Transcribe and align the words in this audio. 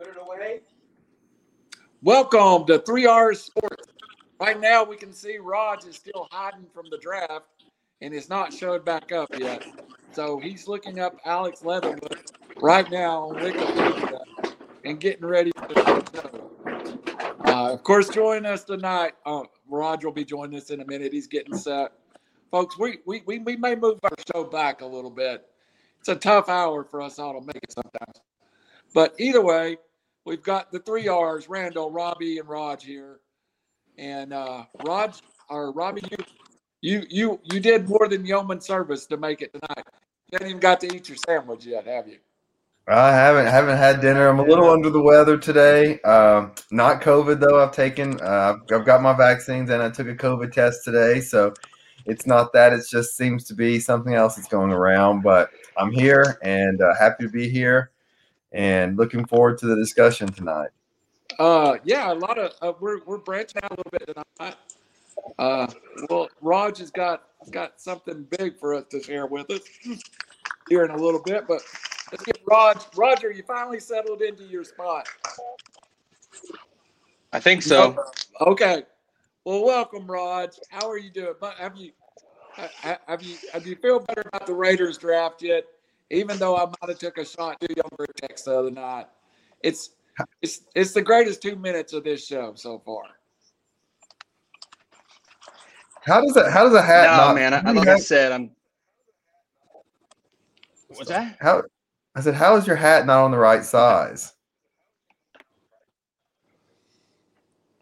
Put 0.00 0.08
it 0.08 0.16
away. 0.18 0.60
Welcome 2.00 2.66
to 2.68 2.78
3R 2.78 3.36
Sports. 3.36 3.92
Right 4.40 4.58
now, 4.58 4.82
we 4.82 4.96
can 4.96 5.12
see 5.12 5.36
Raj 5.36 5.84
is 5.84 5.94
still 5.94 6.26
hiding 6.30 6.64
from 6.72 6.86
the 6.90 6.96
draft 6.96 7.44
and 8.00 8.14
is 8.14 8.30
not 8.30 8.50
showed 8.50 8.82
back 8.82 9.12
up 9.12 9.28
yet. 9.36 9.62
So 10.12 10.38
he's 10.38 10.66
looking 10.66 11.00
up 11.00 11.18
Alex 11.26 11.62
Leatherwood 11.62 12.32
right 12.62 12.90
now 12.90 13.28
on 13.28 13.34
Wikipedia 13.34 14.20
and 14.86 14.98
getting 14.98 15.26
ready 15.26 15.52
for 15.54 15.68
the. 15.68 16.40
Uh, 17.44 17.74
of 17.74 17.82
course, 17.82 18.08
join 18.08 18.46
us 18.46 18.64
tonight, 18.64 19.12
uh, 19.26 19.42
Raj 19.68 20.02
will 20.02 20.12
be 20.12 20.24
joining 20.24 20.58
us 20.58 20.70
in 20.70 20.80
a 20.80 20.86
minute. 20.86 21.12
He's 21.12 21.26
getting 21.26 21.54
set. 21.54 21.92
Folks, 22.50 22.78
we, 22.78 23.00
we, 23.04 23.22
we, 23.26 23.40
we 23.40 23.54
may 23.54 23.74
move 23.74 23.98
our 24.02 24.16
show 24.32 24.44
back 24.44 24.80
a 24.80 24.86
little 24.86 25.10
bit. 25.10 25.46
It's 25.98 26.08
a 26.08 26.16
tough 26.16 26.48
hour 26.48 26.84
for 26.84 27.02
us 27.02 27.18
all 27.18 27.38
to 27.38 27.46
make 27.46 27.62
it 27.62 27.72
sometimes. 27.74 28.22
But 28.94 29.14
either 29.18 29.42
way, 29.42 29.76
we've 30.24 30.42
got 30.42 30.70
the 30.70 30.78
three 30.80 31.08
R's, 31.08 31.48
Randall, 31.48 31.90
Robbie, 31.90 32.38
and 32.38 32.48
Raj 32.48 32.84
here. 32.84 33.20
And 33.98 34.32
uh, 34.32 34.64
Raj 34.84 35.20
or 35.48 35.72
Robbie, 35.72 36.02
you 36.10 36.18
you 36.80 37.06
you 37.10 37.40
you 37.44 37.60
did 37.60 37.88
more 37.88 38.08
than 38.08 38.24
yeoman 38.24 38.60
service 38.60 39.06
to 39.06 39.16
make 39.16 39.42
it 39.42 39.52
tonight. 39.52 39.84
You 40.30 40.38
haven't 40.38 40.48
even 40.48 40.60
got 40.60 40.80
to 40.80 40.94
eat 40.94 41.08
your 41.08 41.18
sandwich 41.26 41.66
yet, 41.66 41.86
have 41.86 42.08
you? 42.08 42.18
I 42.88 43.12
haven't 43.12 43.46
haven't 43.46 43.76
had 43.76 44.00
dinner. 44.00 44.28
I'm 44.28 44.40
a 44.40 44.44
little 44.44 44.70
under 44.70 44.90
the 44.90 45.02
weather 45.02 45.36
today. 45.36 46.00
Um, 46.00 46.52
not 46.70 47.02
COVID 47.02 47.40
though. 47.40 47.62
I've 47.62 47.72
taken. 47.72 48.20
Uh, 48.20 48.56
I've 48.72 48.86
got 48.86 49.02
my 49.02 49.12
vaccines 49.12 49.70
and 49.70 49.82
I 49.82 49.90
took 49.90 50.08
a 50.08 50.14
COVID 50.14 50.52
test 50.52 50.84
today. 50.84 51.20
So 51.20 51.52
it's 52.06 52.26
not 52.26 52.52
that. 52.54 52.72
It 52.72 52.84
just 52.90 53.16
seems 53.16 53.44
to 53.44 53.54
be 53.54 53.78
something 53.78 54.14
else 54.14 54.36
that's 54.36 54.48
going 54.48 54.72
around. 54.72 55.22
But 55.22 55.50
I'm 55.76 55.92
here 55.92 56.38
and 56.42 56.80
uh, 56.80 56.94
happy 56.98 57.24
to 57.24 57.30
be 57.30 57.48
here 57.48 57.90
and 58.52 58.96
looking 58.96 59.24
forward 59.26 59.58
to 59.58 59.66
the 59.66 59.76
discussion 59.76 60.28
tonight. 60.28 60.70
Uh, 61.38 61.76
yeah, 61.84 62.12
a 62.12 62.14
lot 62.14 62.38
of 62.38 62.52
uh, 62.60 62.72
we're 62.80 63.00
we're 63.04 63.18
branching 63.18 63.62
out 63.62 63.70
a 63.70 63.74
little 63.74 63.90
bit 63.90 64.24
tonight. 64.38 64.56
Uh, 65.38 65.66
well, 66.08 66.28
Raj 66.40 66.78
has 66.78 66.90
got 66.90 67.24
got 67.50 67.80
something 67.80 68.26
big 68.38 68.58
for 68.58 68.74
us 68.74 68.84
to 68.90 69.02
share 69.02 69.26
with 69.26 69.50
us 69.50 69.62
here 70.68 70.84
in 70.84 70.90
a 70.90 70.96
little 70.96 71.22
bit, 71.22 71.46
but 71.46 71.62
let's 72.10 72.24
get 72.24 72.38
Raj. 72.46 72.78
Roger, 72.96 73.30
you 73.30 73.42
finally 73.42 73.80
settled 73.80 74.22
into 74.22 74.44
your 74.44 74.64
spot. 74.64 75.06
I 77.32 77.40
think 77.40 77.62
so. 77.62 77.96
Okay. 78.40 78.82
Well, 79.44 79.64
welcome, 79.64 80.06
Raj. 80.06 80.58
How 80.68 80.90
are 80.90 80.98
you 80.98 81.10
doing? 81.10 81.34
Have 81.58 81.76
you 81.76 81.92
have 82.54 83.22
you 83.22 83.36
have 83.52 83.66
you 83.66 83.76
feel 83.76 84.00
better 84.00 84.22
about 84.26 84.46
the 84.46 84.54
Raiders 84.54 84.98
draft 84.98 85.42
yet? 85.42 85.64
Even 86.10 86.38
though 86.38 86.56
I 86.56 86.64
might 86.64 86.88
have 86.88 86.98
took 86.98 87.18
a 87.18 87.24
shot 87.24 87.60
to 87.60 87.68
younger 87.68 88.12
text 88.16 88.46
the 88.46 88.58
other 88.58 88.70
night, 88.70 89.06
it's 89.62 89.90
it's 90.42 90.62
it's 90.74 90.92
the 90.92 91.02
greatest 91.02 91.40
two 91.40 91.56
minutes 91.56 91.92
of 91.92 92.04
this 92.04 92.26
show 92.26 92.52
so 92.56 92.78
far. 92.84 93.04
How 96.02 96.20
does 96.20 96.36
it? 96.36 96.50
How 96.50 96.64
does 96.64 96.74
a 96.74 96.82
hat? 96.82 97.04
No, 97.04 97.26
not, 97.26 97.34
man. 97.34 97.54
I, 97.54 97.72
like 97.72 97.88
I 97.88 97.98
said, 97.98 98.32
I'm. 98.32 98.50
What's 100.88 101.08
that? 101.08 101.36
How? 101.40 101.62
I 102.16 102.20
said, 102.20 102.34
how 102.34 102.56
is 102.56 102.66
your 102.66 102.74
hat 102.74 103.06
not 103.06 103.22
on 103.22 103.30
the 103.30 103.38
right 103.38 103.64
size? 103.64 104.32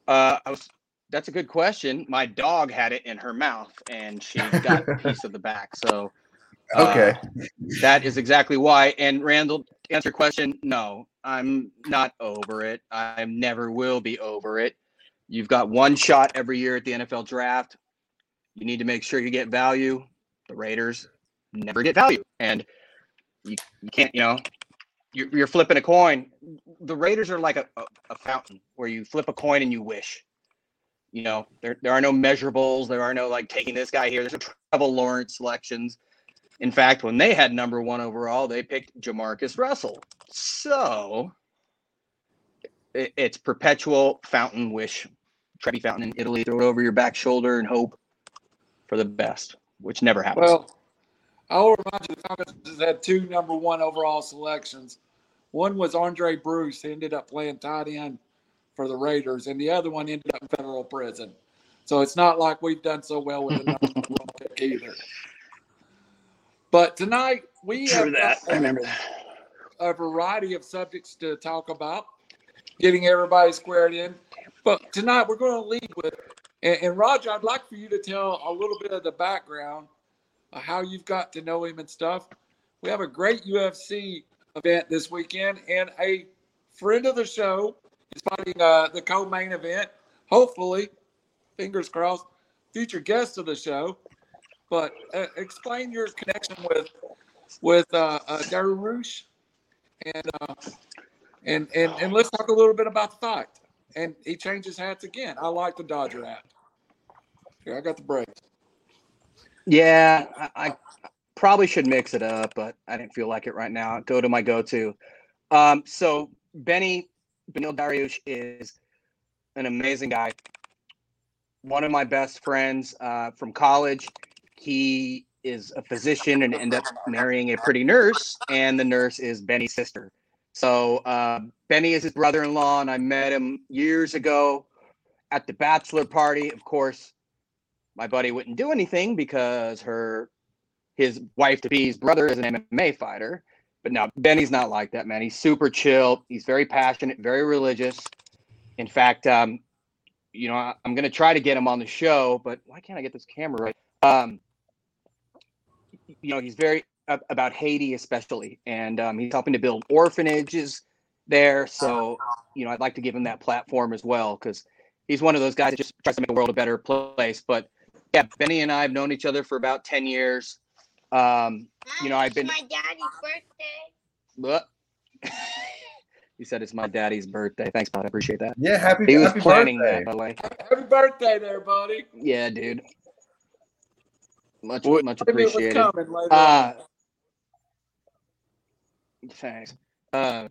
Uh, 0.06 0.38
I 0.44 0.50
was. 0.50 0.68
That's 1.10 1.28
a 1.28 1.32
good 1.32 1.48
question. 1.48 2.04
My 2.06 2.26
dog 2.26 2.70
had 2.70 2.92
it 2.92 3.06
in 3.06 3.16
her 3.16 3.32
mouth, 3.32 3.72
and 3.88 4.22
she 4.22 4.40
got 4.62 4.86
a 4.86 4.96
piece 4.96 5.24
of 5.24 5.32
the 5.32 5.38
back. 5.38 5.74
So, 5.74 6.12
uh, 6.74 6.88
Okay. 6.88 7.18
that 7.80 8.04
is 8.04 8.16
exactly 8.16 8.56
why. 8.56 8.94
And 8.98 9.22
Randall, 9.22 9.64
to 9.64 9.94
answer 9.94 10.08
your 10.08 10.14
question, 10.14 10.58
no, 10.62 11.06
I'm 11.24 11.70
not 11.86 12.12
over 12.20 12.62
it. 12.62 12.80
I 12.90 13.24
never 13.24 13.70
will 13.70 14.00
be 14.00 14.18
over 14.18 14.58
it. 14.58 14.74
You've 15.28 15.48
got 15.48 15.68
one 15.68 15.94
shot 15.96 16.32
every 16.34 16.58
year 16.58 16.76
at 16.76 16.84
the 16.84 16.92
NFL 16.92 17.26
draft. 17.26 17.76
You 18.54 18.64
need 18.66 18.78
to 18.78 18.84
make 18.84 19.02
sure 19.02 19.20
you 19.20 19.30
get 19.30 19.48
value. 19.48 20.04
The 20.48 20.54
Raiders 20.56 21.08
never 21.52 21.82
get 21.82 21.94
value, 21.94 22.22
and 22.40 22.64
you, 23.44 23.56
you 23.82 23.90
can't. 23.90 24.10
You 24.14 24.20
know, 24.22 24.38
you're, 25.12 25.28
you're 25.28 25.46
flipping 25.46 25.76
a 25.76 25.82
coin. 25.82 26.30
The 26.80 26.96
Raiders 26.96 27.30
are 27.30 27.38
like 27.38 27.56
a, 27.56 27.66
a, 27.76 27.84
a 28.10 28.14
fountain 28.16 28.60
where 28.76 28.88
you 28.88 29.04
flip 29.04 29.28
a 29.28 29.32
coin 29.32 29.62
and 29.62 29.70
you 29.70 29.82
wish. 29.82 30.24
You 31.12 31.22
know, 31.22 31.46
there, 31.62 31.76
there 31.82 31.92
are 31.92 32.00
no 32.00 32.12
measurables. 32.12 32.88
There 32.88 33.02
are 33.02 33.14
no 33.14 33.28
like 33.28 33.48
taking 33.48 33.74
this 33.74 33.90
guy 33.90 34.08
here. 34.10 34.22
There's 34.22 34.32
no 34.32 34.38
Trevor 34.72 34.84
Lawrence 34.90 35.36
selections. 35.36 35.98
In 36.60 36.72
fact, 36.72 37.04
when 37.04 37.16
they 37.16 37.34
had 37.34 37.52
number 37.52 37.80
one 37.80 38.00
overall, 38.00 38.48
they 38.48 38.62
picked 38.62 39.00
Jamarcus 39.00 39.58
Russell. 39.58 40.02
So 40.28 41.32
it's 42.94 43.36
perpetual 43.36 44.20
fountain 44.24 44.72
wish, 44.72 45.06
Trevi 45.60 45.80
Fountain 45.80 46.10
in 46.10 46.14
Italy. 46.16 46.42
Throw 46.44 46.60
it 46.60 46.64
over 46.64 46.82
your 46.82 46.92
back 46.92 47.14
shoulder 47.14 47.58
and 47.58 47.68
hope 47.68 47.98
for 48.88 48.96
the 48.96 49.04
best, 49.04 49.56
which 49.80 50.02
never 50.02 50.22
happens. 50.22 50.46
Well, 50.46 50.76
I'll 51.50 51.70
remind 51.70 52.06
you 52.08 52.16
the 52.16 52.22
Falcons 52.22 52.68
has 52.68 52.78
had 52.80 53.02
two 53.02 53.26
number 53.28 53.54
one 53.54 53.80
overall 53.80 54.20
selections. 54.20 54.98
One 55.52 55.76
was 55.76 55.94
Aundray 55.94 56.42
Bruce, 56.42 56.82
who 56.82 56.90
ended 56.90 57.14
up 57.14 57.30
playing 57.30 57.58
tight 57.58 57.88
end 57.88 58.18
for 58.74 58.86
the 58.86 58.96
Raiders, 58.96 59.46
and 59.46 59.60
the 59.60 59.70
other 59.70 59.90
one 59.90 60.08
ended 60.08 60.30
up 60.34 60.42
in 60.42 60.48
federal 60.48 60.84
prison. 60.84 61.32
So 61.84 62.02
it's 62.02 62.16
not 62.16 62.38
like 62.38 62.60
we've 62.60 62.82
done 62.82 63.02
so 63.02 63.18
well 63.18 63.44
with 63.44 63.58
the 63.58 63.64
number 63.64 64.08
one 64.08 64.28
pick 64.38 64.60
either. 64.60 64.94
But 66.78 66.96
tonight 66.96 67.42
we 67.64 67.88
have 67.88 68.12
that. 68.12 68.38
I 68.48 68.52
remember 68.52 68.82
that. 68.82 69.00
a 69.80 69.92
variety 69.92 70.54
of 70.54 70.62
subjects 70.62 71.16
to 71.16 71.34
talk 71.34 71.70
about, 71.70 72.06
getting 72.78 73.08
everybody 73.08 73.50
squared 73.50 73.94
in. 73.94 74.14
But 74.62 74.92
tonight 74.92 75.26
we're 75.26 75.38
going 75.38 75.60
to 75.60 75.68
lead 75.68 75.90
with, 75.96 76.14
and, 76.62 76.78
and 76.80 76.96
Roger, 76.96 77.32
I'd 77.32 77.42
like 77.42 77.68
for 77.68 77.74
you 77.74 77.88
to 77.88 77.98
tell 77.98 78.40
a 78.46 78.52
little 78.52 78.78
bit 78.80 78.92
of 78.92 79.02
the 79.02 79.10
background 79.10 79.88
of 80.52 80.62
how 80.62 80.82
you've 80.82 81.04
got 81.04 81.32
to 81.32 81.42
know 81.42 81.64
him 81.64 81.80
and 81.80 81.90
stuff. 81.90 82.28
We 82.82 82.90
have 82.90 83.00
a 83.00 83.08
great 83.08 83.42
UFC 83.42 84.22
event 84.54 84.88
this 84.88 85.10
weekend, 85.10 85.58
and 85.68 85.90
a 85.98 86.26
friend 86.74 87.06
of 87.06 87.16
the 87.16 87.26
show 87.26 87.74
is 88.14 88.22
fighting 88.22 88.62
uh, 88.62 88.86
the 88.94 89.02
co-main 89.02 89.50
event. 89.50 89.90
Hopefully, 90.30 90.90
fingers 91.56 91.88
crossed, 91.88 92.26
future 92.72 93.00
guest 93.00 93.36
of 93.36 93.46
the 93.46 93.56
show. 93.56 93.98
But 94.70 94.92
uh, 95.14 95.26
explain 95.36 95.92
your 95.92 96.08
connection 96.08 96.56
with 96.68 96.88
with 97.62 97.86
uh, 97.94 98.18
uh, 98.28 98.42
and 100.04 100.30
uh, 100.40 100.54
and 101.44 101.68
and 101.74 101.92
and 102.00 102.12
let's 102.12 102.30
talk 102.30 102.48
a 102.48 102.52
little 102.52 102.74
bit 102.74 102.86
about 102.86 103.12
the 103.12 103.16
fight. 103.26 103.46
And 103.96 104.14
he 104.24 104.36
changes 104.36 104.76
hats 104.76 105.04
again. 105.04 105.36
I 105.40 105.48
like 105.48 105.76
the 105.76 105.82
Dodger 105.82 106.24
hat. 106.24 106.44
Here, 107.64 107.76
I 107.76 107.80
got 107.80 107.96
the 107.96 108.02
brakes. 108.02 108.42
Yeah, 109.66 110.26
I, 110.36 110.50
I 110.56 110.76
probably 111.34 111.66
should 111.66 111.86
mix 111.86 112.14
it 112.14 112.22
up, 112.22 112.54
but 112.54 112.74
I 112.86 112.96
didn't 112.96 113.14
feel 113.14 113.28
like 113.28 113.46
it 113.46 113.54
right 113.54 113.70
now. 113.70 114.00
Go 114.00 114.20
to 114.20 114.28
my 114.28 114.42
go-to. 114.42 114.94
Um, 115.50 115.82
so 115.86 116.30
Benny 116.54 117.08
Beneil 117.52 117.74
Dariush 117.74 118.18
is 118.26 118.78
an 119.56 119.66
amazing 119.66 120.10
guy. 120.10 120.32
One 121.62 121.84
of 121.84 121.90
my 121.90 122.04
best 122.04 122.42
friends 122.44 122.94
uh, 123.00 123.30
from 123.32 123.52
college. 123.52 124.08
He 124.58 125.26
is 125.44 125.72
a 125.76 125.82
physician 125.82 126.42
and 126.42 126.54
end 126.54 126.74
up 126.74 126.84
marrying 127.06 127.52
a 127.52 127.56
pretty 127.58 127.84
nurse, 127.84 128.36
and 128.50 128.78
the 128.78 128.84
nurse 128.84 129.18
is 129.18 129.40
Benny's 129.40 129.74
sister. 129.74 130.10
So 130.52 130.98
uh, 130.98 131.40
Benny 131.68 131.92
is 131.92 132.02
his 132.02 132.12
brother-in-law, 132.12 132.80
and 132.80 132.90
I 132.90 132.98
met 132.98 133.32
him 133.32 133.60
years 133.68 134.14
ago 134.14 134.66
at 135.30 135.46
the 135.46 135.52
bachelor 135.52 136.04
party. 136.04 136.52
Of 136.52 136.64
course, 136.64 137.12
my 137.96 138.06
buddy 138.06 138.30
wouldn't 138.30 138.56
do 138.56 138.72
anything 138.72 139.16
because 139.16 139.80
her 139.82 140.30
his 140.96 141.20
wife 141.36 141.60
to 141.60 141.68
be's 141.68 141.96
brother 141.96 142.26
is 142.26 142.38
an 142.38 142.66
MMA 142.70 142.98
fighter. 142.98 143.44
But 143.84 143.92
now 143.92 144.10
Benny's 144.16 144.50
not 144.50 144.68
like 144.68 144.90
that, 144.90 145.06
man. 145.06 145.22
He's 145.22 145.38
super 145.38 145.70
chill. 145.70 146.24
He's 146.28 146.44
very 146.44 146.66
passionate, 146.66 147.18
very 147.20 147.44
religious. 147.44 148.00
In 148.76 148.88
fact, 148.88 149.26
um, 149.26 149.60
you 150.32 150.48
know, 150.48 150.54
I, 150.54 150.74
I'm 150.84 150.94
gonna 150.94 151.08
try 151.08 151.32
to 151.32 151.40
get 151.40 151.56
him 151.56 151.68
on 151.68 151.78
the 151.78 151.86
show, 151.86 152.40
but 152.44 152.58
why 152.66 152.80
can't 152.80 152.98
I 152.98 153.02
get 153.02 153.12
this 153.12 153.24
camera 153.24 153.62
right? 153.62 153.76
Um, 154.02 154.40
you 156.22 156.30
know, 156.34 156.40
he's 156.40 156.54
very 156.54 156.84
ab- 157.08 157.24
about 157.30 157.52
Haiti, 157.52 157.94
especially, 157.94 158.60
and 158.66 159.00
um, 159.00 159.18
he's 159.18 159.32
helping 159.32 159.52
to 159.52 159.58
build 159.58 159.84
orphanages 159.90 160.82
there. 161.26 161.66
So, 161.66 162.18
you 162.54 162.64
know, 162.64 162.70
I'd 162.70 162.80
like 162.80 162.94
to 162.96 163.00
give 163.00 163.14
him 163.14 163.24
that 163.24 163.40
platform 163.40 163.92
as 163.92 164.04
well 164.04 164.36
because 164.36 164.64
he's 165.06 165.22
one 165.22 165.34
of 165.34 165.40
those 165.40 165.54
guys 165.54 165.70
that 165.70 165.76
just 165.76 165.92
tries 166.02 166.16
to 166.16 166.22
make 166.22 166.28
the 166.28 166.34
world 166.34 166.50
a 166.50 166.54
better 166.54 166.78
place. 166.78 167.42
But 167.46 167.68
yeah, 168.14 168.24
Benny 168.38 168.60
and 168.60 168.72
I 168.72 168.82
have 168.82 168.92
known 168.92 169.12
each 169.12 169.24
other 169.24 169.42
for 169.44 169.56
about 169.56 169.84
ten 169.84 170.06
years. 170.06 170.58
Um, 171.12 171.68
you 172.02 172.08
know, 172.08 172.18
I've 172.18 172.34
been. 172.34 172.46
my 172.46 172.62
daddy's 172.68 173.04
birthday. 173.22 173.92
What? 174.36 174.68
he 176.38 176.44
said 176.44 176.62
it's 176.62 176.74
my 176.74 176.86
daddy's 176.86 177.26
birthday. 177.26 177.70
Thanks, 177.72 177.90
bud. 177.90 178.04
I 178.04 178.08
appreciate 178.08 178.38
that. 178.40 178.54
Yeah, 178.56 178.78
happy, 178.78 179.06
He 179.06 179.16
was 179.16 179.28
happy 179.28 179.40
planning 179.40 179.78
birthday. 179.78 179.98
that, 179.98 180.04
by 180.04 180.12
the 180.12 180.16
way. 180.18 180.34
Happy 180.70 180.82
birthday 180.88 181.38
there, 181.38 181.60
buddy. 181.60 182.04
Yeah, 182.14 182.50
dude. 182.50 182.82
Much, 184.62 184.84
Well, 184.84 185.02
much 185.02 185.22
Maybe 185.26 185.42
it 185.42 185.44
was 185.44 185.54
appreciated. 185.54 186.30
Uh, 186.30 186.72
thanks. 189.32 189.74
Uh, 190.12 190.48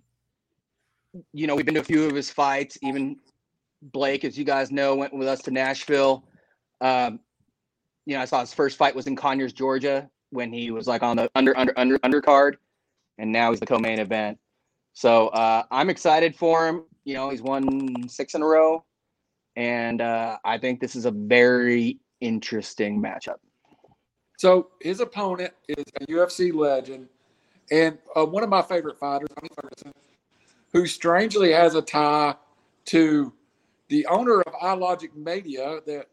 you 1.34 1.48
know, 1.48 1.56
we've 1.56 1.66
been 1.66 1.76
to 1.76 1.82
a 1.82 1.84
few 1.84 2.06
of 2.06 2.16
his 2.16 2.30
fights. 2.30 2.78
Even 2.82 3.18
Blake, 3.82 4.24
as 4.24 4.38
you 4.38 4.46
guys 4.46 4.72
know, 4.72 4.96
went 4.96 5.14
with 5.14 5.28
us 5.28 5.42
to 5.44 5.52
Nashville. 5.52 6.24
Um, 6.82 7.20
you 8.06 8.16
know, 8.16 8.22
I 8.22 8.26
saw 8.26 8.40
his 8.40 8.54
first 8.54 8.78
fight 8.78 8.96
was 8.96 9.08
in 9.08 9.16
Conyers, 9.16 9.52
Georgia, 9.52 10.10
when 10.30 10.52
he 10.52 10.72
was 10.72 10.88
like 10.88 11.04
on 11.04 11.18
the 11.18 11.30
under 11.36 11.58
under 11.58 11.74
under 11.78 12.00
undercard, 12.00 12.56
and 13.18 13.32
now 13.32 13.52
he's 13.52 13.60
the 13.60 13.66
co-main 13.66 14.00
event. 14.00 14.38
So 14.94 15.28
uh, 15.30 15.64
I'm 15.70 15.90
excited 15.90 16.36
for 16.36 16.68
him. 16.68 16.84
You 17.04 17.16
know, 17.16 17.30
he's 17.30 17.42
won 17.42 18.08
six 18.08 18.36
in 18.36 18.42
a 18.42 18.46
row, 18.46 18.86
and 19.56 20.02
uh, 20.02 20.38
I 20.46 20.58
think 20.58 20.80
this 20.80 20.96
is 20.96 21.06
a 21.06 21.12
very 21.12 22.00
interesting 22.22 23.02
matchup. 23.02 23.38
So 24.38 24.70
his 24.82 25.00
opponent 25.00 25.54
is 25.68 25.84
a 26.00 26.06
UFC 26.06 26.54
legend 26.54 27.08
and 27.72 27.98
uh, 28.16 28.26
one 28.26 28.44
of 28.44 28.50
my 28.50 28.62
favorite 28.62 28.98
fighters, 28.98 29.30
Ferguson, 29.56 29.94
who 30.72 30.86
strangely 30.86 31.52
has 31.52 31.76
a 31.76 31.82
tie 31.82 32.36
to 32.86 33.34
the 33.90 34.06
owner 34.08 34.42
of 34.42 34.54
iLogic 34.54 35.16
Media 35.16 35.80
that 35.86 36.08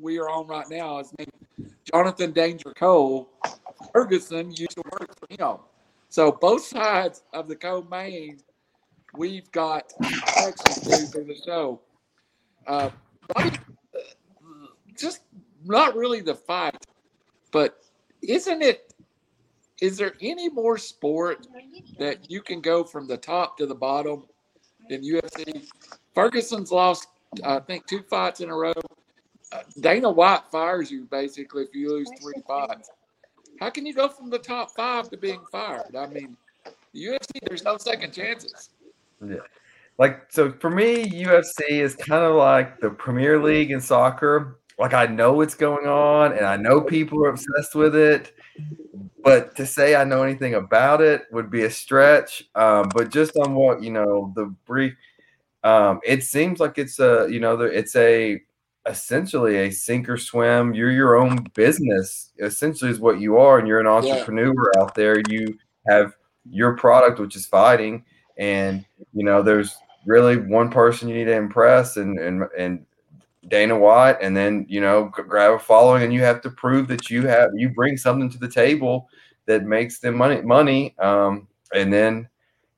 we 0.00 0.18
are 0.18 0.28
on 0.28 0.46
right 0.46 0.66
now. 0.68 0.98
His 0.98 1.12
name 1.18 1.28
Jonathan 1.84 2.32
Danger 2.32 2.72
Cole. 2.74 3.30
Ferguson 3.92 4.50
used 4.50 4.72
to 4.72 4.82
work 4.90 5.14
for 5.18 5.26
him. 5.30 5.58
So 6.08 6.32
both 6.32 6.64
sides 6.64 7.22
of 7.32 7.48
the 7.48 7.56
co-main, 7.56 8.40
we've 9.14 9.50
got 9.52 9.92
connections 10.00 10.80
to 10.80 11.06
for 11.12 11.24
the 11.24 11.36
show. 11.44 11.80
Uh, 12.66 12.90
just 14.96 15.22
not 15.64 15.94
really 15.96 16.20
the 16.20 16.34
fight, 16.34 16.86
but 17.50 17.82
isn't 18.22 18.62
it 18.62 18.92
is 19.80 19.96
there 19.96 20.14
any 20.20 20.48
more 20.48 20.76
sport 20.76 21.46
that 21.98 22.30
you 22.30 22.42
can 22.42 22.60
go 22.60 22.82
from 22.82 23.06
the 23.06 23.16
top 23.16 23.56
to 23.58 23.66
the 23.66 23.74
bottom 23.74 24.24
than 24.88 25.02
UFC? 25.02 25.68
Ferguson's 26.14 26.72
lost, 26.72 27.06
I 27.44 27.60
think, 27.60 27.86
two 27.86 28.02
fights 28.02 28.40
in 28.40 28.50
a 28.50 28.54
row. 28.54 28.72
Uh, 29.52 29.62
Dana 29.80 30.10
White 30.10 30.42
fires 30.50 30.90
you 30.90 31.04
basically 31.04 31.62
if 31.62 31.74
you 31.74 31.90
lose 31.90 32.10
three 32.20 32.42
fights. 32.46 32.90
How 33.60 33.70
can 33.70 33.86
you 33.86 33.94
go 33.94 34.08
from 34.08 34.30
the 34.30 34.38
top 34.38 34.74
five 34.74 35.10
to 35.10 35.16
being 35.16 35.40
fired? 35.50 35.94
I 35.96 36.06
mean, 36.06 36.36
UFC, 36.94 37.38
there's 37.46 37.64
no 37.64 37.78
second 37.78 38.12
chances. 38.12 38.70
Yeah. 39.24 39.36
Like, 39.96 40.26
so 40.28 40.52
for 40.52 40.70
me, 40.70 41.04
UFC 41.06 41.70
is 41.70 41.96
kind 41.96 42.24
of 42.24 42.36
like 42.36 42.80
the 42.80 42.90
Premier 42.90 43.42
League 43.42 43.70
in 43.70 43.80
soccer. 43.80 44.58
Like, 44.78 44.94
I 44.94 45.06
know 45.06 45.32
what's 45.32 45.54
going 45.54 45.86
on 45.86 46.32
and 46.32 46.46
I 46.46 46.56
know 46.56 46.80
people 46.80 47.24
are 47.24 47.30
obsessed 47.30 47.74
with 47.74 47.96
it 47.96 48.32
but 49.22 49.54
to 49.56 49.66
say 49.66 49.94
I 49.94 50.04
know 50.04 50.22
anything 50.22 50.54
about 50.54 51.00
it 51.00 51.26
would 51.32 51.50
be 51.50 51.64
a 51.64 51.70
stretch. 51.70 52.44
Um, 52.54 52.90
but 52.94 53.10
just 53.10 53.36
on 53.36 53.54
what 53.54 53.82
you 53.82 53.90
know, 53.90 54.32
the 54.34 54.46
brief, 54.66 54.94
um, 55.64 56.00
it 56.04 56.22
seems 56.22 56.60
like 56.60 56.78
it's 56.78 56.98
a 56.98 57.26
you 57.30 57.40
know, 57.40 57.60
it's 57.60 57.96
a 57.96 58.40
essentially 58.86 59.56
a 59.58 59.70
sink 59.70 60.08
or 60.08 60.16
swim. 60.16 60.72
You're 60.72 60.90
your 60.90 61.16
own 61.16 61.44
business, 61.54 62.30
essentially, 62.38 62.90
is 62.90 63.00
what 63.00 63.20
you 63.20 63.36
are, 63.38 63.58
and 63.58 63.68
you're 63.68 63.80
an 63.80 63.86
entrepreneur 63.86 64.54
yeah. 64.74 64.80
out 64.80 64.94
there. 64.94 65.20
You 65.28 65.58
have 65.88 66.14
your 66.48 66.76
product, 66.76 67.18
which 67.18 67.36
is 67.36 67.44
fighting, 67.44 68.04
and 68.38 68.84
you 69.12 69.24
know, 69.24 69.42
there's 69.42 69.76
really 70.06 70.36
one 70.36 70.70
person 70.70 71.08
you 71.08 71.16
need 71.16 71.24
to 71.24 71.36
impress, 71.36 71.96
and 71.96 72.18
and 72.18 72.44
and 72.56 72.86
Dana 73.48 73.78
White, 73.78 74.18
and 74.20 74.36
then 74.36 74.66
you 74.68 74.80
know 74.80 75.06
grab 75.12 75.52
a 75.54 75.58
following, 75.58 76.02
and 76.02 76.12
you 76.12 76.22
have 76.22 76.40
to 76.42 76.50
prove 76.50 76.88
that 76.88 77.10
you 77.10 77.26
have 77.26 77.50
you 77.54 77.70
bring 77.70 77.96
something 77.96 78.30
to 78.30 78.38
the 78.38 78.48
table 78.48 79.08
that 79.46 79.64
makes 79.64 79.98
them 80.00 80.16
money 80.16 80.42
money, 80.42 80.96
um, 80.98 81.48
and 81.74 81.92
then 81.92 82.28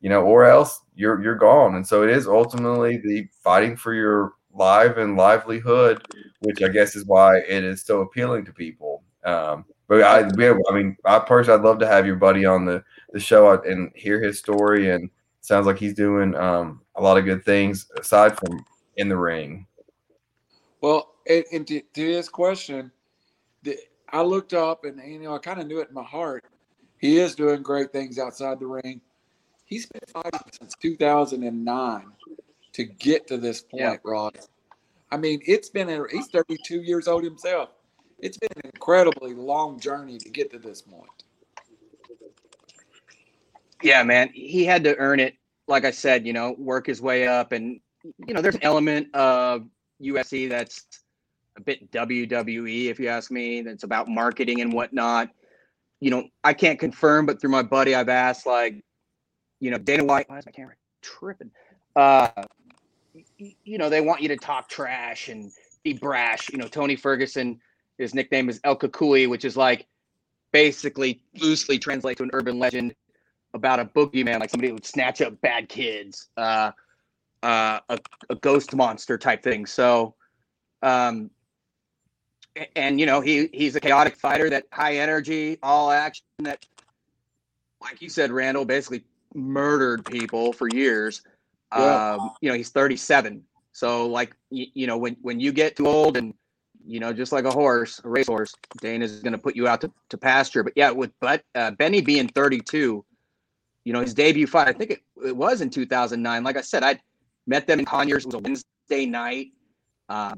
you 0.00 0.08
know, 0.08 0.22
or 0.22 0.44
else 0.44 0.81
you're 0.94 1.22
you're 1.22 1.34
gone. 1.37 1.75
And 1.76 1.87
so 1.87 2.02
it 2.02 2.11
is 2.11 2.26
ultimately 2.26 2.99
the 2.99 3.28
fighting 3.43 3.76
for 3.76 3.94
your 3.94 4.32
life 4.52 4.96
and 4.96 5.17
livelihood, 5.17 6.02
which 6.40 6.62
I 6.62 6.69
guess 6.69 6.96
is 6.96 7.05
why 7.05 7.38
it 7.38 7.64
is 7.64 7.82
so 7.82 8.00
appealing 8.00 8.44
to 8.46 8.52
people. 8.52 9.02
Um, 9.25 9.64
but 9.88 10.02
I, 10.02 10.20
I 10.20 10.75
mean, 10.75 10.96
I 11.05 11.19
personally, 11.19 11.58
I'd 11.58 11.64
love 11.64 11.78
to 11.81 11.87
have 11.87 12.06
your 12.06 12.17
buddy 12.17 12.44
on 12.44 12.64
the 12.64 12.82
the 13.12 13.20
show 13.20 13.61
and 13.62 13.90
hear 13.94 14.22
his 14.22 14.38
story. 14.38 14.90
And 14.90 15.11
sounds 15.40 15.67
like 15.67 15.78
he's 15.78 15.94
doing 15.94 16.34
um, 16.37 16.81
a 16.94 17.02
lot 17.02 17.19
of 17.19 17.25
good 17.25 17.44
things 17.44 17.90
aside 17.99 18.38
from 18.38 18.64
in 18.96 19.08
the 19.08 19.17
ring. 19.17 19.67
Well, 20.81 21.15
and, 21.29 21.44
and 21.53 21.67
to, 21.69 21.81
to, 21.81 22.00
his 22.00 22.29
question, 22.29 22.91
the, 23.62 23.77
I 24.11 24.23
looked 24.23 24.55
up 24.55 24.85
and 24.85 25.00
you 25.11 25.21
know 25.21 25.35
I 25.35 25.38
kind 25.38 25.61
of 25.61 25.67
knew 25.67 25.81
it 25.81 25.88
in 25.88 25.94
my 25.94 26.05
heart. 26.05 26.44
He 26.99 27.19
is 27.19 27.35
doing 27.35 27.62
great 27.62 27.93
things 27.93 28.19
outside 28.19 28.61
the 28.61 28.67
ring. 28.67 29.00
He's 29.65 29.87
been 29.87 30.03
fighting 30.12 30.41
since 30.53 30.75
2009 30.81 32.05
to 32.73 32.85
get 32.85 33.27
to 33.29 33.37
this 33.37 33.62
point, 33.62 33.82
yeah. 33.82 33.97
Rod. 34.05 34.38
I 35.11 35.17
mean, 35.17 35.41
it's 35.47 35.71
been 35.71 35.88
a, 35.88 36.05
he's 36.11 36.29
32 36.29 36.82
years 36.82 37.09
old 37.09 37.25
himself. 37.25 37.71
It's 38.19 38.37
been 38.37 38.50
an 38.56 38.71
incredibly 38.75 39.35
long 39.35 39.81
journey 39.81 40.19
to 40.19 40.29
get 40.29 40.50
to 40.53 40.59
this 40.59 40.82
point. 40.82 41.25
Yeah, 43.82 44.03
man, 44.03 44.31
he 44.35 44.65
had 44.65 44.85
to 44.85 44.97
earn 44.97 45.21
it. 45.21 45.37
Like 45.67 45.85
I 45.85 45.91
said, 45.91 46.27
you 46.27 46.32
know, 46.32 46.55
work 46.59 46.87
his 46.87 47.00
way 47.00 47.27
up, 47.27 47.53
and 47.53 47.81
you 48.27 48.35
know, 48.35 48.43
there's 48.43 48.56
an 48.56 48.65
element 48.65 49.15
of 49.15 49.67
UFC 50.00 50.49
that's 50.49 50.87
a 51.56 51.61
bit 51.61 51.91
WWE, 51.91 52.87
if 52.87 52.99
you 52.99 53.08
ask 53.08 53.31
me. 53.31 53.62
That's 53.62 53.85
about 53.85 54.08
marketing 54.08 54.61
and 54.61 54.73
whatnot. 54.73 55.31
You 56.00 56.11
know, 56.11 56.29
I 56.43 56.55
can't 56.55 56.79
confirm, 56.79 57.26
but 57.26 57.41
through 57.41 57.50
my 57.50 57.62
buddy, 57.62 57.94
I've 57.94 58.08
asked 58.08 58.47
like, 58.47 58.82
you 59.61 59.70
know, 59.70 59.79
Dana 59.79 60.05
White. 60.05 60.29
Why 60.29 60.38
is 60.38 60.47
my 60.47 60.52
camera 60.52 60.75
tripping? 61.02 61.50
Uh, 61.94 62.29
you 63.38 63.79
know, 63.79 63.91
they 63.91 64.00
want 64.00 64.23
you 64.23 64.29
to 64.29 64.37
talk 64.37 64.69
trash 64.69 65.29
and 65.29 65.50
be 65.82 65.93
brash. 65.93 66.49
You 66.50 66.58
know, 66.58 66.69
Tony 66.69 66.96
Ferguson, 66.96 67.61
his 67.99 68.14
nickname 68.14 68.49
is 68.49 68.61
El 68.64 68.76
Cucuy, 68.76 69.29
which 69.29 69.44
is 69.44 69.56
like 69.56 69.87
basically 70.53 71.23
loosely 71.41 71.79
translate 71.79 72.17
to 72.19 72.23
an 72.23 72.31
urban 72.32 72.58
legend 72.58 72.94
about 73.53 73.81
a 73.81 73.85
boogeyman, 73.85 74.41
like 74.41 74.50
somebody 74.50 74.69
who 74.69 74.75
would 74.75 74.87
snatch 74.87 75.20
up 75.20 75.38
bad 75.41 75.69
kids. 75.69 76.29
Uh, 76.37 76.70
uh, 77.42 77.81
a, 77.88 77.98
a 78.28 78.34
ghost 78.37 78.75
monster 78.75 79.19
type 79.19 79.42
thing. 79.42 79.66
So, 79.66 80.14
um, 80.82 81.31
and 82.76 82.98
you 82.98 83.06
know 83.06 83.20
he 83.20 83.48
he's 83.52 83.76
a 83.76 83.81
chaotic 83.81 84.16
fighter 84.16 84.50
that 84.50 84.64
high 84.72 84.96
energy, 84.96 85.58
all 85.62 85.90
action. 85.90 86.25
That, 86.40 86.64
like 87.81 88.02
you 88.02 88.08
said, 88.08 88.31
Randall 88.31 88.64
basically 88.64 89.04
murdered 89.34 90.04
people 90.04 90.52
for 90.52 90.69
years. 90.69 91.22
Yeah. 91.72 92.14
Um, 92.14 92.31
you 92.40 92.50
know 92.50 92.56
he's 92.56 92.70
37, 92.70 93.44
so 93.72 94.06
like 94.08 94.34
you, 94.50 94.67
you 94.74 94.86
know 94.86 94.98
when 94.98 95.17
when 95.22 95.38
you 95.38 95.53
get 95.53 95.76
too 95.76 95.86
old 95.86 96.17
and 96.17 96.34
you 96.86 97.00
know, 97.00 97.12
just 97.12 97.32
like 97.32 97.44
a 97.44 97.50
horse, 97.50 98.00
a 98.05 98.08
racehorse, 98.08 98.55
Dane 98.81 99.03
is 99.03 99.20
going 99.20 99.32
to 99.32 99.38
put 99.38 99.56
you 99.56 99.69
out 99.69 99.81
to, 99.82 99.93
to 100.08 100.19
pasture. 100.19 100.62
But 100.62 100.72
yeah, 100.76 100.91
with 100.91 101.12
but 101.20 101.44
uh, 101.55 101.72
Benny 101.72 102.00
being 102.00 102.29
32, 102.29 103.05
you 103.84 103.93
know, 103.93 104.00
his 104.00 104.15
debut 104.15 104.46
fight, 104.46 104.69
I 104.69 104.72
think 104.72 104.91
it, 104.91 105.03
it 105.24 105.36
was 105.36 105.60
in 105.60 105.70
2009. 105.70 106.44
Like 106.44 106.56
I 106.56 106.60
said, 106.60 106.82
I 106.82 106.98
Met 107.47 107.67
them 107.67 107.79
in 107.79 107.85
Conyers. 107.85 108.25
It 108.25 108.29
was 108.29 108.35
a 108.35 108.39
Wednesday 108.39 109.06
night. 109.06 109.49
Uh, 110.09 110.35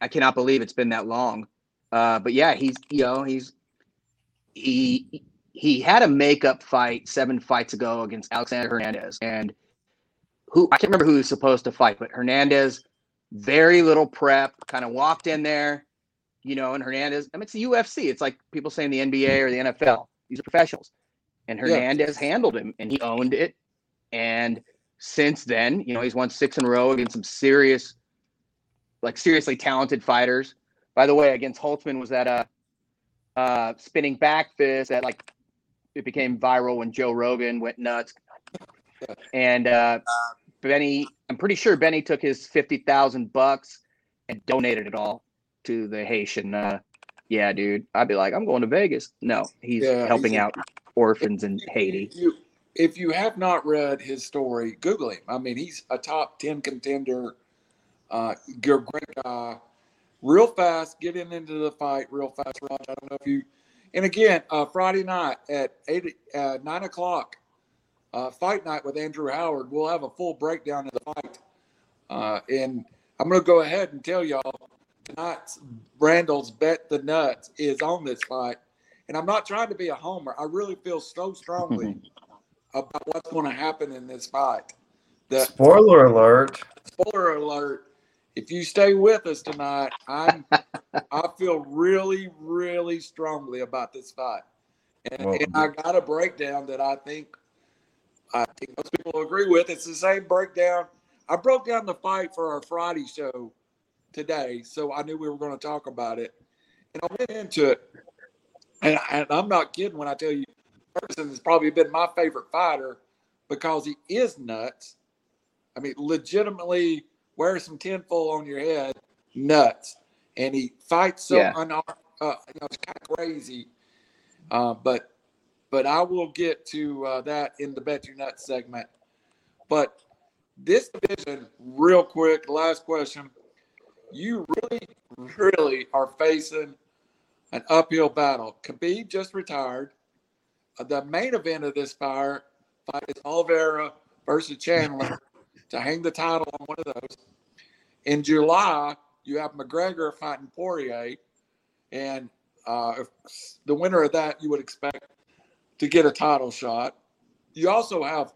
I 0.00 0.08
cannot 0.08 0.34
believe 0.34 0.62
it's 0.62 0.72
been 0.72 0.90
that 0.90 1.06
long. 1.06 1.46
Uh, 1.90 2.18
but 2.18 2.32
yeah, 2.32 2.54
he's 2.54 2.76
you 2.90 3.02
know 3.02 3.22
he's 3.22 3.52
he 4.54 5.22
he 5.52 5.80
had 5.80 6.02
a 6.02 6.08
makeup 6.08 6.62
fight 6.62 7.08
seven 7.08 7.40
fights 7.40 7.72
ago 7.72 8.02
against 8.02 8.32
Alexander 8.32 8.68
Hernandez, 8.68 9.18
and 9.22 9.52
who 10.48 10.68
I 10.70 10.78
can't 10.78 10.92
remember 10.92 11.04
who 11.04 11.12
he 11.12 11.18
was 11.18 11.28
supposed 11.28 11.64
to 11.64 11.72
fight, 11.72 11.98
but 11.98 12.10
Hernandez, 12.10 12.84
very 13.32 13.82
little 13.82 14.06
prep, 14.06 14.54
kind 14.66 14.84
of 14.84 14.90
walked 14.92 15.26
in 15.26 15.42
there, 15.42 15.86
you 16.42 16.54
know, 16.54 16.74
and 16.74 16.84
Hernandez. 16.84 17.28
I 17.32 17.38
mean, 17.38 17.42
it's 17.42 17.52
the 17.52 17.64
UFC. 17.64 18.10
It's 18.10 18.20
like 18.20 18.38
people 18.52 18.70
saying 18.70 18.90
the 18.90 19.00
NBA 19.00 19.40
or 19.40 19.50
the 19.50 19.72
NFL. 19.72 20.06
These 20.28 20.40
are 20.40 20.44
professionals, 20.44 20.90
and 21.48 21.58
Hernandez 21.58 22.18
yeah. 22.20 22.28
handled 22.28 22.56
him, 22.56 22.74
and 22.78 22.92
he 22.92 23.00
owned 23.00 23.34
it, 23.34 23.54
and 24.12 24.60
since 24.98 25.44
then. 25.44 25.80
You 25.80 25.94
know, 25.94 26.00
he's 26.00 26.14
won 26.14 26.30
six 26.30 26.58
in 26.58 26.64
a 26.64 26.68
row 26.68 26.92
against 26.92 27.12
some 27.12 27.24
serious, 27.24 27.94
like 29.02 29.16
seriously 29.16 29.56
talented 29.56 30.02
fighters. 30.02 30.54
By 30.94 31.06
the 31.06 31.14
way, 31.14 31.34
against 31.34 31.60
Holtzman 31.60 32.00
was 32.00 32.10
that 32.10 32.26
a 32.26 32.48
uh, 33.36 33.40
uh, 33.40 33.74
spinning 33.76 34.16
back 34.16 34.56
fist 34.56 34.90
that 34.90 35.04
like 35.04 35.32
it 35.94 36.04
became 36.04 36.38
viral 36.38 36.76
when 36.76 36.90
Joe 36.92 37.12
Rogan 37.12 37.60
went 37.60 37.78
nuts. 37.78 38.14
And 39.32 39.68
uh, 39.68 40.00
Benny, 40.60 41.06
I'm 41.30 41.36
pretty 41.36 41.54
sure 41.54 41.76
Benny 41.76 42.02
took 42.02 42.20
his 42.20 42.46
fifty 42.46 42.78
thousand 42.78 43.32
bucks 43.32 43.78
and 44.28 44.44
donated 44.46 44.86
it 44.88 44.94
all 44.94 45.22
to 45.64 45.86
the 45.86 46.04
Haitian. 46.04 46.54
Uh, 46.54 46.80
yeah, 47.28 47.52
dude, 47.52 47.86
I'd 47.94 48.08
be 48.08 48.14
like, 48.14 48.34
I'm 48.34 48.44
going 48.44 48.62
to 48.62 48.66
Vegas. 48.66 49.10
No, 49.20 49.44
he's 49.60 49.84
yeah, 49.84 50.06
helping 50.06 50.32
he's, 50.32 50.40
out 50.40 50.54
orphans 50.96 51.44
in 51.44 51.60
Haiti. 51.68 52.10
You, 52.12 52.34
if 52.78 52.96
you 52.96 53.10
have 53.10 53.36
not 53.36 53.66
read 53.66 54.00
his 54.00 54.24
story, 54.24 54.76
Google 54.80 55.10
him. 55.10 55.18
I 55.28 55.36
mean, 55.38 55.56
he's 55.56 55.82
a 55.90 55.98
top 55.98 56.38
10 56.38 56.62
contender. 56.62 57.34
Uh, 58.10 58.34
great 58.60 58.86
guy. 59.24 59.58
Real 60.22 60.46
fast, 60.46 61.00
getting 61.00 61.32
into 61.32 61.54
the 61.54 61.72
fight 61.72 62.06
real 62.10 62.30
fast, 62.30 62.60
Raj. 62.62 62.80
I 62.88 62.94
don't 62.94 63.10
know 63.10 63.18
if 63.20 63.26
you. 63.26 63.42
And 63.94 64.04
again, 64.04 64.42
uh, 64.50 64.64
Friday 64.66 65.02
night 65.02 65.36
at 65.48 65.74
eight, 65.88 66.16
uh, 66.34 66.58
nine 66.62 66.84
o'clock 66.84 67.36
uh, 68.14 68.30
fight 68.30 68.64
night 68.64 68.84
with 68.84 68.96
Andrew 68.96 69.30
Howard. 69.30 69.70
We'll 69.70 69.88
have 69.88 70.02
a 70.02 70.10
full 70.10 70.34
breakdown 70.34 70.86
of 70.86 70.92
the 70.92 71.12
fight. 71.12 71.38
Uh, 72.10 72.40
and 72.48 72.84
I'm 73.20 73.28
going 73.28 73.40
to 73.40 73.46
go 73.46 73.60
ahead 73.60 73.92
and 73.92 74.04
tell 74.04 74.24
y'all 74.24 74.70
tonight's 75.04 75.60
Randall's 75.98 76.50
Bet 76.50 76.88
the 76.88 77.02
Nuts 77.02 77.50
is 77.58 77.80
on 77.80 78.04
this 78.04 78.22
fight. 78.24 78.56
And 79.08 79.16
I'm 79.16 79.26
not 79.26 79.46
trying 79.46 79.68
to 79.68 79.74
be 79.74 79.88
a 79.88 79.94
homer. 79.94 80.34
I 80.38 80.44
really 80.44 80.76
feel 80.84 81.00
so 81.00 81.32
strongly 81.32 81.96
about 82.74 83.06
what's 83.06 83.30
going 83.30 83.44
to 83.44 83.56
happen 83.56 83.92
in 83.92 84.06
this 84.06 84.26
fight. 84.26 84.72
The 85.28 85.44
spoiler 85.44 86.06
alert. 86.06 86.62
Spoiler 86.84 87.36
alert. 87.36 87.84
If 88.36 88.50
you 88.50 88.62
stay 88.62 88.94
with 88.94 89.26
us 89.26 89.42
tonight, 89.42 89.92
I'm 90.06 90.44
I 91.10 91.28
feel 91.38 91.60
really, 91.60 92.28
really 92.38 93.00
strongly 93.00 93.60
about 93.60 93.92
this 93.92 94.12
fight. 94.12 94.42
And, 95.10 95.26
well, 95.26 95.38
and 95.40 95.56
I 95.56 95.68
got 95.68 95.96
a 95.96 96.00
breakdown 96.00 96.66
that 96.66 96.80
I 96.80 96.96
think 96.96 97.36
I 98.34 98.44
think 98.58 98.76
most 98.76 98.92
people 98.92 99.22
agree 99.22 99.48
with. 99.48 99.70
It's 99.70 99.84
the 99.84 99.94
same 99.94 100.24
breakdown. 100.24 100.86
I 101.28 101.36
broke 101.36 101.66
down 101.66 101.86
the 101.86 101.94
fight 101.94 102.34
for 102.34 102.52
our 102.52 102.62
Friday 102.62 103.06
show 103.06 103.52
today, 104.12 104.62
so 104.62 104.92
I 104.92 105.02
knew 105.02 105.16
we 105.18 105.28
were 105.28 105.36
going 105.36 105.58
to 105.58 105.66
talk 105.66 105.86
about 105.86 106.18
it. 106.18 106.34
And 106.94 107.02
I 107.02 107.06
went 107.18 107.30
into 107.30 107.70
it, 107.70 107.82
and, 108.82 108.98
and 109.10 109.26
I'm 109.30 109.48
not 109.48 109.72
kidding 109.72 109.98
when 109.98 110.08
I 110.08 110.14
tell 110.14 110.32
you, 110.32 110.44
Ferguson 110.94 111.28
has 111.28 111.40
probably 111.40 111.70
been 111.70 111.90
my 111.90 112.08
favorite 112.16 112.50
fighter 112.50 112.98
because 113.48 113.84
he 113.84 113.96
is 114.08 114.38
nuts. 114.38 114.96
I 115.76 115.80
mean, 115.80 115.94
legitimately 115.96 117.04
wear 117.36 117.58
some 117.58 117.78
tinfoil 117.78 118.30
on 118.32 118.46
your 118.46 118.60
head, 118.60 118.96
nuts. 119.34 119.96
And 120.36 120.54
he 120.54 120.72
fights 120.88 121.24
so 121.24 121.36
yeah. 121.36 121.52
unarmed, 121.56 121.84
uh, 122.20 122.34
you 122.46 122.60
know, 122.60 122.66
it's 122.66 122.76
kind 122.78 122.96
of 123.00 123.16
crazy. 123.16 123.68
Uh, 124.50 124.74
but 124.74 125.12
but 125.70 125.86
I 125.86 126.00
will 126.02 126.30
get 126.32 126.64
to 126.66 127.04
uh, 127.04 127.20
that 127.22 127.52
in 127.58 127.74
the 127.74 127.80
Bet 127.80 128.06
Your 128.06 128.16
Nuts 128.16 128.46
segment. 128.46 128.86
But 129.68 129.98
this 130.56 130.88
division, 130.88 131.46
real 131.58 132.02
quick, 132.02 132.48
last 132.48 132.84
question. 132.84 133.30
You 134.10 134.46
really, 134.48 134.88
really 135.36 135.86
are 135.92 136.14
facing 136.18 136.74
an 137.52 137.62
uphill 137.68 138.08
battle. 138.08 138.56
Khabib 138.62 139.08
just 139.08 139.34
retired. 139.34 139.92
The 140.86 141.04
main 141.04 141.34
event 141.34 141.64
of 141.64 141.74
this 141.74 141.92
fire 141.92 142.44
fight 142.90 143.04
is 143.08 143.20
Oliveira 143.24 143.92
versus 144.26 144.58
Chandler 144.58 145.18
to 145.70 145.80
hang 145.80 146.02
the 146.02 146.10
title 146.10 146.46
on 146.60 146.66
one 146.66 146.76
of 146.78 146.84
those. 146.84 147.16
In 148.04 148.22
July, 148.22 148.96
you 149.24 149.38
have 149.38 149.52
McGregor 149.52 150.14
fighting 150.14 150.48
Poirier, 150.54 151.16
and 151.92 152.30
uh, 152.66 152.94
the 153.66 153.74
winner 153.74 154.02
of 154.02 154.12
that 154.12 154.42
you 154.42 154.50
would 154.50 154.60
expect 154.60 155.04
to 155.78 155.88
get 155.88 156.06
a 156.06 156.12
title 156.12 156.50
shot. 156.50 156.96
You 157.54 157.70
also 157.70 158.02
have 158.02 158.32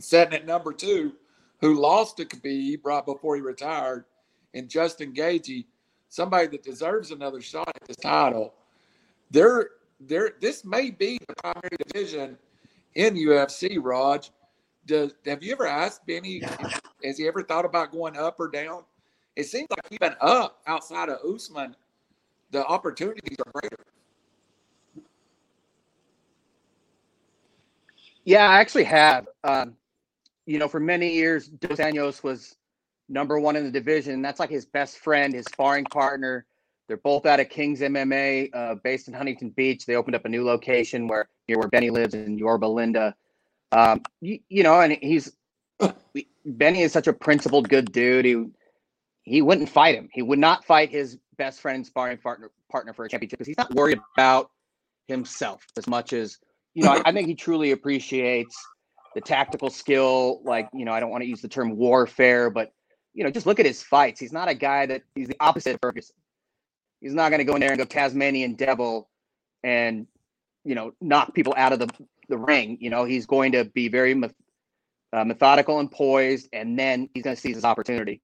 setting 0.00 0.34
at 0.34 0.46
number 0.46 0.72
two, 0.72 1.12
who 1.60 1.74
lost 1.74 2.16
to 2.16 2.24
Khabib 2.24 2.80
right 2.84 3.04
before 3.04 3.36
he 3.36 3.42
retired, 3.42 4.04
and 4.54 4.68
Justin 4.68 5.12
Gaethje, 5.12 5.66
somebody 6.08 6.48
that 6.48 6.62
deserves 6.62 7.10
another 7.10 7.40
shot 7.40 7.68
at 7.68 7.86
this 7.86 7.96
title. 7.96 8.54
There, 9.30 9.70
there. 10.06 10.32
This 10.40 10.64
may 10.64 10.90
be 10.90 11.18
the 11.26 11.34
primary 11.36 11.76
division 11.86 12.38
in 12.94 13.14
UFC, 13.14 13.78
Raj. 13.80 14.30
Does 14.86 15.14
have 15.26 15.42
you 15.42 15.52
ever 15.52 15.66
asked 15.66 16.06
Benny? 16.06 16.42
Has 17.04 17.18
he 17.18 17.26
ever 17.26 17.42
thought 17.42 17.64
about 17.64 17.92
going 17.92 18.16
up 18.16 18.38
or 18.38 18.48
down? 18.48 18.84
It 19.36 19.44
seems 19.44 19.68
like 19.70 19.86
even 19.90 20.14
up 20.20 20.60
outside 20.66 21.08
of 21.08 21.18
Usman, 21.24 21.74
the 22.50 22.66
opportunities 22.66 23.36
are 23.44 23.52
greater. 23.52 23.76
Yeah, 28.24 28.48
I 28.48 28.60
actually 28.60 28.84
have. 28.84 29.28
Um, 29.42 29.76
you 30.46 30.58
know, 30.58 30.68
for 30.68 30.80
many 30.80 31.14
years, 31.14 31.48
Dos 31.48 31.78
Anjos 31.78 32.22
was 32.22 32.56
number 33.08 33.38
one 33.38 33.56
in 33.56 33.64
the 33.64 33.70
division. 33.70 34.22
That's 34.22 34.40
like 34.40 34.50
his 34.50 34.66
best 34.66 34.98
friend, 34.98 35.32
his 35.34 35.46
sparring 35.46 35.84
partner. 35.86 36.46
They're 36.92 36.98
both 36.98 37.24
out 37.24 37.40
of 37.40 37.48
Kings 37.48 37.80
MMA, 37.80 38.50
uh, 38.52 38.74
based 38.74 39.08
in 39.08 39.14
Huntington 39.14 39.48
Beach. 39.48 39.86
They 39.86 39.96
opened 39.96 40.14
up 40.14 40.26
a 40.26 40.28
new 40.28 40.44
location 40.44 41.08
where 41.08 41.26
near 41.48 41.58
where 41.58 41.68
Benny 41.68 41.88
lives 41.88 42.12
in 42.12 42.36
Yorba 42.36 42.66
Linda. 42.66 43.14
Um, 43.72 44.02
you, 44.20 44.40
you 44.50 44.62
know, 44.62 44.78
and 44.78 44.98
he's 45.00 45.32
Benny 46.44 46.82
is 46.82 46.92
such 46.92 47.06
a 47.06 47.14
principled, 47.14 47.70
good 47.70 47.90
dude. 47.92 48.26
He 48.26 48.44
he 49.22 49.40
wouldn't 49.40 49.70
fight 49.70 49.94
him. 49.94 50.10
He 50.12 50.20
would 50.20 50.38
not 50.38 50.66
fight 50.66 50.90
his 50.90 51.16
best 51.38 51.62
friend 51.62 51.76
and 51.76 51.86
sparring 51.86 52.18
partner 52.18 52.50
partner 52.70 52.92
for 52.92 53.06
a 53.06 53.08
championship 53.08 53.38
because 53.38 53.46
he's 53.46 53.56
not 53.56 53.74
worried 53.74 53.98
about 54.14 54.50
himself 55.08 55.64
as 55.78 55.86
much 55.86 56.12
as 56.12 56.36
you 56.74 56.84
know, 56.84 56.90
I, 56.90 57.02
I 57.06 57.12
think 57.12 57.26
he 57.26 57.34
truly 57.34 57.70
appreciates 57.70 58.54
the 59.14 59.22
tactical 59.22 59.70
skill. 59.70 60.42
Like, 60.44 60.68
you 60.74 60.84
know, 60.84 60.92
I 60.92 61.00
don't 61.00 61.08
want 61.08 61.22
to 61.22 61.28
use 61.28 61.40
the 61.40 61.48
term 61.48 61.74
warfare, 61.74 62.50
but 62.50 62.74
you 63.14 63.24
know, 63.24 63.30
just 63.30 63.46
look 63.46 63.60
at 63.60 63.64
his 63.64 63.82
fights. 63.82 64.20
He's 64.20 64.32
not 64.34 64.50
a 64.50 64.54
guy 64.54 64.84
that 64.84 65.04
he's 65.14 65.28
the 65.28 65.36
opposite 65.40 65.76
of 65.76 65.80
Ferguson. 65.80 66.16
He's 67.02 67.14
not 67.14 67.30
going 67.30 67.40
to 67.40 67.44
go 67.44 67.54
in 67.54 67.60
there 67.60 67.70
and 67.70 67.78
go 67.78 67.84
Tasmanian 67.84 68.54
devil 68.54 69.10
and 69.62 70.06
you 70.64 70.74
know 70.74 70.94
knock 71.00 71.34
people 71.34 71.54
out 71.56 71.74
of 71.74 71.80
the 71.80 71.90
the 72.28 72.38
ring. 72.38 72.78
You 72.80 72.90
know, 72.90 73.04
he's 73.04 73.26
going 73.26 73.52
to 73.52 73.64
be 73.64 73.88
very 73.88 74.14
uh, 75.12 75.24
methodical 75.24 75.80
and 75.80 75.90
poised, 75.90 76.48
and 76.52 76.78
then 76.78 77.10
he's 77.12 77.24
going 77.24 77.36
to 77.36 77.42
seize 77.42 77.56
his 77.56 77.64
opportunity. 77.64 78.22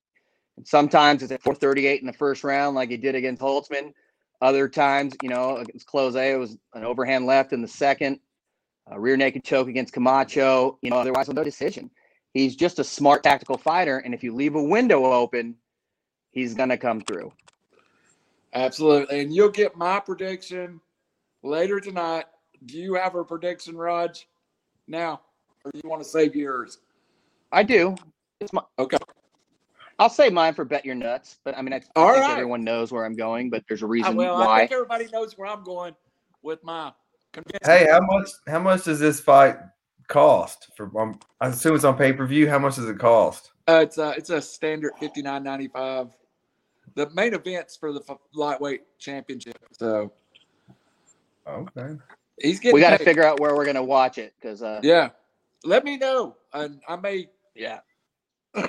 And 0.56 0.66
sometimes 0.66 1.23
it's 1.23 1.32
at 1.32 1.42
438 1.42 2.00
in 2.00 2.06
the 2.06 2.12
first 2.14 2.44
round, 2.44 2.76
like 2.76 2.90
he 2.90 2.97
did 2.97 3.14
against 3.14 3.42
Holtzman. 3.42 3.92
Other 4.40 4.68
times, 4.68 5.14
you 5.23 5.28
know, 5.28 5.56
against 5.58 5.87
Klose, 5.87 6.32
it 6.32 6.38
was 6.38 6.56
an 6.75 6.85
overhand 6.85 7.26
left 7.26 7.52
in 7.52 7.61
the 7.61 7.68
second 7.68 8.20
a 8.90 9.00
rear 9.00 9.16
naked 9.16 9.44
choke 9.44 9.68
against 9.68 9.92
Camacho, 9.92 10.78
you 10.82 10.90
know, 10.90 10.97
otherwise 10.97 11.28
no 11.28 11.44
decision. 11.44 11.90
He's 12.32 12.56
just 12.56 12.78
a 12.78 12.85
smart 12.85 13.23
tactical 13.23 13.58
fighter, 13.58 13.99
and 13.99 14.14
if 14.14 14.23
you 14.23 14.35
leave 14.35 14.54
a 14.54 14.62
window 14.62 15.04
open, 15.12 15.56
he's 16.30 16.54
gonna 16.54 16.78
come 16.78 17.00
through. 17.00 17.32
Absolutely, 18.54 19.20
and 19.20 19.34
you'll 19.34 19.50
get 19.50 19.76
my 19.76 20.00
prediction 20.00 20.80
later 21.42 21.80
tonight. 21.80 22.24
Do 22.66 22.78
you 22.78 22.94
have 22.94 23.14
a 23.14 23.24
prediction, 23.24 23.76
Raj? 23.76 24.28
Now, 24.86 25.20
or 25.64 25.70
do 25.72 25.80
you 25.82 25.88
want 25.88 26.02
to 26.02 26.08
save 26.08 26.34
yours? 26.34 26.78
I 27.52 27.62
do. 27.62 27.94
It's 28.40 28.52
my 28.52 28.62
okay. 28.78 28.98
I'll 29.98 30.08
say 30.08 30.30
mine 30.30 30.54
for 30.54 30.64
bet 30.64 30.84
your 30.84 30.94
nuts, 30.94 31.38
but 31.44 31.58
I 31.58 31.62
mean, 31.62 31.72
I, 31.72 31.76
I 31.76 31.80
think 31.80 31.94
right. 31.96 32.30
everyone 32.30 32.62
knows 32.62 32.92
where 32.92 33.04
I'm 33.04 33.16
going, 33.16 33.50
but 33.50 33.64
there's 33.68 33.82
a 33.82 33.86
reason 33.86 34.16
well, 34.16 34.38
why. 34.38 34.56
I 34.56 34.58
think 34.60 34.72
everybody 34.72 35.08
knows 35.12 35.36
where 35.36 35.48
I'm 35.48 35.64
going 35.64 35.94
with 36.42 36.62
my 36.62 36.92
Hey, 37.64 37.86
how 37.90 38.00
much? 38.00 38.28
How 38.46 38.58
much 38.58 38.84
does 38.84 39.00
this 39.00 39.20
fight 39.20 39.56
cost? 40.08 40.70
For 40.76 40.90
um, 41.00 41.18
I 41.40 41.48
assume 41.48 41.74
it's 41.74 41.84
on 41.84 41.96
pay 41.96 42.12
per 42.12 42.26
view. 42.26 42.48
How 42.48 42.58
much 42.58 42.76
does 42.76 42.88
it 42.88 42.98
cost? 42.98 43.52
Uh, 43.68 43.80
it's 43.82 43.98
a 43.98 44.10
it's 44.10 44.30
a 44.30 44.40
standard 44.40 44.92
fifty 44.98 45.22
nine 45.22 45.42
ninety 45.42 45.68
five. 45.68 46.16
The 46.98 47.08
main 47.10 47.32
events 47.32 47.76
for 47.76 47.92
the 47.92 48.02
lightweight 48.34 48.80
championship. 48.98 49.56
So, 49.70 50.10
okay, 51.46 51.94
he's 52.40 52.58
getting. 52.58 52.74
We 52.74 52.80
got 52.80 52.98
to 52.98 53.04
figure 53.04 53.22
out 53.22 53.38
where 53.38 53.54
we're 53.54 53.66
gonna 53.66 53.84
watch 53.84 54.18
it 54.18 54.34
because. 54.40 54.64
Uh, 54.64 54.80
yeah, 54.82 55.10
let 55.62 55.84
me 55.84 55.96
know, 55.96 56.34
and 56.52 56.80
I 56.88 56.96
may. 56.96 57.28
Yeah. 57.54 57.78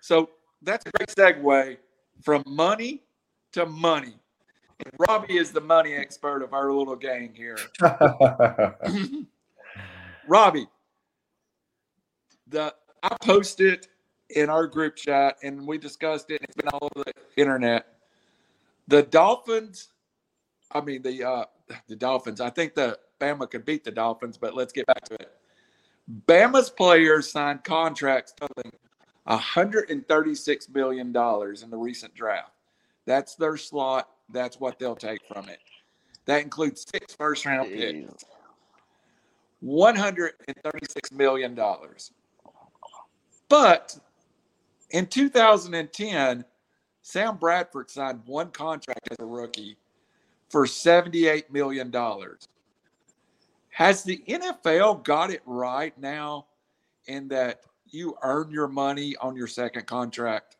so 0.00 0.30
that's 0.62 0.86
a 0.86 0.90
great 0.92 1.08
segue 1.08 1.76
from 2.22 2.44
money 2.46 3.02
to 3.50 3.66
money. 3.66 4.14
Robbie 5.08 5.38
is 5.38 5.50
the 5.50 5.60
money 5.60 5.94
expert 5.94 6.44
of 6.44 6.52
our 6.52 6.72
little 6.72 6.94
gang 6.94 7.34
here. 7.34 7.58
Robbie, 10.28 10.68
the 12.46 12.72
I 13.02 13.16
posted 13.22 13.88
in 14.30 14.50
our 14.50 14.66
group 14.66 14.96
chat 14.96 15.36
and 15.42 15.66
we 15.66 15.78
discussed 15.78 16.30
it. 16.30 16.42
It's 16.42 16.56
been 16.56 16.68
all 16.68 16.90
over 16.94 17.04
the 17.04 17.40
internet. 17.40 17.86
The 18.88 19.02
Dolphins, 19.02 19.88
I 20.72 20.80
mean 20.80 21.02
the 21.02 21.24
uh, 21.24 21.44
the 21.88 21.96
Dolphins. 21.96 22.40
I 22.40 22.50
think 22.50 22.74
the 22.74 22.98
Bama 23.20 23.50
could 23.50 23.64
beat 23.64 23.84
the 23.84 23.90
Dolphins, 23.90 24.38
but 24.38 24.54
let's 24.54 24.72
get 24.72 24.86
back 24.86 25.04
to 25.04 25.14
it. 25.14 25.32
Bama's 26.26 26.70
players 26.70 27.30
signed 27.30 27.64
contracts 27.64 28.32
totaling 28.32 28.72
136 29.24 30.68
million 30.70 31.12
dollars 31.12 31.62
in 31.62 31.70
the 31.70 31.76
recent 31.76 32.14
draft. 32.14 32.52
That's 33.04 33.34
their 33.34 33.56
slot 33.56 34.08
that's 34.30 34.60
what 34.60 34.78
they'll 34.78 34.96
take 34.96 35.20
from 35.26 35.48
it. 35.48 35.60
That 36.26 36.42
includes 36.42 36.86
six 36.90 37.14
first 37.14 37.46
round 37.46 37.70
picks, 37.70 38.24
$136 39.64 41.12
million. 41.12 41.58
But 43.48 43.98
in 44.90 45.06
2010, 45.06 46.44
Sam 47.02 47.36
Bradford 47.36 47.90
signed 47.90 48.22
one 48.26 48.50
contract 48.50 49.08
as 49.10 49.18
a 49.20 49.24
rookie 49.24 49.76
for 50.48 50.66
$78 50.66 51.50
million. 51.50 51.92
Has 53.70 54.02
the 54.02 54.22
NFL 54.28 55.04
got 55.04 55.30
it 55.30 55.42
right 55.46 55.96
now 55.98 56.46
in 57.06 57.28
that 57.28 57.60
you 57.86 58.16
earn 58.22 58.50
your 58.50 58.68
money 58.68 59.14
on 59.20 59.36
your 59.36 59.46
second 59.46 59.86
contract? 59.86 60.56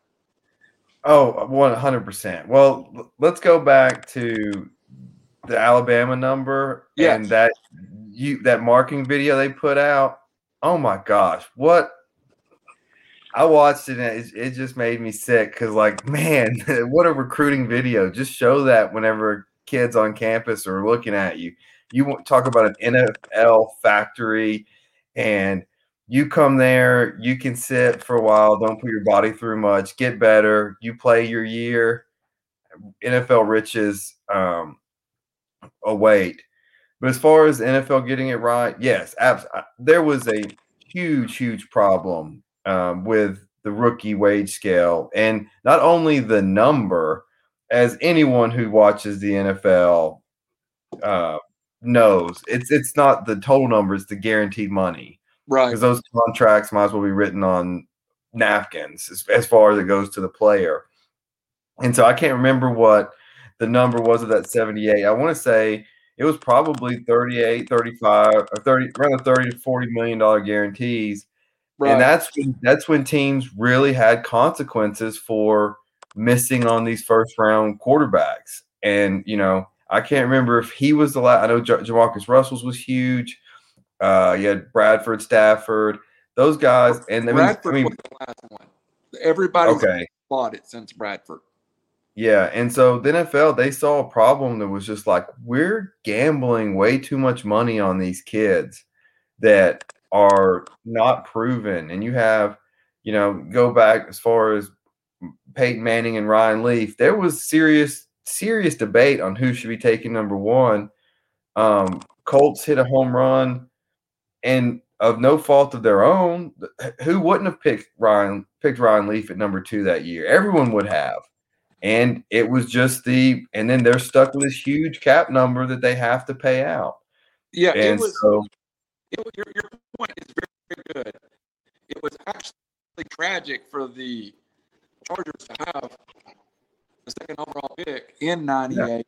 Oh, 1.05 1.49
100%. 1.51 2.47
Well, 2.47 3.13
let's 3.19 3.41
go 3.41 3.61
back 3.61 4.07
to 4.11 4.69
the 5.47 5.59
Alabama 5.59 6.15
number 6.15 6.89
yes. 6.97 7.17
and 7.17 7.27
that 7.27 7.53
you 8.11 8.43
that 8.43 8.63
marking 8.63 9.05
video 9.05 9.37
they 9.37 9.49
put 9.49 9.79
out. 9.79 10.21
Oh 10.63 10.77
my 10.77 11.01
gosh, 11.05 11.45
what 11.55 11.93
I 13.35 13.45
watched 13.45 13.89
it 13.89 13.99
and 13.99 14.21
it, 14.21 14.35
it 14.35 14.51
just 14.53 14.77
made 14.77 15.01
me 15.01 15.13
sick 15.13 15.53
because, 15.53 15.73
like, 15.73 16.07
man, 16.09 16.61
what 16.91 17.07
a 17.07 17.13
recruiting 17.13 17.69
video. 17.69 18.11
Just 18.11 18.33
show 18.33 18.65
that 18.65 18.93
whenever 18.93 19.49
kids 19.67 19.97
on 19.97 20.15
campus 20.15 20.67
are 20.67 20.87
looking 20.87 21.15
at 21.15 21.39
you. 21.39 21.53
You 21.93 22.19
talk 22.27 22.47
about 22.47 22.67
an 22.67 22.95
NFL 22.95 23.69
factory, 23.83 24.67
and 25.17 25.65
you 26.07 26.29
come 26.29 26.57
there, 26.57 27.19
you 27.21 27.37
can 27.37 27.55
sit 27.55 28.03
for 28.03 28.17
a 28.17 28.23
while, 28.23 28.59
don't 28.59 28.81
put 28.81 28.91
your 28.91 29.05
body 29.05 29.33
through 29.33 29.59
much, 29.61 29.97
get 29.97 30.19
better, 30.19 30.77
you 30.81 30.95
play 30.95 31.27
your 31.27 31.45
year. 31.45 32.07
NFL 33.05 33.49
riches 33.49 34.15
um, 34.33 34.77
await. 35.85 36.41
But 37.01 37.11
as 37.11 37.19
far 37.19 37.47
as 37.47 37.61
NFL 37.61 38.07
getting 38.07 38.29
it 38.29 38.37
right, 38.37 38.75
yes, 38.81 39.15
abs- 39.19 39.47
there 39.79 40.03
was 40.03 40.29
a 40.29 40.45
huge, 40.87 41.37
huge 41.37 41.69
problem 41.71 42.43
um, 42.67 43.05
with 43.05 43.47
the 43.63 43.73
rookie 43.73 44.15
wage 44.15 44.53
scale, 44.55 45.11
and 45.15 45.47
not 45.65 45.81
only 45.81 46.21
the 46.21 46.43
number, 46.43 47.25
as 47.71 47.99
anyone 48.01 48.51
who 48.51 48.71
watches 48.71 49.21
the 49.21 49.33
NFL 49.33 50.21
uh, 51.03 51.39
knows, 51.83 52.43
it's 52.49 52.71
it's 52.71 52.97
not 52.97 53.27
the 53.27 53.37
total 53.37 53.69
number; 53.69 53.95
it's 53.95 54.07
the 54.07 54.17
guaranteed 54.17 54.71
money, 54.71 55.21
right? 55.49 55.67
Because 55.67 55.81
those 55.81 56.03
contracts 56.27 56.73
might 56.73 56.85
as 56.85 56.93
well 56.93 57.03
be 57.03 57.11
written 57.11 57.43
on 57.45 57.87
napkins 58.33 59.09
as, 59.11 59.25
as 59.29 59.47
far 59.47 59.73
as 59.73 59.79
it 59.79 59.85
goes 59.85 60.11
to 60.11 60.21
the 60.21 60.29
player. 60.29 60.85
And 61.83 61.95
so 61.95 62.05
I 62.05 62.13
can't 62.13 62.35
remember 62.35 62.71
what 62.71 63.13
the 63.59 63.67
number 63.67 64.01
was 64.01 64.23
of 64.23 64.29
that 64.29 64.51
78. 64.51 65.05
I 65.05 65.11
want 65.11 65.35
to 65.35 65.41
say 65.41 65.87
it 66.17 66.25
was 66.25 66.37
probably 66.37 66.99
38, 67.05 67.69
35, 67.69 68.35
or 68.35 68.63
30, 68.63 68.91
around 68.99 69.19
the 69.19 69.25
30 69.25 69.51
to 69.51 69.59
40 69.59 69.91
million 69.91 70.19
dollar 70.19 70.41
guarantees 70.41 71.27
Right. 71.79 71.93
And 71.93 72.01
that's 72.01 72.29
when, 72.37 72.59
that's 72.63 72.89
when 72.89 73.05
teams 73.05 73.57
really 73.57 73.93
had 73.93 74.25
consequences 74.25 75.17
for 75.17 75.77
missing 76.17 76.67
on 76.67 76.85
these 76.85 77.05
first 77.05 77.39
round 77.39 77.81
quarterbacks. 77.81 78.63
And 78.83 79.23
you 79.27 79.37
know, 79.37 79.69
I 79.89 80.01
can't 80.01 80.29
remember 80.29 80.59
if 80.59 80.73
he 80.73 80.93
was 80.93 81.15
the 81.15 81.21
last. 81.21 81.45
I 81.45 81.47
know 81.47 81.61
J- 81.61 81.75
Jamarcus 81.75 82.29
Russell's 82.29 82.65
was 82.65 82.79
huge. 82.79 83.39
Uh, 84.01 84.37
you 84.39 84.49
had 84.49 84.73
Bradford, 84.73 85.23
Stafford, 85.23 85.99
those 86.35 86.57
guys, 86.57 87.01
and 87.09 87.25
Bradford 87.27 87.75
I 87.75 87.77
mean, 87.77 87.85
was 87.85 87.97
the 87.97 88.17
last 88.21 88.41
one. 88.49 88.67
Everybody's 89.23 89.77
okay. 89.77 90.07
bought 90.29 90.55
it 90.55 90.67
since 90.67 90.93
Bradford. 90.93 91.41
Yeah, 92.15 92.51
and 92.53 92.73
so 92.73 92.99
the 92.99 93.13
NFL 93.13 93.57
they 93.57 93.71
saw 93.71 94.01
a 94.01 94.11
problem 94.11 94.59
that 94.59 94.69
was 94.69 94.85
just 94.85 95.07
like 95.07 95.27
we're 95.45 95.95
gambling 96.03 96.75
way 96.75 96.99
too 96.99 97.17
much 97.17 97.45
money 97.45 97.79
on 97.79 97.99
these 97.99 98.23
kids 98.23 98.85
that 99.39 99.85
are 100.13 100.65
not 100.85 101.25
proven. 101.27 101.91
And 101.91 102.03
you 102.03 102.13
have, 102.13 102.59
you 103.03 103.13
know, 103.13 103.45
go 103.51 103.73
back 103.73 104.07
as 104.09 104.19
far 104.19 104.55
as 104.55 104.71
Peyton 105.55 105.83
Manning 105.83 106.17
and 106.17 106.29
Ryan 106.29 106.63
Leaf, 106.63 106.97
there 106.97 107.17
was 107.17 107.45
serious, 107.45 108.07
serious 108.25 108.75
debate 108.75 109.21
on 109.21 109.35
who 109.35 109.53
should 109.53 109.69
be 109.69 109.79
taking 109.79 110.13
number 110.13 110.37
one. 110.37 110.91
Um, 111.57 112.01
Colts 112.25 112.65
hit 112.65 112.79
a 112.79 112.85
home 112.85 113.15
run, 113.15 113.69
and 114.43 114.81
of 115.01 115.21
no 115.21 115.39
fault 115.39 115.75
of 115.75 115.83
their 115.83 116.05
own, 116.05 116.53
who 117.03 117.21
wouldn't 117.21 117.47
have 117.47 117.61
picked 117.61 117.89
Ryan 117.99 118.45
picked 118.61 118.79
Ryan 118.79 119.07
Leaf 119.07 119.31
at 119.31 119.39
number 119.39 119.61
two 119.61 119.85
that 119.85 120.05
year? 120.05 120.27
Everyone 120.27 120.73
would 120.73 120.87
have. 120.87 121.19
And 121.83 122.25
it 122.31 122.49
was 122.49 122.67
just 122.67 123.05
the 123.05 123.45
and 123.53 123.71
then 123.71 123.85
they're 123.85 124.01
stuck 124.01 124.35
with 124.35 124.45
this 124.45 124.61
huge 124.61 125.01
cap 125.01 125.31
number 125.31 125.67
that 125.67 125.81
they 125.81 125.95
have 125.95 126.27
to 126.27 126.35
pay 126.35 126.65
out. 126.65 126.97
Yeah, 127.53 127.71
and 127.71 127.99
it 127.99 128.01
was 128.01 128.21
so 128.21 128.45
it, 129.13 129.21
your, 129.37 129.47
your 129.55 129.71
point 129.99 130.13
is 130.17 130.33
very, 130.35 130.83
very 130.95 131.05
good. 131.05 131.15
It 131.89 132.03
was 132.03 132.17
actually 132.27 132.55
tragic 133.11 133.63
for 133.71 133.89
the 133.89 134.33
Chargers 135.07 135.49
to 135.49 135.55
have 135.59 135.97
the 137.05 137.15
second 137.21 137.37
overall 137.39 137.75
pick 137.77 138.17
in 138.21 138.45
'98. 138.45 139.07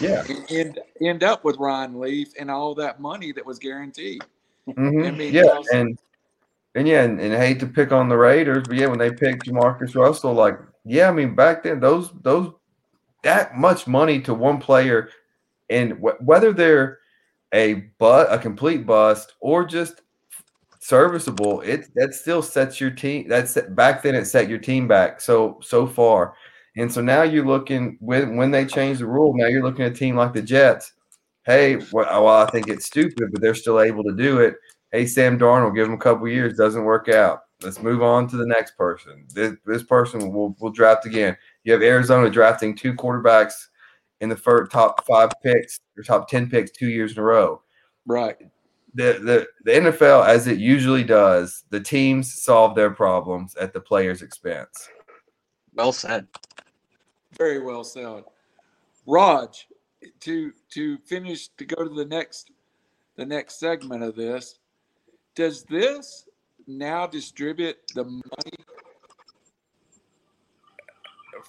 Yeah, 0.00 0.24
and 0.50 0.78
end, 1.00 1.22
up 1.22 1.44
with 1.44 1.56
Ryan 1.58 2.00
Leaf 2.00 2.28
and 2.38 2.50
all 2.50 2.74
that 2.76 3.00
money 3.00 3.32
that 3.32 3.44
was 3.44 3.58
guaranteed. 3.58 4.22
Mm-hmm. 4.68 5.02
I 5.04 5.10
mean, 5.12 5.32
yeah, 5.32 5.60
and 5.72 5.98
and 6.74 6.88
yeah, 6.88 7.02
and, 7.02 7.20
and 7.20 7.34
I 7.34 7.38
hate 7.38 7.60
to 7.60 7.66
pick 7.66 7.92
on 7.92 8.08
the 8.08 8.16
Raiders, 8.16 8.64
but 8.66 8.76
yeah, 8.76 8.86
when 8.86 8.98
they 8.98 9.12
picked 9.12 9.46
Jamarcus 9.46 9.94
Russell, 9.94 10.32
like 10.32 10.58
yeah, 10.84 11.08
I 11.08 11.12
mean 11.12 11.34
back 11.34 11.62
then 11.62 11.78
those 11.80 12.10
those 12.22 12.52
that 13.22 13.56
much 13.56 13.86
money 13.86 14.20
to 14.22 14.34
one 14.34 14.58
player, 14.58 15.10
and 15.70 15.92
wh- 15.92 16.20
whether 16.20 16.52
they're 16.52 16.98
a 17.52 17.74
but 17.98 18.32
a 18.32 18.38
complete 18.38 18.86
bust 18.86 19.34
or 19.40 19.64
just 19.64 20.02
serviceable, 20.80 21.60
it 21.60 21.88
that 21.94 22.14
still 22.14 22.42
sets 22.42 22.80
your 22.80 22.90
team. 22.90 23.28
That's 23.28 23.58
back 23.70 24.02
then 24.02 24.14
it 24.14 24.26
set 24.26 24.48
your 24.48 24.58
team 24.58 24.88
back 24.88 25.20
so 25.20 25.58
so 25.62 25.86
far, 25.86 26.34
and 26.76 26.92
so 26.92 27.00
now 27.00 27.22
you're 27.22 27.46
looking 27.46 27.96
when 28.00 28.36
when 28.36 28.50
they 28.50 28.64
change 28.64 28.98
the 28.98 29.06
rule. 29.06 29.36
Now 29.36 29.46
you're 29.46 29.62
looking 29.62 29.84
at 29.84 29.92
a 29.92 29.94
team 29.94 30.16
like 30.16 30.32
the 30.32 30.42
Jets. 30.42 30.92
Hey, 31.44 31.78
well, 31.92 32.28
I 32.28 32.46
think 32.50 32.68
it's 32.68 32.86
stupid, 32.86 33.30
but 33.32 33.40
they're 33.40 33.54
still 33.54 33.80
able 33.80 34.04
to 34.04 34.14
do 34.14 34.38
it. 34.38 34.54
Hey, 34.92 35.06
Sam 35.06 35.38
Darnold, 35.38 35.74
give 35.74 35.88
him 35.88 35.94
a 35.94 35.98
couple 35.98 36.28
years, 36.28 36.56
doesn't 36.56 36.84
work 36.84 37.08
out. 37.08 37.40
Let's 37.62 37.82
move 37.82 38.02
on 38.02 38.28
to 38.28 38.36
the 38.36 38.46
next 38.46 38.76
person. 38.76 39.26
This, 39.34 39.54
this 39.66 39.82
person 39.82 40.32
will 40.32 40.56
will 40.60 40.70
draft 40.70 41.06
again. 41.06 41.36
You 41.64 41.72
have 41.72 41.82
Arizona 41.82 42.30
drafting 42.30 42.76
two 42.76 42.94
quarterbacks 42.94 43.68
in 44.22 44.28
the 44.28 44.36
first 44.36 44.70
top 44.70 45.04
five 45.04 45.30
picks 45.42 45.80
or 45.96 46.04
top 46.04 46.28
10 46.28 46.48
picks 46.48 46.70
two 46.70 46.88
years 46.88 47.12
in 47.12 47.18
a 47.18 47.22
row. 47.22 47.60
Right. 48.06 48.38
The, 48.94 49.18
the, 49.20 49.46
the 49.64 49.90
NFL, 49.90 50.26
as 50.26 50.46
it 50.46 50.58
usually 50.58 51.02
does, 51.02 51.64
the 51.70 51.80
teams 51.80 52.32
solve 52.42 52.76
their 52.76 52.90
problems 52.90 53.56
at 53.56 53.72
the 53.72 53.80
player's 53.80 54.22
expense. 54.22 54.88
Well 55.74 55.92
said. 55.92 56.28
Very 57.36 57.60
well 57.60 57.82
said. 57.82 58.24
Raj, 59.06 59.66
to 60.20 60.52
to 60.70 60.98
finish 60.98 61.48
to 61.56 61.64
go 61.64 61.82
to 61.82 61.92
the 61.92 62.04
next 62.04 62.50
the 63.16 63.24
next 63.24 63.58
segment 63.58 64.02
of 64.02 64.14
this, 64.14 64.58
does 65.34 65.64
this 65.64 66.26
now 66.66 67.06
distribute 67.06 67.78
the 67.94 68.04
money 68.04 68.58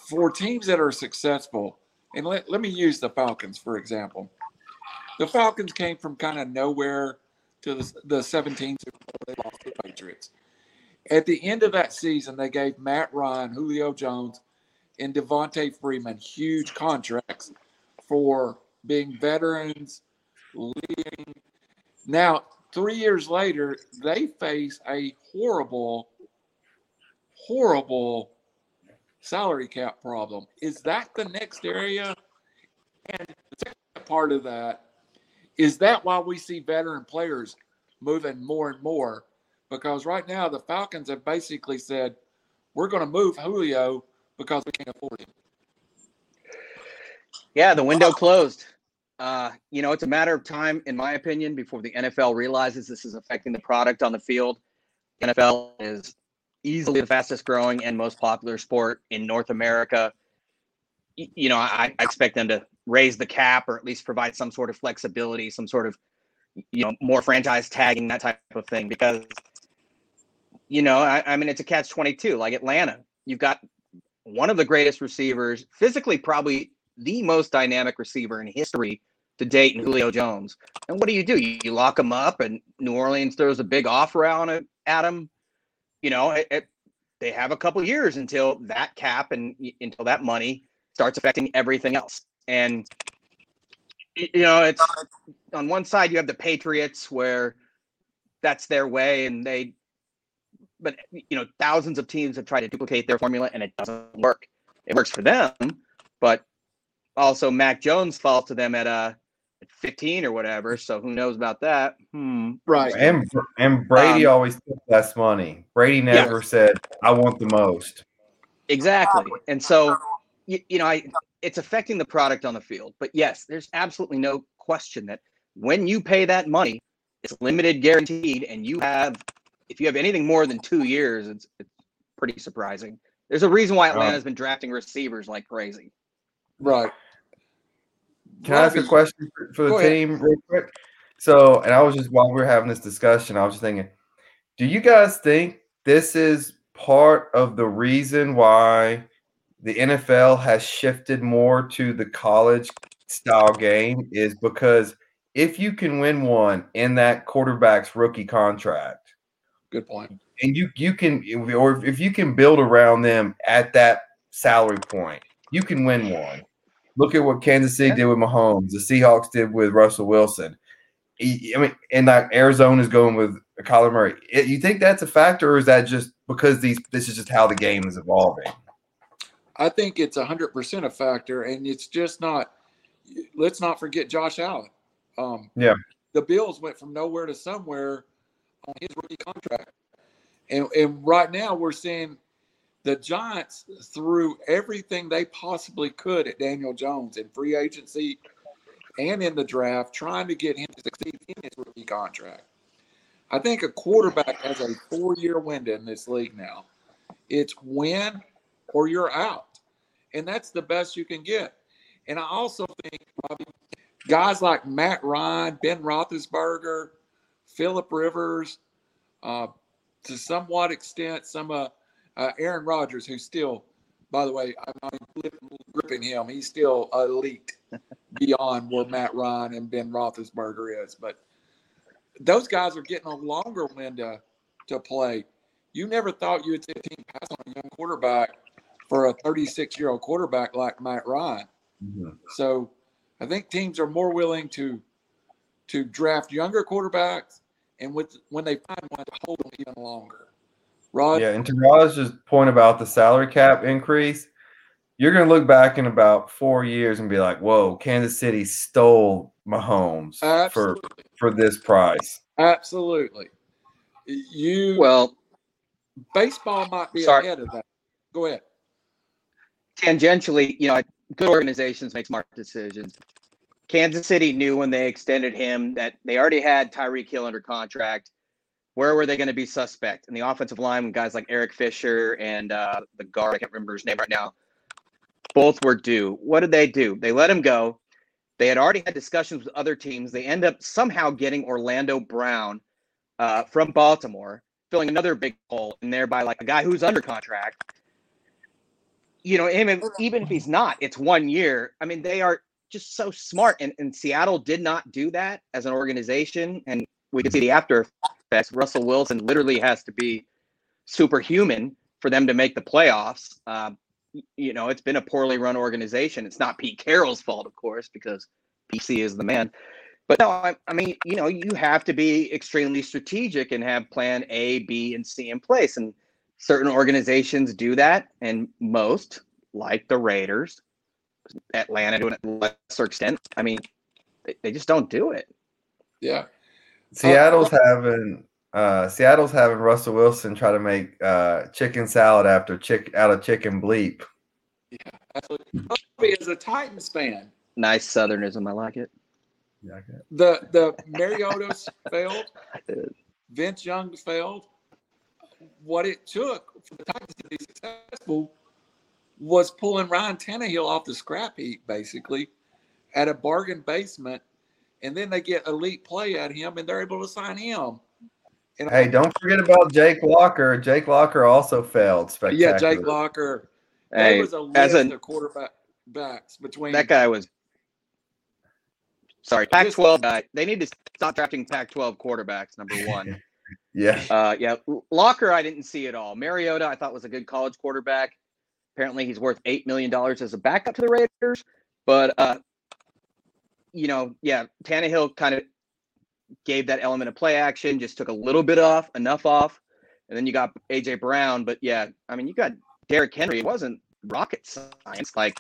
for 0.10 0.32
teams 0.32 0.66
that 0.68 0.80
are 0.80 0.92
successful? 0.92 1.78
And 2.16 2.26
let, 2.26 2.50
let 2.50 2.62
me 2.62 2.70
use 2.70 3.00
the 3.00 3.10
Falcons, 3.10 3.58
for 3.58 3.78
example. 3.78 4.30
The 5.20 5.28
Falcons 5.28 5.74
came 5.74 5.98
from 5.98 6.16
kind 6.16 6.40
of 6.40 6.50
nowhere 6.50 7.18
to 7.62 7.76
the, 7.76 7.94
the 8.06 8.24
17 8.24 8.78
they 9.28 9.34
lost 9.44 9.64
the 9.64 9.72
Patriots. 9.84 10.32
At 11.10 11.26
the 11.26 11.44
end 11.44 11.64
of 11.64 11.72
that 11.74 11.94
season, 11.94 12.36
they 12.36 12.50
gave 12.50 12.78
Matt 12.80 13.14
Ryan, 13.14 13.54
Julio 13.54 13.94
Jones, 13.94 14.42
and 15.00 15.14
Devonta 15.14 15.74
Freeman 15.80 16.18
huge 16.18 16.74
contracts 16.74 17.52
for 18.08 18.58
being 18.86 19.18
veterans, 19.20 20.02
leading. 20.54 21.34
Now, 22.06 22.44
three 22.74 22.96
years 22.96 23.30
later, 23.30 23.78
they 24.04 24.28
face 24.40 24.80
a 24.90 25.16
horrible, 25.32 26.10
horrible 27.34 28.32
salary 29.24 29.68
cap 29.68 30.02
problem. 30.02 30.46
Is 30.62 30.82
that 30.82 31.10
the 31.16 31.26
next 31.26 31.66
area? 31.66 32.14
And 33.10 33.28
the 33.28 33.58
second 33.66 34.06
part 34.06 34.32
of 34.32 34.44
that 34.44 34.84
is 35.58 35.78
that 35.78 36.04
why 36.04 36.20
we 36.20 36.38
see 36.38 36.60
veteran 36.60 37.06
players 37.06 37.56
moving 38.02 38.44
more 38.44 38.70
and 38.70 38.82
more? 38.84 39.24
Because 39.70 40.06
right 40.06 40.28
now 40.28 40.50
the 40.50 40.60
Falcons 40.60 41.10
have 41.10 41.24
basically 41.26 41.78
said 41.78 42.16
we're 42.76 42.88
going 42.88 43.04
to 43.04 43.10
move 43.10 43.38
Julio 43.38 44.04
because 44.38 44.64
we 44.66 44.72
can't 44.72 44.90
afford 44.96 45.22
him. 45.22 45.30
Yeah, 47.56 47.74
the 47.74 47.84
window 47.84 48.12
closed. 48.12 48.66
Uh, 49.20 49.52
you 49.72 49.82
know, 49.82 49.92
it's 49.92 50.04
a 50.04 50.08
matter 50.08 50.34
of 50.34 50.44
time, 50.44 50.82
in 50.86 50.98
my 50.98 51.14
opinion, 51.14 51.56
before 51.56 51.82
the 51.82 51.92
NFL 51.92 52.36
realizes 52.36 52.88
this 52.88 53.06
is 53.06 53.14
affecting 53.14 53.54
the 53.54 53.60
product 53.60 54.04
on 54.04 54.12
the 54.12 54.20
field. 54.20 54.58
NFL 55.22 55.74
is 55.80 56.16
easily 56.64 57.02
the 57.02 57.08
fastest 57.08 57.46
growing 57.46 57.84
and 57.84 57.98
most 57.98 58.20
popular 58.20 58.58
sport 58.58 59.02
in 59.10 59.26
North 59.26 59.50
America. 59.50 60.14
You 61.16 61.50
know, 61.50 61.58
I, 61.58 61.94
I, 62.00 62.04
expect 62.04 62.36
them 62.36 62.48
to 62.48 62.66
raise 62.88 63.18
the 63.18 63.26
cap 63.26 63.66
or 63.68 63.78
at 63.78 63.86
least 63.86 64.06
provide 64.06 64.36
some 64.36 64.52
sort 64.52 64.70
of 64.70 64.78
flexibility, 64.78 65.50
some 65.50 65.68
sort 65.68 65.86
of, 65.86 65.98
you 66.72 66.84
know, 66.84 66.94
more 67.02 67.22
franchise 67.22 67.70
tagging, 67.70 68.08
that 68.08 68.22
type 68.22 68.40
of 68.56 68.66
thing. 68.68 68.88
Because, 68.88 69.24
you 70.68 70.82
know, 70.82 70.98
I, 70.98 71.24
I 71.26 71.38
mean, 71.38 71.50
it's 71.50 71.60
a 71.60 71.64
catch 71.64 71.90
22. 71.90 72.38
Like 72.38 72.54
Atlanta, 72.54 73.00
you've 73.26 73.40
got 73.40 73.60
one 74.24 74.50
of 74.50 74.58
the 74.58 74.66
greatest 74.66 75.02
receivers, 75.02 75.66
physically, 75.72 76.18
probably 76.18 76.72
the 76.98 77.22
most 77.22 77.52
dynamic 77.52 78.00
receiver 78.00 78.42
in 78.42 78.48
history 78.48 79.02
to 79.38 79.46
date 79.46 79.76
in 79.76 79.84
Julio 79.84 80.12
Jones. 80.12 80.58
And 80.88 81.00
what 81.00 81.08
do 81.08 81.14
you 81.14 81.24
do? 81.24 81.38
You, 81.38 81.72
lock 81.72 82.00
him 82.00 82.12
up, 82.12 82.40
and 82.40 82.60
New 82.80 82.96
Orleans 82.96 83.36
throws 83.36 83.60
a 83.60 83.64
big 83.64 83.88
offer 83.88 84.26
out 84.26 84.64
at 84.86 85.06
him 85.06 85.30
you 86.04 86.10
know, 86.10 86.32
it, 86.32 86.48
it, 86.52 86.68
they 87.20 87.32
have 87.32 87.52
a 87.52 87.58
couple 87.58 87.82
years 87.84 88.18
until 88.18 88.60
that 88.64 88.94
cap 88.96 89.32
and 89.32 89.56
until 89.82 90.06
that 90.06 90.24
money 90.24 90.66
starts 90.94 91.18
affecting 91.18 91.50
everything 91.56 91.96
else. 91.96 92.22
And 92.48 92.86
you 94.16 94.30
know, 94.36 94.64
it's 94.64 94.86
on 95.54 95.68
one 95.68 95.86
side 95.86 96.12
you 96.12 96.18
have 96.18 96.28
the 96.28 96.34
Patriots 96.34 97.10
where 97.10 97.56
that's 98.44 98.68
their 98.68 98.88
way 98.88 99.26
and 99.26 99.44
they 99.44 99.74
but 100.82 100.98
you 101.12 101.38
know 101.38 101.48
thousands 101.60 101.98
of 101.98 102.08
teams 102.08 102.36
have 102.36 102.46
tried 102.46 102.62
to 102.62 102.68
duplicate 102.68 103.08
their 103.08 103.18
formula 103.18 103.50
and 103.54 103.64
it 103.64 103.74
doesn't 103.78 104.16
work. 104.18 104.46
It 104.86 104.96
works 104.96 105.10
for 105.10 105.22
them, 105.22 105.54
but 106.20 106.46
also 107.16 107.50
Mac 107.50 107.80
Jones 107.80 108.18
falls 108.18 108.46
to 108.46 108.56
them 108.56 108.76
at 108.76 108.86
at 108.86 109.16
15 109.84 110.24
or 110.24 110.32
whatever, 110.32 110.78
so 110.78 111.02
who 111.02 111.14
knows 111.14 111.36
about 111.36 111.60
that? 111.60 111.98
Hmm. 112.14 112.54
Right. 112.66 112.94
And 112.96 113.30
and 113.58 113.86
Brady 113.88 114.26
Um, 114.26 114.34
always 114.34 114.56
took 114.56 114.80
less 114.88 115.16
money. 115.18 115.66
Brady 115.74 116.02
never 116.02 116.42
said, 116.42 116.80
"I 117.04 117.12
want 117.12 117.38
the 117.38 117.48
most." 117.48 118.06
Exactly. 118.70 119.30
And 119.50 119.62
so, 119.62 119.98
you, 120.46 120.60
you 120.70 120.80
know, 120.80 120.86
I 120.86 121.04
it's 121.42 121.58
affecting 121.58 121.98
the 121.98 122.06
product 122.06 122.46
on 122.46 122.54
the 122.54 122.62
field. 122.62 122.94
But 123.00 123.12
yes, 123.14 123.44
there's 123.44 123.68
absolutely 123.74 124.20
no 124.20 124.46
question 124.58 125.06
that 125.08 125.20
when 125.56 125.86
you 125.86 126.02
pay 126.02 126.24
that 126.24 126.48
money, 126.48 126.82
it's 127.24 127.36
limited 127.42 127.82
guaranteed, 127.82 128.46
and 128.46 128.66
you 128.66 128.80
have 128.80 129.22
if 129.68 129.82
you 129.82 129.86
have 129.86 129.98
anything 129.98 130.26
more 130.26 130.48
than 130.48 130.60
two 130.60 130.84
years, 130.84 131.28
it's 131.28 131.46
it's 131.60 131.70
pretty 132.18 132.40
surprising. 132.40 132.98
There's 133.30 133.44
a 133.44 133.50
reason 133.50 133.76
why 133.76 133.90
Atlanta's 133.90 134.24
been 134.24 134.34
drafting 134.34 134.72
receivers 134.72 135.28
like 135.28 135.46
crazy. 135.46 135.92
Right. 136.60 136.92
Can 138.44 138.56
I 138.56 138.66
ask 138.66 138.76
a 138.76 138.84
question 138.84 139.30
for, 139.54 139.70
the 139.70 139.80
team 139.80 140.22
real 140.22 140.36
quick? 140.48 140.72
So, 141.20 141.62
and 141.62 141.74
I 141.74 141.82
was 141.82 141.96
just 141.96 142.12
while 142.12 142.28
we 142.28 142.36
were 142.42 142.46
having 142.46 142.68
this 142.70 142.80
discussion, 142.80 143.38
I 143.38 143.46
was 143.46 143.54
just 143.56 143.62
thinking, 143.62 143.88
do 144.58 144.66
you 144.66 144.82
guys 144.82 145.18
think 145.18 145.60
this 145.86 146.16
is 146.16 146.54
part 146.74 147.30
of 147.34 147.56
the 147.56 147.66
reason 147.66 148.36
why 148.36 149.04
the 149.62 149.76
NFL 149.76 150.40
has 150.42 150.64
shifted 150.64 151.22
more 151.22 151.68
to 151.70 151.94
the 151.94 152.06
college 152.06 152.70
style 153.08 153.54
game? 153.54 154.10
Is 154.12 154.36
because 154.36 154.96
if 155.34 155.58
you 155.60 155.74
can 155.74 156.00
win 156.00 156.24
one 156.24 156.66
in 156.74 156.96
that 156.96 157.26
quarterback's 157.26 157.96
rookie 157.96 158.26
contract, 158.26 159.14
Good 159.72 159.88
point. 159.88 160.12
and 160.42 160.56
you 160.56 160.70
you 160.76 160.94
can 160.94 161.24
or 161.54 161.86
if 161.86 162.00
you 162.00 162.12
can 162.12 162.36
build 162.36 162.60
around 162.60 163.02
them 163.02 163.36
at 163.48 163.74
that 163.74 164.02
salary 164.32 164.80
point, 164.90 165.24
you 165.52 165.64
can 165.64 165.86
win 165.86 166.10
one. 166.10 166.44
Look 166.96 167.16
at 167.16 167.24
what 167.24 167.42
Kansas 167.42 167.76
City 167.78 167.96
did 167.96 168.06
with 168.06 168.18
Mahomes. 168.18 168.70
The 168.70 168.78
Seahawks 168.78 169.32
did 169.32 169.52
with 169.52 169.72
Russell 169.72 170.06
Wilson. 170.06 170.58
I 171.22 171.40
I 171.56 171.60
mean, 171.60 171.76
and 171.92 172.08
like 172.08 172.34
Arizona's 172.34 172.88
going 172.88 173.16
with 173.16 173.36
Kyler 173.62 173.92
Murray. 173.92 174.16
You 174.32 174.60
think 174.60 174.80
that's 174.80 175.02
a 175.02 175.08
factor, 175.08 175.52
or 175.54 175.58
is 175.58 175.66
that 175.66 175.82
just 175.84 176.12
because 176.28 176.60
these? 176.60 176.78
This 176.92 177.08
is 177.10 177.16
just 177.16 177.30
how 177.30 177.48
the 177.48 177.56
game 177.56 177.88
is 177.88 177.98
evolving. 177.98 178.46
I 179.58 179.70
think 179.70 180.00
it's 180.00 180.18
hundred 180.18 180.50
percent 180.50 180.86
a 180.86 180.90
factor, 180.90 181.44
and 181.44 181.66
it's 181.68 181.88
just 181.88 182.22
not. 182.22 182.52
Let's 183.36 183.62
not 183.62 183.80
forget 183.80 184.10
Josh 184.10 184.40
Allen. 184.40 184.70
Um, 185.18 185.52
Yeah. 185.56 185.76
the 186.14 186.22
Bills 186.22 186.62
went 186.62 186.80
from 186.80 186.94
nowhere 186.94 187.26
to 187.26 187.36
somewhere 187.36 188.06
on 188.68 188.74
his 188.80 188.90
rookie 188.96 189.18
contract, 189.18 189.72
and 190.50 190.68
and 190.76 191.06
right 191.06 191.32
now 191.32 191.54
we're 191.54 191.72
seeing 191.72 192.18
the 192.84 192.98
Giants 192.98 193.66
threw 193.94 194.38
everything 194.48 195.08
they 195.08 195.26
possibly 195.26 195.90
could 195.90 196.28
at 196.28 196.40
Daniel 196.40 196.74
Jones 196.74 197.18
in 197.18 197.30
free 197.30 197.56
agency 197.56 198.20
and 199.00 199.24
in 199.24 199.36
the 199.36 199.44
draft, 199.44 199.94
trying 199.94 200.28
to 200.28 200.36
get 200.36 200.58
him 200.58 200.68
to 200.76 200.84
succeed 200.84 201.20
in 201.28 201.36
his 201.42 201.52
rookie 201.58 201.86
contract. 201.86 202.44
I 203.32 203.40
think 203.40 203.64
a 203.64 203.70
quarterback 203.70 204.42
has 204.42 204.60
a 204.60 204.76
four-year 204.92 205.40
window 205.40 205.74
in 205.74 205.86
this 205.86 206.08
league 206.08 206.38
now. 206.38 206.66
It's 207.30 207.56
win 207.64 208.22
or 208.74 208.88
you're 208.88 209.12
out. 209.12 209.60
And 210.14 210.28
that's 210.28 210.52
the 210.52 210.62
best 210.62 210.96
you 210.96 211.06
can 211.06 211.24
get. 211.24 211.56
And 212.08 212.20
I 212.20 212.24
also 212.24 212.66
think 212.84 213.08
Robbie, 213.28 213.46
guys 214.08 214.42
like 214.42 214.68
Matt 214.68 215.04
Ryan, 215.04 215.58
Ben 215.64 215.82
Roethlisberger, 215.82 216.90
Philip 217.48 217.88
Rivers, 217.92 218.60
uh, 219.24 219.48
to 220.04 220.18
somewhat 220.18 220.72
extent, 220.72 221.26
some 221.26 221.50
uh, 221.50 221.70
uh, 222.18 222.32
Aaron 222.40 222.66
Rodgers, 222.66 223.06
who's 223.06 223.24
still, 223.24 223.66
by 224.12 224.26
the 224.26 224.32
way, 224.32 224.54
I'm 224.68 224.74
not 224.84 224.94
gripping 225.74 226.04
him. 226.04 226.28
He's 226.28 226.48
still 226.48 226.90
elite 226.94 227.58
beyond 228.20 228.70
where 228.72 228.86
Matt 228.86 229.14
Ryan 229.14 229.56
and 229.56 229.72
Ben 229.72 229.92
Roethlisberger 229.92 230.84
is. 230.86 230.96
But 230.96 231.20
those 232.20 232.48
guys 232.48 232.78
are 232.78 232.82
getting 232.82 233.08
a 233.08 233.16
longer 233.16 233.66
window 233.76 234.20
to 234.68 234.80
play. 234.80 235.26
You 235.74 235.88
never 235.88 236.12
thought 236.12 236.46
you 236.46 236.52
would 236.52 236.64
see 236.64 236.74
a 236.76 236.90
team 236.90 237.04
pass 237.14 237.28
on 237.32 237.38
a 237.48 237.56
young 237.56 237.70
quarterback 237.76 238.38
for 238.88 239.08
a 239.08 239.14
36 239.24 239.80
year 239.80 239.90
old 239.90 240.02
quarterback 240.02 240.56
like 240.56 240.80
Matt 240.80 241.08
Ryan. 241.08 241.48
So 242.36 242.70
I 243.20 243.26
think 243.26 243.50
teams 243.50 243.80
are 243.80 243.88
more 243.88 244.14
willing 244.14 244.50
to 244.50 244.82
to 245.70 245.84
draft 245.84 246.32
younger 246.32 246.64
quarterbacks 246.64 247.40
and 247.80 247.94
with 247.94 248.18
when 248.30 248.44
they 248.46 248.56
find 248.56 248.80
one 248.90 249.06
to 249.06 249.12
hold 249.26 249.40
them 249.40 249.50
even 249.60 249.74
longer. 249.78 250.28
Rod, 250.94 251.22
Yeah, 251.22 251.32
and 251.32 251.46
to 251.46 251.54
Raj's 251.56 252.12
point 252.26 252.50
about 252.50 252.80
the 252.80 252.86
salary 252.86 253.28
cap 253.28 253.64
increase, 253.64 254.28
you're 254.98 255.12
going 255.12 255.28
to 255.28 255.34
look 255.34 255.48
back 255.48 255.78
in 255.80 255.88
about 255.88 256.30
four 256.30 256.64
years 256.64 257.00
and 257.00 257.10
be 257.10 257.20
like, 257.20 257.42
"Whoa, 257.42 257.76
Kansas 257.76 258.18
City 258.18 258.46
stole 258.46 259.34
Mahomes 259.48 260.20
for 260.52 260.78
for 261.18 261.32
this 261.32 261.58
price." 261.58 262.22
absolutely. 262.38 263.30
You 264.06 264.76
Well, 264.80 265.16
baseball 266.14 266.68
might 266.68 266.92
be 266.94 267.04
Sorry. 267.04 267.26
ahead 267.26 267.40
of 267.40 267.52
that. 267.52 267.66
Go 268.14 268.26
ahead. 268.28 268.42
tangentially, 269.78 270.56
you 270.60 270.68
know, 270.68 270.82
good 271.16 271.30
organizations 271.30 271.94
make 271.96 272.06
smart 272.06 272.28
decisions. 272.36 272.96
Kansas 273.68 274.06
City 274.06 274.32
knew 274.32 274.56
when 274.56 274.70
they 274.70 274.88
extended 274.88 275.34
him 275.34 275.74
that 275.74 275.96
they 276.06 276.20
already 276.20 276.40
had 276.42 276.72
Tyreek 276.72 277.10
Hill 277.10 277.26
under 277.26 277.42
contract. 277.42 278.12
Where 278.76 278.96
were 278.96 279.06
they 279.06 279.18
going 279.18 279.28
to 279.28 279.34
be 279.34 279.46
suspect? 279.46 280.08
In 280.08 280.14
the 280.14 280.22
offensive 280.22 280.60
line, 280.60 280.92
guys 280.92 281.14
like 281.14 281.26
Eric 281.30 281.54
Fisher 281.54 282.14
and 282.14 282.52
uh, 282.52 282.82
the 282.98 283.04
guard, 283.04 283.36
I 283.36 283.38
can't 283.38 283.52
remember 283.52 283.74
his 283.74 283.86
name 283.86 283.98
right 284.00 284.10
now, 284.10 284.34
both 285.34 285.64
were 285.64 285.76
due. 285.76 286.18
What 286.22 286.40
did 286.40 286.52
they 286.52 286.68
do? 286.68 286.96
They 286.96 287.12
let 287.12 287.30
him 287.30 287.42
go. 287.42 287.80
They 288.40 288.48
had 288.48 288.58
already 288.58 288.82
had 288.86 288.94
discussions 288.94 289.46
with 289.46 289.54
other 289.54 289.76
teams. 289.76 290.12
They 290.12 290.26
end 290.26 290.44
up 290.44 290.62
somehow 290.62 291.12
getting 291.12 291.46
Orlando 291.46 292.00
Brown 292.00 292.62
uh, 293.20 293.44
from 293.44 293.72
Baltimore, 293.72 294.42
filling 294.72 294.90
another 294.90 295.14
big 295.14 295.36
hole, 295.50 295.78
and 295.82 295.94
thereby 295.94 296.24
like 296.24 296.42
a 296.42 296.46
guy 296.46 296.64
who's 296.64 296.82
under 296.82 297.00
contract 297.00 297.64
you 299.24 299.38
know, 299.38 299.50
even 299.50 299.82
even 300.00 300.24
if 300.24 300.30
he's 300.30 300.48
not, 300.48 300.78
it's 300.82 300.98
one 300.98 301.30
year. 301.30 301.74
I 301.82 301.86
mean, 301.86 302.02
they 302.02 302.22
are 302.22 302.42
just 302.70 302.96
so 302.96 303.10
smart, 303.12 303.56
and, 303.60 303.74
and 303.80 303.96
Seattle 303.96 304.38
did 304.38 304.62
not 304.62 304.92
do 304.92 305.10
that 305.12 305.42
as 305.54 305.66
an 305.66 305.74
organization, 305.74 306.62
and 306.68 306.86
we 307.12 307.24
can 307.24 307.32
see 307.32 307.40
the 307.40 307.52
after 307.52 307.86
effects. 308.34 308.52
Russell 308.52 308.86
Wilson 308.86 309.20
literally 309.26 309.60
has 309.60 309.84
to 309.84 309.92
be 309.92 310.26
superhuman 310.86 311.76
for 312.00 312.10
them 312.10 312.28
to 312.28 312.34
make 312.34 312.56
the 312.56 312.62
playoffs. 312.62 313.40
Um, 313.48 313.78
y- 314.14 314.22
you 314.38 314.54
know, 314.54 314.70
it's 314.70 314.82
been 314.82 314.96
a 314.96 315.02
poorly 315.02 315.38
run 315.38 315.56
organization. 315.56 316.26
It's 316.26 316.40
not 316.40 316.58
Pete 316.58 316.78
Carroll's 316.78 317.22
fault, 317.22 317.46
of 317.46 317.56
course, 317.56 317.90
because 317.90 318.28
PC 318.74 319.00
is 319.00 319.16
the 319.16 319.24
man. 319.24 319.52
But 320.08 320.20
no, 320.20 320.30
I, 320.30 320.56
I 320.68 320.74
mean, 320.74 320.98
you 321.06 321.16
know, 321.16 321.28
you 321.28 321.56
have 321.56 321.86
to 321.86 321.94
be 321.94 322.34
extremely 322.34 322.82
strategic 322.82 323.52
and 323.52 323.64
have 323.64 323.90
plan 323.90 324.26
A, 324.30 324.60
B, 324.60 324.96
and 324.96 325.06
C 325.06 325.30
in 325.30 325.40
place. 325.40 325.78
And 325.78 325.94
certain 326.40 326.70
organizations 326.70 327.54
do 327.54 327.76
that, 327.76 328.10
and 328.22 328.50
most, 328.60 329.22
like 329.54 329.88
the 329.88 329.98
Raiders, 329.98 330.62
Atlanta 331.54 332.00
to 332.00 332.08
a 332.08 332.18
lesser 332.28 332.84
extent, 332.84 333.20
I 333.38 333.44
mean, 333.44 333.60
they, 334.26 334.36
they 334.42 334.52
just 334.52 334.68
don't 334.68 334.90
do 334.90 335.12
it. 335.12 335.34
Yeah. 336.02 336.26
Seattle's 336.94 337.50
having 337.66 338.24
uh, 338.54 338.88
Seattle's 338.88 339.32
having 339.32 339.58
Russell 339.58 339.96
Wilson 339.96 340.36
try 340.36 340.52
to 340.52 340.60
make 340.60 341.02
uh, 341.04 341.48
chicken 341.48 341.88
salad 341.88 342.26
after 342.26 342.58
chick 342.58 342.94
out 342.96 343.12
of 343.12 343.22
chicken 343.24 343.62
bleep. 343.62 344.04
Absolutely. 345.16 345.62
Bobby, 345.98 346.16
As 346.20 346.28
a 346.28 346.36
Titans 346.36 346.90
fan, 346.90 347.32
Nice 347.56 347.88
Southernism, 347.88 348.48
I 348.48 348.52
like 348.52 348.78
it. 348.78 348.90
the 350.12 350.48
the 350.52 350.76
Mariota's 350.88 351.68
failed, 351.92 352.26
Vince 353.32 353.66
Young 353.66 353.96
failed. 353.96 354.46
What 355.64 355.86
it 355.86 356.06
took 356.08 356.52
for 356.66 356.76
the 356.76 356.86
Titans 356.86 357.16
to 357.22 357.28
be 357.28 357.38
successful 357.40 358.32
was 359.20 359.52
pulling 359.52 359.88
Ryan 359.88 360.18
Tannehill 360.18 360.66
off 360.66 360.84
the 360.86 360.94
scrap 360.94 361.38
heap, 361.38 361.66
basically, 361.68 362.30
at 362.96 363.08
a 363.08 363.14
bargain 363.14 363.62
basement, 363.66 364.22
and 364.84 364.96
then 364.96 365.10
they 365.10 365.22
get 365.22 365.48
elite 365.48 365.84
play 365.84 366.18
at 366.20 366.32
him, 366.32 366.58
and 366.58 366.68
they're 366.68 366.82
able 366.82 367.02
to 367.02 367.08
sign 367.08 367.38
him. 367.38 367.80
And 368.60 368.70
Hey, 368.70 368.88
don't 368.88 369.12
forget 369.20 369.40
about 369.40 369.72
Jake 369.74 370.04
Locker. 370.04 370.58
Jake 370.60 370.88
Locker 370.88 371.26
also 371.26 371.64
failed 371.64 372.12
spectacularly. 372.12 372.54
yeah, 372.54 372.58
Jake 372.76 372.86
Locker. 372.86 373.50
There 373.92 374.04
Hey, 374.04 374.22
was 374.22 374.34
a 374.34 374.50
as 374.56 374.74
list 374.74 374.92
a 374.92 374.96
of 374.96 375.02
quarterback 375.02 375.52
backs 375.88 376.38
between 376.38 376.72
that 376.74 376.88
guy 376.88 377.08
was 377.08 377.28
sorry, 379.24 379.48
Pac-12 379.48 380.02
guy. 380.02 380.24
They 380.34 380.46
need 380.46 380.60
to 380.60 380.68
stop 380.96 381.16
drafting 381.16 381.46
Pac-12 381.46 381.98
quarterbacks. 381.98 382.58
Number 382.58 382.76
one. 382.88 383.22
Yeah. 383.74 384.02
Uh, 384.10 384.36
yeah, 384.40 384.56
Locker, 384.92 385.32
I 385.32 385.42
didn't 385.42 385.64
see 385.64 385.88
at 385.88 385.96
all. 385.96 386.16
Mariota, 386.16 386.66
I 386.68 386.76
thought 386.76 386.94
was 386.94 387.06
a 387.06 387.10
good 387.10 387.26
college 387.26 387.58
quarterback. 387.58 388.12
Apparently, 388.76 389.06
he's 389.06 389.20
worth 389.20 389.40
eight 389.46 389.66
million 389.68 389.90
dollars 389.90 390.22
as 390.22 390.34
a 390.34 390.38
backup 390.38 390.76
to 390.76 390.82
the 390.82 390.88
Raiders. 390.88 391.44
But 391.86 392.14
uh, 392.18 392.38
you 393.74 393.88
know, 393.88 394.16
yeah, 394.22 394.46
Tannehill 394.64 395.16
kind 395.16 395.36
of 395.36 395.44
gave 396.46 396.68
that 396.68 396.80
element 396.82 397.10
of 397.10 397.16
play 397.16 397.36
action, 397.36 397.80
just 397.80 397.98
took 397.98 398.08
a 398.08 398.14
little 398.14 398.44
bit 398.44 398.60
off, 398.60 398.90
enough 398.96 399.26
off, 399.26 399.60
and 400.10 400.18
then 400.18 400.26
you 400.26 400.34
got 400.34 400.52
AJ 400.70 401.00
Brown. 401.00 401.44
But 401.44 401.58
yeah, 401.62 401.88
I 402.08 402.16
mean, 402.16 402.28
you 402.28 402.34
got 402.34 402.54
Derrick 402.88 403.14
Henry. 403.14 403.40
It 403.40 403.46
wasn't 403.46 403.80
rocket 404.06 404.46
science. 404.46 405.16
Like, 405.16 405.40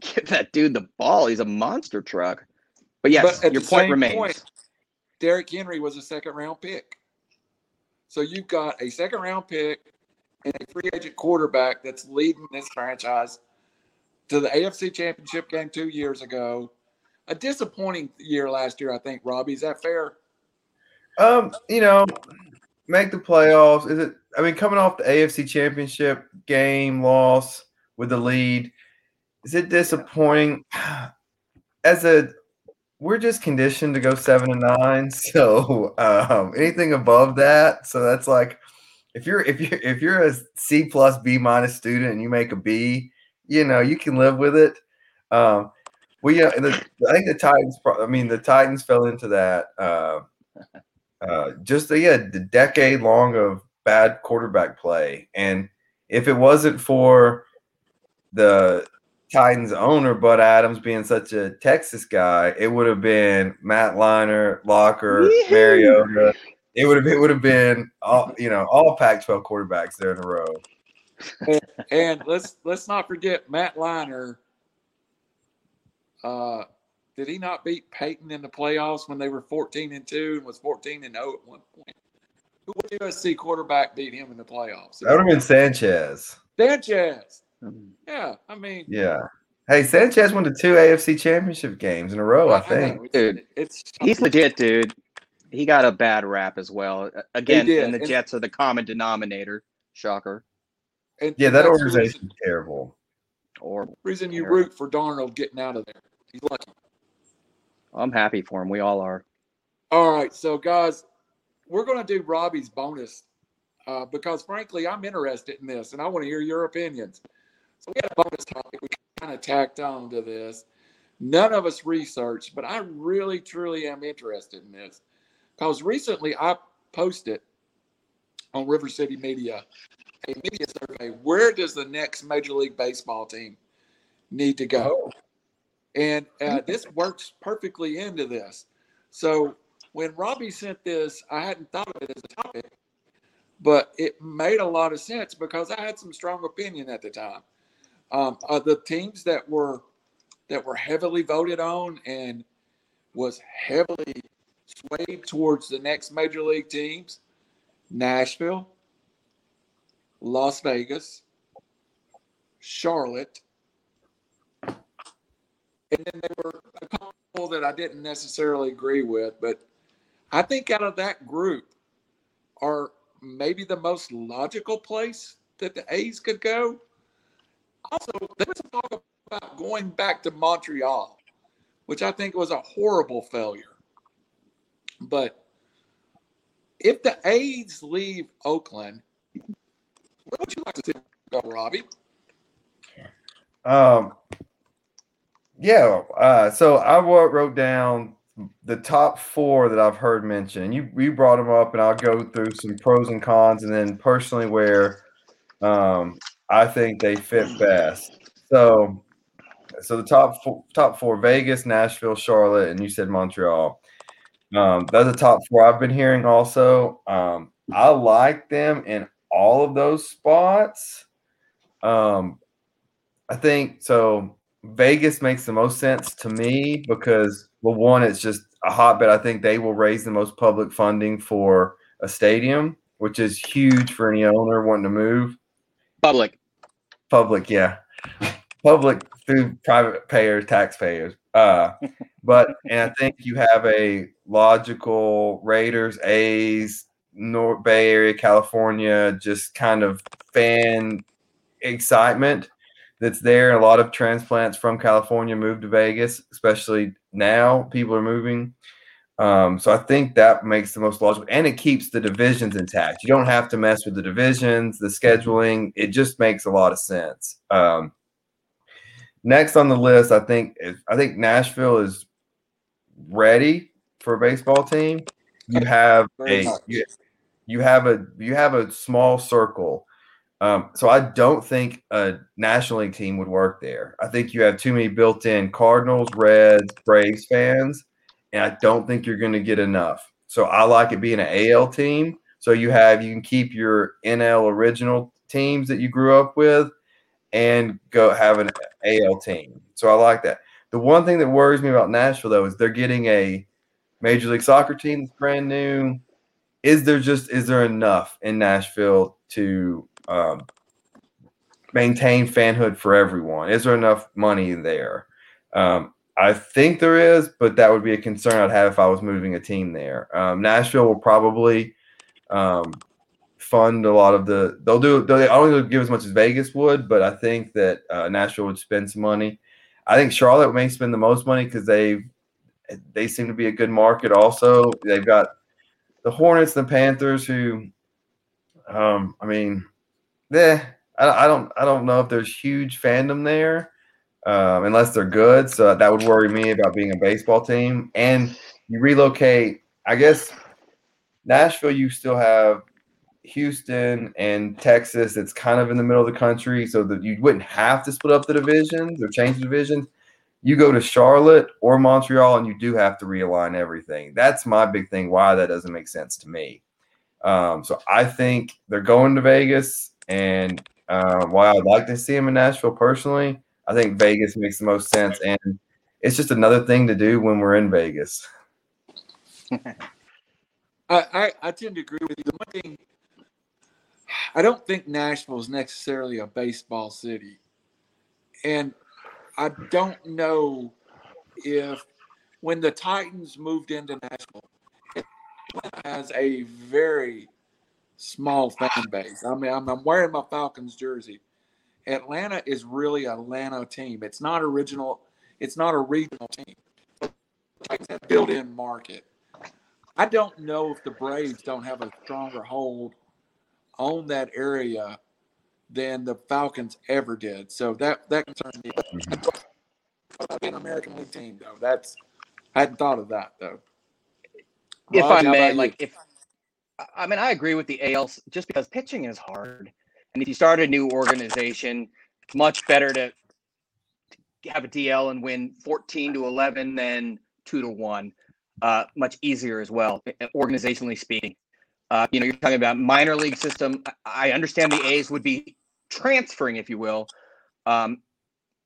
give 0.00 0.26
that 0.28 0.52
dude 0.52 0.74
the 0.74 0.88
ball. 0.98 1.26
He's 1.26 1.40
a 1.40 1.44
monster 1.44 2.00
truck. 2.00 2.44
But 3.02 3.12
yes, 3.12 3.40
But 3.40 3.52
your 3.52 3.62
point 3.62 3.90
remains. 3.90 4.14
point, 4.14 4.44
Derrick 5.20 5.50
Henry 5.50 5.80
was 5.80 5.96
a 5.96 6.02
second 6.02 6.34
round 6.34 6.60
pick. 6.60 6.96
So 8.08 8.20
you've 8.20 8.48
got 8.48 8.80
a 8.80 8.90
second 8.90 9.20
round 9.20 9.48
pick 9.48 9.92
and 10.44 10.54
a 10.60 10.72
free 10.72 10.88
agent 10.94 11.16
quarterback 11.16 11.82
that's 11.82 12.06
leading 12.08 12.46
this 12.52 12.68
franchise 12.72 13.40
to 14.28 14.40
the 14.40 14.48
AFC 14.48 14.92
Championship 14.92 15.48
game 15.48 15.70
two 15.70 15.88
years 15.88 16.22
ago. 16.22 16.70
A 17.28 17.34
disappointing 17.34 18.08
year 18.18 18.48
last 18.50 18.80
year, 18.80 18.92
I 18.92 18.98
think, 18.98 19.22
Robbie. 19.24 19.54
Is 19.54 19.60
that 19.62 19.82
fair? 19.82 20.14
Um, 21.18 21.52
you 21.68 21.80
know, 21.80 22.06
make 22.86 23.10
the 23.10 23.18
playoffs. 23.18 23.90
Is 23.90 23.98
it? 23.98 24.14
I 24.38 24.42
mean, 24.42 24.54
coming 24.54 24.78
off 24.78 24.98
the 24.98 25.04
AFC 25.04 25.48
Championship 25.48 26.26
game 26.46 27.02
loss 27.02 27.64
with 27.96 28.10
the 28.10 28.18
lead, 28.18 28.70
is 29.44 29.54
it 29.54 29.68
disappointing? 29.68 30.64
As 31.84 32.04
a, 32.04 32.30
we're 32.98 33.18
just 33.18 33.42
conditioned 33.42 33.94
to 33.94 34.00
go 34.00 34.14
seven 34.14 34.50
and 34.50 34.60
nine. 34.60 35.10
So 35.32 35.94
um, 35.98 36.52
anything 36.56 36.92
above 36.92 37.36
that, 37.36 37.86
so 37.86 38.02
that's 38.02 38.26
like, 38.26 38.58
if 39.14 39.26
you're 39.26 39.42
if 39.42 39.60
you 39.60 39.68
if 39.82 40.02
you're 40.02 40.24
a 40.24 40.34
C 40.56 40.84
plus 40.84 41.16
B 41.18 41.38
minus 41.38 41.76
student 41.76 42.12
and 42.12 42.20
you 42.20 42.28
make 42.28 42.52
a 42.52 42.56
B, 42.56 43.10
you 43.46 43.64
know 43.64 43.80
you 43.80 43.96
can 43.96 44.16
live 44.16 44.36
with 44.36 44.56
it. 44.56 44.74
Um, 45.30 45.70
we, 46.22 46.42
uh, 46.42 46.50
the, 46.50 46.70
I 47.08 47.12
think 47.12 47.26
the 47.26 47.34
Titans. 47.34 47.78
I 48.00 48.06
mean, 48.06 48.28
the 48.28 48.38
Titans 48.38 48.82
fell 48.82 49.06
into 49.06 49.28
that. 49.28 49.66
Uh, 49.78 50.20
uh, 51.20 51.52
just 51.62 51.90
yeah, 51.90 52.16
the 52.16 52.40
decade 52.40 53.00
long 53.00 53.36
of 53.36 53.62
bad 53.84 54.20
quarterback 54.22 54.78
play. 54.78 55.28
And 55.34 55.68
if 56.08 56.28
it 56.28 56.34
wasn't 56.34 56.80
for 56.80 57.44
the 58.32 58.86
Titans 59.32 59.72
owner 59.72 60.14
Bud 60.14 60.40
Adams 60.40 60.78
being 60.78 61.04
such 61.04 61.32
a 61.32 61.50
Texas 61.50 62.04
guy, 62.04 62.54
it 62.58 62.68
would 62.68 62.86
have 62.86 63.00
been 63.00 63.56
Matt 63.62 63.94
Leinart, 63.94 64.64
Locker, 64.64 65.22
Yee-hoo. 65.22 65.54
Mariota. 65.54 66.34
It 66.74 66.86
would 66.86 66.98
have 66.98 67.06
it 67.06 67.18
would 67.18 67.30
have 67.30 67.40
been 67.40 67.90
all 68.02 68.32
you 68.36 68.50
know 68.50 68.66
all 68.70 68.96
Pac-12 68.96 69.42
quarterbacks 69.42 69.96
there 69.96 70.12
in 70.12 70.18
a 70.18 70.26
row. 70.26 70.46
And 71.90 72.22
let's 72.26 72.56
let's 72.64 72.88
not 72.88 73.06
forget 73.08 73.48
Matt 73.48 73.76
Leinart. 73.76 74.36
Uh, 76.26 76.64
did 77.16 77.28
he 77.28 77.38
not 77.38 77.64
beat 77.64 77.88
Peyton 77.90 78.30
in 78.32 78.42
the 78.42 78.48
playoffs 78.48 79.08
when 79.08 79.16
they 79.18 79.28
were 79.28 79.40
14 79.40 79.92
and 79.92 80.06
2 80.06 80.34
and 80.38 80.44
was 80.46 80.58
14 80.58 81.04
and 81.04 81.14
0 81.14 81.34
at 81.34 81.48
one 81.48 81.60
point? 81.74 81.96
Who 82.66 82.72
what 82.74 82.90
USC 82.90 83.36
quarterback 83.36 83.94
beat 83.94 84.12
him 84.12 84.30
in 84.32 84.36
the 84.36 84.44
playoffs? 84.44 84.98
That 84.98 85.10
would 85.12 85.20
have 85.20 85.26
been 85.28 85.40
Sanchez. 85.40 86.36
Sanchez. 86.58 87.42
Mhm. 87.62 87.90
Yeah, 88.08 88.34
I 88.48 88.54
mean, 88.56 88.84
Yeah. 88.88 89.20
Hey, 89.68 89.82
Sanchez 89.84 90.32
won 90.32 90.44
the 90.44 90.50
two 90.60 90.74
AFC 90.76 91.16
championship 91.16 91.78
games 91.78 92.12
in 92.12 92.18
a 92.18 92.24
row, 92.24 92.50
I 92.52 92.58
know, 92.60 92.64
think. 92.66 93.04
it's- 93.06 93.12
Dude, 93.12 93.46
it's 93.56 93.92
He's 94.00 94.20
legit, 94.20 94.56
dude. 94.56 94.92
He 95.50 95.64
got 95.64 95.84
a 95.84 95.92
bad 95.92 96.24
rap 96.24 96.58
as 96.58 96.70
well. 96.70 97.10
Again, 97.34 97.68
and 97.70 97.94
the 97.94 97.98
and- 97.98 98.06
Jets 98.06 98.34
are 98.34 98.40
the 98.40 98.48
common 98.48 98.84
denominator. 98.84 99.62
Shocker. 99.92 100.44
and- 101.20 101.34
Yeah, 101.38 101.48
that 101.50 101.62
that's 101.62 101.64
the 101.64 101.70
organization's 101.70 102.24
reason, 102.24 102.32
terrible. 102.44 102.96
Or 103.60 103.88
reason 104.02 104.30
you 104.32 104.42
Terrible. 104.42 104.56
root 104.64 104.74
for 104.76 104.90
Darnold 104.90 105.34
getting 105.34 105.58
out 105.58 105.76
of 105.76 105.84
there. 105.86 106.02
He's 106.36 106.50
lucky. 106.50 106.70
I'm 107.94 108.12
happy 108.12 108.42
for 108.42 108.60
him. 108.60 108.68
We 108.68 108.80
all 108.80 109.00
are. 109.00 109.24
All 109.90 110.14
right, 110.14 110.34
so 110.34 110.58
guys, 110.58 111.04
we're 111.66 111.86
going 111.86 112.04
to 112.04 112.04
do 112.04 112.22
Robbie's 112.24 112.68
bonus 112.68 113.22
uh, 113.86 114.04
because, 114.04 114.42
frankly, 114.42 114.86
I'm 114.86 115.02
interested 115.06 115.56
in 115.60 115.66
this 115.66 115.94
and 115.94 116.02
I 116.02 116.06
want 116.06 116.24
to 116.24 116.28
hear 116.28 116.40
your 116.40 116.64
opinions. 116.64 117.22
So 117.78 117.90
we 117.94 118.00
had 118.02 118.12
a 118.12 118.22
bonus 118.22 118.44
topic 118.44 118.82
we 118.82 118.88
kind 119.18 119.32
of 119.32 119.40
tacked 119.40 119.80
on 119.80 120.10
to 120.10 120.20
this. 120.20 120.66
None 121.20 121.54
of 121.54 121.64
us 121.64 121.86
researched, 121.86 122.54
but 122.54 122.66
I 122.66 122.78
really, 122.78 123.40
truly 123.40 123.86
am 123.86 124.04
interested 124.04 124.62
in 124.62 124.72
this 124.72 125.00
because 125.56 125.82
recently 125.82 126.36
I 126.36 126.56
posted 126.92 127.40
on 128.52 128.66
River 128.66 128.90
City 128.90 129.16
Media 129.16 129.64
a 130.28 130.34
media 130.44 130.66
survey. 130.80 131.16
Where 131.22 131.52
does 131.52 131.72
the 131.72 131.86
next 131.86 132.24
Major 132.24 132.52
League 132.52 132.76
Baseball 132.76 133.24
team 133.24 133.56
need 134.30 134.58
to 134.58 134.66
go? 134.66 135.10
And 135.96 136.26
uh, 136.42 136.60
this 136.66 136.86
works 136.94 137.32
perfectly 137.40 137.98
into 137.98 138.26
this. 138.26 138.66
So 139.10 139.56
when 139.92 140.14
Robbie 140.14 140.50
sent 140.50 140.84
this, 140.84 141.24
I 141.30 141.40
hadn't 141.40 141.72
thought 141.72 141.88
of 141.88 142.02
it 142.02 142.12
as 142.14 142.22
a 142.22 142.42
topic, 142.42 142.70
but 143.62 143.92
it 143.96 144.20
made 144.20 144.60
a 144.60 144.66
lot 144.66 144.92
of 144.92 145.00
sense 145.00 145.34
because 145.34 145.70
I 145.70 145.80
had 145.80 145.98
some 145.98 146.12
strong 146.12 146.44
opinion 146.44 146.90
at 146.90 147.00
the 147.00 147.08
time. 147.08 147.40
Um, 148.12 148.38
uh, 148.48 148.58
the 148.58 148.80
teams 148.86 149.24
that 149.24 149.48
were 149.48 149.82
that 150.48 150.64
were 150.64 150.76
heavily 150.76 151.22
voted 151.22 151.58
on 151.58 151.98
and 152.06 152.44
was 153.14 153.40
heavily 153.40 154.22
swayed 154.66 155.24
towards 155.26 155.68
the 155.68 155.78
next 155.78 156.12
major 156.12 156.42
league 156.42 156.68
teams: 156.68 157.20
Nashville, 157.90 158.68
Las 160.20 160.60
Vegas, 160.60 161.22
Charlotte, 162.60 163.40
and 165.96 166.06
then 166.12 166.20
there 166.20 166.34
were 166.44 166.60
a 166.82 166.86
couple 166.86 167.48
that 167.48 167.64
I 167.64 167.72
didn't 167.72 168.02
necessarily 168.02 168.70
agree 168.70 169.02
with, 169.02 169.34
but 169.40 169.60
I 170.32 170.42
think 170.42 170.70
out 170.70 170.82
of 170.82 170.96
that 170.96 171.26
group 171.26 171.64
are 172.60 172.90
maybe 173.22 173.64
the 173.64 173.76
most 173.76 174.12
logical 174.12 174.78
place 174.78 175.36
that 175.58 175.74
the 175.74 175.84
A's 175.90 176.20
could 176.20 176.40
go. 176.40 176.78
Also, 177.90 178.12
there 178.38 178.46
was 178.48 178.60
talk 178.70 179.02
about 179.30 179.56
going 179.56 179.90
back 179.90 180.22
to 180.24 180.30
Montreal, 180.30 181.18
which 181.86 182.02
I 182.02 182.12
think 182.12 182.34
was 182.34 182.50
a 182.50 182.60
horrible 182.60 183.22
failure. 183.22 183.76
But 185.00 185.44
if 186.80 187.02
the 187.02 187.18
A's 187.24 187.82
leave 187.82 188.26
Oakland, 188.44 189.02
where 189.34 190.38
would 190.40 190.54
you 190.56 190.62
like 190.66 190.74
to 190.74 190.82
see 190.84 190.92
go, 191.30 191.40
Robbie? 191.44 191.82
Um, 193.64 194.12
yeah. 195.58 196.02
Uh, 196.18 196.50
so 196.50 196.76
I 196.76 197.00
wrote 197.00 197.54
down 197.54 198.14
the 198.64 198.76
top 198.76 199.18
four 199.18 199.68
that 199.68 199.78
I've 199.78 199.96
heard 199.96 200.24
mentioned. 200.24 200.74
You 200.74 200.88
you 200.96 201.12
brought 201.12 201.36
them 201.36 201.50
up, 201.50 201.72
and 201.74 201.82
I'll 201.82 201.94
go 201.94 202.24
through 202.24 202.52
some 202.54 202.76
pros 202.78 203.08
and 203.08 203.22
cons, 203.22 203.62
and 203.64 203.72
then 203.72 203.96
personally 203.96 204.46
where 204.46 205.02
um, 205.62 206.18
I 206.50 206.66
think 206.66 207.00
they 207.00 207.16
fit 207.16 207.58
best. 207.58 208.18
So, 208.46 209.04
so 209.80 209.96
the 209.96 210.04
top 210.04 210.42
four, 210.44 210.64
top 210.74 210.98
four: 210.98 211.16
Vegas, 211.18 211.66
Nashville, 211.66 212.14
Charlotte, 212.14 212.70
and 212.70 212.80
you 212.80 212.88
said 212.88 213.08
Montreal. 213.08 213.80
Um, 214.54 214.86
those 214.92 215.06
are 215.06 215.12
the 215.12 215.18
top 215.18 215.40
four 215.48 215.66
I've 215.66 215.80
been 215.80 215.90
hearing. 215.90 216.24
Also, 216.24 217.00
um, 217.06 217.52
I 217.72 217.88
like 217.88 218.48
them 218.48 218.84
in 218.86 219.08
all 219.30 219.64
of 219.64 219.74
those 219.74 220.08
spots. 220.08 221.06
Um, 221.82 222.38
I 223.28 223.36
think 223.36 223.82
so. 223.82 224.35
Vegas 224.74 225.22
makes 225.22 225.44
the 225.44 225.52
most 225.52 225.78
sense 225.78 226.14
to 226.16 226.28
me 226.28 226.84
because, 226.88 227.48
well, 227.62 227.74
one, 227.74 228.02
it's 228.02 228.20
just 228.20 228.42
a 228.64 228.72
hotbed. 228.72 229.08
I 229.08 229.18
think 229.18 229.42
they 229.42 229.58
will 229.58 229.74
raise 229.74 230.04
the 230.04 230.10
most 230.10 230.36
public 230.36 230.72
funding 230.72 231.18
for 231.18 231.76
a 232.00 232.08
stadium, 232.08 232.76
which 232.98 233.18
is 233.18 233.38
huge 233.38 233.92
for 233.92 234.12
any 234.12 234.24
owner 234.24 234.64
wanting 234.64 234.84
to 234.84 234.90
move. 234.90 235.36
Public. 236.02 236.38
Public, 237.08 237.48
yeah, 237.48 237.76
public 238.64 239.02
through 239.26 239.56
private 239.64 240.08
payers, 240.08 240.44
taxpayers. 240.46 241.14
Uh, 241.34 241.72
but 242.24 242.48
and 242.68 242.90
I 242.90 242.94
think 242.98 243.16
you 243.18 243.36
have 243.36 243.64
a 243.64 244.08
logical 244.26 245.40
Raiders, 245.44 245.98
A's, 246.02 246.86
North 247.12 247.62
Bay 247.62 247.90
Area, 247.92 248.14
California, 248.14 249.16
just 249.20 249.54
kind 249.54 249.82
of 249.84 250.02
fan 250.32 251.04
excitement 251.62 252.48
that's 253.00 253.20
there. 253.20 253.56
A 253.56 253.62
lot 253.62 253.80
of 253.80 253.92
transplants 253.92 254.56
from 254.56 254.78
California 254.78 255.36
moved 255.36 255.62
to 255.62 255.68
Vegas, 255.68 256.22
especially 256.32 256.94
now 257.12 257.64
people 257.64 257.94
are 257.94 258.02
moving. 258.02 258.54
Um, 259.18 259.58
so 259.58 259.72
I 259.72 259.78
think 259.78 260.14
that 260.14 260.44
makes 260.44 260.74
the 260.74 260.80
most 260.80 261.00
logical, 261.00 261.26
and 261.30 261.46
it 261.46 261.56
keeps 261.56 261.90
the 261.90 262.00
divisions 262.00 262.54
intact. 262.54 263.02
You 263.02 263.08
don't 263.08 263.26
have 263.26 263.48
to 263.50 263.56
mess 263.56 263.84
with 263.86 263.94
the 263.94 264.02
divisions, 264.02 264.78
the 264.78 264.88
scheduling. 264.88 265.72
It 265.74 265.88
just 265.88 266.18
makes 266.18 266.44
a 266.44 266.50
lot 266.50 266.72
of 266.72 266.78
sense. 266.78 267.38
Um, 267.50 267.92
next 269.24 269.56
on 269.56 269.68
the 269.68 269.76
list, 269.76 270.12
I 270.12 270.20
think 270.20 270.58
I 270.88 270.96
think 270.96 271.16
Nashville 271.16 271.78
is 271.78 272.04
ready 273.08 273.70
for 274.00 274.14
a 274.14 274.20
baseball 274.20 274.64
team. 274.64 275.04
You 275.48 275.64
have 275.64 276.08
a 276.20 276.46
you, 276.66 276.84
you 277.46 277.60
have 277.60 277.86
a 277.86 278.06
you 278.18 278.34
have 278.34 278.52
a 278.52 278.70
small 278.70 279.18
circle 279.18 279.86
Um, 280.40 280.70
so 280.74 280.88
I 280.88 281.00
don't 281.00 281.44
think 281.44 281.82
a 281.90 282.18
National 282.36 282.80
League 282.80 282.92
team 282.92 283.16
would 283.16 283.28
work 283.28 283.60
there. 283.60 283.96
I 284.00 284.08
think 284.08 284.34
you 284.34 284.42
have 284.42 284.58
too 284.58 284.72
many 284.72 284.88
built-in 284.88 285.50
Cardinals, 285.50 286.08
Reds, 286.14 286.74
Braves 286.84 287.24
fans, 287.26 287.84
and 288.32 288.44
I 288.44 288.56
don't 288.60 288.86
think 288.86 289.06
you're 289.06 289.16
going 289.16 289.32
to 289.32 289.40
get 289.40 289.58
enough. 289.58 290.12
So 290.26 290.44
I 290.44 290.64
like 290.64 290.92
it 290.92 291.00
being 291.00 291.20
an 291.20 291.50
AL 291.50 291.68
team. 291.68 292.18
So 292.38 292.52
you 292.52 292.70
have 292.70 293.02
you 293.02 293.12
can 293.12 293.22
keep 293.22 293.54
your 293.54 293.94
NL 294.04 294.50
original 294.50 295.12
teams 295.28 295.68
that 295.68 295.80
you 295.80 295.88
grew 295.88 296.20
up 296.20 296.36
with, 296.36 296.70
and 297.32 297.78
go 297.90 298.12
have 298.12 298.38
an 298.38 298.50
AL 298.84 299.18
team. 299.20 299.60
So 299.74 299.88
I 299.88 299.94
like 299.94 300.22
that. 300.24 300.40
The 300.70 300.78
one 300.78 301.04
thing 301.04 301.18
that 301.18 301.28
worries 301.28 301.62
me 301.62 301.70
about 301.70 301.90
Nashville 301.90 302.30
though 302.30 302.44
is 302.44 302.56
they're 302.56 302.68
getting 302.68 303.06
a 303.06 303.46
Major 304.00 304.28
League 304.28 304.42
Soccer 304.42 304.74
team 304.74 305.04
that's 305.04 305.16
brand 305.16 305.48
new. 305.48 305.98
Is 306.62 306.84
there 306.84 307.00
just 307.00 307.30
is 307.30 307.46
there 307.46 307.64
enough 307.64 308.18
in 308.22 308.38
Nashville 308.38 309.16
to 309.30 309.88
um, 310.08 310.46
maintain 311.72 312.26
fanhood 312.26 312.76
for 312.76 312.94
everyone? 312.94 313.50
Is 313.50 313.64
there 313.64 313.74
enough 313.74 314.08
money 314.14 314.54
there? 314.54 315.06
Um, 315.52 315.94
I 316.18 316.32
think 316.32 316.80
there 316.80 316.98
is, 316.98 317.30
but 317.38 317.56
that 317.56 317.70
would 317.70 317.84
be 317.84 317.92
a 317.92 317.98
concern 317.98 318.34
I'd 318.34 318.50
have 318.50 318.72
if 318.72 318.78
I 318.78 318.86
was 318.86 319.02
moving 319.02 319.34
a 319.34 319.40
team 319.40 319.72
there. 319.72 320.14
Um, 320.16 320.40
Nashville 320.40 320.86
will 320.86 320.98
probably 320.98 321.74
um, 322.30 322.72
fund 323.38 323.84
a 323.84 323.92
lot 323.92 324.14
of 324.14 324.24
the. 324.24 324.58
They'll 324.64 324.80
do. 324.80 325.04
I 325.04 325.26
don't 325.26 325.70
give 325.70 325.82
as 325.82 325.90
much 325.90 326.04
as 326.04 326.10
Vegas 326.10 326.54
would, 326.54 326.88
but 326.88 327.02
I 327.02 327.10
think 327.14 327.52
that 327.52 327.82
uh, 327.90 328.08
Nashville 328.08 328.46
would 328.46 328.58
spend 328.58 328.90
some 328.90 329.02
money. 329.02 329.38
I 329.86 329.96
think 329.96 330.10
Charlotte 330.12 330.54
may 330.54 330.68
spend 330.68 330.92
the 330.92 330.98
most 330.98 331.26
money 331.26 331.44
because 331.44 331.66
they 331.66 332.04
they 332.92 333.06
seem 333.06 333.26
to 333.28 333.34
be 333.34 333.46
a 333.46 333.52
good 333.52 333.70
market. 333.70 334.12
Also, 334.12 334.70
they've 334.84 335.04
got 335.04 335.28
the 336.02 336.10
Hornets 336.10 336.56
and 336.56 336.66
the 336.66 336.70
Panthers, 336.70 337.24
who, 337.26 337.68
um, 338.68 339.14
I 339.20 339.26
mean, 339.26 339.64
yeah, 340.30 340.64
I, 340.98 341.24
I 341.24 341.26
don't 341.26 341.50
I 341.56 341.64
don't 341.64 341.86
know 341.86 342.00
if 342.00 342.08
there's 342.08 342.36
huge 342.36 342.80
fandom 342.80 343.24
there 343.24 343.70
um, 344.26 344.64
unless 344.64 344.92
they're 344.92 345.04
good. 345.04 345.48
So 345.48 345.74
that 345.74 345.92
would 345.92 346.02
worry 346.02 346.28
me 346.28 346.50
about 346.50 346.74
being 346.74 346.92
a 346.92 346.96
baseball 346.96 347.40
team. 347.40 347.90
And 347.94 348.36
you 348.68 348.80
relocate, 348.80 349.62
I 349.86 349.96
guess 349.96 350.32
Nashville, 351.24 351.70
you 351.70 351.88
still 351.90 352.16
have 352.16 352.62
Houston 353.22 354.12
and 354.16 354.58
Texas. 354.60 355.16
It's 355.16 355.32
kind 355.32 355.60
of 355.60 355.70
in 355.70 355.76
the 355.76 355.82
middle 355.82 356.06
of 356.06 356.12
the 356.12 356.18
country, 356.18 356.66
so 356.66 356.82
that 356.84 357.02
you 357.02 357.16
wouldn't 357.20 357.44
have 357.44 357.84
to 357.84 357.92
split 357.92 358.12
up 358.12 358.26
the 358.26 358.34
divisions 358.34 359.02
or 359.02 359.08
change 359.08 359.36
the 359.36 359.42
divisions. 359.42 359.86
You 360.42 360.54
go 360.54 360.70
to 360.70 360.80
Charlotte 360.80 361.48
or 361.60 361.78
Montreal, 361.78 362.36
and 362.36 362.46
you 362.46 362.56
do 362.58 362.74
have 362.74 362.98
to 362.98 363.06
realign 363.06 363.56
everything. 363.56 364.14
That's 364.14 364.46
my 364.46 364.66
big 364.66 364.88
thing. 364.90 365.10
Why 365.10 365.34
that 365.34 365.48
doesn't 365.48 365.72
make 365.72 365.88
sense 365.88 366.16
to 366.18 366.28
me. 366.28 366.62
Um, 367.24 367.64
so 367.64 367.80
I 367.88 368.04
think 368.04 368.52
they're 368.68 368.80
going 368.80 369.16
to 369.16 369.20
Vegas, 369.20 369.90
and 370.08 370.66
uh, 370.88 371.26
while 371.26 371.58
I'd 371.58 371.64
like 371.64 371.86
to 371.86 371.96
see 371.96 372.14
him 372.14 372.28
in 372.28 372.34
Nashville 372.34 372.72
personally, 372.72 373.40
I 373.66 373.74
think 373.74 373.98
Vegas 373.98 374.36
makes 374.36 374.58
the 374.58 374.64
most 374.64 374.90
sense, 374.90 375.18
and 375.20 375.58
it's 376.00 376.16
just 376.16 376.30
another 376.30 376.64
thing 376.64 376.86
to 376.86 376.94
do 376.94 377.20
when 377.20 377.40
we're 377.40 377.56
in 377.56 377.70
Vegas. 377.70 378.26
I, 379.52 379.74
I, 380.88 381.32
I 381.42 381.50
tend 381.50 381.74
to 381.74 381.80
agree 381.80 381.98
with 382.02 382.18
you. 382.18 382.24
The 382.24 382.32
one 382.32 382.62
thing 382.62 382.78
I 384.34 384.42
don't 384.42 384.64
think 384.66 384.86
Nashville 384.86 385.40
is 385.40 385.48
necessarily 385.48 386.18
a 386.18 386.26
baseball 386.26 386.90
city, 386.90 387.38
and 388.44 388.72
I 389.36 389.50
don't 389.70 390.04
know 390.06 390.72
if 391.38 391.84
when 392.40 392.60
the 392.60 392.70
Titans 392.70 393.38
moved 393.38 393.72
into 393.72 393.98
Nashville, 394.02 394.48
it 394.94 395.04
has 395.84 396.12
a 396.12 396.42
very 396.42 397.28
small 397.96 398.50
fan 398.50 398.84
base. 398.90 399.24
I 399.24 399.34
mean, 399.34 399.52
I'm, 399.52 399.68
I'm 399.68 399.84
wearing 399.84 400.12
my 400.12 400.22
Falcons 400.30 400.76
jersey, 400.76 401.20
Atlanta 401.86 402.42
is 402.46 402.64
really 402.64 403.04
a 403.04 403.14
Atlanta 403.14 403.64
team. 403.64 404.02
It's 404.02 404.20
not 404.20 404.42
original. 404.42 405.00
It's 405.40 405.56
not 405.56 405.74
a 405.74 405.78
regional 405.78 406.28
team. 406.28 406.56
It's 407.70 407.86
a 407.88 407.98
built-in 408.06 408.54
market. 408.54 409.04
I 409.96 410.06
don't 410.06 410.38
know 410.38 410.72
if 410.72 410.82
the 410.84 410.90
Braves 410.90 411.42
don't 411.42 411.62
have 411.62 411.82
a 411.82 411.90
stronger 412.04 412.42
hold 412.42 412.94
on 413.78 414.06
that 414.08 414.30
area 414.34 414.98
than 415.70 416.04
the 416.04 416.14
Falcons 416.14 416.78
ever 416.88 417.16
did. 417.16 417.50
So 417.50 417.74
that 417.74 418.08
that 418.10 418.26
concerns 418.26 418.62
me. 418.62 418.70
An 420.42 420.54
American 420.54 420.96
League 420.96 421.10
team, 421.10 421.38
though. 421.40 421.56
That's 421.60 421.96
I 422.54 422.60
hadn't 422.60 422.76
thought 422.76 422.98
of 422.98 423.08
that 423.08 423.34
though. 423.38 423.60
If 424.92 425.04
I 425.04 425.22
may, 425.22 425.52
like 425.52 425.76
if 425.78 425.94
I 426.94 427.06
mean, 427.06 427.18
I 427.18 427.30
agree 427.30 427.54
with 427.54 427.66
the 427.66 427.94
ALs 427.94 428.20
just 428.30 428.46
because 428.46 428.68
pitching 428.68 429.04
is 429.04 429.18
hard. 429.18 429.72
And 430.14 430.22
if 430.22 430.28
you 430.28 430.34
start 430.34 430.60
a 430.60 430.66
new 430.66 430.90
organization, 430.90 431.88
much 432.34 432.66
better 432.66 432.92
to 432.92 433.12
have 434.48 434.64
a 434.64 434.68
DL 434.68 435.10
and 435.10 435.22
win 435.22 435.54
14 435.64 436.14
to 436.14 436.26
11 436.26 436.74
than 436.74 437.18
two 437.44 437.62
to 437.62 437.68
one. 437.68 438.12
Uh, 438.62 438.84
much 438.96 439.18
easier 439.20 439.60
as 439.60 439.70
well, 439.70 440.02
organizationally 440.34 440.98
speaking. 440.98 441.34
Uh, 441.90 442.06
you 442.10 442.20
know, 442.20 442.26
you're 442.26 442.34
talking 442.36 442.56
about 442.56 442.78
minor 442.78 443.14
league 443.14 443.36
system. 443.36 443.82
I 444.04 444.32
understand 444.32 444.72
the 444.72 444.84
A's 444.86 445.10
would 445.10 445.22
be 445.22 445.56
transferring, 445.90 446.56
if 446.56 446.70
you 446.70 446.78
will. 446.78 447.06
Um, 447.66 447.98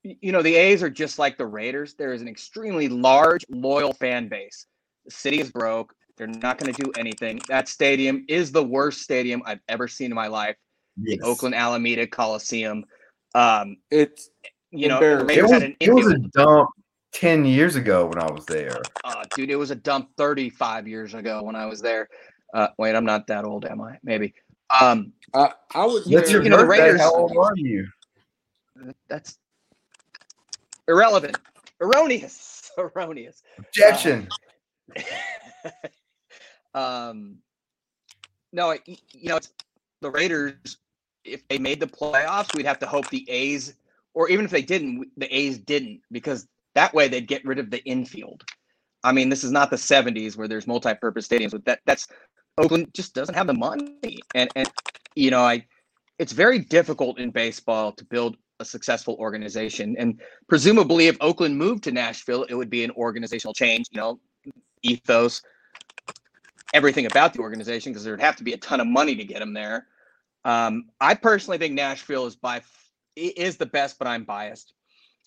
you 0.02 0.32
know, 0.32 0.42
the 0.42 0.54
A's 0.54 0.82
are 0.82 0.90
just 0.90 1.18
like 1.18 1.36
the 1.36 1.46
Raiders. 1.46 1.94
There 1.94 2.12
is 2.12 2.22
an 2.22 2.28
extremely 2.28 2.88
large, 2.88 3.44
loyal 3.50 3.92
fan 3.92 4.28
base. 4.28 4.66
The 5.04 5.10
city 5.10 5.40
is 5.40 5.50
broke. 5.50 5.94
They're 6.16 6.26
not 6.26 6.58
going 6.58 6.72
to 6.72 6.82
do 6.82 6.92
anything. 6.98 7.40
That 7.48 7.68
stadium 7.68 8.24
is 8.28 8.52
the 8.52 8.62
worst 8.62 9.02
stadium 9.02 9.42
I've 9.46 9.60
ever 9.68 9.88
seen 9.88 10.06
in 10.06 10.14
my 10.14 10.26
life 10.26 10.56
yes. 11.02 11.18
the 11.18 11.26
Oakland 11.26 11.54
Alameda 11.54 12.06
Coliseum. 12.06 12.84
Um, 13.34 13.76
it's 13.90 14.30
you 14.70 14.88
know, 14.88 15.00
it 15.02 15.42
was, 15.42 15.62
it 15.80 15.92
was, 15.92 16.06
a 16.06 16.18
dump 16.32 16.68
ten 17.12 17.44
years 17.44 17.76
ago 17.76 18.06
when 18.06 18.18
I 18.18 18.30
was 18.30 18.44
there. 18.46 18.80
Uh, 19.04 19.24
dude, 19.34 19.50
it 19.50 19.56
was 19.56 19.70
a 19.70 19.76
dump 19.76 20.10
thirty-five 20.16 20.86
years 20.86 21.14
ago 21.14 21.42
when 21.42 21.56
I 21.56 21.66
was 21.66 21.80
there. 21.80 22.08
Uh, 22.54 22.68
wait, 22.78 22.94
I'm 22.94 23.04
not 23.04 23.26
that 23.28 23.44
old, 23.44 23.64
am 23.64 23.80
I? 23.80 23.98
Maybe. 24.02 24.34
Um, 24.80 25.12
uh, 25.34 25.48
I 25.74 25.84
was. 25.86 26.06
What's 26.06 26.30
your 26.30 26.42
you 26.42 26.50
know, 26.50 26.58
the 26.58 26.66
Raiders, 26.66 27.00
How 27.00 27.14
old 27.14 27.36
are 27.36 27.56
you? 27.56 27.86
That's 29.08 29.38
irrelevant, 30.86 31.36
erroneous, 31.80 32.70
erroneous. 32.78 33.42
Objection. 33.58 34.28
um, 36.74 37.38
no, 38.52 38.76
you 38.86 39.28
know, 39.28 39.38
the 40.00 40.10
Raiders, 40.10 40.78
if 41.24 41.46
they 41.48 41.58
made 41.58 41.80
the 41.80 41.86
playoffs, 41.86 42.54
we'd 42.54 42.66
have 42.66 42.78
to 42.80 42.86
hope 42.86 43.08
the 43.10 43.28
A's, 43.28 43.74
or 44.14 44.28
even 44.28 44.44
if 44.44 44.50
they 44.50 44.62
didn't, 44.62 45.08
the 45.16 45.34
A's 45.34 45.58
didn't, 45.58 46.00
because 46.10 46.48
that 46.74 46.94
way 46.94 47.08
they'd 47.08 47.28
get 47.28 47.44
rid 47.44 47.58
of 47.58 47.70
the 47.70 47.82
infield. 47.84 48.42
I 49.02 49.12
mean, 49.12 49.28
this 49.28 49.44
is 49.44 49.52
not 49.52 49.70
the 49.70 49.76
70s 49.76 50.36
where 50.36 50.48
there's 50.48 50.66
multi-purpose 50.66 51.26
stadiums, 51.26 51.52
but 51.52 51.64
that 51.64 51.80
that's 51.86 52.06
Oakland 52.58 52.92
just 52.92 53.14
doesn't 53.14 53.34
have 53.34 53.46
the 53.46 53.54
money. 53.54 54.20
And 54.34 54.50
and 54.54 54.70
you 55.14 55.30
know, 55.30 55.40
I 55.40 55.64
it's 56.18 56.32
very 56.32 56.58
difficult 56.58 57.18
in 57.18 57.30
baseball 57.30 57.92
to 57.92 58.04
build 58.04 58.36
a 58.58 58.64
successful 58.64 59.16
organization. 59.18 59.96
And 59.98 60.20
presumably 60.48 61.06
if 61.06 61.16
Oakland 61.20 61.56
moved 61.56 61.82
to 61.84 61.92
Nashville, 61.92 62.44
it 62.44 62.54
would 62.54 62.68
be 62.68 62.84
an 62.84 62.90
organizational 62.90 63.54
change, 63.54 63.86
you 63.90 63.98
know, 63.98 64.20
ethos, 64.82 65.40
everything 66.74 67.06
about 67.06 67.32
the 67.32 67.40
organization, 67.40 67.92
because 67.92 68.04
there'd 68.04 68.20
have 68.20 68.36
to 68.36 68.44
be 68.44 68.52
a 68.52 68.58
ton 68.58 68.80
of 68.80 68.86
money 68.86 69.16
to 69.16 69.24
get 69.24 69.38
them 69.38 69.52
there. 69.52 69.86
Um, 70.44 70.86
I 71.00 71.14
personally 71.14 71.58
think 71.58 71.74
Nashville 71.74 72.26
is 72.26 72.36
by 72.36 72.62
is 73.16 73.56
the 73.56 73.66
best, 73.66 73.98
but 73.98 74.08
I'm 74.08 74.24
biased. 74.24 74.72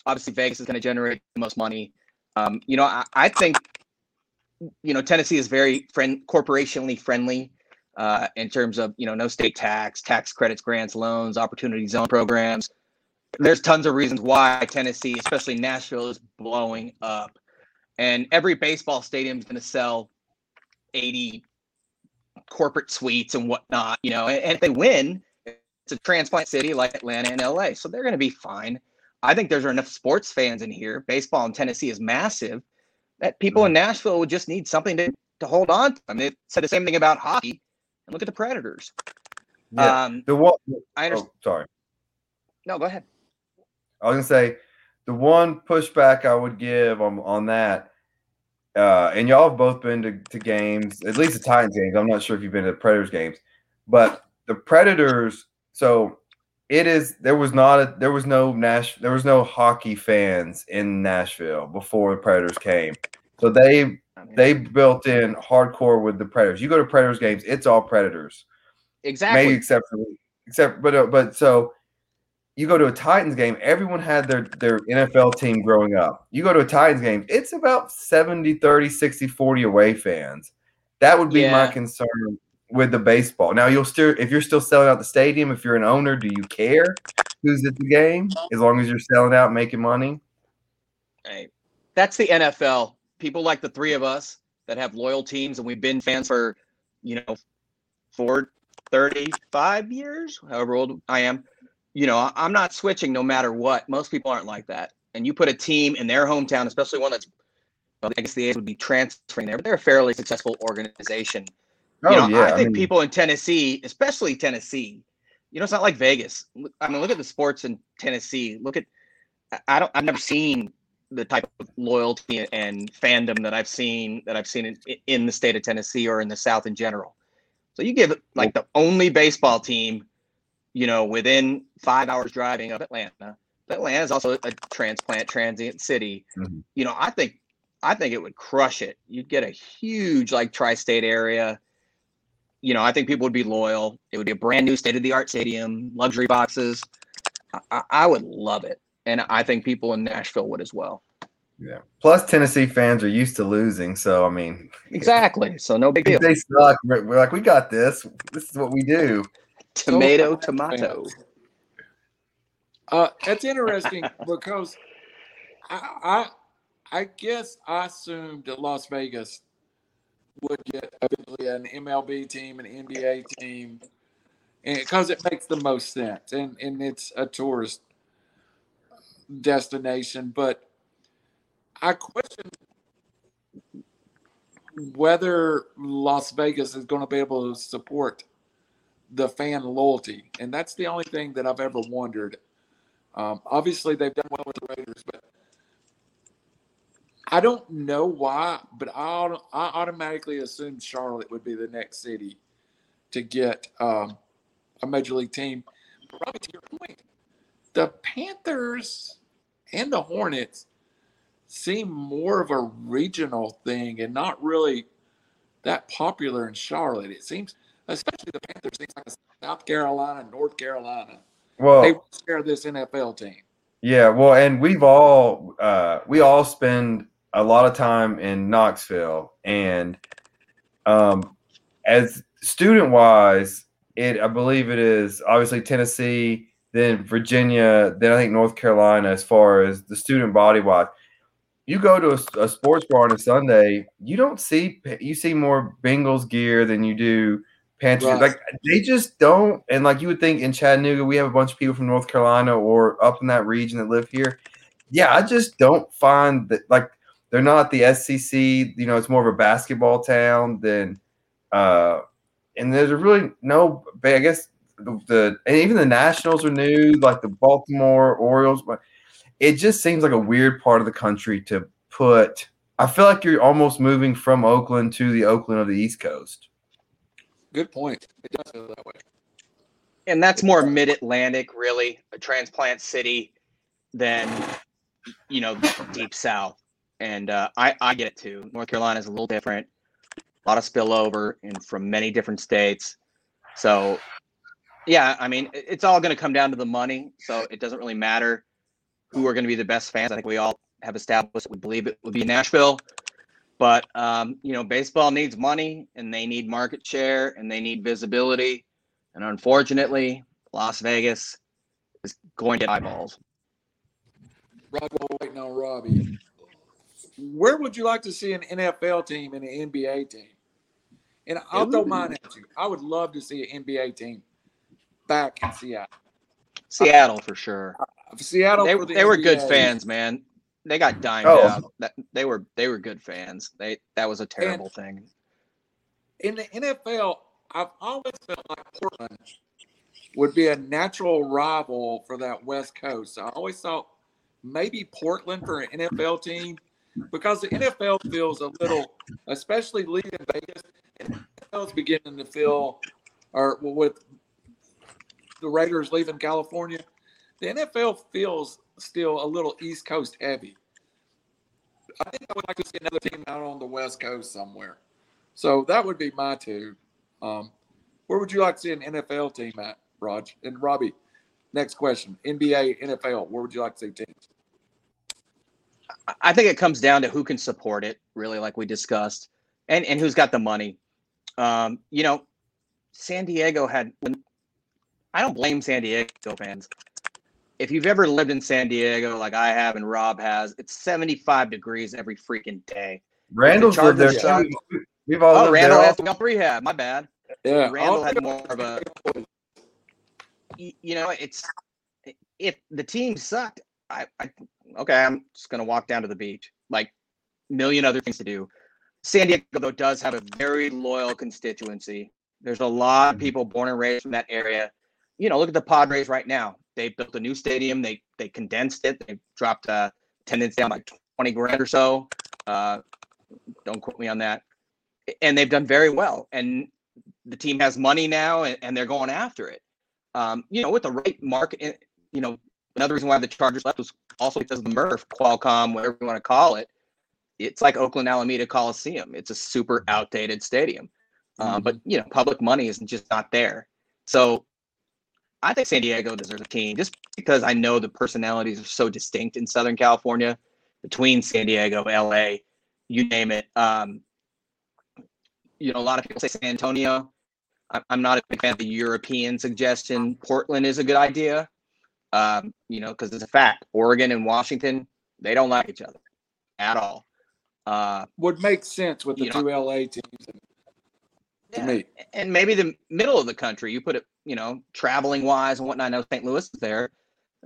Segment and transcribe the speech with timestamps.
[0.06, 1.92] Obviously, Vegas is going to generate the most money.
[2.36, 3.56] Um, you know, I, I, think
[4.82, 7.52] you know Tennessee is very friend corporationally friendly
[7.96, 12.08] uh, in terms of you know no state tax, tax credits, grants, loans, opportunity zone
[12.08, 12.68] programs.
[13.38, 17.38] There's tons of reasons why Tennessee, especially Nashville, is blowing up,
[17.98, 20.10] and every baseball stadium is going to sell
[20.94, 21.44] 80
[22.50, 26.72] corporate suites and whatnot, you know, and, and if they win, it's a transplant city
[26.72, 27.74] like Atlanta and LA.
[27.74, 28.80] So they're going to be fine.
[29.22, 31.04] I think there's enough sports fans in here.
[31.06, 32.62] Baseball in Tennessee is massive
[33.20, 33.86] that people in mm-hmm.
[33.86, 36.00] Nashville would just need something to, to hold on to.
[36.08, 37.60] I mean, they said the same thing about hockey.
[38.06, 38.92] And look at the Predators.
[39.72, 40.04] Yeah.
[40.04, 40.54] Um, the one,
[40.96, 41.30] I understand.
[41.34, 41.66] Oh, sorry.
[42.66, 43.04] No, go ahead.
[44.02, 44.58] I was going to say
[45.06, 47.90] the one pushback I would give on, on that
[48.76, 51.94] uh, and y'all have both been to, to games, at least the Titans games.
[51.96, 53.36] I'm not sure if you've been to the Predators games,
[53.86, 55.46] but the Predators.
[55.72, 56.18] So
[56.68, 60.64] it is there was not a there was no Nash there was no hockey fans
[60.68, 62.94] in Nashville before the Predators came.
[63.40, 64.00] So they
[64.36, 66.60] they built in hardcore with the Predators.
[66.60, 68.46] You go to Predators games, it's all Predators.
[69.04, 69.44] Exactly.
[69.44, 69.98] Maybe except for
[70.46, 71.72] except but uh, but so
[72.56, 76.26] you go to a Titans game, everyone had their their NFL team growing up.
[76.30, 80.52] You go to a Titans game, it's about 70 30 60 40 away fans.
[81.00, 81.52] That would be yeah.
[81.52, 82.38] my concern
[82.70, 83.54] with the baseball.
[83.54, 86.28] Now you'll still if you're still selling out the stadium, if you're an owner, do
[86.28, 86.94] you care
[87.42, 90.20] who's at the game as long as you're selling out making money?
[91.26, 91.48] Hey,
[91.94, 92.94] that's the NFL.
[93.18, 96.56] People like the three of us that have loyal teams and we've been fans for,
[97.02, 97.36] you know,
[98.12, 98.52] for
[98.90, 101.44] 35 years, however old I am.
[101.94, 103.88] You know, I'm not switching no matter what.
[103.88, 104.92] Most people aren't like that.
[105.14, 107.26] And you put a team in their hometown, especially one that's
[108.02, 111.46] well, I guess the A's would be transferring there, but they're a fairly successful organization
[112.04, 115.02] Oh, you know, yeah, I think I mean, people in Tennessee, especially Tennessee,
[115.50, 116.46] you know, it's not like Vegas.
[116.80, 118.58] I mean, look at the sports in Tennessee.
[118.60, 118.84] Look at,
[119.68, 120.72] I don't, I've never seen
[121.10, 124.76] the type of loyalty and fandom that I've seen that I've seen in,
[125.06, 127.14] in the state of Tennessee or in the South in general.
[127.74, 130.06] So you give like the only baseball team,
[130.74, 133.36] you know, within five hours driving of Atlanta.
[133.70, 136.26] Atlanta is also a transplant transient city.
[136.36, 136.58] Mm-hmm.
[136.74, 137.40] You know, I think
[137.82, 138.98] I think it would crush it.
[139.08, 141.58] You'd get a huge like tri-state area
[142.64, 143.98] you know, I think people would be loyal.
[144.10, 146.82] It would be a brand new state of the art stadium, luxury boxes.
[147.70, 148.80] I, I, would love it.
[149.04, 151.02] And I think people in Nashville would as well.
[151.58, 151.80] Yeah.
[152.00, 153.94] Plus, Tennessee fans are used to losing.
[153.96, 155.58] So, I mean, exactly.
[155.58, 156.18] So, no big deal.
[156.18, 156.78] They suck.
[156.84, 158.06] We're, we're like, we got this.
[158.32, 159.22] This is what we do.
[159.84, 161.04] Tomato, tomato.
[162.88, 164.76] Uh, it's interesting because
[165.68, 166.28] I,
[166.92, 169.40] I, I guess I assumed that Las Vegas
[170.42, 173.80] would get eventually an MLB team, an NBA team,
[174.62, 177.80] because it makes the most sense, and and it's a tourist
[179.40, 180.32] destination.
[180.34, 180.62] But
[181.82, 182.50] I question
[184.94, 188.24] whether Las Vegas is going to be able to support
[189.14, 192.36] the fan loyalty, and that's the only thing that I've ever wondered.
[193.14, 195.22] Um, obviously, they've done well with the Raiders, but
[197.28, 202.38] I don't know why, but I, I automatically assumed Charlotte would be the next city
[203.12, 204.18] to get um,
[204.82, 205.62] a major league team.
[206.10, 207.02] But Robbie, to your point,
[207.72, 209.18] the Panthers
[209.72, 210.66] and the Hornets
[211.46, 214.86] seem more of a regional thing and not really
[215.62, 217.10] that popular in Charlotte.
[217.10, 217.54] It seems,
[217.88, 219.06] especially the Panthers, seems like
[219.42, 221.18] South Carolina, North Carolina.
[221.58, 221.94] Well, they
[222.26, 223.36] share this NFL team.
[223.82, 229.34] Yeah, well, and we've all uh, we all spend a lot of time in Knoxville,
[229.44, 229.98] and
[230.86, 231.36] um,
[231.86, 233.66] as student wise,
[233.96, 239.10] it I believe it is obviously Tennessee, then Virginia, then I think North Carolina.
[239.10, 240.86] As far as the student body wise,
[241.66, 245.34] you go to a, a sports bar on a Sunday, you don't see you see
[245.34, 247.42] more Bengals gear than you do
[247.80, 248.08] Panthers.
[248.08, 248.20] Right.
[248.20, 251.52] Like they just don't, and like you would think in Chattanooga, we have a bunch
[251.52, 254.38] of people from North Carolina or up in that region that live here.
[254.90, 256.88] Yeah, I just don't find that like
[257.30, 258.32] they're not the SEC.
[258.32, 261.00] You know, it's more of a basketball town than,
[261.52, 262.00] uh,
[262.56, 263.84] and there's really no.
[264.04, 264.48] I guess
[264.78, 268.62] the, the and even the Nationals are new, like the Baltimore Orioles.
[268.62, 268.80] But
[269.40, 272.48] it just seems like a weird part of the country to put.
[272.78, 276.48] I feel like you're almost moving from Oakland to the Oakland of the East Coast.
[277.54, 278.06] Good point.
[278.22, 278.92] It does feel that way.
[280.06, 283.32] And that's more mid Atlantic, really, a transplant city
[283.94, 284.28] than,
[285.30, 285.58] you know,
[285.92, 286.60] deep south
[287.00, 288.50] and uh, I I get it too.
[288.52, 289.66] North Carolina is a little different,
[290.18, 292.96] a lot of spillover and from many different states.
[293.56, 293.98] So,
[294.86, 297.12] yeah, I mean, it's all going to come down to the money.
[297.20, 298.44] So it doesn't really matter
[299.10, 300.12] who are going to be the best fans.
[300.12, 302.78] I think we all have established we believe it would be Nashville.
[303.58, 307.84] But um, you know, baseball needs money and they need market share and they need
[307.84, 308.64] visibility.
[309.14, 311.36] And unfortunately, Las Vegas
[312.02, 313.18] is going to get eyeballs.
[314.72, 314.90] Rob,
[315.20, 316.18] waiting on Robbie
[317.18, 320.28] where would you like to see an NFL team and an NBA team?
[321.26, 322.44] And I'll throw mine at you.
[322.56, 324.22] I would love to see an NBA team
[325.08, 325.88] back in Seattle.
[326.68, 327.76] Seattle for sure.
[327.80, 328.66] Uh, Seattle.
[328.66, 330.22] They, the they were good fans, man.
[330.64, 331.46] They got dimed oh.
[331.46, 331.72] out.
[331.78, 333.50] That, they were they were good fans.
[333.58, 335.02] They that was a terrible and thing.
[336.20, 337.16] In the NFL,
[337.52, 339.18] I've always felt like Portland
[340.16, 343.18] would be a natural rival for that West Coast.
[343.18, 343.86] I always thought
[344.42, 346.56] maybe Portland for an NFL team
[347.10, 348.92] because the NFL feels a little,
[349.26, 350.62] especially leaving Vegas,
[351.00, 352.80] and NFL is beginning to feel,
[353.32, 354.04] or with
[355.40, 356.80] the Raiders leaving California.
[357.40, 360.56] The NFL feels still a little East Coast heavy.
[362.00, 364.78] I think I would like to see another team out on the West Coast somewhere.
[365.34, 366.76] So that would be my two.
[367.22, 367.50] Um,
[368.06, 370.36] where would you like to see an NFL team at, Raj?
[370.42, 370.92] And Robbie,
[371.52, 372.16] next question.
[372.24, 374.28] NBA, NFL, where would you like to see teams?
[376.20, 379.30] I think it comes down to who can support it, really, like we discussed,
[379.68, 380.76] and and who's got the money.
[381.38, 382.26] Um, you know,
[382.92, 383.92] San Diego had.
[385.14, 386.68] I don't blame San Diego fans.
[387.64, 391.50] If you've ever lived in San Diego, like I have and Rob has, it's 75
[391.50, 393.00] degrees every freaking day.
[393.32, 394.12] Randall's lived there.
[394.12, 394.84] Chargers too.
[395.06, 395.86] We've all Oh, lived Randall there.
[395.86, 396.62] has to go rehab.
[396.62, 397.08] My bad.
[397.42, 398.82] Yeah, Randall had more of a.
[400.58, 401.42] y- You know, it's
[402.38, 403.62] if the team sucked.
[403.88, 404.28] I, I
[404.76, 405.02] okay.
[405.02, 406.52] I'm just gonna walk down to the beach.
[406.68, 406.92] Like
[407.48, 408.46] million other things to do.
[409.04, 412.12] San Diego though does have a very loyal constituency.
[412.42, 413.24] There's a lot of mm.
[413.24, 414.70] people born and raised from that area.
[415.16, 416.56] You know, look at the Padres right now.
[416.76, 417.82] They built a new stadium.
[417.82, 419.04] They they condensed it.
[419.06, 419.90] They dropped uh,
[420.26, 422.08] attendance down like 20 grand or so.
[422.46, 422.78] Uh,
[423.64, 424.42] don't quote me on that.
[425.22, 426.28] And they've done very well.
[426.32, 426.68] And
[427.26, 429.62] the team has money now, and, and they're going after it.
[430.14, 431.72] Um, you know, with the right market, eh,
[432.12, 432.38] you know,
[432.76, 436.06] another reason why the Chargers left was also because of the Murph, Qualcomm, whatever you
[436.06, 436.68] want to call it.
[437.38, 439.14] It's like Oakland Alameda Coliseum.
[439.14, 440.88] It's a super outdated stadium.
[441.40, 443.66] Um, but you know, public money is just not there.
[444.06, 444.44] So
[445.44, 448.88] I think San Diego deserves a team just because I know the personalities are so
[448.88, 450.38] distinct in Southern California
[450.82, 452.36] between San Diego, LA,
[452.88, 453.46] you name it.
[453.54, 454.00] Um,
[455.58, 457.10] you know, a lot of people say San Antonio.
[457.70, 460.16] I- I'm not a big fan of the European suggestion.
[460.16, 461.48] Portland is a good idea.
[462.12, 463.64] Um, you know, because it's a fact.
[463.72, 464.86] Oregon and Washington,
[465.20, 466.00] they don't like each other
[466.58, 467.06] at all.
[467.66, 470.26] Uh, would make sense with the know- two LA teams.
[470.26, 470.32] To
[471.60, 471.84] yeah, me.
[472.12, 475.68] and maybe the middle of the country, you put it, you know, traveling wise and
[475.68, 475.86] whatnot.
[475.86, 476.24] I know St.
[476.24, 476.90] Louis is there.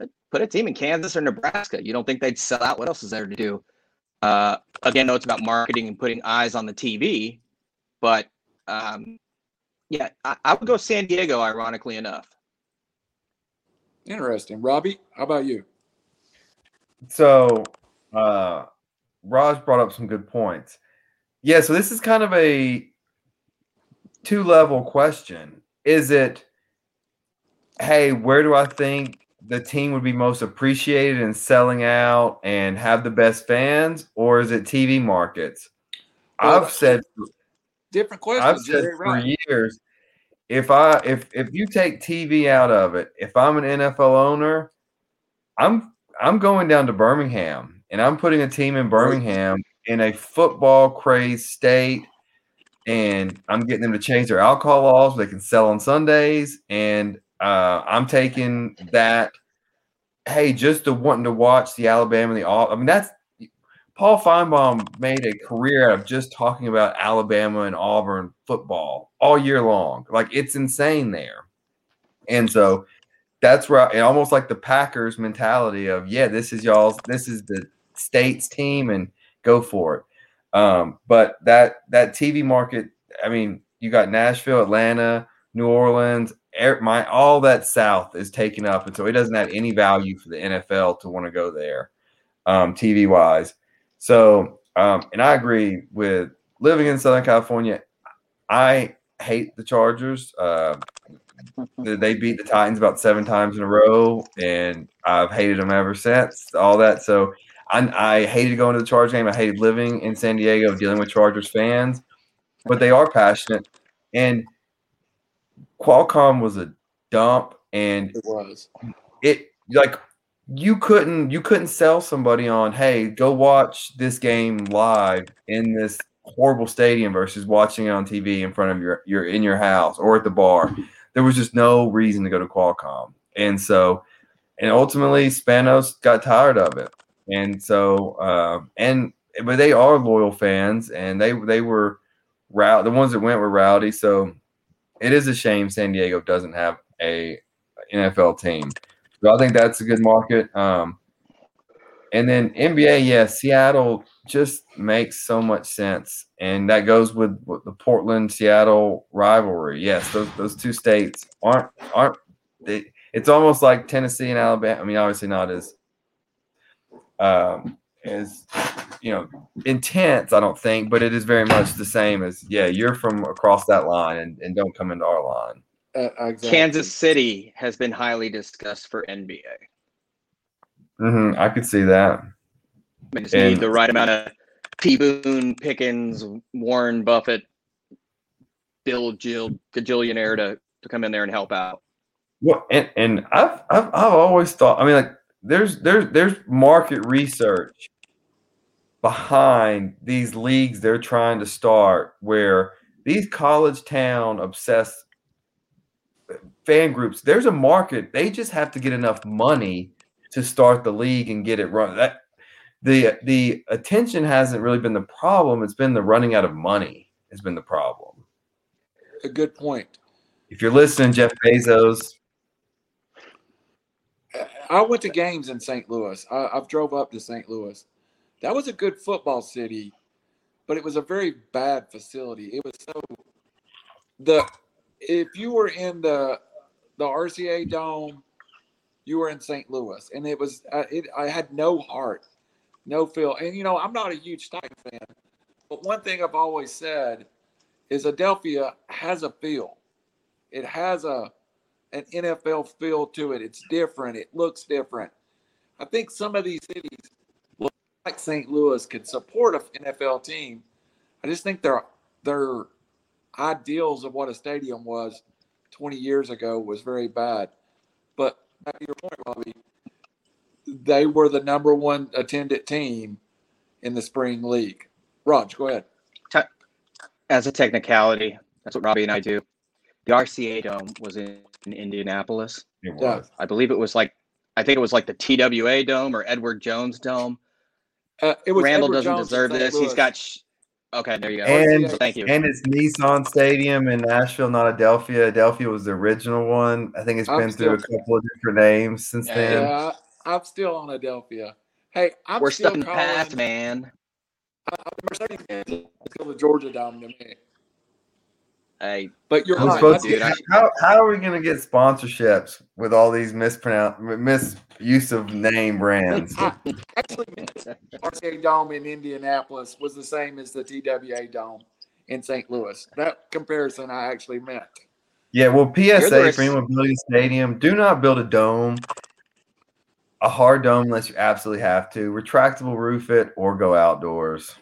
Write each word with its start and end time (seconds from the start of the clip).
Uh, 0.01 0.07
Put 0.31 0.43
a 0.43 0.47
team 0.47 0.69
in 0.69 0.75
Kansas 0.75 1.17
or 1.17 1.21
Nebraska. 1.21 1.85
You 1.85 1.93
don't 1.93 2.07
think 2.07 2.21
they'd 2.21 2.39
sell 2.39 2.63
out? 2.63 2.79
What 2.79 2.89
else 2.89 3.03
is 3.03 3.11
there 3.11 3.27
to 3.27 3.37
do? 3.37 3.63
Uh, 4.23 4.57
again, 4.83 5.07
no, 5.07 5.15
it's 5.15 5.25
about 5.25 5.43
marketing 5.43 5.89
and 5.89 5.99
putting 5.99 6.21
eyes 6.23 6.55
on 6.55 6.67
the 6.67 6.75
TV. 6.75 7.39
But 8.01 8.29
um, 8.67 9.19
yeah, 9.89 10.11
I, 10.25 10.37
I 10.45 10.55
would 10.55 10.67
go 10.67 10.77
San 10.77 11.07
Diego. 11.07 11.41
Ironically 11.41 11.97
enough, 11.97 12.29
Interesting. 14.09 14.63
Robbie, 14.63 14.99
how 15.15 15.25
about 15.25 15.45
you? 15.45 15.65
So, 17.09 17.63
uh, 18.15 18.65
Raj 19.23 19.65
brought 19.65 19.81
up 19.81 19.93
some 19.93 20.07
good 20.07 20.27
points. 20.27 20.79
Yeah, 21.43 21.61
so 21.61 21.75
this 21.75 21.93
is 21.93 22.01
kind 22.01 22.23
of 22.23 22.33
a 22.33 22.89
two 24.25 24.43
level 24.43 24.83
question. 24.83 25.61
Is 25.85 26.11
it, 26.11 26.47
hey, 27.81 28.13
where 28.13 28.43
do 28.43 28.55
I 28.55 28.67
think 28.67 29.21
the 29.47 29.61
team 29.61 29.93
would 29.93 30.03
be 30.03 30.13
most 30.13 30.43
appreciated 30.43 31.21
in 31.21 31.33
selling 31.33 31.85
out 31.85 32.41
and 32.43 32.77
have 32.79 33.05
the 33.05 33.11
best 33.11 33.47
fans, 33.47 34.09
or 34.15 34.41
is 34.41 34.51
it 34.51 34.65
TV 34.65 35.01
markets? 35.01 35.71
Well, 36.43 36.65
I've 36.65 36.71
said 36.71 37.03
Different 37.91 38.21
questions. 38.21 38.45
I've 38.45 38.59
said 38.59 38.85
for 38.97 39.05
right. 39.05 39.37
years, 39.49 39.81
if 40.49 40.71
I 40.71 41.01
if 41.05 41.27
if 41.33 41.49
you 41.53 41.67
take 41.67 42.01
TV 42.01 42.49
out 42.49 42.71
of 42.71 42.95
it, 42.95 43.13
if 43.19 43.35
I'm 43.37 43.57
an 43.57 43.65
NFL 43.65 44.15
owner, 44.15 44.73
I'm 45.57 45.95
I'm 46.21 46.39
going 46.39 46.69
down 46.69 46.87
to 46.89 46.93
Birmingham 46.93 47.83
and 47.91 48.03
I'm 48.03 48.19
putting 48.19 48.43
a 48.43 48.49
team 48.49 48.77
in 48.77 48.91
Birmingham 48.91 49.63
in 49.87 50.01
a 50.03 50.13
football 50.13 50.91
crazed 50.91 51.47
state, 51.47 52.03
and 52.87 53.41
I'm 53.49 53.61
getting 53.61 53.83
them 53.83 53.93
to 53.95 53.99
change 53.99 54.29
their 54.29 54.41
alcohol 54.41 54.83
laws. 54.83 55.15
so 55.15 55.19
They 55.21 55.27
can 55.27 55.41
sell 55.41 55.69
on 55.69 55.81
Sundays, 55.81 56.59
and 56.69 57.19
uh, 57.41 57.83
I'm 57.87 58.07
taking 58.07 58.77
that. 58.93 59.33
Hey, 60.27 60.53
just 60.53 60.85
to 60.85 60.93
wanting 60.93 61.25
to 61.25 61.33
watch 61.33 61.75
the 61.77 61.89
Alabama, 61.89 62.35
and 62.35 62.43
the 62.43 62.47
all. 62.47 62.71
I 62.71 62.77
mean, 62.77 62.87
that's 62.87 63.09
Paul 63.99 64.21
Finebaum 64.21 64.87
made 65.01 65.27
a 65.27 65.37
career 65.39 65.91
of 65.91 66.05
just 66.05 66.31
talking 66.31 66.69
about 66.69 66.95
Alabama 66.97 67.63
and 67.63 67.75
Auburn 67.75 68.33
football 68.47 69.11
all 69.21 69.37
year 69.37 69.61
long. 69.61 70.07
Like 70.09 70.29
it's 70.33 70.55
insane 70.55 71.11
there. 71.11 71.47
And 72.29 72.51
so 72.51 72.87
that's 73.41 73.69
where 73.69 73.93
I, 73.93 73.99
almost 74.01 74.31
like 74.31 74.47
the 74.47 74.55
Packers 74.55 75.19
mentality 75.19 75.89
of, 75.89 76.07
yeah, 76.07 76.29
this 76.29 76.53
is 76.53 76.63
y'all's, 76.63 76.97
this 77.09 77.27
is 77.27 77.43
the 77.43 77.67
state's 77.95 78.47
team 78.49 78.91
and 78.91 79.11
go 79.43 79.61
for 79.61 79.97
it. 79.97 80.57
Um, 80.57 81.01
but 81.09 81.37
that 81.45 81.83
that 81.89 82.15
TV 82.15 82.45
market, 82.45 82.91
I 83.25 83.29
mean, 83.29 83.63
you 83.81 83.91
got 83.91 84.11
Nashville, 84.11 84.63
Atlanta, 84.63 85.27
New 85.55 85.67
Orleans, 85.67 86.33
air, 86.55 86.81
my 86.81 87.07
all 87.07 87.41
that 87.41 87.67
South 87.67 88.15
is 88.17 88.31
taken 88.31 88.67
up, 88.67 88.87
and 88.87 88.97
so 88.97 89.07
it 89.07 89.13
doesn't 89.13 89.35
have 89.35 89.51
any 89.53 89.73
value 89.73 90.19
for 90.19 90.29
the 90.29 90.37
NFL 90.37 91.01
to 91.01 91.09
want 91.09 91.27
to 91.27 91.33
go 91.33 91.51
there, 91.51 91.91
um, 92.47 92.75
TV 92.75 93.09
wise. 93.09 93.55
So, 93.99 94.61
um, 94.77 95.03
and 95.13 95.23
I 95.23 95.35
agree 95.35 95.85
with 95.93 96.31
living 96.61 96.87
in 96.87 96.99
Southern 96.99 97.25
California. 97.25 97.81
I 98.49 98.97
hate 99.21 99.57
the 99.57 99.65
Chargers. 99.65 100.35
Uh, 100.37 100.79
they 101.77 102.15
beat 102.15 102.37
the 102.37 102.45
Titans 102.45 102.79
about 102.79 103.01
seven 103.01 103.25
times 103.25 103.57
in 103.57 103.63
a 103.63 103.67
row, 103.67 104.25
and 104.41 104.89
I've 105.05 105.33
hated 105.33 105.59
them 105.59 105.71
ever 105.71 105.95
since. 105.95 106.55
All 106.55 106.77
that. 106.79 107.03
So, 107.03 107.33
I, 107.71 108.21
I 108.21 108.27
hated 108.27 108.57
going 108.57 108.75
to 108.75 108.81
the 108.81 108.87
Chargers 108.87 109.13
game. 109.13 109.29
I 109.29 109.35
hated 109.35 109.59
living 109.59 110.01
in 110.01 110.17
San 110.17 110.37
Diego, 110.37 110.75
dealing 110.75 110.99
with 110.99 111.11
Chargers 111.11 111.49
fans, 111.49 112.03
but 112.65 112.81
they 112.81 112.91
are 112.91 113.11
passionate. 113.11 113.69
And 114.15 114.45
Qualcomm 115.81 116.41
was 116.41 116.57
a 116.57 116.73
dump, 117.11 117.55
and 117.73 118.11
It 118.11 118.25
was. 118.25 118.69
it 119.23 119.49
like 119.71 120.01
you 120.55 120.77
couldn't 120.77 121.31
you 121.31 121.41
couldn't 121.41 121.67
sell 121.69 122.01
somebody 122.01 122.49
on 122.49 122.73
hey 122.73 123.09
go 123.09 123.33
watch 123.33 123.97
this 123.99 124.19
game 124.19 124.57
live 124.67 125.27
in 125.47 125.75
this 125.75 125.99
horrible 126.25 126.67
stadium 126.67 127.13
versus 127.13 127.45
watching 127.45 127.87
it 127.87 127.91
on 127.91 128.07
TV 128.07 128.41
in 128.41 128.53
front 128.53 128.71
of 128.73 128.81
your 128.81 129.03
your 129.07 129.27
in 129.27 129.43
your 129.43 129.59
house 129.59 129.99
or 129.99 130.17
at 130.17 130.25
the 130.25 130.31
bar. 130.31 130.75
There 131.15 131.23
was 131.23 131.37
just 131.37 131.55
no 131.55 131.91
reason 131.91 132.25
to 132.25 132.31
go 132.31 132.39
to 132.39 132.47
Qualcomm, 132.47 133.13
and 133.37 133.61
so 133.61 134.05
and 134.61 134.71
ultimately 134.71 135.29
Spanos 135.29 136.01
got 136.01 136.23
tired 136.23 136.59
of 136.59 136.79
it, 136.79 136.91
and 137.29 137.63
so 137.63 138.13
uh, 138.15 138.61
and 138.77 139.13
but 139.45 139.57
they 139.57 139.73
are 139.73 139.99
loyal 139.99 140.33
fans, 140.33 140.91
and 140.91 141.21
they 141.21 141.33
they 141.33 141.61
were 141.61 142.01
route 142.51 142.85
the 142.85 142.91
ones 142.91 143.13
that 143.13 143.21
went 143.21 143.41
were 143.41 143.51
rowdy. 143.51 143.91
So 143.91 144.35
it 145.01 145.13
is 145.13 145.27
a 145.27 145.35
shame 145.35 145.71
San 145.71 145.93
Diego 145.93 146.21
doesn't 146.21 146.53
have 146.53 146.79
a 147.01 147.39
NFL 147.93 148.41
team. 148.41 148.71
So 149.23 149.35
I 149.35 149.39
think 149.39 149.53
that's 149.53 149.81
a 149.81 149.85
good 149.85 150.01
market. 150.01 150.55
Um, 150.55 150.99
and 152.13 152.29
then 152.29 152.51
NBA, 152.51 153.07
yeah, 153.07 153.27
Seattle 153.27 154.05
just 154.27 154.65
makes 154.77 155.27
so 155.27 155.43
much 155.43 155.67
sense, 155.67 156.27
and 156.41 156.69
that 156.71 156.81
goes 156.81 157.15
with, 157.15 157.39
the 157.65 157.73
Portland 157.73 158.33
Seattle 158.33 159.07
rivalry. 159.13 159.83
Yes, 159.85 160.11
those 160.13 160.29
those 160.37 160.57
two 160.57 160.73
states 160.73 161.27
aren't 161.43 161.69
aren't. 161.95 162.17
They, 162.65 162.87
it's 163.13 163.29
almost 163.29 163.63
like 163.63 163.89
Tennessee 163.89 164.31
and 164.31 164.39
Alabama. 164.39 164.81
I 164.81 164.85
mean, 164.85 164.97
obviously 164.97 165.29
not 165.29 165.51
as 165.51 165.75
um, 167.19 167.78
as 168.05 168.47
you 169.01 169.13
know 169.13 169.29
intense. 169.65 170.33
I 170.33 170.41
don't 170.41 170.59
think, 170.59 170.91
but 170.91 171.03
it 171.03 171.13
is 171.15 171.25
very 171.25 171.45
much 171.45 171.75
the 171.75 171.85
same 171.85 172.23
as 172.23 172.45
yeah. 172.49 172.67
You're 172.67 172.95
from 172.95 173.25
across 173.25 173.65
that 173.67 173.87
line, 173.87 174.19
and, 174.19 174.39
and 174.41 174.55
don't 174.57 174.75
come 174.77 174.91
into 174.93 175.05
our 175.05 175.25
line. 175.25 175.63
Uh, 175.97 176.09
exactly. 176.27 176.51
Kansas 176.51 176.93
City 176.93 177.53
has 177.57 177.77
been 177.77 177.91
highly 177.91 178.29
discussed 178.29 178.89
for 178.89 179.05
NBA. 179.09 179.41
mm-hmm, 181.01 181.39
I 181.41 181.49
could 181.49 181.67
see 181.67 181.83
that. 181.83 182.23
They 183.13 183.23
just 183.23 183.35
And- 183.35 183.55
need 183.55 183.61
the 183.61 183.71
right 183.71 183.89
amount 183.91 184.11
of 184.11 184.33
T. 184.81 184.97
Boone, 184.97 185.55
Pickens, 185.57 186.25
Warren 186.55 187.03
Buffett, 187.03 187.43
Bill 188.85 189.13
Jill, 189.13 189.51
gajillionaire 189.75 190.37
to, 190.37 190.59
to 190.83 190.89
come 190.89 191.05
in 191.05 191.11
there 191.11 191.23
and 191.25 191.33
help 191.33 191.53
out. 191.53 191.83
Well, 192.41 192.65
and, 192.71 192.89
and 192.97 193.27
I've, 193.33 193.63
I've 193.71 193.87
I've 193.89 194.13
always 194.13 194.53
thought. 194.53 194.81
I 194.81 194.85
mean, 194.85 194.95
like 194.95 195.13
there's 195.43 195.81
there's 195.81 196.13
there's 196.13 196.35
market 196.47 197.05
research 197.07 197.91
behind 199.01 199.95
these 200.03 200.35
leagues 200.35 200.81
they're 200.81 200.99
trying 200.99 201.39
to 201.39 201.47
start, 201.47 202.15
where 202.21 202.73
these 203.05 203.29
college 203.29 203.85
town 203.85 204.41
obsessed 204.41 205.05
fan 206.67 206.93
groups. 206.93 207.23
There's 207.23 207.47
a 207.47 207.53
market. 207.53 208.13
They 208.13 208.31
just 208.31 208.53
have 208.53 208.71
to 208.73 208.81
get 208.81 208.93
enough 208.93 209.25
money 209.25 209.93
to 210.33 210.43
start 210.43 210.85
the 210.85 210.93
league 210.93 211.31
and 211.31 211.45
get 211.45 211.61
it 211.61 211.67
run. 211.67 211.97
That 211.97 212.23
the 212.83 213.19
the 213.23 213.65
attention 213.69 214.25
hasn't 214.25 214.63
really 214.63 214.79
been 214.79 214.93
the 214.93 215.03
problem. 215.03 215.63
It's 215.63 215.75
been 215.75 215.95
the 215.95 216.03
running 216.03 216.35
out 216.35 216.45
of 216.45 216.55
money 216.55 217.11
has 217.31 217.41
been 217.41 217.55
the 217.55 217.63
problem. 217.63 218.25
A 219.25 219.29
good 219.29 219.55
point. 219.55 219.99
If 220.49 220.63
you're 220.63 220.73
listening, 220.73 221.13
Jeff 221.13 221.33
Bezos, 221.45 222.15
I 224.71 224.83
went 224.83 225.03
to 225.03 225.09
games 225.09 225.49
in 225.49 225.61
St. 225.61 225.89
Louis. 225.89 226.27
I, 226.31 226.49
I've 226.53 226.69
drove 226.69 226.95
up 226.95 227.11
to 227.13 227.21
St. 227.21 227.49
Louis. 227.49 227.85
That 228.43 228.55
was 228.55 228.69
a 228.69 228.73
good 228.73 228.99
football 228.99 229.43
city, 229.43 229.93
but 230.67 230.77
it 230.77 230.85
was 230.85 230.97
a 230.97 231.03
very 231.03 231.35
bad 231.53 231.91
facility. 231.91 232.47
It 232.47 232.65
was 232.65 232.75
so 232.81 233.01
the 234.21 234.47
if 235.01 235.29
you 235.35 235.53
were 235.53 235.69
in 235.69 236.01
the 236.01 236.41
the 236.99 237.05
RCA 237.05 237.69
Dome, 237.71 238.23
you 239.05 239.19
were 239.19 239.31
in 239.31 239.41
St. 239.41 239.71
Louis, 239.71 240.11
and 240.15 240.27
it 240.27 240.39
was 240.39 240.63
uh, 240.73 240.85
it. 240.91 241.07
I 241.17 241.29
had 241.29 241.53
no 241.53 241.79
heart, 241.79 242.27
no 242.87 243.07
feel, 243.07 243.37
and 243.37 243.57
you 243.57 243.65
know 243.65 243.79
I'm 243.79 243.93
not 243.93 244.13
a 244.13 244.17
huge 244.17 244.51
Titan 244.51 244.77
fan, 244.91 245.01
but 245.69 245.85
one 245.85 246.01
thing 246.03 246.23
I've 246.23 246.35
always 246.35 246.73
said 246.73 247.27
is 247.91 248.05
Adelphia 248.05 248.75
has 248.89 249.23
a 249.23 249.31
feel. 249.31 249.79
It 250.51 250.65
has 250.65 251.05
a 251.05 251.33
an 251.93 252.05
NFL 252.13 252.69
feel 252.79 253.07
to 253.07 253.33
it. 253.33 253.43
It's 253.43 253.63
different. 253.71 254.17
It 254.17 254.29
looks 254.33 254.65
different. 254.65 255.11
I 255.79 255.85
think 255.85 256.11
some 256.11 256.35
of 256.35 256.45
these 256.45 256.61
cities, 256.67 257.11
like 257.59 258.19
St. 258.19 258.51
Louis, 258.51 258.85
could 258.87 259.07
support 259.07 259.55
an 259.55 259.85
NFL 259.85 260.25
team. 260.25 260.63
I 261.23 261.29
just 261.29 261.43
think 261.43 261.63
their 261.63 261.85
their 262.25 262.67
ideals 263.39 264.05
of 264.05 264.15
what 264.15 264.29
a 264.29 264.35
stadium 264.35 264.85
was 264.85 265.23
20 265.71 265.97
years 265.97 266.31
ago 266.31 266.59
was 266.59 266.83
very 266.83 267.09
bad. 267.09 267.51
But 268.17 268.39
back 268.65 268.79
to 268.79 268.87
your 268.87 268.97
point, 268.97 269.15
Robbie, 269.27 269.55
they 270.67 271.07
were 271.07 271.29
the 271.29 271.41
number 271.41 271.75
one 271.75 272.11
attended 272.15 272.67
team 272.67 273.19
in 273.83 273.95
the 273.95 274.03
spring 274.03 274.43
league. 274.43 274.89
Raj, 275.25 275.57
go 275.57 275.69
ahead. 275.69 275.85
As 277.31 277.47
a 277.47 277.53
technicality, 277.53 278.39
that's 278.65 278.75
what 278.75 278.85
Robbie 278.85 279.03
and 279.03 279.13
I 279.13 279.21
do. 279.21 279.43
The 280.07 280.13
RCA 280.13 280.63
Dome 280.63 280.89
was 280.99 281.19
in, 281.19 281.41
in 281.67 281.73
Indianapolis. 281.73 282.65
it 282.83 282.95
Yeah. 282.99 283.17
was. 283.17 283.31
I 283.39 283.47
believe 283.47 283.71
it 283.71 283.79
was 283.79 283.95
like, 283.95 284.15
I 284.57 284.63
think 284.63 284.77
it 284.77 284.81
was 284.81 284.93
like 284.93 285.07
the 285.07 285.15
TWA 285.15 285.85
Dome 285.85 286.15
or 286.15 286.25
Edward 286.27 286.61
Jones 286.61 286.99
Dome. 286.99 287.39
Uh, 288.23 288.35
it 288.47 288.53
was 288.53 288.65
Randall 288.65 288.87
Edward 288.89 288.95
doesn't 288.97 289.17
Jones 289.17 289.29
deserve 289.29 289.51
this. 289.53 289.75
Louis. 289.75 289.85
He's 289.85 289.95
got. 289.95 290.17
Sh- 290.17 290.39
okay, 290.95 291.19
there 291.19 291.31
you 291.31 291.39
go. 291.39 291.45
And 291.45 291.91
Thank 291.93 292.17
you. 292.17 292.27
and 292.27 292.45
it's 292.45 292.63
Nissan 292.63 293.27
Stadium 293.29 293.87
in 293.89 294.01
Nashville, 294.01 294.51
not 294.51 294.77
Adelphia. 294.77 295.33
Adelphia 295.33 295.71
was 295.71 295.85
the 295.85 295.93
original 295.93 296.47
one. 296.49 296.93
I 296.97 297.05
think 297.05 297.21
it's 297.21 297.29
I'm 297.29 297.39
been 297.39 297.51
through 297.53 297.75
a 297.75 297.79
couple 297.79 298.17
of 298.17 298.25
different 298.35 298.59
names 298.59 299.09
since 299.09 299.29
Yeah. 299.29 299.35
then. 299.35 299.63
Yeah, 299.63 299.93
I'm 300.27 300.45
still 300.45 300.77
on 300.77 300.89
Adelphia. 300.89 301.55
Hey, 301.91 302.13
I'm 302.27 302.41
We're 302.43 302.51
still 302.51 302.71
stuck 302.71 302.75
in 302.75 302.81
the 302.81 302.87
past, 302.87 303.37
man. 303.37 303.91
Uh, 304.71 304.91
Mercedes 305.09 305.47
Benz 305.47 305.65
is 305.69 305.85
still 306.13 306.27
the 306.27 306.35
Georgia 306.35 306.71
Dome 306.73 307.01
to 307.01 307.07
me. 307.09 307.35
Hey, 308.81 309.11
But 309.29 309.47
you're 309.47 309.59
I'm 309.59 309.67
right. 309.67 309.75
supposed 309.75 310.05
dude, 310.05 310.21
to, 310.21 310.35
how, 310.53 310.71
how 310.81 311.03
are 311.03 311.09
we 311.09 311.19
going 311.19 311.33
to 311.33 311.41
get 311.41 311.57
sponsorships 311.57 312.63
with 312.77 312.95
all 312.95 313.11
these 313.11 313.33
mispronounce 313.33 313.97
misuse 314.01 315.11
of 315.11 315.33
name 315.35 315.79
brands? 315.79 316.37
Actually 316.97 317.27
meant 317.37 317.55
RCA 318.03 318.41
Dome 318.41 318.73
in 318.73 318.87
Indianapolis 318.87 319.77
was 319.81 319.97
the 319.97 320.05
same 320.05 320.39
as 320.39 320.53
the 320.53 320.63
TWA 320.63 321.27
Dome 321.27 321.63
in 322.07 322.23
St. 322.23 322.49
Louis. 322.51 322.87
That 322.97 323.29
comparison 323.33 323.91
I 323.91 324.07
actually 324.07 324.39
meant. 324.39 324.63
Yeah, 325.33 325.49
well, 325.49 325.73
You're 325.77 326.01
PSA 326.01 326.11
the 326.11 326.33
for 326.33 326.43
anyone 326.43 326.67
building 326.67 326.93
a 326.93 327.13
stadium, 327.13 327.59
do 327.59 327.75
not 327.75 328.01
build 328.01 328.19
a 328.19 328.25
dome, 328.25 328.79
a 330.23 330.29
hard 330.29 330.63
dome 330.63 330.85
unless 330.85 331.09
you 331.09 331.17
absolutely 331.17 331.63
have 331.63 331.91
to. 331.93 332.13
Retractable 332.13 332.77
roof 332.79 333.11
it 333.11 333.33
or 333.37 333.57
go 333.57 333.75
outdoors. 333.75 334.55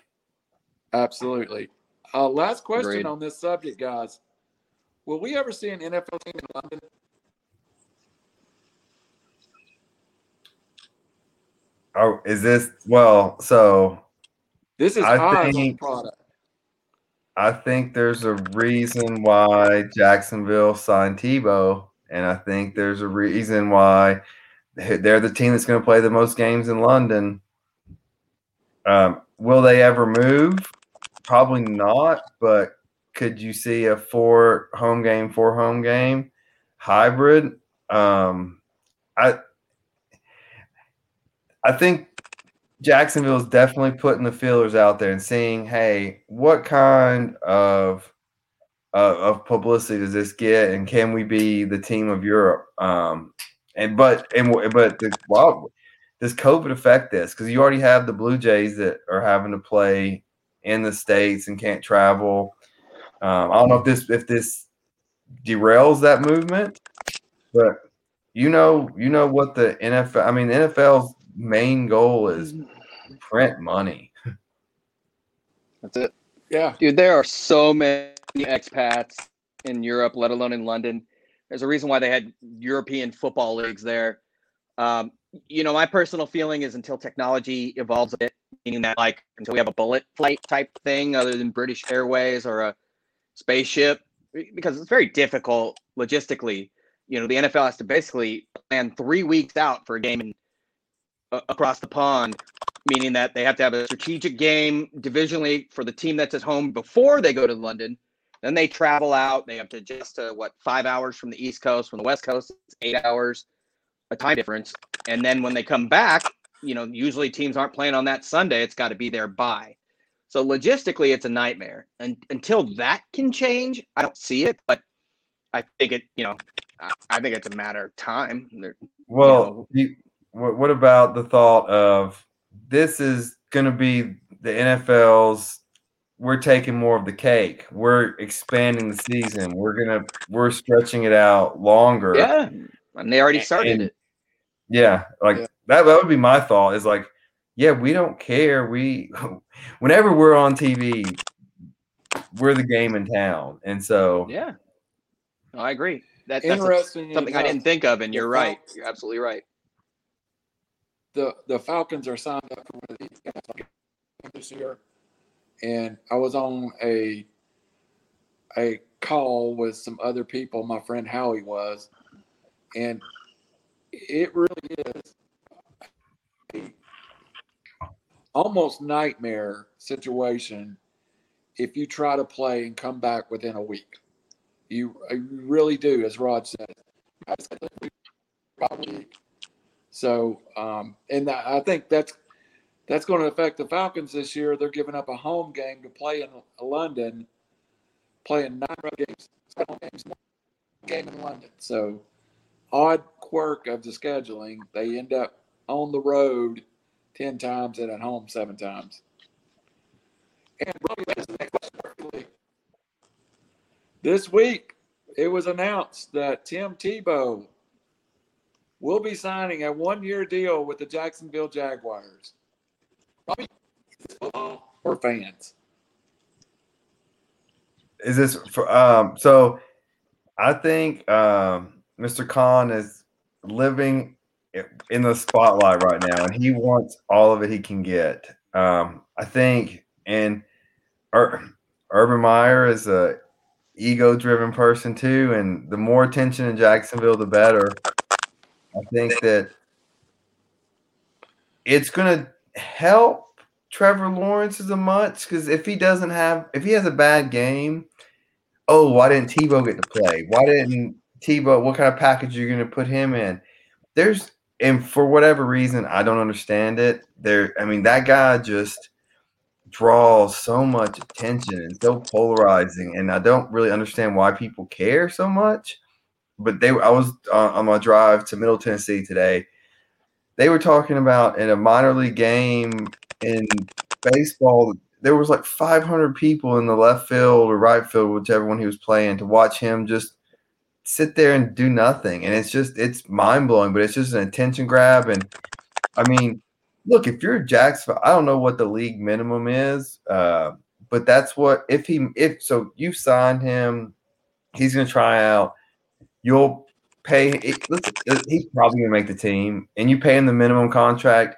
Absolutely. 0.93 1.69
Uh, 2.15 2.29
last 2.29 2.65
question 2.65 2.91
Agreed. 2.91 3.07
on 3.07 3.19
this 3.19 3.39
subject, 3.39 3.79
guys. 3.79 4.21
Will 5.05 5.21
we 5.21 5.37
ever 5.37 5.53
see 5.53 5.71
an 5.71 5.81
NFL 5.81 6.19
team 6.25 6.35
in 6.35 6.47
London? 6.55 6.81
Oh, 11.95 12.21
is 12.27 12.43
this 12.43 12.71
well? 12.87 13.41
So 13.41 14.03
This 14.79 14.97
is 14.97 15.05
I 15.05 15.51
think- 15.53 15.79
product. 15.79 16.17
I 17.39 17.53
think 17.53 17.93
there's 17.93 18.25
a 18.25 18.35
reason 18.55 19.23
why 19.23 19.85
Jacksonville 19.95 20.75
signed 20.75 21.19
Tebow, 21.19 21.87
and 22.09 22.25
I 22.25 22.35
think 22.35 22.75
there's 22.75 23.03
a 23.03 23.09
reason 23.09 23.69
why 23.69 24.23
they're 24.75 25.21
the 25.21 25.31
team 25.33 25.53
that's 25.53 25.67
going 25.67 25.79
to 25.81 25.85
play 25.85 26.01
the 26.01 26.09
most 26.11 26.39
games 26.39 26.69
in 26.69 26.81
London. 26.81 27.43
Um, 28.87 29.21
will 29.37 29.61
they 29.61 29.83
ever 29.83 30.07
move? 30.07 30.59
Probably 31.27 31.63
not. 31.63 32.23
But 32.41 32.73
could 33.15 33.39
you 33.41 33.53
see 33.53 33.87
a 33.87 33.97
four 33.97 34.69
home 34.75 35.03
game, 35.03 35.31
four 35.31 35.55
home 35.55 35.83
game 35.83 36.31
hybrid? 36.79 37.53
Um, 37.91 38.61
I 39.19 39.39
I 41.65 41.73
think 41.73 42.09
Jacksonville 42.81 43.39
is 43.39 43.47
definitely 43.47 43.99
putting 43.99 44.25
the 44.25 44.33
feelers 44.33 44.75
out 44.75 44.99
there 44.99 45.11
and 45.11 45.21
seeing, 45.21 45.67
hey, 45.67 46.23
what 46.29 46.65
kind 46.65 47.37
of 47.39 48.13
uh, 48.95 49.17
of 49.19 49.45
publicity 49.45 49.99
does 49.99 50.13
this 50.13 50.33
get, 50.33 50.71
and 50.71 50.87
can 50.87 51.13
we 51.13 51.25
be 51.25 51.65
the 51.65 51.79
team 51.79 52.09
of 52.09 52.25
Europe? 52.25 52.67
Um, 52.79 53.33
and 53.75 53.97
but 53.97 54.33
and 54.37 54.53
but 54.73 54.99
the, 54.99 55.11
does 56.21 56.35
COVID 56.35 56.71
affect 56.71 57.11
this? 57.11 57.33
Because 57.33 57.51
you 57.51 57.61
already 57.61 57.81
have 57.81 58.07
the 58.07 58.13
Blue 58.13 58.39
Jays 58.39 58.77
that 58.77 58.99
are 59.11 59.21
having 59.21 59.53
to 59.53 59.59
play 59.59 60.23
in 60.67 60.83
the 60.83 60.93
states 60.93 61.49
and 61.49 61.59
can't 61.59 61.83
travel. 61.83 62.55
Um, 63.23 63.51
I 63.51 63.55
don't 63.55 63.69
know 63.71 63.79
if 63.79 63.85
this 63.85 64.11
if 64.11 64.27
this 64.27 64.67
derails 65.47 66.01
that 66.03 66.21
movement, 66.21 66.81
but 67.55 67.77
you 68.35 68.51
know 68.51 68.91
you 68.97 69.09
know 69.09 69.27
what 69.27 69.55
the 69.55 69.79
NFL. 69.81 70.27
I 70.27 70.31
mean, 70.31 70.49
the 70.49 70.55
NFL's 70.55 71.15
main 71.35 71.87
goal 71.87 72.29
is 72.29 72.55
print 73.21 73.61
money. 73.61 74.13
that's 75.83 75.97
it. 75.97 76.13
Yeah. 76.51 76.75
Dude, 76.79 76.97
there 76.97 77.15
are 77.15 77.25
so 77.25 77.73
many 77.73 78.13
expats 78.37 79.17
in 79.65 79.83
Europe, 79.83 80.15
let 80.17 80.31
alone 80.31 80.53
in 80.53 80.65
London. 80.65 81.03
There's 81.49 81.63
a 81.63 81.67
reason 81.67 81.89
why 81.89 81.99
they 81.99 82.11
had 82.11 82.33
European 82.59 83.13
football 83.13 83.55
leagues 83.55 83.83
there. 83.83 84.21
Um, 84.79 85.13
you 85.49 85.65
know, 85.65 85.73
my 85.73 85.87
personal 85.87 86.27
feeling 86.27 86.63
is 86.63 86.75
until 86.75 86.97
technology 86.97 87.75
evolves 87.77 88.13
a 88.13 88.19
bit, 88.19 88.33
meaning 88.65 88.83
that 88.83 88.97
like 88.99 89.25
until 89.39 89.53
we 89.53 89.59
have 89.59 89.69
a 89.69 89.75
bullet 89.75 90.05
flight 90.17 90.41
type 90.49 90.71
thing 90.85 91.17
other 91.17 91.37
than 91.37 91.51
British 91.51 91.83
Airways 91.91 92.47
or 92.47 92.63
a 92.63 92.75
spaceship, 93.35 94.01
because 94.55 94.79
it's 94.79 94.89
very 94.89 95.07
difficult 95.07 95.79
logistically. 95.99 96.71
You 97.09 97.21
know, 97.21 97.27
the 97.27 97.37
NFL 97.37 97.67
has 97.67 97.77
to 97.79 97.85
basically 97.85 98.49
plan 98.69 98.91
three 98.97 99.23
weeks 99.23 99.57
out 99.57 99.87
for 99.87 99.97
a 99.97 100.01
game 100.01 100.21
in, 100.21 100.35
uh, 101.33 101.41
across 101.49 101.79
the 101.81 101.87
pond 101.87 102.37
meaning 102.87 103.13
that 103.13 103.35
they 103.35 103.45
have 103.45 103.57
to 103.57 103.63
have 103.63 103.75
a 103.75 103.85
strategic 103.87 104.39
game 104.39 104.89
divisionally 104.99 105.71
for 105.73 105.85
the 105.85 105.93
team 105.93 106.17
that's 106.17 106.35
at 106.35 106.43
home 106.43 106.71
before 106.71 107.21
they 107.21 107.33
go 107.33 107.47
to 107.47 107.55
London. 107.55 107.99
Then 108.43 108.55
they 108.55 108.69
travel 108.69 109.13
out. 109.13 109.47
They 109.47 109.57
have 109.57 109.69
to 109.71 109.79
adjust 109.79 110.17
to 110.17 110.33
what 110.35 110.53
five 110.59 110.87
hours 110.87 111.17
from 111.17 111.31
the 111.31 111.45
East 111.45 111.63
Coast, 111.63 111.91
from 111.91 111.99
the 111.99 112.05
West 112.05 112.23
Coast, 112.23 112.53
it's 112.69 112.77
eight 112.83 112.97
hours, 113.05 113.47
a 114.11 114.17
time 114.17 114.37
difference. 114.37 114.73
And 115.09 115.25
then 115.25 115.43
when 115.43 115.55
they 115.55 115.63
come 115.63 115.89
back, 115.89 116.25
you 116.63 116.75
know, 116.75 116.85
usually 116.85 117.31
teams 117.31 117.57
aren't 117.57 117.73
playing 117.73 117.95
on 117.95 118.05
that 118.07 118.25
Sunday. 118.25 118.63
It's 118.63 118.75
got 118.75 118.89
to 118.89 118.95
be 118.95 119.09
there 119.09 119.29
by. 119.29 119.77
So 120.29 120.45
logistically, 120.45 121.15
it's 121.15 121.25
a 121.25 121.29
nightmare. 121.29 121.87
And 122.01 122.17
until 122.31 122.75
that 122.77 123.03
can 123.13 123.31
change, 123.31 123.83
I 123.97 124.03
don't 124.03 124.17
see 124.17 124.45
it. 124.45 124.59
But 124.67 124.81
I 125.53 125.65
think 125.79 125.93
it, 125.93 126.03
you 126.17 126.25
know, 126.25 126.37
I, 127.09 127.21
think 127.21 127.37
it's 127.37 127.47
a 127.47 127.57
matter 127.57 127.87
of 127.87 127.97
time. 127.97 128.49
They're- 128.53 128.77
Well, 129.07 129.69
you, 129.71 129.95
what, 130.33 130.59
what 130.59 130.71
about 130.71 131.15
the 131.15 131.25
thought 131.25 131.69
of 131.71 132.25
this 132.69 133.01
is 133.01 133.37
going 133.51 133.67
to 133.67 133.73
be 133.73 134.03
the 134.41 134.51
NFL's 134.51 135.61
we're 136.19 136.39
taking 136.39 136.75
more 136.75 136.97
of 136.97 137.05
the 137.05 137.13
cake. 137.13 137.67
We're 137.71 138.15
expanding 138.19 138.89
the 138.91 138.97
season. 138.97 139.51
We're 139.55 139.75
gonna 139.75 140.05
we're 140.31 140.51
stretching 140.51 141.05
it 141.05 141.13
out 141.13 141.61
longer. 141.61 142.15
Yeah, 142.17 142.49
and 142.95 143.13
they 143.13 143.21
already 143.21 143.41
started 143.41 143.73
And- 143.73 143.83
it. 143.83 143.96
Yeah, 144.69 145.05
like 145.23 145.39
Yeah. 145.39 145.47
that. 145.69 145.85
That 145.87 145.97
would 145.97 146.09
be 146.09 146.17
my 146.17 146.41
thought. 146.41 146.75
Is 146.75 146.85
like, 146.85 147.07
yeah, 147.57 147.73
we 147.73 147.93
don't 147.93 148.19
care. 148.19 148.67
We, 148.67 149.11
whenever 149.79 150.13
we're 150.13 150.35
on 150.37 150.57
TV, 150.57 151.19
we're 152.39 152.55
the 152.55 152.65
game 152.65 152.95
in 152.97 153.07
town, 153.07 153.61
and 153.65 153.83
so 153.83 154.27
Yeah, 154.29 154.53
no, 155.55 155.61
I 155.61 155.71
agree. 155.71 156.03
That, 156.27 156.43
that's 156.43 156.45
a- 156.47 156.53
Interesting. 156.53 157.15
something 157.15 157.37
I 157.37 157.43
didn't 157.43 157.63
think 157.63 157.85
of, 157.85 158.01
and 158.01 158.13
you're 158.13 158.29
right. 158.29 158.57
Falcons- 158.59 158.77
You're 158.77 158.87
absolutely 158.89 159.19
right. 159.21 159.43
the 161.15 161.35
the 161.47 161.59
Falcons 161.59 162.09
are 162.09 162.17
signed 162.17 162.43
up 162.53 162.67
for 162.67 162.75
one 162.75 162.83
of 162.91 162.97
these 162.99 163.21
guys 163.25 163.67
this 164.35 164.51
year, 164.51 164.79
and 165.63 165.97
I 166.11 166.17
was 166.17 166.35
on 166.35 166.73
a 166.83 167.25
a 168.59 168.81
call 169.01 169.55
with 169.55 169.77
some 169.77 169.99
other 170.03 170.25
people. 170.25 170.63
My 170.65 170.81
friend 170.81 171.07
Howie 171.07 171.43
was, 171.43 171.91
and 172.75 173.01
it 174.09 174.35
really 174.35 174.77
is 174.87 175.15
almost 178.35 178.83
nightmare 178.83 179.67
situation 179.79 180.77
if 181.57 181.77
you 181.77 181.87
try 181.87 182.17
to 182.17 182.25
play 182.25 182.67
and 182.67 182.77
come 182.77 183.01
back 183.01 183.31
within 183.31 183.57
a 183.57 183.63
week. 183.63 183.95
You, 184.69 184.97
you 185.11 185.27
really 185.31 185.77
do, 185.77 186.05
as 186.05 186.19
Rod 186.19 186.47
said. 186.47 186.67
So, 189.91 190.41
um, 190.57 190.97
and 191.09 191.31
I 191.31 191.61
think 191.61 191.89
that's 191.89 192.13
that's 192.89 193.05
going 193.05 193.21
to 193.21 193.27
affect 193.27 193.57
the 193.57 193.67
Falcons 193.67 194.13
this 194.13 194.37
year. 194.37 194.57
They're 194.57 194.69
giving 194.69 194.95
up 194.95 195.09
a 195.09 195.17
home 195.17 195.53
game 195.53 195.83
to 195.83 195.89
play 195.89 196.23
in 196.23 196.29
London, 196.61 197.27
playing 198.25 198.59
nine 198.59 198.77
road 198.83 198.97
games, 198.99 199.29
seven 199.49 199.77
games, 199.81 200.05
game 200.87 201.09
in 201.09 201.21
London. 201.21 201.49
So, 201.59 202.01
odd 202.77 203.03
quirk 203.21 203.67
of 203.67 203.83
the 203.83 203.91
scheduling. 203.91 204.59
They 204.75 204.99
end 204.99 205.13
up 205.13 205.39
on 205.67 205.93
the 205.93 206.01
road 206.01 206.63
ten 207.15 207.39
times 207.39 207.79
and 207.79 207.91
at 207.91 208.01
home 208.01 208.29
seven 208.29 208.57
times. 208.57 209.03
And 210.61 210.75
for. 210.81 210.95
This 214.03 214.31
week, 214.31 214.75
it 215.17 215.29
was 215.29 215.47
announced 215.47 216.13
that 216.13 216.45
Tim 216.45 216.75
Tebow 216.75 217.47
will 218.81 219.01
be 219.01 219.15
signing 219.15 219.65
a 219.65 219.73
one-year 219.73 220.27
deal 220.27 220.65
with 220.65 220.79
the 220.79 220.87
Jacksonville 220.87 221.49
Jaguars. 221.49 222.35
Robbie, 223.27 223.45
is 223.45 224.07
this 224.07 224.17
football 224.21 224.79
or 224.85 224.97
fans? 224.97 225.55
is 228.05 228.17
this 228.17 228.37
for 228.51 228.71
um 228.71 229.17
so 229.17 229.59
i 230.39 230.53
think 230.53 231.09
um 231.11 231.73
mr 231.99 232.27
khan 232.27 232.71
is 232.71 233.05
living 233.45 234.17
in 234.91 235.03
the 235.03 235.15
spotlight 235.15 235.83
right 235.83 236.03
now 236.03 236.25
and 236.25 236.35
he 236.35 236.51
wants 236.51 236.99
all 237.09 237.33
of 237.33 237.43
it 237.43 237.51
he 237.51 237.59
can 237.59 237.83
get 237.83 238.27
um 238.55 239.03
i 239.19 239.25
think 239.25 239.85
and 240.07 240.43
Ur- 241.15 241.55
urban 241.93 242.21
meyer 242.21 242.67
is 242.67 242.87
a 242.87 243.19
ego 243.77 244.17
driven 244.17 244.53
person 244.53 244.95
too 244.95 245.35
and 245.35 245.71
the 245.71 245.77
more 245.77 246.05
attention 246.05 246.47
in 246.47 246.57
jacksonville 246.57 247.17
the 247.17 247.27
better 247.27 247.69
i 248.75 248.81
think 248.93 249.13
that 249.21 249.51
it's 251.67 251.91
going 251.91 252.19
to 252.19 252.61
help 252.61 253.27
Trevor 253.71 254.09
Lawrence 254.09 254.61
as 254.61 254.69
much 254.69 255.29
because 255.29 255.49
if 255.49 255.67
he 255.67 255.77
doesn't 255.77 256.11
have, 256.11 256.49
if 256.55 256.65
he 256.65 256.71
has 256.73 256.87
a 256.87 256.91
bad 256.91 257.31
game, 257.31 257.87
oh, 258.69 258.91
why 258.93 259.09
didn't 259.09 259.31
Tebow 259.31 259.65
get 259.65 259.83
to 259.83 259.89
play? 259.89 260.25
Why 260.29 260.47
didn't 260.47 260.97
Tebow? 261.21 261.63
What 261.63 261.77
kind 261.77 261.93
of 261.93 261.99
package 261.99 262.37
you're 262.37 262.49
you 262.49 262.55
going 262.55 262.69
to 262.69 262.75
put 262.75 262.87
him 262.87 263.15
in? 263.15 263.41
There's, 263.95 264.31
and 264.61 264.85
for 264.85 265.07
whatever 265.07 265.45
reason, 265.45 265.85
I 265.87 266.03
don't 266.03 266.19
understand 266.19 266.79
it. 266.79 267.03
There, 267.19 267.55
I 267.61 267.65
mean, 267.65 267.83
that 267.85 268.07
guy 268.07 268.39
just 268.39 268.91
draws 269.69 270.37
so 270.37 270.65
much 270.65 270.99
attention 270.99 271.61
and 271.61 271.79
so 271.83 272.01
polarizing, 272.01 272.97
and 272.97 273.11
I 273.11 273.19
don't 273.19 273.51
really 273.51 273.71
understand 273.71 274.17
why 274.17 274.33
people 274.33 274.67
care 274.67 275.09
so 275.09 275.29
much. 275.29 275.79
But 276.39 276.61
they, 276.61 276.69
I 276.69 276.91
was 276.91 277.11
uh, 277.33 277.53
on 277.53 277.65
my 277.65 277.79
drive 277.79 278.25
to 278.27 278.37
Middle 278.37 278.59
Tennessee 278.59 279.05
today. 279.05 279.47
They 280.37 280.51
were 280.51 280.59
talking 280.59 280.99
about 280.99 281.39
in 281.39 281.49
a 281.49 281.57
minor 281.57 281.95
league 281.95 282.17
game 282.17 282.73
in 283.23 283.47
baseball, 284.13 284.75
there 285.03 285.17
was 285.17 285.29
like 285.29 285.45
500 285.45 286.15
people 286.15 286.59
in 286.59 286.67
the 286.67 286.77
left 286.77 287.09
field 287.09 287.49
or 287.49 287.59
right 287.59 287.87
field, 287.87 288.11
whichever 288.11 288.45
one 288.45 288.59
he 288.59 288.67
was 288.67 288.79
playing, 288.79 289.19
to 289.19 289.27
watch 289.27 289.59
him 289.59 289.87
just 289.87 290.15
sit 290.87 291.17
there 291.17 291.35
and 291.35 291.55
do 291.55 291.69
nothing. 291.69 292.25
And 292.25 292.35
it's 292.35 292.51
just, 292.51 292.79
it's 292.79 293.09
mind 293.09 293.49
blowing, 293.49 293.73
but 293.73 293.83
it's 293.83 293.95
just 293.95 294.15
an 294.15 294.27
attention 294.27 294.67
grab. 294.67 295.09
And 295.09 295.29
I 295.97 296.09
mean, 296.09 296.41
look, 296.87 297.07
if 297.07 297.23
you're 297.23 297.41
Jacksonville, 297.41 298.01
I 298.05 298.11
don't 298.11 298.25
know 298.25 298.39
what 298.39 298.57
the 298.57 298.65
league 298.65 299.01
minimum 299.01 299.49
is, 299.49 299.99
uh, 300.09 300.53
but 300.89 301.05
that's 301.05 301.37
what, 301.37 301.65
if 301.69 301.87
he, 301.87 302.07
if 302.15 302.43
so, 302.43 302.73
you 302.77 302.93
signed 302.93 303.43
him, 303.43 303.95
he's 304.55 304.75
to 304.75 304.87
try 304.87 305.23
out, 305.25 305.55
you'll 306.23 306.67
pay, 307.03 307.31
it, 307.31 307.69
listen, 307.69 307.93
he's 308.29 308.47
probably 308.47 308.83
to 308.83 308.89
make 308.89 309.09
the 309.09 309.15
team, 309.15 309.69
and 309.77 309.91
you 309.91 309.99
pay 309.99 310.17
him 310.17 310.27
the 310.27 310.33
minimum 310.33 310.71
contract 310.71 311.37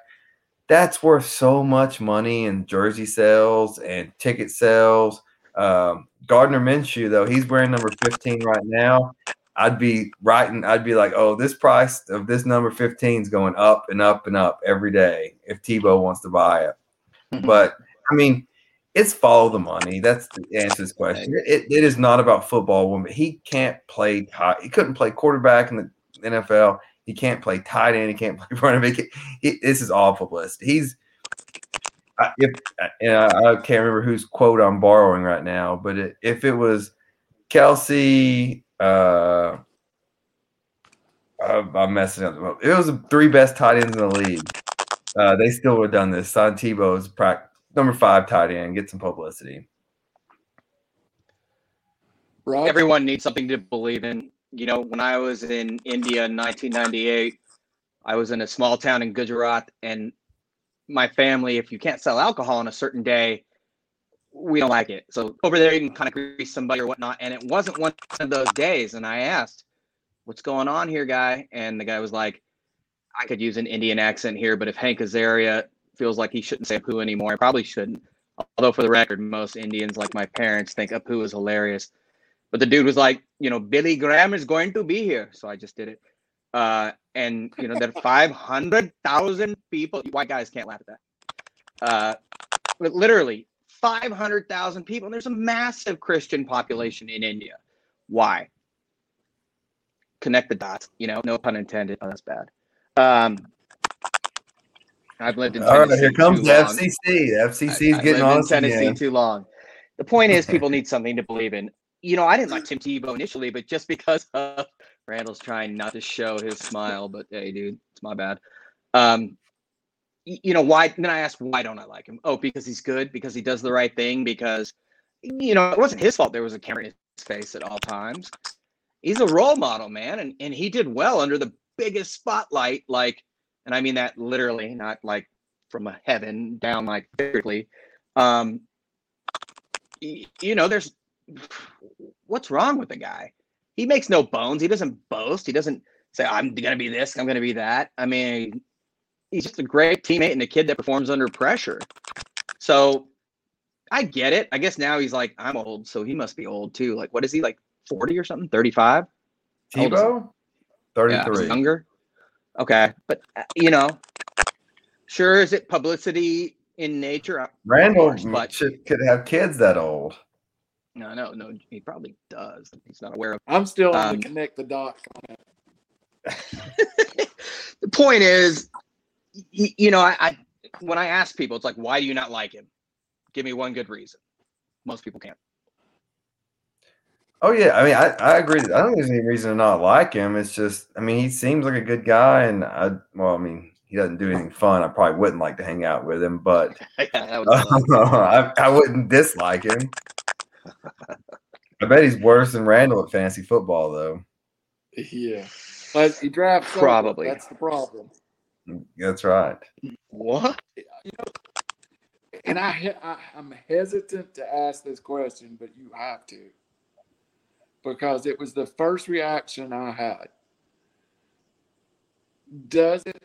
that's 0.69 1.01
worth 1.01 1.25
so 1.25 1.63
much 1.63 1.99
money 1.99 2.45
in 2.45 2.65
jersey 2.67 3.05
sales 3.07 3.79
and 3.79 4.11
ticket 4.19 4.51
sales. 4.51 5.21
Um, 5.55 6.07
Gardner 6.27 6.59
Minshew, 6.59 7.09
though, 7.09 7.25
he's 7.25 7.47
wearing 7.47 7.71
number 7.71 7.89
15 8.03 8.43
right 8.43 8.63
now. 8.63 9.13
I'd 9.59 9.77
be 9.77 10.13
writing, 10.23 10.63
I'd 10.63 10.85
be 10.85 10.95
like, 10.95 11.11
oh, 11.15 11.35
this 11.35 11.53
price 11.53 12.07
of 12.09 12.27
this 12.27 12.45
number 12.45 12.71
15 12.71 13.21
is 13.21 13.29
going 13.29 13.55
up 13.57 13.85
and 13.89 14.01
up 14.01 14.25
and 14.25 14.37
up 14.37 14.61
every 14.65 14.89
day 14.89 15.35
if 15.43 15.61
Tebow 15.61 16.01
wants 16.01 16.21
to 16.21 16.29
buy 16.29 16.65
it. 16.65 16.75
but 17.45 17.75
I 18.09 18.15
mean, 18.15 18.47
it's 18.95 19.13
follow 19.13 19.49
the 19.49 19.59
money. 19.59 19.99
That's 19.99 20.27
the 20.29 20.57
answer 20.57 20.77
to 20.77 20.81
this 20.83 20.93
question. 20.93 21.33
It, 21.45 21.65
it 21.69 21.83
is 21.83 21.97
not 21.97 22.21
about 22.21 22.49
football. 22.49 22.89
Woman, 22.89 23.11
he 23.11 23.33
can't 23.43 23.77
play. 23.87 24.25
Tight. 24.25 24.61
He 24.61 24.69
couldn't 24.69 24.95
play 24.95 25.11
quarterback 25.11 25.71
in 25.71 25.77
the 25.77 26.29
NFL. 26.29 26.79
He 27.05 27.13
can't 27.13 27.41
play 27.41 27.59
tight 27.59 27.95
end. 27.95 28.07
He 28.07 28.15
can't 28.15 28.37
play 28.37 28.47
running 28.61 28.81
back. 28.81 29.05
This 29.43 29.81
is 29.81 29.91
all 29.91 30.15
publicity. 30.15 30.65
He's 30.65 30.95
I- 32.17 32.33
if 32.37 32.51
and 33.01 33.11
I, 33.11 33.25
I 33.25 33.55
can't 33.57 33.83
remember 33.83 34.01
whose 34.01 34.25
quote 34.25 34.61
I'm 34.61 34.79
borrowing 34.79 35.23
right 35.23 35.43
now, 35.43 35.75
but 35.75 35.97
it, 35.97 36.17
if 36.21 36.43
it 36.43 36.53
was 36.53 36.91
Kelce, 37.49 38.63
uh, 38.79 39.57
I, 41.41 41.67
I'm 41.75 41.93
messing 41.93 42.25
up. 42.25 42.59
It 42.63 42.75
was 42.75 42.87
the 42.87 43.03
three 43.09 43.27
best 43.27 43.55
tight 43.55 43.77
ends 43.77 43.95
in 43.95 44.09
the 44.09 44.15
league. 44.15 44.49
Uh, 45.15 45.35
they 45.35 45.49
still 45.49 45.77
would 45.77 45.85
have 45.85 45.91
done 45.91 46.11
this. 46.11 46.29
Son 46.29 46.53
Tebow 46.53 46.97
is 46.97 47.09
number 47.75 47.93
five 47.93 48.27
tight 48.27 48.51
end. 48.51 48.75
Get 48.75 48.89
some 48.89 48.99
publicity. 48.99 49.67
Rod? 52.45 52.67
Everyone 52.67 53.05
needs 53.05 53.23
something 53.23 53.47
to 53.47 53.57
believe 53.57 54.03
in. 54.03 54.31
You 54.51 54.65
know, 54.65 54.79
when 54.79 54.99
I 54.99 55.17
was 55.17 55.43
in 55.43 55.79
India 55.85 56.25
in 56.25 56.35
1998, 56.35 57.39
I 58.05 58.15
was 58.15 58.31
in 58.31 58.41
a 58.41 58.47
small 58.47 58.77
town 58.77 59.01
in 59.03 59.13
Gujarat, 59.13 59.69
and 59.83 60.11
my 60.87 61.07
family, 61.07 61.57
if 61.57 61.71
you 61.71 61.77
can't 61.77 62.01
sell 62.01 62.19
alcohol 62.19 62.57
on 62.57 62.67
a 62.67 62.71
certain 62.71 63.03
day, 63.03 63.43
we 64.31 64.59
don't 64.59 64.69
like 64.69 64.89
it. 64.89 65.05
So 65.11 65.35
over 65.43 65.59
there, 65.59 65.73
you 65.73 65.79
can 65.79 65.93
kind 65.93 66.07
of 66.07 66.13
grease 66.13 66.53
somebody 66.53 66.81
or 66.81 66.87
whatnot. 66.87 67.17
And 67.19 67.33
it 67.33 67.43
wasn't 67.45 67.77
one 67.77 67.93
of 68.19 68.29
those 68.29 68.51
days. 68.53 68.93
And 68.93 69.05
I 69.05 69.19
asked, 69.19 69.65
"What's 70.25 70.41
going 70.41 70.67
on 70.67 70.87
here, 70.87 71.05
guy?" 71.05 71.47
And 71.51 71.79
the 71.79 71.85
guy 71.85 71.99
was 71.99 72.11
like, 72.11 72.41
"I 73.19 73.25
could 73.25 73.41
use 73.41 73.57
an 73.57 73.67
Indian 73.67 73.99
accent 73.99 74.37
here, 74.37 74.55
but 74.55 74.67
if 74.67 74.75
Hank 74.75 74.99
Azaria 74.99 75.65
feels 75.97 76.17
like 76.17 76.31
he 76.31 76.41
shouldn't 76.41 76.67
say 76.67 76.79
Apu 76.79 77.01
anymore, 77.01 77.33
I 77.33 77.37
probably 77.37 77.63
shouldn't." 77.63 78.03
Although 78.57 78.71
for 78.71 78.83
the 78.83 78.89
record, 78.89 79.19
most 79.19 79.55
Indians, 79.55 79.97
like 79.97 80.13
my 80.13 80.25
parents, 80.25 80.73
think 80.73 80.91
Apu 80.91 81.23
is 81.23 81.31
hilarious. 81.31 81.91
But 82.51 82.59
the 82.59 82.65
dude 82.65 82.85
was 82.85 82.97
like, 82.97 83.23
you 83.39 83.49
know, 83.49 83.59
Billy 83.59 83.95
Graham 83.95 84.33
is 84.33 84.45
going 84.45 84.73
to 84.73 84.83
be 84.83 85.03
here. 85.03 85.29
So 85.33 85.47
I 85.47 85.55
just 85.55 85.75
did 85.75 85.89
it. 85.89 86.01
Uh, 86.53 86.91
and, 87.13 87.53
you 87.59 87.67
know, 87.67 87.75
there 87.77 87.89
are 87.89 88.01
500,000 88.01 89.55
people. 89.69 90.01
White 90.11 90.29
guys 90.29 90.49
can't 90.49 90.67
laugh 90.67 90.81
at 90.81 90.87
that. 90.87 90.99
Uh, 91.81 92.15
literally 92.79 93.47
500,000 93.81 94.83
people. 94.83 95.07
And 95.07 95.13
there's 95.13 95.25
a 95.25 95.31
massive 95.31 95.99
Christian 95.99 96.45
population 96.45 97.09
in 97.09 97.23
India. 97.23 97.55
Why? 98.07 98.49
Connect 100.21 100.49
the 100.49 100.55
dots, 100.55 100.89
you 100.97 101.07
know, 101.07 101.21
no 101.23 101.37
pun 101.37 101.55
intended. 101.55 101.97
Oh, 102.01 102.07
that's 102.07 102.21
bad. 102.21 102.49
Um, 102.97 103.37
I've 105.19 105.37
lived 105.37 105.55
in 105.55 105.63
All 105.63 105.79
right, 105.79 105.87
Tennessee 105.87 106.01
here 106.01 106.11
comes 106.11 106.41
the. 106.41 106.51
FCC. 106.51 106.95
The 107.05 107.47
FCC 107.49 107.89
is 107.89 107.95
I- 107.95 107.99
I 107.99 108.03
getting 108.03 108.21
on 108.21 108.45
Tennessee 108.45 108.75
again. 108.75 108.95
too 108.95 109.11
long. 109.11 109.45
The 109.97 110.03
point 110.03 110.31
is, 110.31 110.45
people 110.45 110.69
need 110.75 110.87
something 110.87 111.15
to 111.15 111.23
believe 111.23 111.53
in. 111.53 111.69
You 112.01 112.15
know, 112.15 112.25
I 112.25 112.37
didn't 112.37 112.51
like 112.51 112.63
Tim 112.63 112.79
Tebow 112.79 113.13
initially, 113.15 113.49
but 113.49 113.67
just 113.67 113.87
because 113.87 114.25
of 114.33 114.65
Randall's 115.07 115.39
trying 115.39 115.75
not 115.75 115.93
to 115.93 116.01
show 116.01 116.37
his 116.39 116.57
smile, 116.57 117.09
but 117.09 117.25
hey, 117.29 117.51
dude, 117.51 117.77
it's 117.93 118.03
my 118.03 118.13
bad. 118.13 118.39
Um, 118.93 119.37
you 120.25 120.53
know 120.53 120.61
why? 120.61 120.89
Then 120.89 121.05
I 121.07 121.19
ask 121.19 121.37
why 121.39 121.63
don't 121.63 121.79
I 121.79 121.85
like 121.85 122.07
him? 122.07 122.19
Oh, 122.23 122.37
because 122.37 122.65
he's 122.65 122.81
good. 122.81 123.11
Because 123.11 123.33
he 123.33 123.41
does 123.41 123.61
the 123.61 123.71
right 123.71 123.95
thing. 123.95 124.23
Because 124.23 124.73
you 125.21 125.55
know 125.55 125.71
it 125.71 125.77
wasn't 125.77 126.01
his 126.01 126.15
fault. 126.15 126.33
There 126.33 126.43
was 126.43 126.53
a 126.53 126.59
camera 126.59 126.85
in 126.85 126.93
his 127.17 127.25
face 127.25 127.55
at 127.55 127.63
all 127.63 127.79
times. 127.79 128.31
He's 129.01 129.21
a 129.21 129.27
role 129.27 129.55
model, 129.55 129.89
man, 129.89 130.19
and 130.19 130.33
and 130.39 130.53
he 130.53 130.69
did 130.69 130.87
well 130.87 131.21
under 131.21 131.37
the 131.37 131.53
biggest 131.77 132.13
spotlight. 132.13 132.83
Like, 132.87 133.23
and 133.65 133.73
I 133.73 133.81
mean 133.81 133.95
that 133.95 134.17
literally, 134.17 134.75
not 134.75 134.99
like 135.03 135.29
from 135.69 135.87
a 135.87 135.99
heaven 136.03 136.57
down, 136.57 136.85
like 136.85 137.07
physically. 137.17 137.69
Um, 138.15 138.61
you 140.01 140.55
know, 140.55 140.67
there's 140.67 140.93
what's 142.25 142.51
wrong 142.51 142.77
with 142.77 142.89
the 142.89 142.97
guy? 142.97 143.33
He 143.75 143.85
makes 143.85 144.09
no 144.09 144.23
bones. 144.23 144.61
He 144.61 144.67
doesn't 144.67 144.97
boast. 145.09 145.45
He 145.45 145.53
doesn't 145.53 145.83
say, 146.13 146.25
I'm 146.25 146.55
to 146.55 146.75
be 146.75 146.89
this, 146.89 147.17
I'm 147.17 147.27
to 147.27 147.39
be 147.39 147.53
that. 147.53 147.91
I 147.97 148.05
mean, 148.05 148.61
he's 149.31 149.43
just 149.43 149.59
a 149.59 149.63
great 149.63 150.03
teammate 150.03 150.31
and 150.31 150.41
a 150.41 150.47
kid 150.47 150.67
that 150.67 150.77
performs 150.77 151.09
under 151.09 151.27
pressure. 151.27 151.79
So 152.59 153.07
I 153.91 154.03
get 154.03 154.33
it. 154.33 154.47
I 154.51 154.57
guess 154.57 154.77
now 154.77 154.99
he's 154.99 155.13
like, 155.13 155.33
I'm 155.37 155.57
old, 155.57 155.87
so 155.87 156.03
he 156.03 156.13
must 156.13 156.35
be 156.35 156.45
old 156.47 156.73
too. 156.73 156.95
Like, 156.95 157.13
what 157.13 157.23
is 157.25 157.31
he, 157.31 157.41
like 157.41 157.57
40 157.87 158.17
or 158.17 158.23
something? 158.23 158.49
35? 158.49 159.05
Tebow? 159.75 160.29
33. 160.95 161.41
Yeah, 161.41 161.47
younger. 161.47 161.85
Okay. 162.59 162.93
But, 163.07 163.21
uh, 163.35 163.43
you 163.55 163.69
know, 163.71 163.89
sure, 165.05 165.41
is 165.41 165.53
it 165.53 165.69
publicity 165.69 166.57
in 166.77 166.99
nature? 166.99 167.49
Randall 167.65 168.09
course, 168.09 168.25
but- 168.25 168.51
should, 168.51 168.85
could 168.85 168.99
have 169.05 169.25
kids 169.25 169.57
that 169.59 169.77
old. 169.77 170.15
No, 170.95 171.13
no, 171.13 171.31
no. 171.31 171.53
He 171.69 171.79
probably 171.79 172.15
does. 172.29 172.71
He's 172.85 173.01
not 173.01 173.15
aware 173.15 173.33
of. 173.33 173.39
I'm 173.47 173.65
still 173.65 173.95
on 173.95 174.09
Um, 174.09 174.17
the 174.17 174.23
connect 174.23 174.57
the 174.57 174.63
dots. 174.63 175.01
the 177.81 177.87
point 177.91 178.21
is, 178.21 178.69
y- 178.73 178.79
you 179.51 179.91
know, 179.91 179.99
I, 179.99 180.15
I 180.19 180.37
when 180.81 180.97
I 180.97 181.07
ask 181.07 181.35
people, 181.35 181.55
it's 181.55 181.65
like, 181.65 181.75
why 181.75 181.99
do 181.99 182.05
you 182.05 182.13
not 182.13 182.31
like 182.31 182.53
him? 182.53 182.67
Give 183.33 183.45
me 183.45 183.53
one 183.53 183.73
good 183.73 183.89
reason. 183.89 184.19
Most 184.85 185.03
people 185.03 185.19
can't. 185.19 185.37
Oh 187.41 187.51
yeah, 187.51 187.77
I 187.77 187.83
mean, 187.85 187.93
I, 187.95 188.07
I 188.19 188.37
agree. 188.37 188.59
I 188.59 188.63
don't 188.67 188.87
think 188.87 188.97
there's 188.97 189.09
any 189.11 189.25
reason 189.25 189.51
to 189.51 189.55
not 189.55 189.81
like 189.81 190.13
him. 190.13 190.35
It's 190.35 190.53
just, 190.53 190.87
I 190.97 190.99
mean, 190.99 191.19
he 191.19 191.29
seems 191.29 191.63
like 191.63 191.75
a 191.75 191.81
good 191.81 192.03
guy, 192.03 192.43
and 192.43 192.65
I, 192.65 192.91
well, 193.15 193.33
I 193.33 193.37
mean, 193.37 193.71
he 193.85 193.95
doesn't 193.95 194.17
do 194.17 194.29
anything 194.29 194.51
fun. 194.51 194.83
I 194.83 194.89
probably 194.89 195.19
wouldn't 195.19 195.39
like 195.39 195.55
to 195.57 195.63
hang 195.63 195.85
out 195.85 196.05
with 196.05 196.21
him, 196.21 196.39
but 196.39 196.77
Yeah, 196.99 197.05
that 197.13 197.39
was- 197.45 197.89
I, 197.93 198.51
I 198.57 198.69
wouldn't 198.69 199.07
dislike 199.07 199.63
him. 199.63 199.89
I 201.81 201.85
bet 201.85 202.03
he's 202.03 202.17
worse 202.17 202.51
than 202.51 202.65
Randall 202.65 203.05
at 203.05 203.11
fantasy 203.11 203.41
football, 203.41 203.91
though. 203.93 204.21
Yeah. 205.11 205.47
But 205.93 206.17
he 206.17 206.27
drafts 206.27 206.73
sober. 206.73 206.85
Probably. 206.87 207.27
That's 207.27 207.47
the 207.47 207.55
problem. 207.55 208.11
That's 208.97 209.23
right. 209.23 209.57
what? 210.09 210.59
You 210.75 211.11
know, 211.17 211.31
and 212.45 212.59
I, 212.59 212.95
I 213.03 213.17
I'm 213.35 213.53
hesitant 213.67 214.33
to 214.35 214.55
ask 214.55 214.83
this 214.83 214.99
question, 214.99 215.57
but 215.59 215.69
you 215.77 215.91
have 215.95 216.25
to 216.27 216.49
because 217.83 218.25
it 218.25 218.39
was 218.39 218.53
the 218.53 218.65
first 218.65 219.07
reaction 219.07 219.73
I 219.73 219.91
had. 219.91 220.27
Does 222.67 223.03
it 223.05 223.21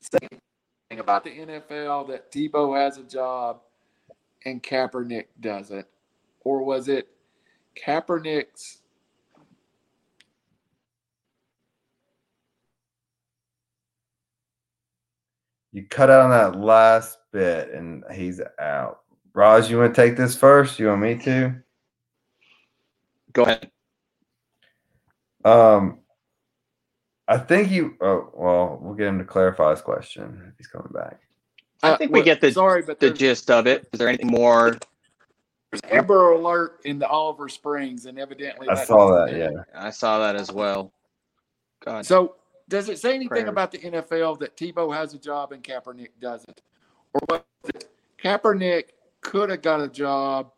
say 0.00 0.18
anything 0.20 1.00
about 1.00 1.24
the 1.24 1.30
NFL 1.30 2.08
that 2.08 2.30
Tebow 2.30 2.76
has 2.76 2.98
a 2.98 3.02
job 3.02 3.60
and 4.44 4.62
Kaepernick 4.62 5.26
doesn't, 5.40 5.86
or 6.40 6.62
was 6.62 6.88
it 6.88 7.08
Kaepernick's? 7.76 8.81
You 15.72 15.86
cut 15.88 16.10
out 16.10 16.22
on 16.22 16.30
that 16.30 16.60
last 16.60 17.18
bit, 17.32 17.70
and 17.72 18.04
he's 18.12 18.40
out. 18.60 19.00
Raj, 19.34 19.70
you 19.70 19.78
want 19.78 19.94
to 19.94 20.00
take 20.02 20.16
this 20.16 20.36
first? 20.36 20.78
You 20.78 20.88
want 20.88 21.00
me 21.00 21.14
to? 21.24 21.54
Go 23.32 23.44
ahead. 23.44 23.70
Um, 25.44 26.00
I 27.26 27.38
think 27.38 27.70
you. 27.70 27.96
Oh, 28.00 28.30
well, 28.34 28.78
we'll 28.82 28.94
get 28.94 29.06
him 29.06 29.18
to 29.18 29.24
clarify 29.24 29.70
his 29.70 29.80
question 29.80 30.42
if 30.48 30.58
he's 30.58 30.66
coming 30.66 30.92
back. 30.92 31.20
I 31.82 31.96
think 31.96 32.12
we 32.12 32.22
get 32.22 32.40
the- 32.40 32.52
sorry, 32.52 32.82
but 32.82 33.00
The 33.00 33.10
gist 33.10 33.50
of 33.50 33.66
it. 33.66 33.88
Is 33.92 33.98
there 33.98 34.08
anything 34.08 34.28
more? 34.28 34.76
There's 35.70 35.82
Amber 35.90 36.32
Alert 36.32 36.80
in 36.84 36.98
the 36.98 37.08
Oliver 37.08 37.48
Springs, 37.48 38.04
and 38.04 38.18
evidently 38.18 38.68
I 38.68 38.84
saw 38.84 39.24
that. 39.24 39.34
Yeah. 39.34 39.64
I 39.74 39.90
saw 39.90 40.18
that 40.18 40.36
as 40.36 40.52
well. 40.52 40.92
God. 41.80 42.04
So, 42.04 42.36
does 42.68 42.88
it 42.88 42.98
say 42.98 43.10
anything 43.10 43.28
Prayers. 43.28 43.48
about 43.48 43.72
the 43.72 43.78
NFL 43.78 44.38
that 44.40 44.56
Tebow 44.56 44.94
has 44.94 45.14
a 45.14 45.18
job 45.18 45.52
and 45.52 45.62
Kaepernick 45.62 46.10
doesn't, 46.20 46.62
or 47.14 47.20
was 47.28 47.42
it 47.74 47.90
Kaepernick 48.22 48.84
could 49.20 49.50
have 49.50 49.62
got 49.62 49.80
a 49.80 49.88
job, 49.88 50.52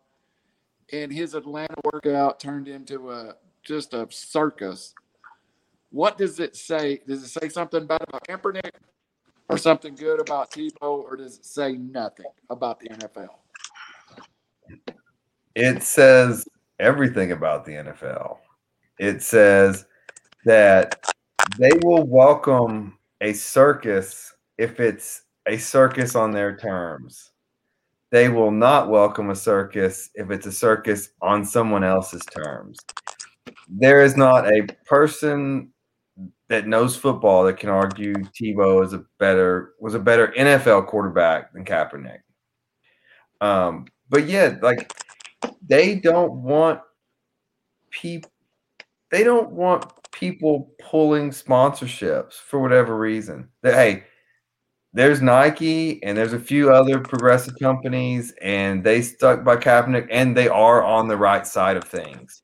and 0.91 1.11
his 1.11 1.33
Atlanta 1.33 1.75
workout 1.83 2.39
turned 2.39 2.67
into 2.67 3.11
a 3.11 3.35
just 3.63 3.93
a 3.93 4.07
circus? 4.09 4.93
What 5.91 6.17
does 6.17 6.39
it 6.39 6.55
say? 6.55 7.01
Does 7.07 7.23
it 7.23 7.29
say 7.29 7.49
something 7.49 7.85
bad 7.85 8.03
about 8.07 8.27
Kaepernick, 8.27 8.71
or 9.49 9.57
something 9.57 9.95
good 9.95 10.19
about 10.19 10.51
Tebow, 10.51 11.03
or 11.03 11.15
does 11.15 11.37
it 11.37 11.45
say 11.45 11.73
nothing 11.73 12.25
about 12.49 12.79
the 12.79 12.89
NFL? 12.89 13.29
It 15.55 15.83
says 15.83 16.47
everything 16.79 17.31
about 17.31 17.65
the 17.65 17.73
NFL. 17.73 18.37
It 18.99 19.21
says 19.21 19.85
that 20.45 21.05
they 21.57 21.71
will 21.83 22.05
welcome 22.05 22.97
a 23.21 23.33
circus 23.33 24.33
if 24.57 24.79
it's 24.79 25.23
a 25.47 25.57
circus 25.57 26.15
on 26.15 26.31
their 26.31 26.55
terms. 26.55 27.31
They 28.11 28.29
will 28.29 28.51
not 28.51 28.89
welcome 28.89 29.29
a 29.29 29.35
circus 29.35 30.09
if 30.15 30.31
it's 30.31 30.45
a 30.45 30.51
circus 30.51 31.09
on 31.21 31.43
someone 31.43 31.83
else's 31.83 32.23
terms. 32.25 32.77
There 33.67 34.03
is 34.03 34.15
not 34.15 34.47
a 34.47 34.67
person 34.85 35.71
that 36.47 36.67
knows 36.67 36.95
football 36.95 37.43
that 37.45 37.57
can 37.57 37.69
argue 37.69 38.13
Tebow 38.13 38.85
is 38.85 38.93
a 38.93 39.03
better 39.17 39.73
was 39.79 39.95
a 39.95 39.99
better 39.99 40.33
NFL 40.37 40.87
quarterback 40.87 41.51
than 41.53 41.65
Kaepernick. 41.65 42.19
Um, 43.41 43.85
but 44.09 44.27
yeah, 44.27 44.55
like 44.61 44.91
they 45.67 45.95
don't 45.95 46.43
want 46.43 46.79
people 47.89 48.31
they 49.11 49.23
don't 49.23 49.51
want 49.51 49.85
people 50.15 50.71
pulling 50.79 51.29
sponsorships 51.29 52.33
for 52.33 52.59
whatever 52.59 52.97
reason. 52.97 53.49
That 53.61 53.75
hey, 53.75 54.05
there's 54.93 55.21
Nike 55.21 56.01
and 56.03 56.17
there's 56.17 56.33
a 56.33 56.39
few 56.39 56.71
other 56.71 56.99
progressive 56.99 57.53
companies 57.61 58.33
and 58.41 58.83
they 58.83 59.01
stuck 59.01 59.43
by 59.43 59.57
Kaepernick 59.57 60.07
and 60.09 60.35
they 60.35 60.47
are 60.47 60.83
on 60.83 61.09
the 61.09 61.17
right 61.17 61.45
side 61.45 61.75
of 61.75 61.83
things. 61.83 62.43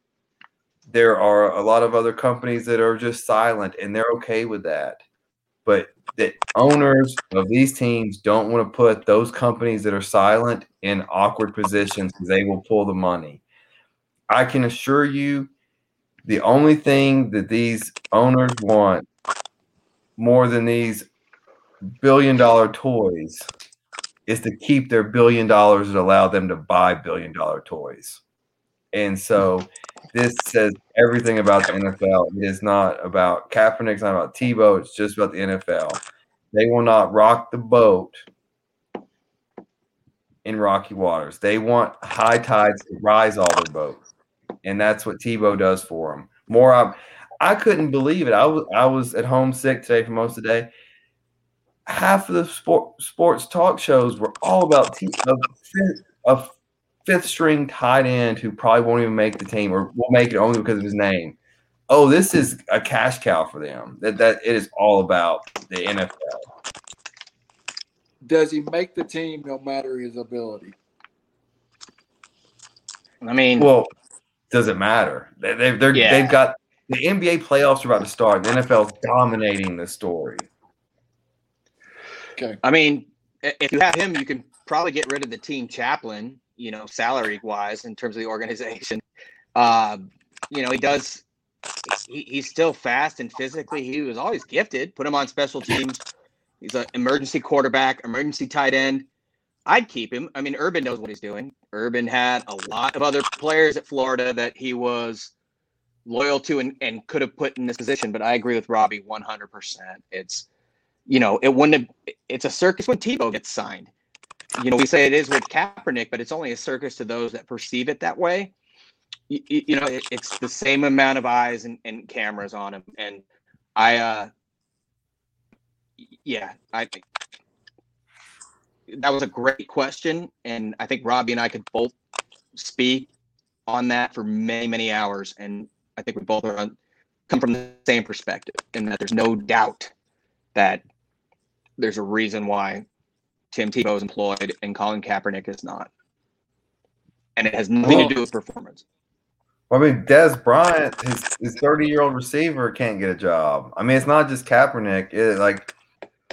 There 0.92 1.18
are 1.18 1.54
a 1.54 1.62
lot 1.62 1.82
of 1.82 1.96
other 1.96 2.12
companies 2.12 2.66
that 2.66 2.82
are 2.82 2.98
just 2.98 3.26
silent 3.26 3.76
and 3.82 3.96
they're 3.96 4.12
okay 4.16 4.44
with 4.44 4.64
that. 4.64 4.98
But 5.64 5.90
the 6.18 6.34
owners 6.56 7.16
of 7.34 7.48
these 7.48 7.72
teams 7.72 8.18
don't 8.18 8.52
want 8.52 8.68
to 8.68 8.76
put 8.76 9.06
those 9.06 9.32
companies 9.32 9.84
that 9.84 9.94
are 9.94 10.02
silent 10.02 10.66
in 10.82 11.06
awkward 11.10 11.54
positions 11.54 12.12
because 12.12 12.28
they 12.28 12.44
will 12.44 12.64
pull 12.68 12.84
the 12.84 12.94
money. 12.94 13.42
I 14.30 14.44
can 14.44 14.66
assure 14.66 15.06
you, 15.06 15.48
the 16.26 16.42
only 16.42 16.76
thing 16.76 17.32
that 17.32 17.50
these 17.50 17.92
owners 18.12 18.52
want 18.62 19.08
more 20.18 20.48
than 20.48 20.66
these 20.66 21.10
billion 22.02 22.38
dollar 22.38 22.72
toys 22.72 23.40
is 24.28 24.40
to 24.42 24.56
keep 24.58 24.90
their 24.90 25.04
billion 25.04 25.48
dollars 25.48 25.90
and 25.90 25.98
allow 25.98 26.28
them 26.28 26.48
to 26.48 26.56
buy 26.56 26.94
billion 26.94 27.34
dollar 27.34 27.62
toys. 27.62 28.22
And 28.94 29.18
so 29.18 29.68
this 30.14 30.34
says 30.46 30.74
everything 30.98 31.40
about 31.40 31.66
the 31.66 31.74
NFL. 31.74 32.28
It 32.38 32.46
is 32.46 32.62
not 32.62 33.04
about 33.06 33.50
Kaepernick, 33.52 33.94
it's 33.94 34.02
not 34.02 34.16
about 34.16 34.36
Tebow, 34.36 34.80
it's 34.80 34.96
just 34.96 35.18
about 35.18 35.32
the 35.32 35.40
NFL. 35.40 36.02
They 36.54 36.66
will 36.66 36.82
not 36.82 37.14
rock 37.14 37.52
the 37.52 37.58
boat 37.58 38.14
in 40.44 40.58
rocky 40.58 40.94
waters. 40.94 41.40
They 41.40 41.58
want 41.58 41.94
high 42.04 42.38
tides 42.38 42.84
to 42.86 42.98
rise 43.02 43.38
all 43.38 43.54
their 43.56 43.74
boats. 43.74 44.11
And 44.64 44.80
that's 44.80 45.06
what 45.06 45.20
Tebow 45.20 45.58
does 45.58 45.84
for 45.84 46.16
them. 46.16 46.30
More 46.47 46.74
I, 46.74 46.93
I 47.39 47.56
couldn't 47.56 47.91
believe 47.91 48.28
it. 48.28 48.34
I 48.34 48.45
was 48.45 48.66
I 48.74 48.86
was 48.86 49.16
at 49.16 49.26
home 49.26 49.54
sick 49.54 49.82
today 49.82 50.04
for 50.04 50.12
most 50.12 50.38
of 50.38 50.43
the 50.43 50.49
day. 50.49 50.70
Half 51.88 52.30
of 52.30 52.36
the 52.36 52.45
sport, 52.45 53.02
sports 53.02 53.47
talk 53.47 53.80
shows 53.80 54.20
were 54.20 54.34
all 54.41 54.64
about 54.64 54.95
T, 54.95 55.08
a, 55.28 55.36
fifth, 55.74 56.04
a 56.26 56.47
fifth 57.06 57.26
string 57.26 57.68
tight 57.68 58.06
end 58.06 58.38
who 58.38 58.52
probably 58.52 58.86
won't 58.86 59.02
even 59.02 59.16
make 59.16 59.39
the 59.39 59.45
team 59.45 59.74
or 59.74 59.91
will 59.95 60.12
make 60.12 60.30
it 60.30 60.38
only 60.38 60.60
because 60.60 60.78
of 60.78 60.84
his 60.84 60.93
name. 60.93 61.38
Oh, 61.89 62.08
this 62.08 62.34
is 62.34 62.62
a 62.70 62.80
cash 62.80 63.20
cow 63.20 63.45
for 63.45 63.60
them. 63.60 63.97
That 63.99 64.18
that 64.20 64.39
it 64.45 64.56
is 64.56 64.70
all 64.78 65.02
about 65.02 65.52
the 65.70 65.78
NFL. 65.78 66.12
Does 68.28 68.52
he 68.52 68.62
make 68.72 68.95
the 68.95 69.04
team 69.04 69.41
no 69.45 69.60
matter 69.60 69.97
his 69.97 70.16
ability? 70.16 70.74
I 73.28 73.34
mean, 73.34 73.60
Well, 73.60 73.86
does 74.52 74.68
it 74.68 74.78
matter? 74.78 75.30
They, 75.38 75.54
they, 75.54 75.72
they're, 75.72 75.95
Yeah. 75.95 76.12
They've 76.12 76.30
got 76.30 76.56
the 76.89 77.04
NBA 77.04 77.43
playoffs 77.43 77.86
are 77.86 77.93
about 77.93 78.04
to 78.04 78.10
start. 78.10 78.43
The 78.43 78.49
NFL's 78.49 78.91
dominating 79.02 79.78
the 79.78 79.88
story. 79.88 80.38
Okay. 82.34 82.58
I 82.64 82.72
mean, 82.72 83.06
if 83.41 83.72
you 83.72 83.80
have 83.80 83.95
him, 83.95 84.16
you 84.16 84.26
can 84.26 84.43
probably 84.68 84.91
get 84.91 85.12
rid 85.12 85.24
of 85.24 85.32
the 85.32 85.38
team 85.38 85.68
chaplain, 85.68 86.39
you 86.58 86.72
know, 86.72 86.86
salary 86.86 87.39
wise 87.43 87.86
in 87.86 87.95
terms 87.95 88.16
of 88.16 88.22
the 88.22 88.28
organization. 88.28 88.99
Uh, 89.54 89.97
you 90.49 90.62
know, 90.64 90.72
he 90.72 90.78
does. 90.78 91.26
He, 92.08 92.22
he's 92.22 92.49
still 92.49 92.72
fast 92.72 93.20
and 93.20 93.30
physically. 93.34 93.84
He 93.84 93.99
was 93.99 94.18
always 94.18 94.45
gifted. 94.45 94.95
Put 94.95 95.06
him 95.06 95.14
on 95.14 95.28
special 95.28 95.60
teams. 95.60 95.99
He's 96.62 96.74
an 96.74 96.86
emergency 96.93 97.41
quarterback, 97.41 97.99
emergency 98.06 98.47
tight 98.47 98.74
end. 98.74 99.04
I'd 99.66 99.88
keep 99.88 100.14
him. 100.14 100.30
I 100.34 100.41
mean, 100.41 100.55
Urban 100.57 100.84
knows 100.84 100.99
what 100.99 101.09
he's 101.09 101.20
doing. 101.20 101.53
Urban 101.72 102.07
had 102.07 102.43
a 102.47 102.55
lot 102.70 102.95
of 102.95 103.03
other 103.03 103.22
players 103.34 103.78
at 103.78 103.86
Florida 103.86 104.34
that 104.34 104.57
he 104.57 104.74
was 104.74 105.32
loyal 106.05 106.39
to 106.39 106.59
and, 106.59 106.76
and 106.82 107.05
could 107.07 107.22
have 107.22 107.36
put 107.36 107.57
in 107.57 107.68
this 107.68 107.78
position. 107.78 108.12
But 108.12 108.22
I 108.22 108.34
agree 108.34 108.55
with 108.55 108.70
Robbie 108.70 109.01
100%. 109.01 109.78
It's, 110.12 110.47
you 111.05 111.20
know, 111.20 111.39
it 111.43 111.49
wouldn't 111.49 111.82
have, 111.82 112.16
it's 112.28 112.45
a 112.45 112.49
circus 112.49 112.88
when 112.88 112.97
Tebow 112.97 113.32
gets 113.32 113.49
signed. 113.49 113.89
You 114.64 114.72
know, 114.72 114.78
we 114.78 114.86
say 114.86 115.05
it 115.05 115.14
is 115.14 115.30
with 115.30 115.43
Kaepernick, 115.43 116.09
but 116.09 116.20
it's 116.20 116.32
only 116.32 116.51
a 116.51 116.57
circus 116.57 116.95
to 116.95 117.05
those 117.05 117.32
that 117.32 117.47
perceive 117.47 117.88
it 117.88 117.99
that 118.01 118.18
way. 118.18 118.53
You, 119.30 119.39
you 119.47 119.80
know, 119.80 119.86
it, 119.86 120.03
it's 120.12 120.38
the 120.39 120.49
same 120.49 120.84
amount 120.84 121.18
of 121.18 121.26
eyes 121.26 121.66
and, 121.66 121.78
and 121.86 122.07
cameras 122.07 122.53
on 122.53 122.74
him. 122.74 122.84
And 122.97 123.22
I, 123.76 123.97
uh, 123.97 124.30
yeah, 126.26 126.53
I 126.74 126.86
think 126.86 127.05
that 128.98 129.12
was 129.12 129.24
a 129.24 129.28
great 129.28 129.68
question, 129.68 130.30
and 130.46 130.76
I 130.80 130.86
think 130.86 131.02
Robbie 131.06 131.34
and 131.34 131.42
I 131.42 131.50
could 131.50 131.64
both 131.72 131.94
speak 132.56 133.10
on 133.68 133.88
that 133.89 134.14
for 134.14 134.24
many, 134.24 134.68
many 134.68 134.92
hours, 134.92 135.34
and 135.38 135.68
I 135.98 136.02
think 136.02 136.18
we 136.18 136.24
both 136.24 136.46
are 136.46 136.58
on, 136.58 136.78
come 137.30 137.39
from 137.39 137.54
the 137.54 137.72
same 137.86 138.04
perspective, 138.04 138.56
and 138.74 138.88
that 138.88 139.00
there's 139.00 139.14
no 139.14 139.36
doubt 139.36 139.89
that 140.54 140.84
there's 141.78 141.98
a 141.98 142.04
reason 142.04 142.48
why 142.48 142.86
Tim 143.52 143.72
Tebow 143.72 143.96
is 143.96 144.02
employed 144.02 144.54
and 144.62 144.76
Colin 144.76 145.02
Kaepernick 145.02 145.48
is 145.48 145.64
not, 145.64 145.92
and 147.38 147.48
it 147.48 147.56
has 147.56 147.70
nothing 147.70 148.00
well, 148.00 148.10
to 148.10 148.16
do 148.16 148.22
with 148.22 148.32
performance. 148.32 148.86
Well, 149.70 149.82
I 149.82 149.92
mean, 149.92 150.06
Dez 150.06 150.44
Bryant, 150.44 151.00
his 151.02 151.24
his 151.39 151.56
30 151.56 151.88
year 151.88 152.02
old 152.02 152.14
receiver 152.14 152.72
can't 152.72 153.00
get 153.00 153.10
a 153.10 153.16
job. 153.16 153.74
I 153.78 153.84
mean, 153.84 153.96
it's 153.96 154.08
not 154.08 154.28
just 154.28 154.46
Kaepernick. 154.46 155.14
It, 155.14 155.39
like, 155.39 155.74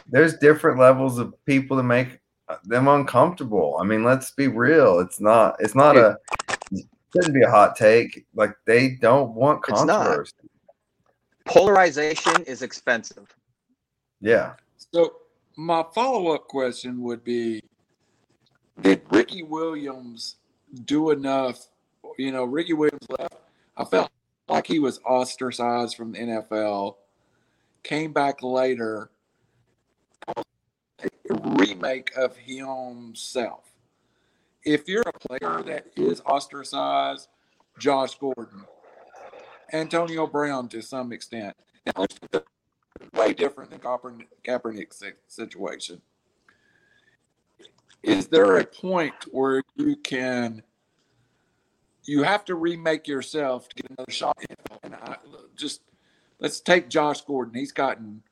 there's 0.08 0.38
different 0.38 0.78
levels 0.78 1.18
of 1.18 1.34
people 1.44 1.76
that 1.76 1.84
make 1.84 2.18
them 2.64 2.88
uncomfortable. 2.88 3.78
I 3.80 3.84
mean, 3.84 4.04
let's 4.04 4.30
be 4.30 4.48
real. 4.48 5.00
It's 5.00 5.20
not. 5.20 5.56
It's 5.60 5.74
not 5.74 5.96
a. 5.96 6.18
It 6.70 6.86
shouldn't 7.12 7.34
be 7.34 7.42
a 7.42 7.50
hot 7.50 7.76
take. 7.76 8.26
Like 8.34 8.54
they 8.64 8.90
don't 8.90 9.34
want 9.34 9.62
controversy. 9.62 10.32
Polarization 11.44 12.42
is 12.44 12.62
expensive. 12.62 13.34
Yeah. 14.20 14.54
So 14.92 15.16
my 15.56 15.84
follow 15.94 16.34
up 16.34 16.46
question 16.48 17.02
would 17.02 17.24
be: 17.24 17.62
Did 18.80 19.02
Ricky 19.10 19.42
Williams 19.42 20.36
do 20.84 21.10
enough? 21.10 21.68
You 22.18 22.32
know, 22.32 22.44
Ricky 22.44 22.72
Williams 22.72 23.06
left. 23.18 23.34
I 23.76 23.84
felt 23.84 24.10
like 24.48 24.66
he 24.66 24.78
was 24.78 25.00
ostracized 25.04 25.96
from 25.96 26.12
the 26.12 26.18
NFL. 26.18 26.96
Came 27.84 28.12
back 28.12 28.42
later 28.42 29.10
remake 31.30 32.12
of 32.16 32.36
himself. 32.36 33.64
If 34.64 34.88
you're 34.88 35.02
a 35.02 35.12
player 35.12 35.62
that 35.62 35.86
is 35.96 36.20
ostracized, 36.26 37.28
Josh 37.78 38.18
Gordon, 38.18 38.64
Antonio 39.72 40.26
Brown 40.26 40.68
to 40.68 40.82
some 40.82 41.12
extent, 41.12 41.56
way 43.14 43.32
different 43.32 43.70
than 43.70 43.80
Kaepernick's 43.80 45.02
situation. 45.28 46.02
Is 48.02 48.28
there 48.28 48.58
a 48.58 48.64
point 48.64 49.14
where 49.30 49.62
you 49.76 49.96
can 49.96 50.62
you 52.04 52.22
have 52.22 52.44
to 52.46 52.54
remake 52.54 53.06
yourself 53.06 53.68
to 53.68 53.82
get 53.82 53.90
another 53.90 54.10
shot? 54.10 54.38
And 54.82 54.94
I, 54.94 55.16
just 55.56 55.82
let's 56.38 56.60
take 56.60 56.88
Josh 56.88 57.20
Gordon. 57.22 57.54
He's 57.54 57.72
gotten 57.72 58.22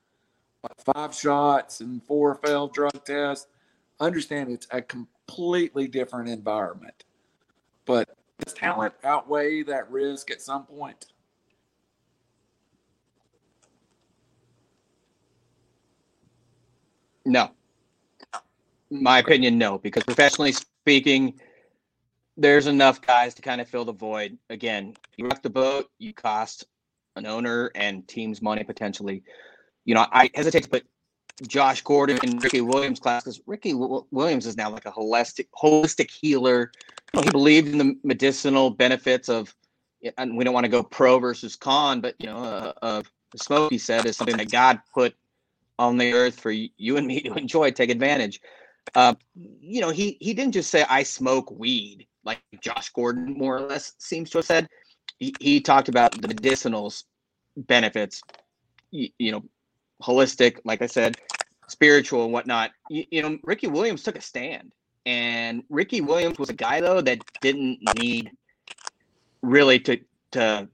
five 0.78 1.14
shots 1.14 1.80
and 1.80 2.02
four 2.02 2.34
failed 2.36 2.72
drug 2.72 3.04
tests. 3.04 3.46
Understand 4.00 4.50
it's 4.50 4.66
a 4.70 4.82
completely 4.82 5.88
different 5.88 6.28
environment. 6.28 7.04
But 7.84 8.08
does 8.44 8.52
talent 8.52 8.94
outweigh 9.04 9.62
that 9.64 9.90
risk 9.90 10.30
at 10.30 10.42
some 10.42 10.66
point? 10.66 11.06
No. 17.24 17.50
My 18.90 19.18
opinion, 19.18 19.58
no, 19.58 19.78
because 19.78 20.04
professionally 20.04 20.52
speaking, 20.52 21.40
there's 22.36 22.66
enough 22.66 23.00
guys 23.00 23.34
to 23.34 23.42
kind 23.42 23.60
of 23.60 23.68
fill 23.68 23.84
the 23.84 23.92
void. 23.92 24.38
Again, 24.50 24.94
you 25.16 25.26
rock 25.26 25.42
the 25.42 25.50
boat, 25.50 25.90
you 25.98 26.12
cost 26.12 26.66
an 27.16 27.26
owner 27.26 27.70
and 27.74 28.06
teams 28.06 28.42
money 28.42 28.62
potentially 28.62 29.22
you 29.86 29.94
know, 29.94 30.04
I 30.12 30.30
hesitate 30.34 30.64
to 30.64 30.68
put 30.68 30.86
Josh 31.46 31.80
Gordon 31.82 32.18
and 32.22 32.42
Ricky 32.42 32.60
Williams 32.60 32.98
class 32.98 33.22
because 33.22 33.40
Ricky 33.46 33.72
w- 33.72 34.04
Williams 34.10 34.46
is 34.46 34.56
now 34.56 34.68
like 34.68 34.84
a 34.84 34.92
holistic 34.92 35.46
holistic 35.54 36.10
healer. 36.10 36.72
You 37.14 37.20
know, 37.20 37.22
he 37.22 37.30
believed 37.30 37.68
in 37.68 37.78
the 37.78 37.96
medicinal 38.02 38.70
benefits 38.70 39.28
of, 39.28 39.54
and 40.18 40.36
we 40.36 40.44
don't 40.44 40.54
want 40.54 40.64
to 40.64 40.70
go 40.70 40.82
pro 40.82 41.18
versus 41.18 41.56
con, 41.56 42.00
but 42.00 42.16
you 42.18 42.26
know, 42.26 42.36
uh, 42.36 42.72
uh, 42.82 43.02
smoke 43.36 43.70
he 43.70 43.78
said 43.78 44.06
is 44.06 44.16
something 44.16 44.36
that 44.36 44.50
God 44.50 44.80
put 44.92 45.14
on 45.78 45.98
the 45.98 46.12
earth 46.12 46.38
for 46.38 46.50
you 46.50 46.96
and 46.96 47.06
me 47.06 47.20
to 47.22 47.34
enjoy, 47.34 47.70
take 47.70 47.90
advantage. 47.90 48.40
Uh, 48.94 49.14
you 49.34 49.80
know, 49.80 49.90
he 49.90 50.16
he 50.20 50.34
didn't 50.34 50.52
just 50.52 50.70
say 50.70 50.84
I 50.88 51.02
smoke 51.04 51.50
weed 51.50 52.06
like 52.24 52.42
Josh 52.60 52.90
Gordon 52.90 53.34
more 53.34 53.58
or 53.58 53.60
less 53.60 53.92
seems 53.98 54.30
to 54.30 54.38
have 54.38 54.46
said. 54.46 54.68
He, 55.18 55.34
he 55.40 55.60
talked 55.60 55.88
about 55.88 56.12
the 56.20 56.28
medicinal 56.28 56.92
benefits. 57.56 58.22
You, 58.90 59.08
you 59.18 59.32
know, 59.32 59.44
holistic, 60.02 60.58
like 60.64 60.82
I 60.82 60.86
said, 60.86 61.16
spiritual 61.68 62.24
and 62.24 62.32
whatnot. 62.32 62.70
You, 62.90 63.04
you, 63.10 63.22
know, 63.22 63.38
Ricky 63.42 63.66
Williams 63.66 64.02
took 64.02 64.16
a 64.16 64.20
stand, 64.20 64.72
and 65.04 65.62
Ricky 65.68 66.00
Williams 66.00 66.38
was 66.38 66.48
a 66.48 66.54
guy 66.54 66.80
though 66.80 67.00
that 67.00 67.18
didn't 67.40 67.78
need 67.98 68.30
really 69.42 69.78
to 69.80 69.98
to 70.32 70.68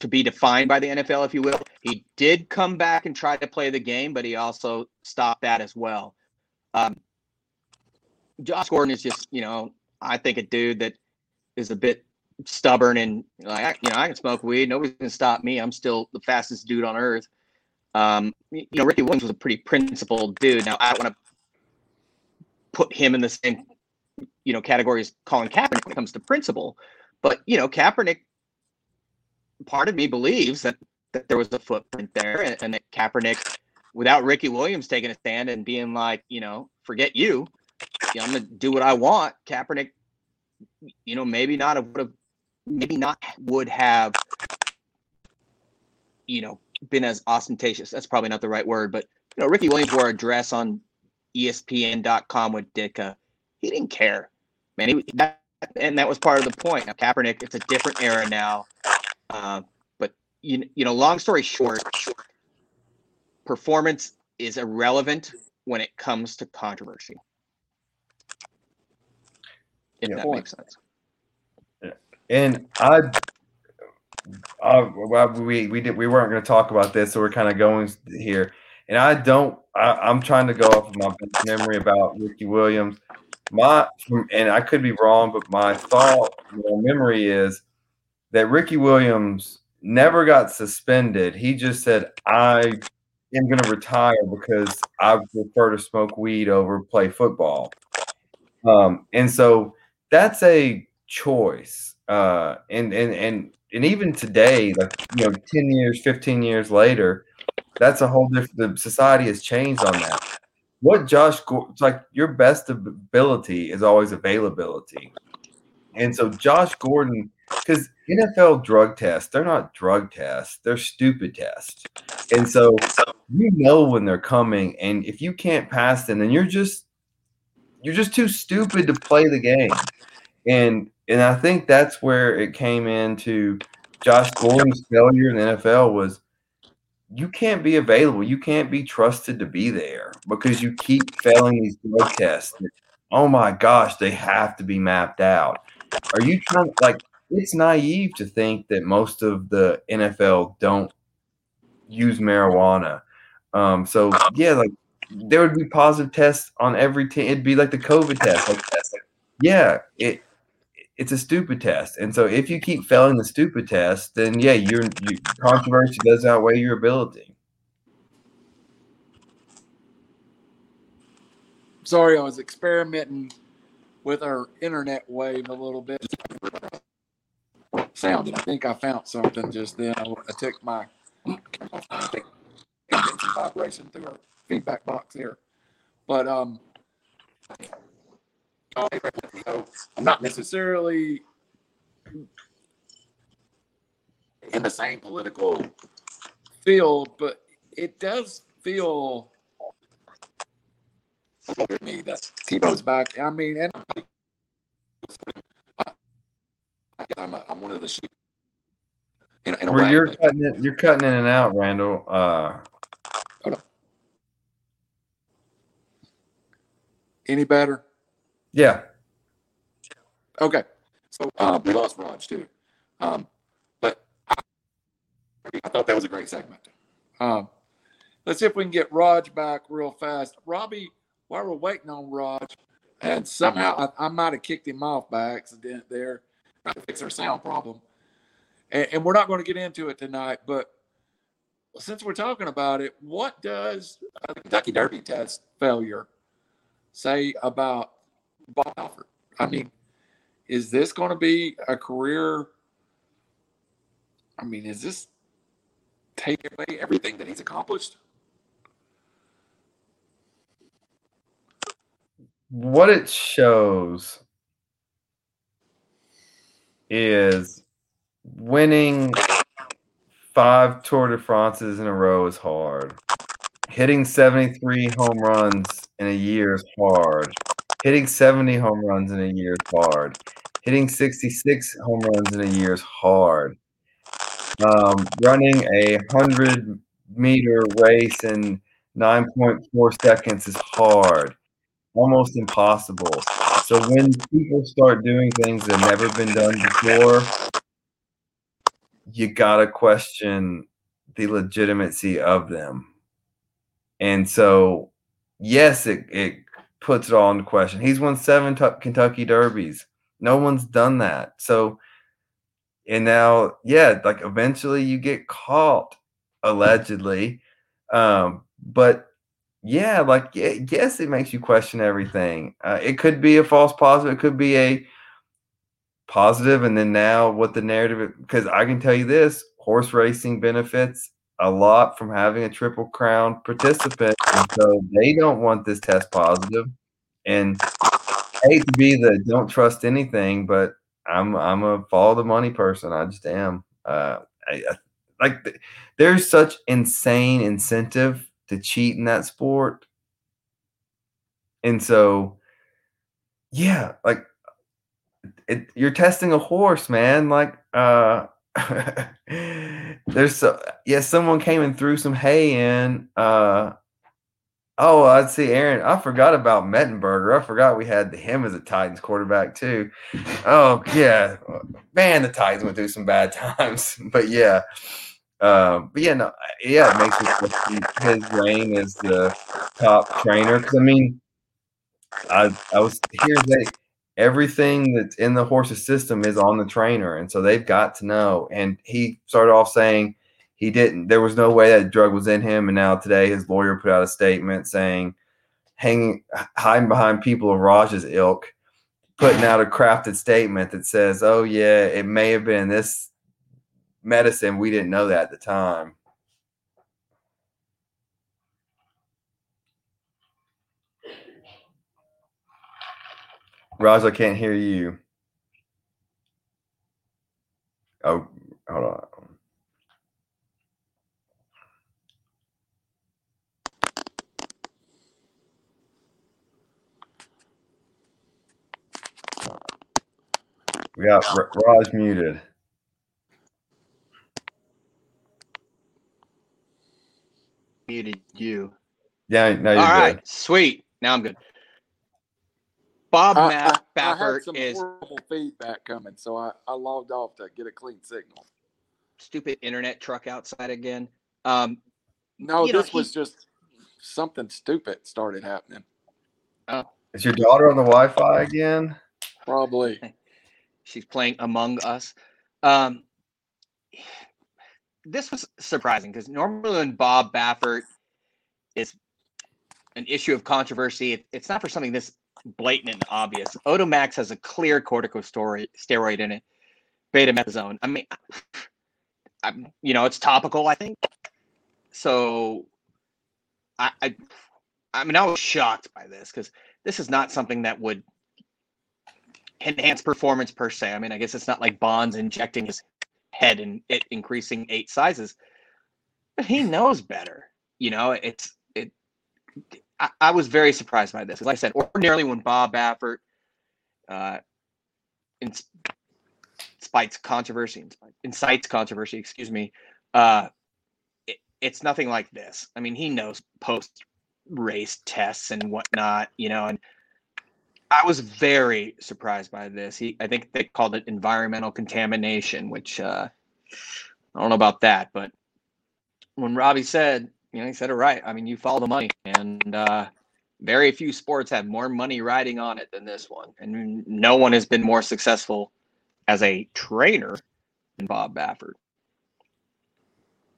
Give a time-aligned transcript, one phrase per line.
[0.00, 1.60] to be defined by the NFL, if you will.
[1.80, 5.60] He did come back and try to play the game, but he also stopped that
[5.60, 6.14] as well.
[6.74, 6.96] Um,
[8.42, 10.94] Josh Gordon is just, you know, I think a dude that
[11.56, 12.04] is a bit
[12.44, 14.68] stubborn and like, you know, I can smoke weed.
[14.68, 15.58] Nobody's gonna stop me.
[15.58, 17.26] I'm still the fastest dude on earth.
[17.94, 20.66] Um, you know, Ricky Williams was a pretty principled dude.
[20.66, 21.32] Now, I don't want to
[22.72, 23.64] put him in the same,
[24.44, 26.76] you know, category as Colin Kaepernick when it comes to principle,
[27.22, 28.20] but you know, Kaepernick.
[29.66, 30.76] Part of me believes that
[31.12, 33.56] that there was a footprint there, and, and that Kaepernick,
[33.94, 37.46] without Ricky Williams taking a stand and being like, you know, forget you,
[38.14, 39.34] you know, I'm gonna do what I want.
[39.46, 39.92] Kaepernick,
[41.04, 42.12] you know, maybe not would have,
[42.66, 44.12] maybe not would have,
[46.26, 46.58] you know,
[46.90, 47.90] been as ostentatious.
[47.90, 49.06] That's probably not the right word, but
[49.36, 50.80] you know, Ricky Williams wore a dress on
[51.36, 53.16] ESPN.com with Ditka.
[53.60, 54.30] He didn't care,
[54.76, 54.88] man.
[54.88, 55.40] He, that,
[55.76, 56.86] and that was part of the point.
[56.86, 58.66] Now Kaepernick, it's a different era now.
[59.30, 59.62] Uh,
[59.98, 60.12] but
[60.42, 61.82] you, you know, long story short,
[63.44, 65.32] performance is irrelevant
[65.64, 67.16] when it comes to controversy.
[70.00, 70.16] If yeah.
[70.16, 70.76] that makes sense.
[72.30, 73.10] And I
[74.62, 77.48] uh, well, we we did we weren't going to talk about this, so we're kind
[77.48, 78.52] of going here.
[78.88, 79.58] And I don't.
[79.74, 81.12] I, am trying to go off of my
[81.46, 82.98] memory about Ricky Williams.
[83.50, 83.88] My
[84.32, 87.62] and I could be wrong, but my thought, my memory is
[88.30, 91.34] that Ricky Williams never got suspended.
[91.34, 92.72] He just said, "I."
[93.36, 97.72] am going to retire because I prefer to smoke weed over play football.
[98.64, 99.74] Um, and so
[100.10, 101.96] that's a choice.
[102.08, 107.26] Uh, and and and and even today, like you know, ten years, fifteen years later,
[107.78, 108.56] that's a whole different.
[108.56, 110.38] The society has changed on that.
[110.80, 115.12] What Josh, it's like your best ability is always availability,
[115.94, 121.84] and so Josh Gordon, because NFL drug tests, they're not drug tests, they're stupid tests,
[122.32, 122.76] and so
[123.34, 126.86] you know when they're coming, and if you can't pass them, then you're just
[127.82, 129.72] you're just too stupid to play the game,
[130.46, 133.58] and and I think that's where it came into
[134.02, 136.20] Josh Gordon's failure in the NFL was
[137.14, 138.22] you can't be available.
[138.22, 142.54] You can't be trusted to be there because you keep failing these drug tests.
[143.12, 145.64] Oh my gosh, they have to be mapped out.
[146.14, 150.92] Are you trying like it's naive to think that most of the NFL don't
[151.88, 153.02] use marijuana.
[153.52, 154.72] Um, so yeah, like
[155.10, 157.26] there would be positive tests on every team.
[157.26, 158.48] It'd be like the COVID test.
[158.48, 158.62] Like,
[159.42, 160.22] yeah, it
[160.96, 161.98] it's a stupid test.
[161.98, 164.82] And so if you keep failing the stupid test, then yeah, your,
[165.40, 167.34] controversy does outweigh your ability.
[171.82, 173.30] Sorry, I was experimenting
[174.04, 176.04] with our internet wave a little bit.
[177.94, 178.32] Sound.
[178.34, 179.94] I think I found something just then.
[179.96, 180.86] I, I took my
[183.34, 185.38] vibration through our feedback box here.
[186.06, 186.60] But um
[188.76, 191.22] I'm not necessarily
[194.52, 195.64] in the same political
[196.62, 197.42] field, but
[197.76, 199.30] it does feel
[201.46, 203.18] to me that Tebow's back.
[203.18, 203.70] I mean, and
[206.98, 208.10] I, I'm, a, I'm one of the sheep.
[209.44, 212.04] In, in Where you're cutting it, you're cutting in and out, Randall.
[212.08, 212.54] Uh,
[213.42, 213.62] Hold on.
[217.26, 217.83] Any better?
[218.54, 218.82] Yeah.
[220.40, 220.62] Okay.
[221.10, 222.46] So um, we lost Raj too.
[223.00, 223.26] Um,
[223.80, 224.34] but I,
[225.64, 226.60] I, thought that was a great segment.
[227.18, 227.48] Um,
[228.24, 230.36] let's see if we can get Raj back real fast.
[230.46, 230.88] Robbie,
[231.26, 232.56] while we're waiting on Raj,
[233.00, 236.22] and somehow I, I might have kicked him off by accident there,
[236.62, 237.80] trying to fix our sound problem.
[238.70, 240.72] And, and we're not going to get into it tonight, but
[241.76, 243.98] since we're talking about it, what does
[244.28, 246.06] the Kentucky Derby test failure
[246.92, 247.93] say about
[248.48, 249.04] Bob Baffert.
[249.38, 249.70] I mean,
[250.48, 252.46] is this going to be a career?
[254.38, 255.08] I mean, is this
[256.16, 257.96] take away everything that he's accomplished?
[262.50, 264.20] What it shows
[266.88, 267.64] is
[268.24, 269.12] winning
[270.34, 272.94] five Tour de France's in a row is hard.
[273.68, 275.66] Hitting 73 home runs
[275.98, 277.32] in a year is hard.
[277.84, 280.16] Hitting 70 home runs in a year is hard.
[280.62, 283.58] Hitting 66 home runs in a year is hard.
[284.66, 286.80] Um, running a 100
[287.14, 288.58] meter race in
[288.96, 291.36] 9.4 seconds is hard,
[291.92, 293.20] almost impossible.
[293.64, 297.22] So when people start doing things that have never been done before,
[299.12, 300.66] you got to question
[301.16, 302.94] the legitimacy of them.
[304.00, 304.90] And so,
[305.38, 306.43] yes, it, it
[306.84, 307.80] puts it all into question.
[307.80, 309.86] He's won seven t- Kentucky Derbies.
[310.20, 311.32] No one's done that.
[311.38, 311.78] So,
[312.86, 315.96] and now, yeah, like eventually you get caught
[316.42, 317.40] allegedly.
[317.92, 319.06] Um, but
[319.62, 322.54] yeah, like yes, it makes you question everything.
[322.62, 324.18] Uh, it could be a false positive.
[324.18, 324.86] It could be a
[326.06, 328.12] positive, and then now what the narrative?
[328.20, 331.10] Because I can tell you this: horse racing benefits
[331.40, 336.10] a lot from having a triple crown participant, and so they don't want this test
[336.10, 336.66] positive.
[337.26, 340.74] And I hate to be the don't trust anything, but
[341.06, 342.92] I'm I'm a follow the money person.
[342.92, 343.64] I just am.
[343.84, 344.76] Uh, I, I,
[345.20, 345.60] like
[345.98, 349.86] there's such insane incentive to cheat in that sport,
[351.62, 352.38] and so
[353.50, 354.24] yeah, like
[355.48, 357.28] it, you're testing a horse, man.
[357.28, 358.26] Like uh
[360.06, 363.08] there's so yeah, someone came and threw some hay in.
[363.16, 363.72] Uh
[364.78, 365.82] oh, I'd see Aaron.
[365.82, 367.40] I forgot about Mettenberger.
[367.40, 369.90] I forgot we had him as a Titans quarterback too.
[370.46, 371.36] Oh yeah,
[371.94, 374.62] man, the Titans went through some bad times, but yeah.
[375.40, 376.32] Um, but yeah, no,
[376.62, 379.36] yeah, it makes his reign as the
[379.78, 380.58] top trainer.
[380.58, 381.20] Because I mean,
[382.30, 383.64] I I was here's a
[384.16, 388.06] everything that's in the horse's system is on the trainer and so they've got to
[388.06, 390.14] know and he started off saying
[390.56, 391.08] he didn't.
[391.08, 392.68] There was no way that drug was in him.
[392.68, 395.14] And now today, his lawyer put out a statement saying,
[395.76, 396.22] hanging
[396.56, 398.46] hiding behind people of Raj's ilk,
[399.18, 403.10] putting out a crafted statement that says, "Oh yeah, it may have been this
[404.02, 404.58] medicine.
[404.58, 405.96] We didn't know that at the time."
[413.84, 414.98] Raj, I can't hear you.
[418.02, 418.26] Oh,
[418.66, 419.28] hold on.
[430.96, 431.26] We got
[431.66, 432.40] Raj muted.
[437.86, 438.72] Muted you.
[439.28, 440.26] Yeah, no, you're All right, good.
[440.26, 440.86] sweet.
[441.02, 441.36] Now I'm good.
[443.14, 446.74] Bob I, Matt I, I had Baffert some is horrible feedback coming, so I, I
[446.74, 448.44] logged off to get a clean signal.
[449.18, 451.08] stupid internet truck outside again.
[451.44, 451.78] Um,
[452.40, 453.46] No, You know, this was just
[454.00, 455.84] something stupid started happening.
[457.12, 458.96] Is your daughter on the Wi-Fi again?
[459.44, 460.00] Probably.
[460.82, 462.14] she's playing Among Us.
[462.64, 463.04] Um,
[465.04, 467.82] this was surprising because normally when Bob Baffert
[468.74, 468.92] is
[469.94, 472.12] an issue of controversy, it, it's not for something this
[472.44, 473.48] blatant and obvious.
[473.66, 476.42] Otomax has a clear corticosteroid steroid in it,
[477.12, 477.78] betamethasone.
[477.82, 478.06] I mean,
[479.42, 480.68] I'm, you know, it's topical.
[480.68, 480.98] I think
[481.90, 482.66] so.
[483.78, 484.14] I, I,
[484.94, 486.50] I mean, I was shocked by this because
[486.84, 488.02] this is not something that would
[489.60, 490.92] enhance performance per se.
[490.92, 492.82] I mean, I guess it's not like Bonds injecting his
[493.30, 495.34] head and it increasing eight sizes,
[496.36, 497.44] but he knows better.
[497.78, 498.92] You know, it's it.
[500.00, 501.40] I, I was very surprised by this.
[501.40, 503.18] Like I said, ordinarily when Bob Baffert,
[504.08, 504.38] uh,
[505.40, 505.64] ins-
[506.80, 507.84] incites controversy,
[508.22, 509.72] incites controversy, excuse me,
[510.12, 510.48] uh,
[511.26, 512.68] it, it's nothing like this.
[512.76, 514.04] I mean, he knows post
[514.50, 516.78] race tests and whatnot, you know, and
[517.90, 519.96] I was very surprised by this.
[519.96, 523.28] He, I think they called it environmental contamination, which uh,
[524.34, 525.30] I don't know about that, but
[526.34, 528.20] when Robbie said, you know, he said it right.
[528.26, 530.06] I mean, you follow the money, and uh,
[530.60, 534.52] very few sports have more money riding on it than this one, and no one
[534.52, 535.70] has been more successful
[536.26, 537.38] as a trainer
[537.96, 538.72] than Bob Baffert.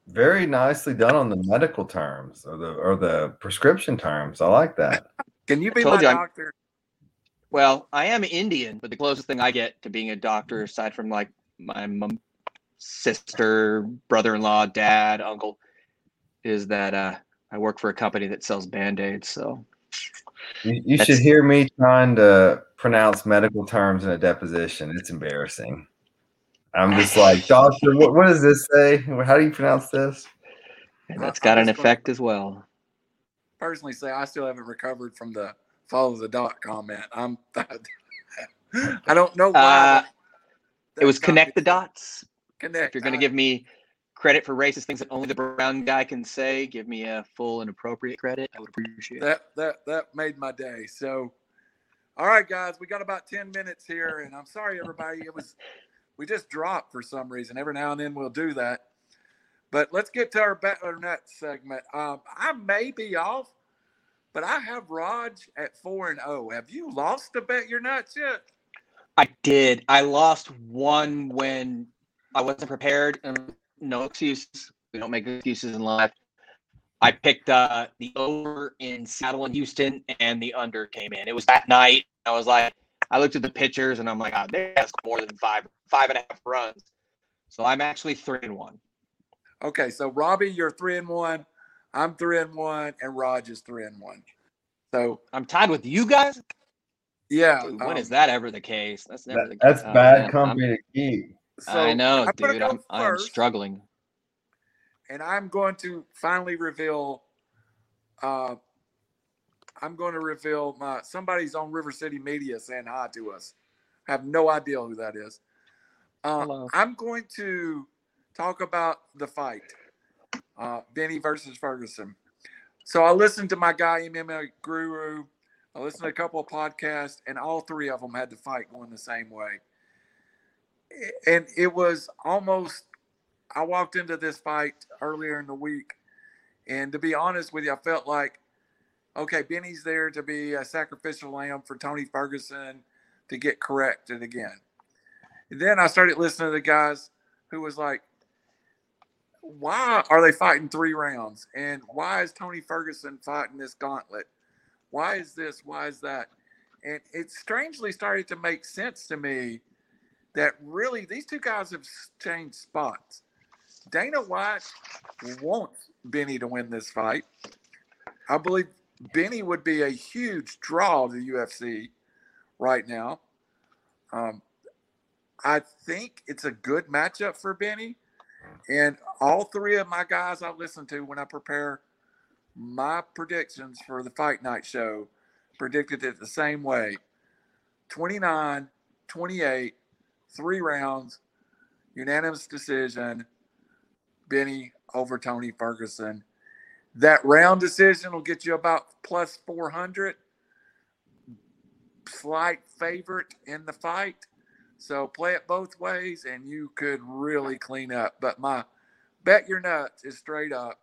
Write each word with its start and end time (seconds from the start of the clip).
Very 0.09 0.47
nicely 0.47 0.95
done 0.95 1.15
on 1.15 1.29
the 1.29 1.37
medical 1.37 1.85
terms 1.85 2.47
or 2.47 2.57
the 2.57 2.73
or 2.75 2.97
the 2.97 3.31
prescription 3.41 3.99
terms. 3.99 4.41
I 4.41 4.47
like 4.47 4.77
that. 4.77 5.09
Can 5.47 5.61
you 5.61 5.73
be 5.73 5.83
told 5.83 5.97
my 5.97 6.01
you 6.01 6.09
I'm- 6.09 6.17
doctor? 6.17 6.55
Well, 7.51 7.89
I 7.93 8.07
am 8.07 8.25
Indian, 8.25 8.79
but 8.79 8.91
the 8.91 8.97
closest 8.97 9.27
thing 9.27 9.41
I 9.41 9.51
get 9.51 9.81
to 9.83 9.91
being 9.91 10.11
a 10.11 10.17
doctor, 10.17 10.65
aside 10.65 10.95
from 10.95 11.09
like 11.09 11.29
my 11.59 11.87
mom, 11.87 12.21
sister, 12.79 13.83
brother-in-law, 14.09 14.67
dad, 14.67 15.21
uncle, 15.21 15.59
is 16.47 16.67
that 16.69 16.95
uh, 16.95 17.15
I 17.51 17.59
work 17.59 17.79
for 17.79 17.91
a 17.91 17.95
company 17.95 18.27
that 18.29 18.45
sells 18.45 18.67
band-aids. 18.67 19.29
So 19.29 19.65
You, 20.63 20.83
you 20.85 20.99
should 20.99 21.19
hear 21.19 21.43
me 21.43 21.69
trying 21.79 22.17
to 22.17 22.63
pronounce 22.77 23.27
medical 23.27 23.67
terms 23.67 24.05
in 24.05 24.11
a 24.11 24.19
deposition. 24.19 24.95
It's 24.97 25.11
embarrassing. 25.11 25.87
I'm 26.75 26.95
just 26.99 27.17
like, 27.17 27.47
doctor, 27.49 27.97
what, 27.97 28.15
what 28.15 28.27
does 28.27 28.43
this 28.43 28.67
say? 28.73 28.99
How 28.99 29.37
do 29.37 29.45
you 29.45 29.51
pronounce 29.51 29.89
this? 29.89 30.27
and 31.09 31.21
I- 31.21 31.27
that's 31.27 31.41
I'm 31.41 31.45
got 31.45 31.59
an 31.59 31.69
effect 31.69 32.09
as 32.09 32.21
well. 32.21 32.65
Personally, 33.59 33.95
say 33.95 34.11
I 34.11 34.27
still 34.27 34.47
haven't 34.47 34.67
recovered 34.67 35.17
from 35.17 35.33
the 35.33 35.55
follow 35.89 36.15
the 36.17 36.29
dot 36.29 36.61
comment. 36.61 37.01
I'm. 37.13 37.39
I 39.07 39.15
don't 39.15 39.35
know 39.35 39.51
why. 39.51 39.61
Uh, 39.61 40.03
It 41.01 41.07
was 41.07 41.19
connect 41.19 41.55
the 41.55 41.63
dots. 41.63 42.27
Connect. 42.61 42.89
If 42.89 42.95
you're 42.95 43.03
going 43.03 43.15
to 43.15 43.19
give 43.19 43.33
me 43.33 43.65
credit 44.27 44.45
for 44.45 44.57
racist 44.57 44.87
things 44.87 44.99
that 44.99 45.07
only 45.13 45.29
the 45.29 45.35
brown 45.37 45.85
guy 45.85 46.03
can 46.03 46.25
say, 46.25 46.67
give 46.67 46.89
me 46.89 47.05
a 47.05 47.25
full 47.37 47.61
and 47.61 47.71
appropriate 47.71 48.19
credit. 48.19 48.51
I 48.57 48.59
would 48.59 48.71
appreciate 48.71 49.19
it. 49.19 49.21
that 49.21 49.43
that 49.55 49.77
that 49.87 50.07
made 50.17 50.37
my 50.37 50.51
day. 50.51 50.87
So, 50.89 51.33
all 52.17 52.27
right, 52.27 52.49
guys, 52.49 52.75
we 52.81 52.89
got 52.89 53.01
about 53.01 53.29
ten 53.29 53.53
minutes 53.53 53.85
here, 53.87 54.25
and 54.27 54.35
I'm 54.35 54.47
sorry, 54.47 54.81
everybody. 54.81 55.21
It 55.21 55.33
was 55.33 55.55
we 56.17 56.27
just 56.27 56.49
dropped 56.49 56.91
for 56.91 57.03
some 57.03 57.29
reason. 57.29 57.57
Every 57.57 57.73
now 57.73 57.93
and 57.93 58.01
then 58.01 58.15
we'll 58.17 58.29
do 58.29 58.53
that. 58.55 58.81
But 59.71 59.91
let's 59.93 60.11
get 60.11 60.33
to 60.33 60.41
our 60.41 60.57
bet 60.57 60.79
or 60.83 60.97
nuts 60.97 61.39
segment. 61.39 61.83
Um, 61.95 62.21
I 62.37 62.53
may 62.53 62.91
be 62.91 63.15
off, 63.15 63.47
but 64.33 64.43
I 64.43 64.59
have 64.59 64.91
Raj 64.91 65.49
at 65.57 65.77
four 65.77 66.11
and 66.11 66.19
zero. 66.19 66.51
Have 66.51 66.69
you 66.69 66.91
lost 66.91 67.37
a 67.37 67.43
bet 67.43 67.69
your 67.69 67.81
nuts 67.81 68.17
yet? 68.17 68.43
I 69.17 69.29
did. 69.45 69.85
I 69.89 70.01
lost 70.01 70.51
one 70.59 71.29
when 71.29 71.87
I 72.35 72.41
wasn't 72.41 72.67
prepared. 72.67 73.21
And 73.23 73.55
no 73.81 74.05
excuses. 74.05 74.71
We 74.93 75.01
don't 75.01 75.11
make 75.11 75.27
excuses 75.27 75.75
in 75.77 75.83
life. 75.83 76.13
I 77.03 77.13
picked 77.13 77.51
uh, 77.51 77.89
the 77.99 78.13
over 78.17 78.75
in 78.79 79.05
Seattle 79.05 79.45
and 79.45 79.55
Houston, 79.55 80.03
and 80.21 80.43
the 80.43 80.55
under 80.55 80.87
came 80.87 81.13
in. 81.13 81.29
It 81.29 81.35
was 81.35 81.45
that 81.47 81.69
night. 81.69 82.05
I 82.25 82.33
was 82.33 82.47
like, 82.47 82.73
I 83.11 83.19
looked 83.19 83.37
at 83.37 83.43
the 83.43 83.51
pitchers, 83.51 83.99
and 83.99 84.09
I'm 84.09 84.19
like, 84.19 84.33
oh, 84.35 84.47
they 84.51 84.73
has 84.77 84.91
more 85.05 85.21
than 85.21 85.37
five, 85.37 85.67
five 85.91 86.09
and 86.09 86.19
a 86.19 86.25
half 86.31 86.41
runs. 86.47 86.83
So 87.49 87.65
I'm 87.65 87.81
actually 87.81 88.15
three 88.15 88.39
and 88.43 88.57
one. 88.57 88.79
Okay, 89.63 89.91
so 89.91 90.09
Robbie, 90.11 90.51
you're 90.51 90.71
three 90.71 90.97
and 90.97 91.07
one. 91.09 91.45
I'm 91.95 92.15
three 92.17 92.39
and 92.39 92.55
one, 92.55 92.95
and 93.01 93.17
Raj 93.17 93.49
is 93.51 93.61
three 93.61 93.85
and 93.85 94.01
one. 94.01 94.23
So 94.95 95.21
I'm 95.33 95.45
tied 95.45 95.71
with 95.71 95.85
you 95.87 96.07
guys. 96.07 96.41
yeah, 97.31 97.63
Dude, 97.63 97.81
when 97.81 97.93
um, 97.93 97.97
is 97.97 98.09
that 98.09 98.29
ever 98.31 98.51
the 98.51 98.61
case? 98.61 99.05
That's 99.09 99.27
never 99.27 99.41
That- 99.43 99.49
the 99.51 99.57
case. 99.57 99.61
that's 99.63 99.83
Oh, 99.87 99.93
bad 99.93 100.23
man, 100.23 100.31
company 100.31 100.77
to 100.77 100.79
keep. 100.95 101.36
So 101.61 101.73
I 101.73 101.95
know, 101.95 102.25
I'm 102.25 102.33
dude. 102.37 102.59
go 102.59 102.69
I'm, 102.69 102.81
I'm 102.91 103.19
struggling. 103.19 103.81
and 105.09 105.23
I'm 105.23 105.49
going 105.49 105.75
to 105.77 106.05
finally 106.13 106.57
reveal. 106.57 107.23
Uh, 108.23 108.57
I'm 109.81 109.97
going 109.97 110.15
to 110.15 110.21
reveal 110.21 110.77
my 110.79 111.01
somebody's 111.03 111.55
on 111.55 111.71
River 111.71 111.93
City 111.93 112.19
Media 112.19 112.61
saying 112.61 112.85
hi 112.87 113.09
to 113.15 113.33
us. 113.33 113.55
I 114.09 114.13
have 114.13 114.25
no 114.25 114.51
idea 114.51 114.81
who 114.81 114.95
that 114.97 115.17
is. 115.17 115.41
Uh, 116.25 116.41
Hello. 116.41 116.69
I'm 116.75 116.95
going 116.95 117.25
to 117.37 117.87
talk 118.35 118.61
about 118.61 118.99
the 119.15 119.27
fight, 119.27 119.63
uh, 120.59 120.81
Benny 120.95 121.19
versus 121.19 121.57
Ferguson. 121.57 122.15
So 122.85 123.03
I 123.03 123.13
listened 123.13 123.51
to 123.51 123.57
my 123.57 123.73
guy 123.73 124.09
MMA 124.09 124.49
Guru. 124.63 125.25
I 125.75 125.81
listened 125.81 126.03
to 126.05 126.09
a 126.09 126.13
couple 126.13 126.41
of 126.41 126.47
podcasts, 126.47 127.19
and 127.27 127.39
all 127.39 127.61
three 127.61 127.91
of 127.91 128.01
them 128.01 128.15
had 128.15 128.31
the 128.31 128.37
fight 128.37 128.71
going 128.73 128.91
the 128.91 128.99
same 128.99 129.29
way. 129.31 129.61
And 131.27 131.47
it 131.57 131.73
was 131.73 132.09
almost 132.25 132.85
I 133.55 133.63
walked 133.63 133.97
into 133.97 134.17
this 134.17 134.39
fight 134.39 134.75
earlier 135.01 135.41
in 135.41 135.47
the 135.47 135.55
week, 135.55 135.95
and 136.69 136.93
to 136.93 136.99
be 136.99 137.15
honest 137.15 137.53
with 137.53 137.65
you, 137.65 137.73
I 137.73 137.77
felt 137.77 138.07
like, 138.07 138.41
okay, 139.17 139.43
Benny's 139.43 139.83
there 139.83 140.11
to 140.11 140.23
be 140.23 140.55
a 140.55 140.65
sacrificial 140.65 141.33
lamb 141.33 141.63
for 141.65 141.77
Tony 141.77 142.05
Ferguson 142.05 142.81
to 143.29 143.39
get 143.39 143.61
corrected 143.61 144.23
again. 144.23 144.61
And 145.51 145.61
then 145.61 145.79
I 145.79 145.87
started 145.87 146.19
listening 146.19 146.49
to 146.49 146.53
the 146.53 146.61
guys 146.61 147.11
who 147.51 147.61
was 147.61 147.79
like, 147.79 148.03
why 149.41 150.03
are 150.11 150.21
they 150.21 150.33
fighting 150.37 150.69
three 150.69 150.93
rounds? 150.93 151.47
And 151.55 151.83
why 151.89 152.23
is 152.23 152.33
Tony 152.33 152.61
Ferguson 152.61 153.19
fighting 153.23 153.59
this 153.59 153.75
gauntlet? 153.75 154.27
Why 154.91 155.17
is 155.17 155.35
this? 155.35 155.63
Why 155.65 155.87
is 155.87 156.01
that? 156.01 156.27
And 156.85 157.01
it 157.13 157.31
strangely 157.31 157.93
started 157.93 158.29
to 158.29 158.37
make 158.37 158.65
sense 158.65 159.07
to 159.07 159.17
me 159.17 159.61
that 160.37 160.53
really 160.63 161.07
these 161.07 161.25
two 161.25 161.41
guys 161.41 161.71
have 161.71 161.83
changed 162.23 162.55
spots. 162.55 163.23
Dana 163.91 164.21
White 164.21 164.63
wants 165.41 165.91
Benny 166.05 166.39
to 166.39 166.47
win 166.47 166.69
this 166.71 166.91
fight. 166.91 167.25
I 168.29 168.37
believe 168.37 168.67
Benny 169.15 169.43
would 169.43 169.65
be 169.65 169.83
a 169.83 169.89
huge 169.89 170.61
draw 170.61 171.09
to 171.09 171.15
the 171.15 171.29
UFC 171.31 171.89
right 172.59 172.87
now. 172.87 173.21
Um, 174.13 174.43
I 175.43 175.61
think 175.85 176.23
it's 176.27 176.45
a 176.45 176.51
good 176.51 176.87
matchup 176.87 177.37
for 177.37 177.55
Benny. 177.55 177.97
And 178.69 178.99
all 179.21 179.45
three 179.45 179.77
of 179.77 179.89
my 179.89 180.05
guys 180.05 180.43
I 180.43 180.51
listen 180.51 180.87
to 180.87 181.01
when 181.01 181.19
I 181.19 181.25
prepare 181.25 181.81
my 182.55 183.03
predictions 183.15 183.81
for 183.87 184.03
the 184.03 184.11
fight 184.11 184.43
night 184.43 184.67
show 184.67 185.09
predicted 185.59 186.05
it 186.05 186.21
the 186.21 186.27
same 186.27 186.63
way 186.63 186.97
29, 187.89 188.69
28, 189.09 189.75
three 190.31 190.61
rounds, 190.61 191.19
unanimous 191.95 192.47
decision, 192.47 193.27
Benny 194.29 194.73
over 194.95 195.19
Tony 195.19 195.51
Ferguson. 195.51 196.25
That 196.95 197.25
round 197.25 197.61
decision 197.61 198.13
will 198.13 198.23
get 198.23 198.45
you 198.45 198.55
about 198.55 199.03
plus 199.03 199.39
400. 199.47 200.17
Slight 202.09 202.61
favorite 202.79 203.35
in 203.47 203.67
the 203.67 203.73
fight. 203.73 204.17
So 204.79 205.07
play 205.07 205.33
it 205.33 205.47
both 205.47 205.79
ways 205.81 206.25
and 206.31 206.47
you 206.47 206.71
could 206.75 207.01
really 207.03 207.59
clean 207.59 207.93
up. 207.93 208.17
But 208.21 208.39
my 208.39 208.65
bet 209.25 209.49
your 209.49 209.61
nuts 209.61 210.05
is 210.05 210.19
straight 210.19 210.53
up. 210.53 210.79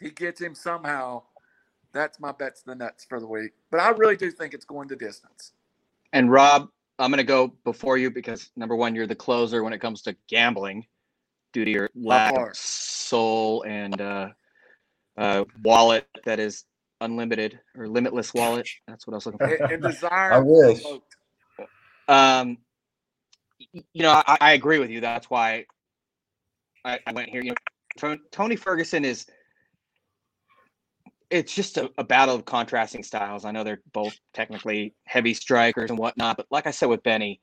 He 0.00 0.10
gets 0.10 0.40
him 0.40 0.54
somehow. 0.54 1.22
That's 1.92 2.18
my 2.18 2.32
bets 2.32 2.62
the 2.62 2.74
nuts 2.74 3.04
for 3.04 3.20
the 3.20 3.26
week. 3.26 3.52
But 3.70 3.80
I 3.80 3.90
really 3.90 4.16
do 4.16 4.30
think 4.30 4.52
it's 4.52 4.64
going 4.64 4.88
the 4.88 4.96
distance. 4.96 5.52
And 6.12 6.30
Rob, 6.30 6.70
I'm 6.98 7.10
going 7.10 7.18
to 7.18 7.24
go 7.24 7.52
before 7.64 7.98
you 7.98 8.10
because 8.10 8.50
number 8.56 8.76
one, 8.76 8.94
you're 8.94 9.06
the 9.06 9.14
closer 9.14 9.64
when 9.64 9.72
it 9.72 9.80
comes 9.80 10.02
to 10.02 10.16
gambling 10.28 10.86
due 11.52 11.64
to 11.64 11.70
your 11.70 11.90
lack 11.94 12.36
of 12.36 12.54
soul 12.56 13.62
and 13.62 14.00
uh, 14.00 14.28
uh, 15.16 15.44
wallet 15.62 16.06
that 16.24 16.38
is 16.38 16.64
unlimited 17.00 17.58
or 17.76 17.88
limitless 17.88 18.32
wallet. 18.32 18.68
That's 18.86 19.06
what 19.06 19.14
I 19.14 19.16
was 19.16 19.26
looking 19.26 19.38
for. 19.38 19.54
And, 19.54 19.72
and 19.72 19.82
desire. 19.82 20.32
I 20.34 20.38
wish. 20.40 20.82
Um, 22.06 22.58
you 23.72 24.02
know, 24.02 24.22
I, 24.26 24.36
I, 24.40 24.52
agree 24.52 24.78
with 24.78 24.90
you. 24.90 25.00
That's 25.00 25.30
why 25.30 25.64
I, 26.84 26.98
I, 27.06 27.12
went 27.12 27.30
here. 27.30 27.42
You 27.42 27.54
know, 28.02 28.18
Tony 28.30 28.56
Ferguson 28.56 29.04
is. 29.04 29.26
It's 31.34 31.52
just 31.52 31.78
a, 31.78 31.90
a, 31.98 32.04
battle 32.04 32.36
of 32.36 32.44
contrasting 32.44 33.02
styles. 33.02 33.44
I 33.44 33.50
know 33.50 33.64
they're 33.64 33.82
both 33.92 34.16
technically 34.32 34.94
heavy 35.04 35.34
strikers 35.34 35.90
and 35.90 35.98
whatnot, 35.98 36.36
but 36.36 36.46
like 36.48 36.68
I 36.68 36.70
said 36.70 36.88
with 36.88 37.02
Benny, 37.02 37.40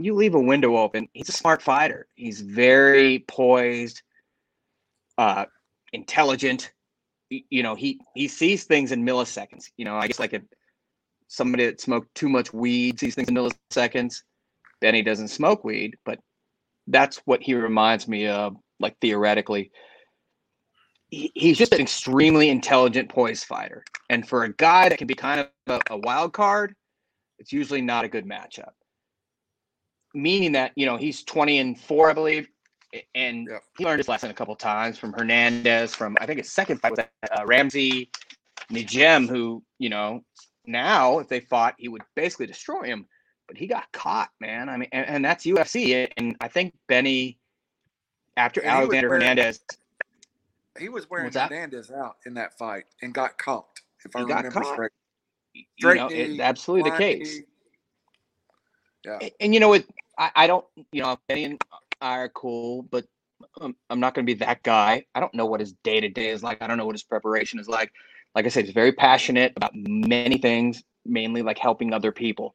you 0.00 0.14
leave 0.14 0.34
a 0.34 0.40
window 0.40 0.76
open. 0.76 1.08
He's 1.12 1.28
a 1.28 1.32
smart 1.32 1.62
fighter. 1.62 2.08
He's 2.16 2.40
very 2.40 3.24
poised, 3.28 4.02
uh, 5.18 5.44
intelligent. 5.92 6.72
You 7.30 7.62
know, 7.62 7.76
he 7.76 8.00
he 8.14 8.26
sees 8.26 8.64
things 8.64 8.90
in 8.90 9.04
milliseconds. 9.04 9.66
You 9.76 9.84
know, 9.84 9.96
I 9.96 10.08
guess 10.08 10.18
like 10.18 10.32
if 10.32 10.42
somebody 11.28 11.66
that 11.66 11.80
smoked 11.80 12.12
too 12.16 12.28
much 12.28 12.52
weed 12.52 12.98
sees 12.98 13.14
things 13.14 13.28
in 13.28 13.34
milliseconds. 13.34 14.22
Benny 14.80 15.02
doesn't 15.02 15.28
smoke 15.28 15.62
weed, 15.62 15.96
but 16.04 16.18
that's 16.88 17.18
what 17.24 17.40
he 17.40 17.54
reminds 17.54 18.08
me 18.08 18.26
of, 18.26 18.56
like 18.80 18.96
theoretically. 19.00 19.70
He, 21.12 21.30
he's 21.34 21.58
just 21.58 21.74
an 21.74 21.80
extremely 21.80 22.48
intelligent 22.48 23.10
poise 23.10 23.44
fighter. 23.44 23.84
And 24.08 24.26
for 24.26 24.44
a 24.44 24.52
guy 24.54 24.88
that 24.88 24.96
can 24.96 25.06
be 25.06 25.14
kind 25.14 25.40
of 25.40 25.48
a, 25.66 25.80
a 25.90 25.98
wild 25.98 26.32
card, 26.32 26.74
it's 27.38 27.52
usually 27.52 27.82
not 27.82 28.06
a 28.06 28.08
good 28.08 28.26
matchup. 28.26 28.70
Meaning 30.14 30.52
that, 30.52 30.72
you 30.74 30.86
know, 30.86 30.96
he's 30.96 31.22
20 31.22 31.58
and 31.58 31.78
4, 31.78 32.10
I 32.10 32.12
believe. 32.14 32.48
And 33.14 33.46
yeah. 33.50 33.58
he 33.76 33.84
learned 33.84 33.98
his 33.98 34.08
lesson 34.08 34.30
a 34.30 34.34
couple 34.34 34.56
times 34.56 34.96
from 34.96 35.12
Hernandez, 35.12 35.94
from 35.94 36.16
I 36.18 36.24
think 36.24 36.38
his 36.38 36.50
second 36.50 36.78
fight 36.78 36.92
was 36.92 37.00
uh, 37.00 37.44
Ramsey 37.44 38.10
Nijem, 38.70 39.28
who, 39.28 39.62
you 39.78 39.90
know, 39.90 40.22
now 40.66 41.18
if 41.18 41.28
they 41.28 41.40
fought, 41.40 41.74
he 41.76 41.88
would 41.88 42.02
basically 42.16 42.46
destroy 42.46 42.84
him. 42.84 43.06
But 43.48 43.58
he 43.58 43.66
got 43.66 43.84
caught, 43.92 44.30
man. 44.40 44.70
I 44.70 44.78
mean, 44.78 44.88
and, 44.92 45.06
and 45.06 45.24
that's 45.24 45.44
UFC. 45.44 46.10
And 46.16 46.36
I 46.40 46.48
think 46.48 46.74
Benny, 46.88 47.38
after 48.38 48.62
and 48.62 48.70
Alexander 48.70 49.10
Hernandez, 49.10 49.60
he 50.78 50.88
was 50.88 51.08
wearing 51.10 51.32
Hernandez 51.32 51.90
out 51.90 52.16
in 52.26 52.34
that 52.34 52.56
fight 52.58 52.84
and 53.02 53.12
got 53.12 53.38
caught. 53.38 53.80
If 54.04 54.16
I 54.16 54.20
he 54.20 54.24
remember 54.24 54.50
correctly. 54.50 54.88
You 55.54 55.94
know, 55.94 56.08
it's 56.10 56.40
absolutely 56.40 56.90
the 56.90 56.96
case. 56.96 57.40
Yeah. 59.04 59.18
And, 59.20 59.30
and, 59.40 59.54
you 59.54 59.60
know 59.60 59.68
what? 59.68 59.84
I, 60.18 60.30
I 60.34 60.46
don't. 60.46 60.64
You 60.92 61.02
know, 61.02 61.18
Benny 61.28 61.44
and 61.44 61.60
I 62.00 62.18
are 62.18 62.28
cool, 62.30 62.82
but 62.82 63.04
um, 63.60 63.76
I'm 63.90 64.00
not 64.00 64.14
going 64.14 64.24
to 64.26 64.32
be 64.32 64.38
that 64.38 64.62
guy. 64.62 65.04
I 65.14 65.20
don't 65.20 65.34
know 65.34 65.46
what 65.46 65.60
his 65.60 65.72
day 65.84 66.00
to 66.00 66.08
day 66.08 66.30
is 66.30 66.42
like. 66.42 66.62
I 66.62 66.66
don't 66.66 66.78
know 66.78 66.86
what 66.86 66.94
his 66.94 67.02
preparation 67.02 67.58
is 67.58 67.68
like 67.68 67.92
like 68.34 68.46
I 68.46 68.48
said, 68.48 68.64
he's 68.64 68.74
very 68.74 68.92
passionate 68.92 69.52
about 69.56 69.72
many 69.74 70.38
things, 70.38 70.82
mainly 71.04 71.42
like 71.42 71.58
helping 71.58 71.92
other 71.92 72.12
people. 72.12 72.54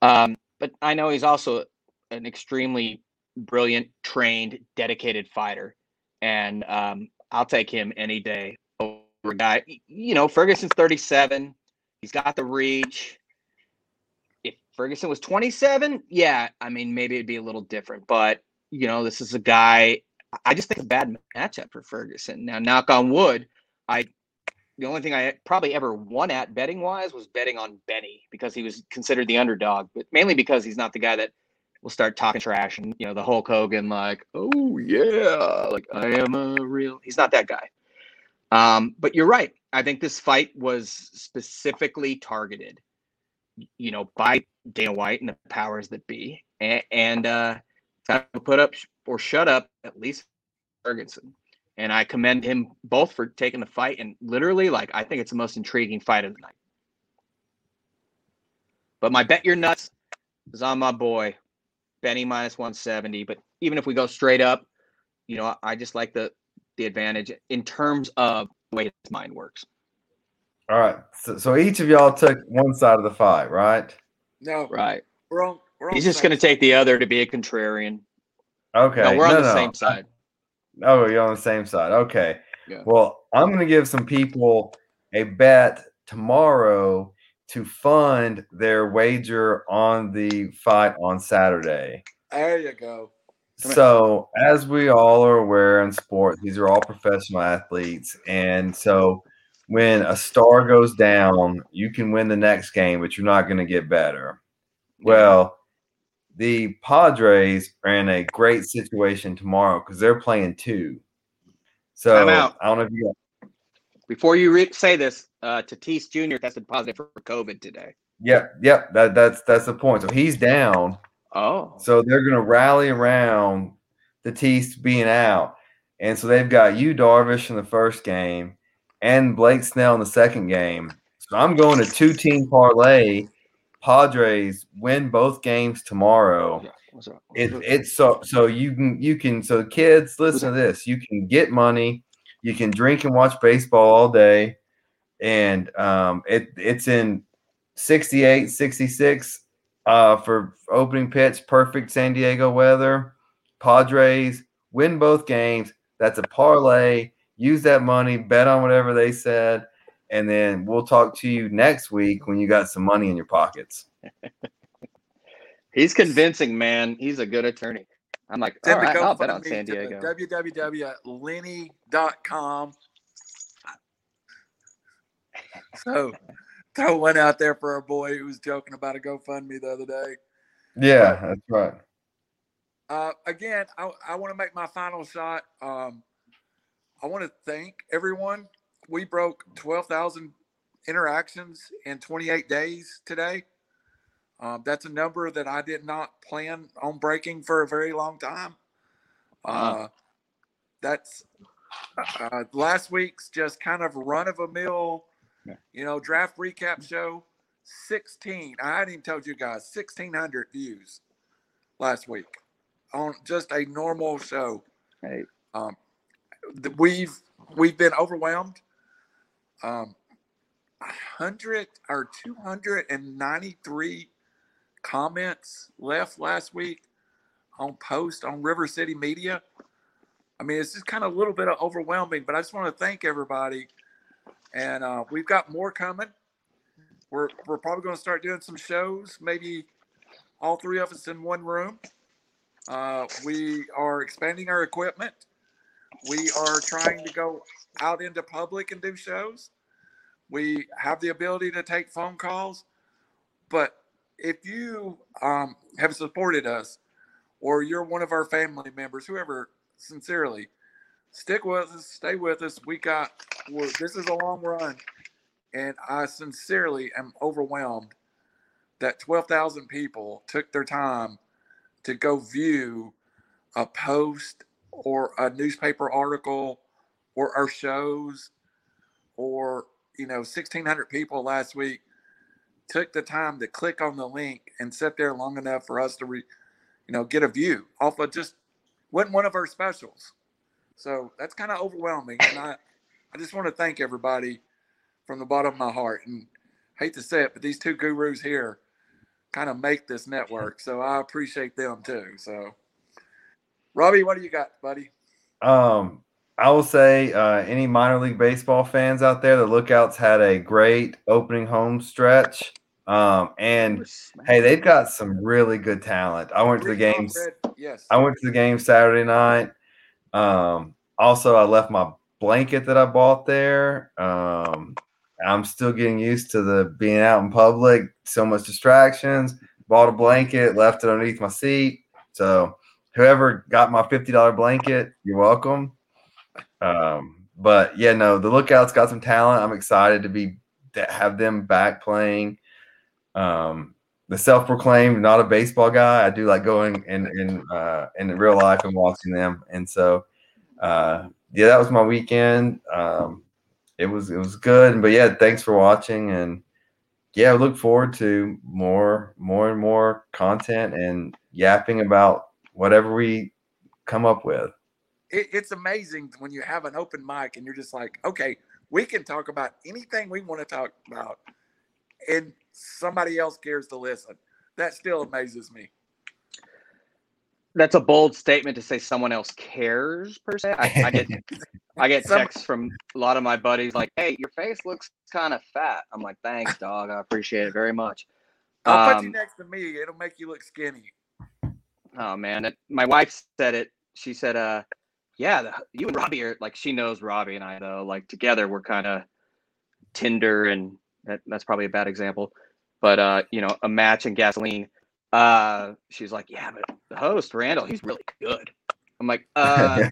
Um, 0.00 0.36
but 0.60 0.72
I 0.80 0.94
know 0.94 1.08
he's 1.08 1.24
also 1.24 1.64
an 2.10 2.26
extremely 2.26 3.02
brilliant, 3.36 3.88
trained, 4.04 4.58
dedicated 4.76 5.28
fighter, 5.28 5.74
and 6.20 6.64
um, 6.64 7.08
I'll 7.32 7.46
take 7.46 7.70
him 7.70 7.92
any 7.96 8.20
day 8.20 8.58
over 8.78 9.34
guy. 9.34 9.64
You 9.88 10.14
know, 10.14 10.28
Ferguson's 10.28 10.72
37. 10.76 11.54
He's 12.02 12.12
got 12.12 12.36
the 12.36 12.44
reach. 12.44 13.18
If 14.44 14.54
Ferguson 14.76 15.08
was 15.08 15.18
27, 15.20 16.02
yeah, 16.08 16.50
I 16.60 16.68
mean 16.68 16.94
maybe 16.94 17.16
it'd 17.16 17.26
be 17.26 17.36
a 17.36 17.42
little 17.42 17.62
different. 17.62 18.06
But 18.06 18.40
you 18.70 18.86
know, 18.86 19.02
this 19.02 19.20
is 19.20 19.34
a 19.34 19.38
guy. 19.38 20.02
I 20.44 20.54
just 20.54 20.68
think 20.68 20.80
a 20.80 20.86
bad 20.86 21.16
matchup 21.36 21.70
for 21.70 21.82
Ferguson. 21.82 22.44
Now, 22.44 22.58
knock 22.58 22.90
on 22.90 23.10
wood, 23.10 23.48
I 23.88 24.06
the 24.78 24.86
only 24.86 25.00
thing 25.00 25.14
I 25.14 25.34
probably 25.44 25.74
ever 25.74 25.94
won 25.94 26.30
at 26.30 26.54
betting 26.54 26.80
wise 26.80 27.12
was 27.12 27.26
betting 27.26 27.58
on 27.58 27.78
Benny 27.86 28.22
because 28.30 28.54
he 28.54 28.62
was 28.62 28.82
considered 28.90 29.28
the 29.28 29.38
underdog, 29.38 29.88
but 29.94 30.06
mainly 30.12 30.34
because 30.34 30.64
he's 30.64 30.78
not 30.78 30.92
the 30.92 30.98
guy 30.98 31.16
that 31.16 31.30
will 31.82 31.90
start 31.90 32.16
talking 32.16 32.40
trash 32.40 32.78
and 32.78 32.94
you 32.98 33.06
know 33.06 33.14
the 33.14 33.22
Hulk 33.22 33.48
Hogan 33.48 33.88
like, 33.88 34.24
oh 34.34 34.78
yeah, 34.78 35.68
like 35.70 35.86
I 35.92 36.06
am 36.18 36.34
a 36.34 36.54
real. 36.64 37.00
He's 37.02 37.16
not 37.16 37.32
that 37.32 37.46
guy. 37.46 37.68
Um, 38.50 38.94
but 38.98 39.14
you're 39.14 39.26
right. 39.26 39.52
I 39.72 39.82
think 39.82 40.00
this 40.00 40.20
fight 40.20 40.50
was 40.54 40.90
specifically 40.90 42.16
targeted, 42.16 42.80
you 43.78 43.90
know, 43.90 44.10
by 44.14 44.44
Dana 44.70 44.92
White 44.92 45.20
and 45.20 45.30
the 45.30 45.36
powers 45.48 45.88
that 45.88 46.06
be, 46.06 46.42
and, 46.60 46.82
and 46.90 47.26
uh, 47.26 47.58
put 48.44 48.60
up 48.60 48.74
or 49.06 49.18
shut 49.18 49.48
up 49.48 49.68
at 49.84 49.98
least 49.98 50.24
Ferguson 50.84 51.34
and 51.76 51.92
I 51.92 52.04
commend 52.04 52.44
him 52.44 52.68
both 52.84 53.12
for 53.12 53.26
taking 53.26 53.60
the 53.60 53.66
fight. 53.66 53.98
And 53.98 54.16
literally, 54.20 54.70
like, 54.70 54.90
I 54.94 55.04
think 55.04 55.20
it's 55.20 55.30
the 55.30 55.36
most 55.36 55.56
intriguing 55.56 56.00
fight 56.00 56.24
of 56.24 56.34
the 56.34 56.40
night. 56.40 56.54
But 59.00 59.12
my 59.12 59.24
bet 59.24 59.44
your 59.44 59.56
nuts 59.56 59.90
is 60.52 60.62
on 60.62 60.78
my 60.78 60.92
boy, 60.92 61.36
Benny 62.02 62.24
minus 62.24 62.58
170. 62.58 63.24
But 63.24 63.38
even 63.60 63.78
if 63.78 63.86
we 63.86 63.94
go 63.94 64.06
straight 64.06 64.40
up, 64.40 64.64
you 65.28 65.36
know, 65.36 65.54
I 65.62 65.76
just 65.76 65.94
like 65.94 66.12
the 66.12 66.32
the 66.76 66.86
advantage 66.86 67.30
in 67.50 67.62
terms 67.62 68.10
of 68.16 68.48
the 68.70 68.76
way 68.76 68.84
his 68.84 69.10
mind 69.10 69.32
works. 69.32 69.64
All 70.68 70.78
right. 70.78 70.96
So, 71.14 71.36
so 71.36 71.56
each 71.56 71.80
of 71.80 71.88
y'all 71.88 72.12
took 72.12 72.38
one 72.46 72.74
side 72.74 72.96
of 72.96 73.04
the 73.04 73.10
fight, 73.10 73.50
right? 73.50 73.94
No. 74.40 74.68
Right. 74.68 75.02
We're 75.30 75.46
on. 75.46 75.58
We're 75.80 75.90
on 75.90 75.94
He's 75.94 76.04
just 76.04 76.22
going 76.22 76.30
to 76.30 76.38
take 76.38 76.60
the 76.60 76.74
other 76.74 76.98
to 76.98 77.06
be 77.06 77.20
a 77.20 77.26
contrarian. 77.26 78.00
Okay. 78.74 79.02
No, 79.02 79.16
we're 79.16 79.26
on 79.26 79.34
no, 79.34 79.42
the 79.42 79.48
no. 79.48 79.54
same 79.54 79.74
side. 79.74 80.06
Oh, 80.82 81.06
you're 81.06 81.20
on 81.20 81.34
the 81.34 81.40
same 81.40 81.66
side. 81.66 81.92
Okay. 81.92 82.38
Yeah. 82.68 82.82
Well, 82.86 83.24
I'm 83.34 83.48
going 83.48 83.58
to 83.58 83.66
give 83.66 83.88
some 83.88 84.06
people 84.06 84.72
a 85.12 85.24
bet 85.24 85.84
tomorrow 86.06 87.11
to 87.52 87.64
fund 87.64 88.44
their 88.50 88.88
wager 88.88 89.70
on 89.70 90.10
the 90.10 90.50
fight 90.52 90.94
on 91.02 91.20
Saturday. 91.20 92.02
There 92.30 92.58
you 92.58 92.72
go. 92.72 93.10
So, 93.56 94.30
as 94.36 94.66
we 94.66 94.88
all 94.88 95.24
are 95.24 95.38
aware 95.38 95.84
in 95.84 95.92
sports, 95.92 96.40
these 96.42 96.58
are 96.58 96.68
all 96.68 96.80
professional 96.80 97.42
athletes. 97.42 98.16
And 98.26 98.74
so, 98.74 99.22
when 99.68 100.02
a 100.02 100.16
star 100.16 100.66
goes 100.66 100.94
down, 100.94 101.62
you 101.70 101.92
can 101.92 102.10
win 102.10 102.28
the 102.28 102.36
next 102.36 102.70
game, 102.70 103.00
but 103.00 103.16
you're 103.16 103.26
not 103.26 103.42
going 103.42 103.58
to 103.58 103.66
get 103.66 103.88
better. 103.88 104.40
Well, 105.02 105.58
the 106.36 106.74
Padres 106.82 107.74
are 107.84 107.94
in 107.94 108.08
a 108.08 108.24
great 108.24 108.64
situation 108.64 109.36
tomorrow 109.36 109.80
because 109.80 110.00
they're 110.00 110.20
playing 110.20 110.56
two. 110.56 111.00
So 111.94 112.16
I'm 112.16 112.28
out. 112.28 112.56
I 112.60 112.66
don't 112.66 112.78
know 112.78 112.84
if 112.84 112.90
you 112.90 113.04
got. 113.04 113.16
Before 114.14 114.36
Yu 114.36 114.52
re- 114.52 114.72
say 114.72 114.96
this, 114.96 115.28
uh, 115.42 115.62
Tatis 115.62 116.10
Jr. 116.10 116.36
tested 116.36 116.68
positive 116.68 116.96
for 116.96 117.10
COVID 117.22 117.60
today. 117.60 117.94
Yep, 118.20 118.56
yep. 118.62 118.92
That 118.92 119.14
that's 119.14 119.42
that's 119.42 119.64
the 119.64 119.74
point. 119.74 120.02
So 120.02 120.08
he's 120.12 120.36
down. 120.36 120.98
Oh. 121.34 121.74
So 121.78 122.02
they're 122.02 122.22
going 122.22 122.34
to 122.34 122.42
rally 122.42 122.90
around 122.90 123.72
Tatis 124.24 124.80
being 124.80 125.08
out. 125.08 125.56
And 125.98 126.18
so 126.18 126.26
they've 126.26 126.48
got 126.48 126.76
you, 126.76 126.94
Darvish, 126.94 127.48
in 127.48 127.56
the 127.56 127.64
first 127.64 128.04
game 128.04 128.58
and 129.00 129.34
Blake 129.34 129.64
Snell 129.64 129.94
in 129.94 130.00
the 130.00 130.06
second 130.06 130.48
game. 130.48 130.92
So 131.18 131.36
I'm 131.36 131.56
going 131.56 131.78
to 131.78 131.90
two 131.90 132.12
team 132.12 132.48
parlay. 132.48 133.28
Padres 133.80 134.66
win 134.78 135.08
both 135.08 135.42
games 135.42 135.82
tomorrow. 135.82 136.62
It, 137.34 137.52
it's 137.64 137.96
so 137.96 138.20
so 138.22 138.46
you 138.46 138.74
can 138.74 139.02
you 139.02 139.16
can 139.16 139.42
so 139.42 139.64
kids 139.64 140.20
listen 140.20 140.52
to 140.52 140.58
this. 140.58 140.86
You 140.86 140.98
can 140.98 141.26
get 141.26 141.50
money, 141.50 142.04
you 142.42 142.54
can 142.54 142.70
drink 142.70 143.04
and 143.04 143.14
watch 143.14 143.40
baseball 143.40 143.94
all 143.94 144.08
day, 144.08 144.56
and 145.20 145.74
um, 145.76 146.22
it 146.28 146.48
it's 146.56 146.88
in 146.88 147.22
68, 147.76 148.50
66 148.50 149.40
uh, 149.86 150.16
for 150.16 150.54
opening 150.70 151.10
pitch. 151.10 151.46
Perfect 151.46 151.90
San 151.90 152.12
Diego 152.12 152.50
weather. 152.50 153.14
Padres 153.60 154.42
win 154.72 154.98
both 154.98 155.26
games. 155.26 155.72
That's 155.98 156.18
a 156.18 156.22
parlay. 156.22 157.12
Use 157.36 157.62
that 157.62 157.82
money, 157.82 158.18
bet 158.18 158.48
on 158.48 158.62
whatever 158.62 158.92
they 158.92 159.12
said, 159.12 159.66
and 160.10 160.28
then 160.28 160.66
we'll 160.66 160.86
talk 160.86 161.16
to 161.18 161.28
you 161.28 161.48
next 161.48 161.90
week 161.90 162.26
when 162.26 162.38
you 162.38 162.46
got 162.46 162.68
some 162.68 162.84
money 162.84 163.08
in 163.08 163.16
your 163.16 163.26
pockets. 163.26 163.86
He's 165.72 165.94
convincing, 165.94 166.56
man. 166.56 166.96
He's 167.00 167.18
a 167.18 167.26
good 167.26 167.44
attorney. 167.44 167.86
I'm 168.32 168.40
like, 168.40 168.58
all 168.66 168.76
right, 168.76 168.96
I'll 168.96 169.14
bet 169.14 169.28
on 169.28 169.44
San 169.44 169.66
Diego. 169.66 170.00
www.lenny.com. 170.00 172.72
So 175.76 176.12
throw 176.74 176.96
one 176.96 177.18
out 177.18 177.38
there 177.38 177.54
for 177.54 177.74
our 177.74 177.82
boy 177.82 178.16
who 178.16 178.24
was 178.24 178.38
joking 178.38 178.72
about 178.72 178.96
a 178.96 179.00
GoFundMe 179.00 179.60
the 179.60 179.68
other 179.68 179.84
day. 179.84 180.16
Yeah, 180.80 181.20
that's 181.20 181.42
right. 181.50 181.74
Uh, 182.88 183.10
again, 183.26 183.66
I, 183.76 183.90
I 184.08 184.16
want 184.16 184.32
to 184.32 184.36
make 184.36 184.54
my 184.54 184.66
final 184.66 185.04
shot. 185.04 185.42
Um, 185.60 186.02
I 187.02 187.06
want 187.06 187.24
to 187.24 187.32
thank 187.44 187.74
everyone. 187.92 188.48
We 188.88 189.04
broke 189.04 189.44
12,000 189.56 190.32
interactions 190.88 191.70
in 191.84 191.98
28 191.98 192.48
days 192.48 193.02
today. 193.04 193.44
Uh, 194.42 194.58
that's 194.64 194.84
a 194.84 194.88
number 194.88 195.30
that 195.30 195.46
I 195.46 195.62
did 195.62 195.84
not 195.84 196.20
plan 196.20 196.68
on 196.82 196.98
breaking 196.98 197.44
for 197.44 197.62
a 197.62 197.68
very 197.68 197.92
long 197.92 198.18
time. 198.18 198.56
Uh-huh. 199.44 199.84
Uh, 199.84 199.88
that's 200.80 201.24
uh, 201.96 202.24
uh, 202.24 202.44
last 202.52 202.90
week's 202.90 203.28
just 203.28 203.60
kind 203.60 203.82
of 203.82 203.94
run 203.94 204.26
of 204.26 204.40
a 204.40 204.48
mill, 204.48 205.04
you 205.72 205.84
know, 205.84 206.00
draft 206.00 206.36
recap 206.38 206.86
show. 206.86 207.22
16, 207.86 208.56
I 208.60 208.78
hadn't 208.78 208.88
even 208.94 209.02
told 209.02 209.24
you 209.24 209.36
guys, 209.36 209.70
1600 209.72 210.48
views 210.52 211.00
last 211.78 212.08
week 212.08 212.26
on 212.92 213.14
just 213.24 213.52
a 213.52 213.64
normal 213.66 214.18
show. 214.18 214.64
Hey. 215.00 215.22
Um, 215.54 215.76
we've 216.76 217.16
we've 217.56 217.78
been 217.78 217.92
overwhelmed. 217.96 218.60
Um, 219.62 219.94
100 220.80 221.68
or 221.88 222.08
293 222.24 224.08
comments 224.82 225.70
left 225.78 226.18
last 226.18 226.54
week 226.54 226.82
on 227.58 227.76
post 227.76 228.24
on 228.24 228.42
River 228.42 228.66
City 228.66 228.94
Media. 228.94 229.42
I 230.40 230.44
mean, 230.44 230.60
it's 230.60 230.72
just 230.72 230.86
kind 230.86 231.04
of 231.04 231.14
a 231.14 231.16
little 231.16 231.32
bit 231.32 231.48
of 231.48 231.60
overwhelming, 231.60 232.24
but 232.26 232.34
I 232.34 232.40
just 232.40 232.52
want 232.52 232.66
to 232.66 232.84
thank 232.84 233.04
everybody. 233.04 233.68
And 234.54 234.82
uh, 234.82 235.04
we've 235.10 235.26
got 235.26 235.52
more 235.52 235.70
coming. 235.70 236.08
We're, 237.10 237.28
we're 237.46 237.58
probably 237.58 237.84
going 237.84 237.94
to 237.94 238.00
start 238.00 238.22
doing 238.22 238.40
some 238.40 238.56
shows, 238.56 239.18
maybe 239.20 239.66
all 240.40 240.56
three 240.56 240.78
of 240.78 240.90
us 240.92 241.06
in 241.08 241.22
one 241.22 241.44
room. 241.44 241.78
Uh, 242.68 243.06
we 243.24 243.64
are 243.76 244.02
expanding 244.02 244.48
our 244.48 244.62
equipment. 244.62 245.12
We 246.08 246.30
are 246.38 246.60
trying 246.60 247.04
to 247.04 247.12
go 247.12 247.42
out 247.80 248.02
into 248.02 248.22
public 248.22 248.72
and 248.72 248.80
do 248.80 248.96
shows. 248.96 249.50
We 250.30 250.66
have 250.78 251.00
the 251.00 251.08
ability 251.08 251.50
to 251.52 251.62
take 251.62 251.90
phone 251.90 252.16
calls. 252.16 252.64
But 253.48 253.76
if 254.22 254.44
you 254.44 254.98
um, 255.20 255.56
have 255.78 255.94
supported 255.94 256.46
us 256.46 256.78
or 257.40 257.62
you're 257.62 257.82
one 257.82 258.02
of 258.02 258.12
our 258.12 258.24
family 258.24 258.70
members, 258.74 259.04
whoever, 259.04 259.50
sincerely, 259.76 260.48
stick 261.10 261.44
with 261.44 261.70
us, 261.70 261.86
stay 261.86 262.14
with 262.14 262.40
us. 262.42 262.58
We 262.64 262.78
got, 262.78 263.10
this 263.78 263.96
is 263.96 264.06
a 264.06 264.14
long 264.14 264.40
run. 264.40 264.76
And 265.52 265.74
I 265.88 266.06
sincerely 266.06 266.92
am 266.96 267.12
overwhelmed 267.20 267.92
that 268.78 269.00
12,000 269.00 269.66
people 269.68 270.22
took 270.28 270.52
their 270.52 270.64
time 270.64 271.18
to 271.82 271.94
go 271.94 272.18
view 272.18 272.94
a 273.56 273.66
post 273.66 274.44
or 274.70 275.12
a 275.18 275.30
newspaper 275.30 275.90
article 275.90 276.60
or 277.14 277.36
our 277.36 277.48
shows 277.48 278.30
or 279.16 279.66
you 279.98 280.06
know 280.06 280.18
1600 280.18 280.88
people 280.88 281.22
last 281.22 281.54
week 281.54 281.80
took 282.68 282.92
the 282.92 283.02
time 283.02 283.38
to 283.40 283.46
click 283.46 283.80
on 283.80 283.96
the 283.96 284.08
link 284.08 284.52
and 284.60 284.72
sit 284.74 284.96
there 284.96 285.14
long 285.14 285.38
enough 285.38 285.66
for 285.66 285.80
us 285.80 285.96
to 285.96 286.06
re, 286.06 286.22
you 286.86 286.92
know 286.92 287.04
get 287.04 287.22
a 287.22 287.28
view 287.28 287.66
off 287.80 287.98
of 287.98 288.12
just 288.12 288.34
wasn't 288.90 289.14
one 289.14 289.26
of 289.26 289.34
our 289.34 289.46
specials. 289.46 290.12
So 290.76 291.12
that's 291.18 291.34
kind 291.34 291.50
of 291.52 291.60
overwhelming 291.60 292.18
and 292.20 292.38
i 292.38 292.56
i 293.14 293.18
just 293.18 293.34
want 293.34 293.46
to 293.46 293.52
thank 293.52 293.80
everybody 293.80 294.40
from 295.06 295.18
the 295.18 295.24
bottom 295.26 295.52
of 295.52 295.58
my 295.58 295.70
heart 295.70 296.02
and 296.06 296.26
hate 296.78 296.94
to 296.94 297.02
say 297.02 297.22
it 297.22 297.32
but 297.34 297.42
these 297.42 297.58
two 297.58 297.74
gurus 297.74 298.20
here 298.20 298.58
kind 299.32 299.48
of 299.48 299.60
make 299.60 299.86
this 299.86 300.06
network 300.06 300.60
so 300.60 300.80
i 300.80 301.00
appreciate 301.00 301.56
them 301.56 301.82
too 301.84 302.12
so. 302.16 302.54
Robbie 303.74 304.02
what 304.02 304.16
do 304.16 304.22
you 304.24 304.30
got 304.30 304.60
buddy? 304.60 304.90
Um 305.40 306.02
I 306.42 306.50
will 306.50 306.64
say, 306.64 307.12
uh, 307.12 307.44
any 307.44 307.68
minor 307.68 308.00
league 308.00 308.18
baseball 308.18 308.64
fans 308.64 309.00
out 309.00 309.22
there, 309.22 309.36
the 309.36 309.46
Lookouts 309.46 309.96
had 309.96 310.20
a 310.20 310.40
great 310.40 310.96
opening 311.06 311.46
home 311.46 311.80
stretch. 311.80 312.52
Um, 312.88 313.30
and 313.38 313.86
hey, 314.26 314.40
they've 314.40 314.60
got 314.60 314.88
some 314.88 315.24
really 315.24 315.56
good 315.56 315.82
talent. 315.82 316.32
I 316.32 316.42
went 316.42 316.62
to 316.62 316.68
the 316.68 316.74
games. 316.74 317.16
Yes. 317.56 317.86
I 317.92 317.98
went 317.98 318.16
to 318.16 318.26
the 318.26 318.32
game 318.32 318.58
Saturday 318.58 319.04
night. 319.04 319.52
Um, 320.12 320.74
also, 320.98 321.36
I 321.36 321.44
left 321.44 321.70
my 321.70 321.92
blanket 322.18 322.66
that 322.66 322.76
I 322.76 322.86
bought 322.86 323.24
there. 323.24 323.92
Um, 323.96 324.74
I'm 325.24 325.44
still 325.44 325.72
getting 325.72 326.00
used 326.00 326.32
to 326.32 326.42
the 326.42 326.74
being 326.76 326.98
out 326.98 327.22
in 327.22 327.30
public, 327.30 327.82
so 328.04 328.26
much 328.26 328.42
distractions. 328.42 329.36
Bought 329.68 329.90
a 329.90 329.92
blanket, 329.92 330.56
left 330.56 330.82
it 330.82 330.90
underneath 330.90 331.20
my 331.20 331.28
seat. 331.28 331.84
So, 332.14 332.56
whoever 332.96 333.46
got 333.48 333.70
my 333.70 333.82
$50 333.82 334.34
blanket, 334.34 334.92
you're 335.04 335.18
welcome. 335.18 335.76
Um, 336.60 337.26
but 337.36 337.76
yeah, 337.78 337.92
no, 337.92 338.18
the 338.18 338.30
Lookouts 338.30 338.72
got 338.72 338.88
some 338.88 339.00
talent. 339.00 339.42
I'm 339.42 339.52
excited 339.56 340.02
to 340.02 340.08
be 340.08 340.36
to 340.74 340.86
have 340.90 341.18
them 341.18 341.46
back 341.46 341.82
playing. 341.82 342.38
Um, 343.14 343.74
the 344.08 344.18
self-proclaimed 344.18 345.00
not 345.00 345.20
a 345.20 345.24
baseball 345.24 345.70
guy. 345.70 346.06
I 346.06 346.10
do 346.10 346.26
like 346.26 346.44
going 346.44 346.84
in 346.86 347.06
in 347.18 347.44
uh, 347.52 347.86
in 347.98 348.16
real 348.18 348.36
life 348.36 348.60
and 348.64 348.74
watching 348.74 349.12
them, 349.12 349.42
and 349.50 349.68
so 349.68 350.04
uh, 350.60 351.08
yeah, 351.32 351.46
that 351.46 351.58
was 351.58 351.70
my 351.70 351.82
weekend. 351.82 352.60
Um, 352.72 353.22
it 353.78 353.86
was 353.86 354.10
it 354.10 354.18
was 354.18 354.36
good, 354.36 354.80
but 354.82 354.92
yeah, 354.92 355.14
thanks 355.14 355.42
for 355.42 355.56
watching, 355.56 356.10
and 356.10 356.42
yeah, 357.14 357.30
I 357.32 357.34
look 357.34 357.56
forward 357.56 357.94
to 357.94 358.38
more 358.44 359.14
more 359.18 359.50
and 359.50 359.60
more 359.60 360.06
content 360.12 360.74
and 360.74 361.16
yapping 361.32 361.80
about 361.80 362.26
whatever 362.52 362.94
we 362.94 363.32
come 363.86 364.04
up 364.06 364.24
with 364.24 364.50
it, 365.12 365.28
it's 365.32 365.52
amazing 365.52 366.12
when 366.18 366.32
you 366.32 366.42
have 366.42 366.64
an 366.64 366.74
open 366.74 367.04
mic 367.04 367.36
and 367.36 367.44
you're 367.44 367.54
just 367.54 367.74
like, 367.74 367.98
okay, 368.04 368.36
we 368.70 368.86
can 368.86 369.04
talk 369.04 369.28
about 369.28 369.52
anything 369.66 370.08
we 370.08 370.22
want 370.22 370.40
to 370.40 370.44
talk 370.46 370.72
about, 370.90 371.18
and 372.08 372.32
somebody 372.52 373.18
else 373.18 373.36
cares 373.36 373.66
to 373.68 373.76
listen. 373.76 374.16
That 374.56 374.74
still 374.74 375.02
amazes 375.02 375.52
me. 375.52 375.70
That's 377.54 377.74
a 377.74 377.80
bold 377.80 378.16
statement 378.16 378.56
to 378.56 378.62
say 378.62 378.78
someone 378.78 379.12
else 379.12 379.30
cares 379.32 380.16
per 380.18 380.38
se. 380.38 380.54
I, 380.58 380.82
I 380.84 380.90
get 380.90 381.06
I 381.78 381.88
get 381.88 382.06
texts 382.06 382.42
from 382.42 382.70
a 382.94 382.98
lot 382.98 383.16
of 383.16 383.22
my 383.22 383.36
buddies 383.36 383.74
like, 383.74 383.90
"Hey, 383.96 384.16
your 384.18 384.30
face 384.30 384.58
looks 384.64 384.90
kind 385.10 385.34
of 385.34 385.42
fat." 385.52 385.84
I'm 385.92 386.00
like, 386.00 386.16
"Thanks, 386.22 386.56
dog. 386.58 386.90
I 386.90 387.00
appreciate 387.00 387.46
it 387.46 387.52
very 387.52 387.72
much." 387.72 388.06
I'll 388.64 388.88
um, 388.88 388.94
put 388.94 389.02
you 389.02 389.08
um, 389.08 389.12
next 389.12 389.34
to 389.36 389.44
me. 389.44 389.76
It'll 389.80 389.94
make 389.94 390.14
you 390.18 390.28
look 390.28 390.42
skinny. 390.42 390.92
Oh 391.98 392.16
man, 392.16 392.46
it, 392.46 392.56
my 392.70 392.86
wife 392.86 393.22
said 393.38 393.54
it. 393.54 393.70
She 393.94 394.14
said, 394.14 394.36
"Uh, 394.36 394.62
yeah, 395.22 395.42
the, 395.42 395.52
you 395.72 395.86
and 395.86 395.94
Robbie 395.94 396.24
are 396.24 396.36
like 396.40 396.56
she 396.56 396.72
knows 396.72 397.00
Robbie 397.00 397.36
and 397.36 397.44
I 397.44 397.60
though. 397.60 397.84
Like 397.86 398.08
together, 398.08 398.48
we're 398.48 398.60
kind 398.60 398.88
of 398.88 399.02
Tinder, 399.94 400.46
and 400.46 400.76
that, 401.04 401.20
that's 401.28 401.44
probably 401.44 401.66
a 401.66 401.68
bad 401.68 401.86
example, 401.86 402.32
but 402.80 402.98
uh, 402.98 403.22
you 403.30 403.40
know, 403.40 403.56
a 403.62 403.68
match 403.68 404.04
and 404.04 404.16
gasoline. 404.16 404.66
Uh, 405.12 405.74
she's 405.90 406.10
like, 406.10 406.28
yeah, 406.28 406.50
but 406.50 406.76
the 406.90 406.96
host 406.96 407.34
Randall, 407.34 407.66
he's 407.66 407.84
really 407.84 408.02
good. 408.20 408.50
I'm 408.98 409.06
like, 409.06 409.28
uh, 409.36 409.84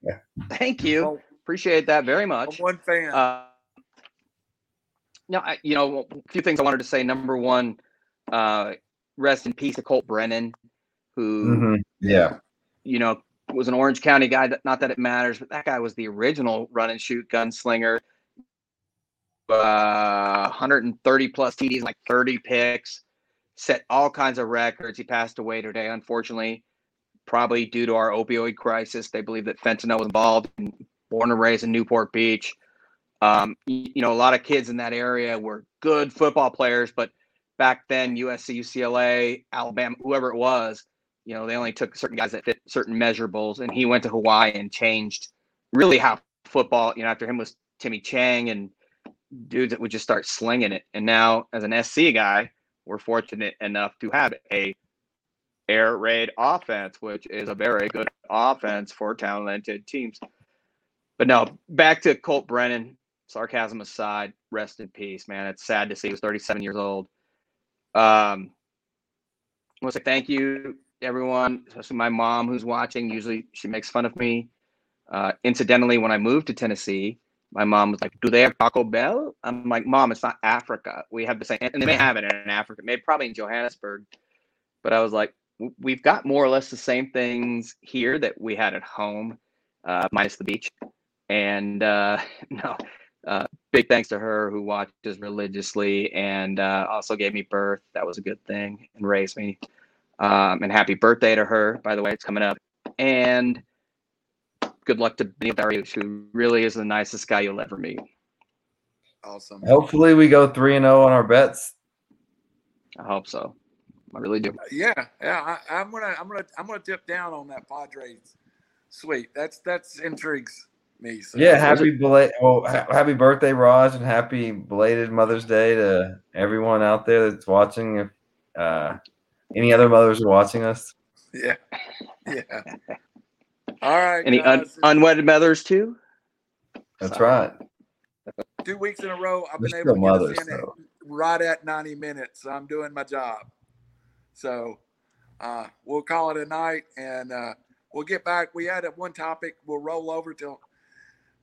thank 0.48 0.82
you, 0.82 1.20
appreciate 1.42 1.86
that 1.88 2.06
very 2.06 2.24
much. 2.24 2.58
I'm 2.58 2.62
one 2.62 2.78
fan. 2.78 3.12
Uh, 3.12 3.44
no, 5.28 5.40
I, 5.40 5.58
you 5.62 5.74
know, 5.74 6.06
a 6.10 6.32
few 6.32 6.40
things 6.40 6.60
I 6.60 6.62
wanted 6.62 6.78
to 6.78 6.84
say. 6.84 7.02
Number 7.02 7.36
one, 7.36 7.78
uh, 8.32 8.72
rest 9.18 9.44
in 9.44 9.52
peace 9.52 9.74
to 9.74 9.82
Colt 9.82 10.06
Brennan, 10.06 10.54
who, 11.14 11.44
mm-hmm. 11.44 11.74
yeah, 12.00 12.38
you 12.84 12.98
know, 12.98 13.20
was 13.54 13.68
an 13.68 13.74
Orange 13.74 14.00
County 14.00 14.28
guy. 14.28 14.50
Not 14.64 14.80
that 14.80 14.90
it 14.90 14.98
matters, 14.98 15.38
but 15.38 15.50
that 15.50 15.64
guy 15.64 15.78
was 15.78 15.94
the 15.94 16.08
original 16.08 16.68
run 16.72 16.90
and 16.90 17.00
shoot 17.00 17.28
gunslinger. 17.28 18.00
Uh, 19.48 20.48
130 20.48 21.28
plus 21.28 21.54
TDs, 21.54 21.82
like 21.82 21.96
30 22.06 22.38
picks, 22.38 23.02
set 23.56 23.84
all 23.88 24.10
kinds 24.10 24.38
of 24.38 24.48
records. 24.48 24.98
He 24.98 25.04
passed 25.04 25.38
away 25.38 25.62
today, 25.62 25.88
unfortunately, 25.88 26.62
probably 27.26 27.64
due 27.64 27.86
to 27.86 27.94
our 27.94 28.10
opioid 28.10 28.56
crisis. 28.56 29.10
They 29.10 29.22
believe 29.22 29.46
that 29.46 29.60
fentanyl 29.60 29.98
was 29.98 30.06
involved. 30.06 30.50
Born 31.10 31.30
and 31.30 31.40
raised 31.40 31.64
in 31.64 31.72
Newport 31.72 32.12
Beach. 32.12 32.54
Um, 33.22 33.56
you 33.66 34.02
know, 34.02 34.12
a 34.12 34.14
lot 34.14 34.34
of 34.34 34.42
kids 34.42 34.68
in 34.68 34.76
that 34.76 34.92
area 34.92 35.38
were 35.38 35.64
good 35.80 36.12
football 36.12 36.50
players, 36.50 36.92
but 36.94 37.10
back 37.56 37.82
then, 37.88 38.16
USC, 38.16 38.58
UCLA, 38.58 39.44
Alabama, 39.52 39.96
whoever 40.00 40.30
it 40.30 40.36
was, 40.36 40.84
you 41.28 41.34
know, 41.34 41.46
they 41.46 41.56
only 41.56 41.74
took 41.74 41.94
certain 41.94 42.16
guys 42.16 42.32
that 42.32 42.46
fit 42.46 42.58
certain 42.66 42.94
measurables. 42.94 43.60
And 43.60 43.70
he 43.70 43.84
went 43.84 44.02
to 44.04 44.08
Hawaii 44.08 44.50
and 44.54 44.72
changed 44.72 45.28
really 45.74 45.98
how 45.98 46.20
football, 46.46 46.94
you 46.96 47.02
know, 47.02 47.10
after 47.10 47.28
him 47.28 47.36
was 47.36 47.54
Timmy 47.78 48.00
Chang 48.00 48.48
and 48.48 48.70
dudes 49.48 49.72
that 49.72 49.78
would 49.78 49.90
just 49.90 50.04
start 50.04 50.24
slinging 50.24 50.72
it. 50.72 50.84
And 50.94 51.04
now, 51.04 51.46
as 51.52 51.64
an 51.64 51.84
SC 51.84 52.14
guy, 52.14 52.50
we're 52.86 52.98
fortunate 52.98 53.56
enough 53.60 53.92
to 54.00 54.10
have 54.10 54.32
a 54.50 54.74
air 55.68 55.98
raid 55.98 56.30
offense, 56.38 56.96
which 57.00 57.26
is 57.26 57.50
a 57.50 57.54
very 57.54 57.90
good 57.90 58.08
offense 58.30 58.90
for 58.90 59.14
talented 59.14 59.86
teams. 59.86 60.18
But 61.18 61.28
no, 61.28 61.58
back 61.68 62.00
to 62.02 62.14
Colt 62.14 62.46
Brennan. 62.46 62.96
Sarcasm 63.26 63.82
aside, 63.82 64.32
rest 64.50 64.80
in 64.80 64.88
peace, 64.88 65.28
man. 65.28 65.48
It's 65.48 65.66
sad 65.66 65.90
to 65.90 65.96
see 65.96 66.08
he 66.08 66.12
was 66.12 66.20
37 66.20 66.62
years 66.62 66.76
old. 66.76 67.04
Um, 67.94 68.52
I 69.82 69.84
want 69.84 69.92
to 69.92 69.98
say 69.98 70.04
thank 70.04 70.30
you, 70.30 70.78
everyone, 71.02 71.64
especially 71.68 71.96
my 71.96 72.08
mom 72.08 72.48
who's 72.48 72.64
watching. 72.64 73.10
Usually 73.10 73.46
she 73.52 73.68
makes 73.68 73.90
fun 73.90 74.04
of 74.04 74.14
me. 74.16 74.48
Uh, 75.10 75.32
incidentally, 75.44 75.98
when 75.98 76.12
I 76.12 76.18
moved 76.18 76.46
to 76.48 76.54
Tennessee, 76.54 77.18
my 77.52 77.64
mom 77.64 77.92
was 77.92 78.00
like, 78.02 78.12
"Do 78.20 78.30
they 78.30 78.42
have 78.42 78.58
Taco 78.58 78.84
Bell?" 78.84 79.34
I'm 79.42 79.68
like, 79.68 79.86
"Mom, 79.86 80.12
it's 80.12 80.22
not 80.22 80.36
Africa. 80.42 81.04
We 81.10 81.24
have 81.24 81.38
the 81.38 81.44
same, 81.44 81.58
and 81.60 81.80
they 81.80 81.86
may 81.86 81.94
have 81.94 82.16
it 82.16 82.24
in 82.24 82.50
Africa, 82.50 82.82
maybe 82.84 83.02
probably 83.02 83.26
in 83.26 83.34
Johannesburg." 83.34 84.04
But 84.82 84.92
I 84.92 85.00
was 85.00 85.12
like, 85.12 85.34
"We've 85.80 86.02
got 86.02 86.26
more 86.26 86.44
or 86.44 86.48
less 86.48 86.70
the 86.70 86.76
same 86.76 87.10
things 87.10 87.76
here 87.80 88.18
that 88.18 88.40
we 88.40 88.54
had 88.54 88.74
at 88.74 88.82
home, 88.82 89.38
uh, 89.84 90.08
minus 90.12 90.36
the 90.36 90.44
beach." 90.44 90.70
And 91.30 91.82
uh, 91.82 92.18
no, 92.50 92.76
uh, 93.26 93.46
big 93.72 93.88
thanks 93.88 94.08
to 94.08 94.18
her 94.18 94.50
who 94.50 94.62
watches 94.62 95.18
religiously 95.18 96.12
and 96.12 96.60
uh, 96.60 96.86
also 96.90 97.16
gave 97.16 97.32
me 97.32 97.42
birth. 97.42 97.80
That 97.94 98.06
was 98.06 98.18
a 98.18 98.22
good 98.22 98.44
thing 98.44 98.88
and 98.94 99.06
raised 99.06 99.36
me. 99.36 99.58
Um, 100.20 100.62
and 100.62 100.72
happy 100.72 100.94
birthday 100.94 101.34
to 101.34 101.44
her, 101.44 101.80
by 101.84 101.94
the 101.94 102.02
way, 102.02 102.12
it's 102.12 102.24
coming 102.24 102.42
up. 102.42 102.58
And 102.98 103.62
good 104.84 104.98
luck 104.98 105.16
to 105.18 105.24
Benny 105.24 105.52
Dariush, 105.52 105.94
who 105.94 106.26
really 106.32 106.64
is 106.64 106.74
the 106.74 106.84
nicest 106.84 107.28
guy 107.28 107.40
you'll 107.40 107.60
ever 107.60 107.76
meet. 107.76 108.00
Awesome. 109.22 109.62
Hopefully, 109.66 110.14
we 110.14 110.28
go 110.28 110.48
three 110.48 110.76
and 110.76 110.84
zero 110.84 111.04
on 111.04 111.12
our 111.12 111.24
bets. 111.24 111.74
I 112.98 113.04
hope 113.04 113.28
so. 113.28 113.54
I 114.14 114.18
really 114.18 114.40
do. 114.40 114.54
Yeah, 114.72 114.92
yeah. 115.20 115.58
I, 115.70 115.80
am 115.80 115.90
gonna, 115.90 116.14
I'm 116.18 116.28
gonna, 116.28 116.44
I'm 116.56 116.66
gonna 116.66 116.82
dip 116.84 117.06
down 117.06 117.32
on 117.32 117.46
that 117.48 117.68
Padres. 117.68 118.36
Sweet. 118.90 119.28
That's 119.34 119.60
that's 119.60 120.00
intrigues 120.00 120.66
me. 121.00 121.20
So 121.20 121.38
yeah, 121.38 121.56
happy 121.56 121.90
belated, 121.90 122.34
well, 122.40 122.62
ha- 122.66 122.86
happy 122.90 123.14
birthday, 123.14 123.52
Raj, 123.52 123.94
and 123.94 124.04
happy 124.04 124.50
belated 124.50 125.10
Mother's 125.10 125.44
Day 125.44 125.74
to 125.74 126.20
everyone 126.34 126.82
out 126.82 127.06
there 127.06 127.30
that's 127.30 127.46
watching. 127.46 127.98
If 127.98 128.08
uh, 128.56 128.96
any 129.56 129.72
other 129.72 129.88
mothers 129.88 130.22
are 130.22 130.28
watching 130.28 130.64
us, 130.64 130.94
yeah, 131.32 131.56
yeah. 132.26 132.42
All 133.82 133.96
right. 133.96 134.26
Any 134.26 134.40
un- 134.40 134.68
unwedded 134.82 135.24
mothers 135.24 135.62
too? 135.62 135.96
That's 137.00 137.16
so, 137.16 137.24
right. 137.24 137.52
Two 138.64 138.76
weeks 138.76 139.00
in 139.00 139.10
a 139.10 139.16
row, 139.16 139.44
I've 139.52 139.60
been 139.60 139.74
able 139.74 139.94
to 139.94 140.00
mothers, 140.00 140.38
get 140.38 140.48
us 140.48 140.48
in 140.48 140.84
right 141.08 141.40
at 141.40 141.64
90 141.64 141.94
minutes. 141.94 142.44
I'm 142.46 142.66
doing 142.66 142.92
my 142.92 143.04
job. 143.04 143.38
So 144.34 144.78
uh, 145.40 145.66
we'll 145.84 146.02
call 146.02 146.30
it 146.30 146.36
a 146.36 146.44
night 146.44 146.84
and 146.96 147.32
uh, 147.32 147.54
we'll 147.92 148.04
get 148.04 148.24
back. 148.24 148.54
We 148.54 148.66
had 148.66 148.84
one 148.96 149.12
topic. 149.12 149.56
We'll 149.66 149.78
roll 149.78 150.10
over 150.10 150.34
till 150.34 150.60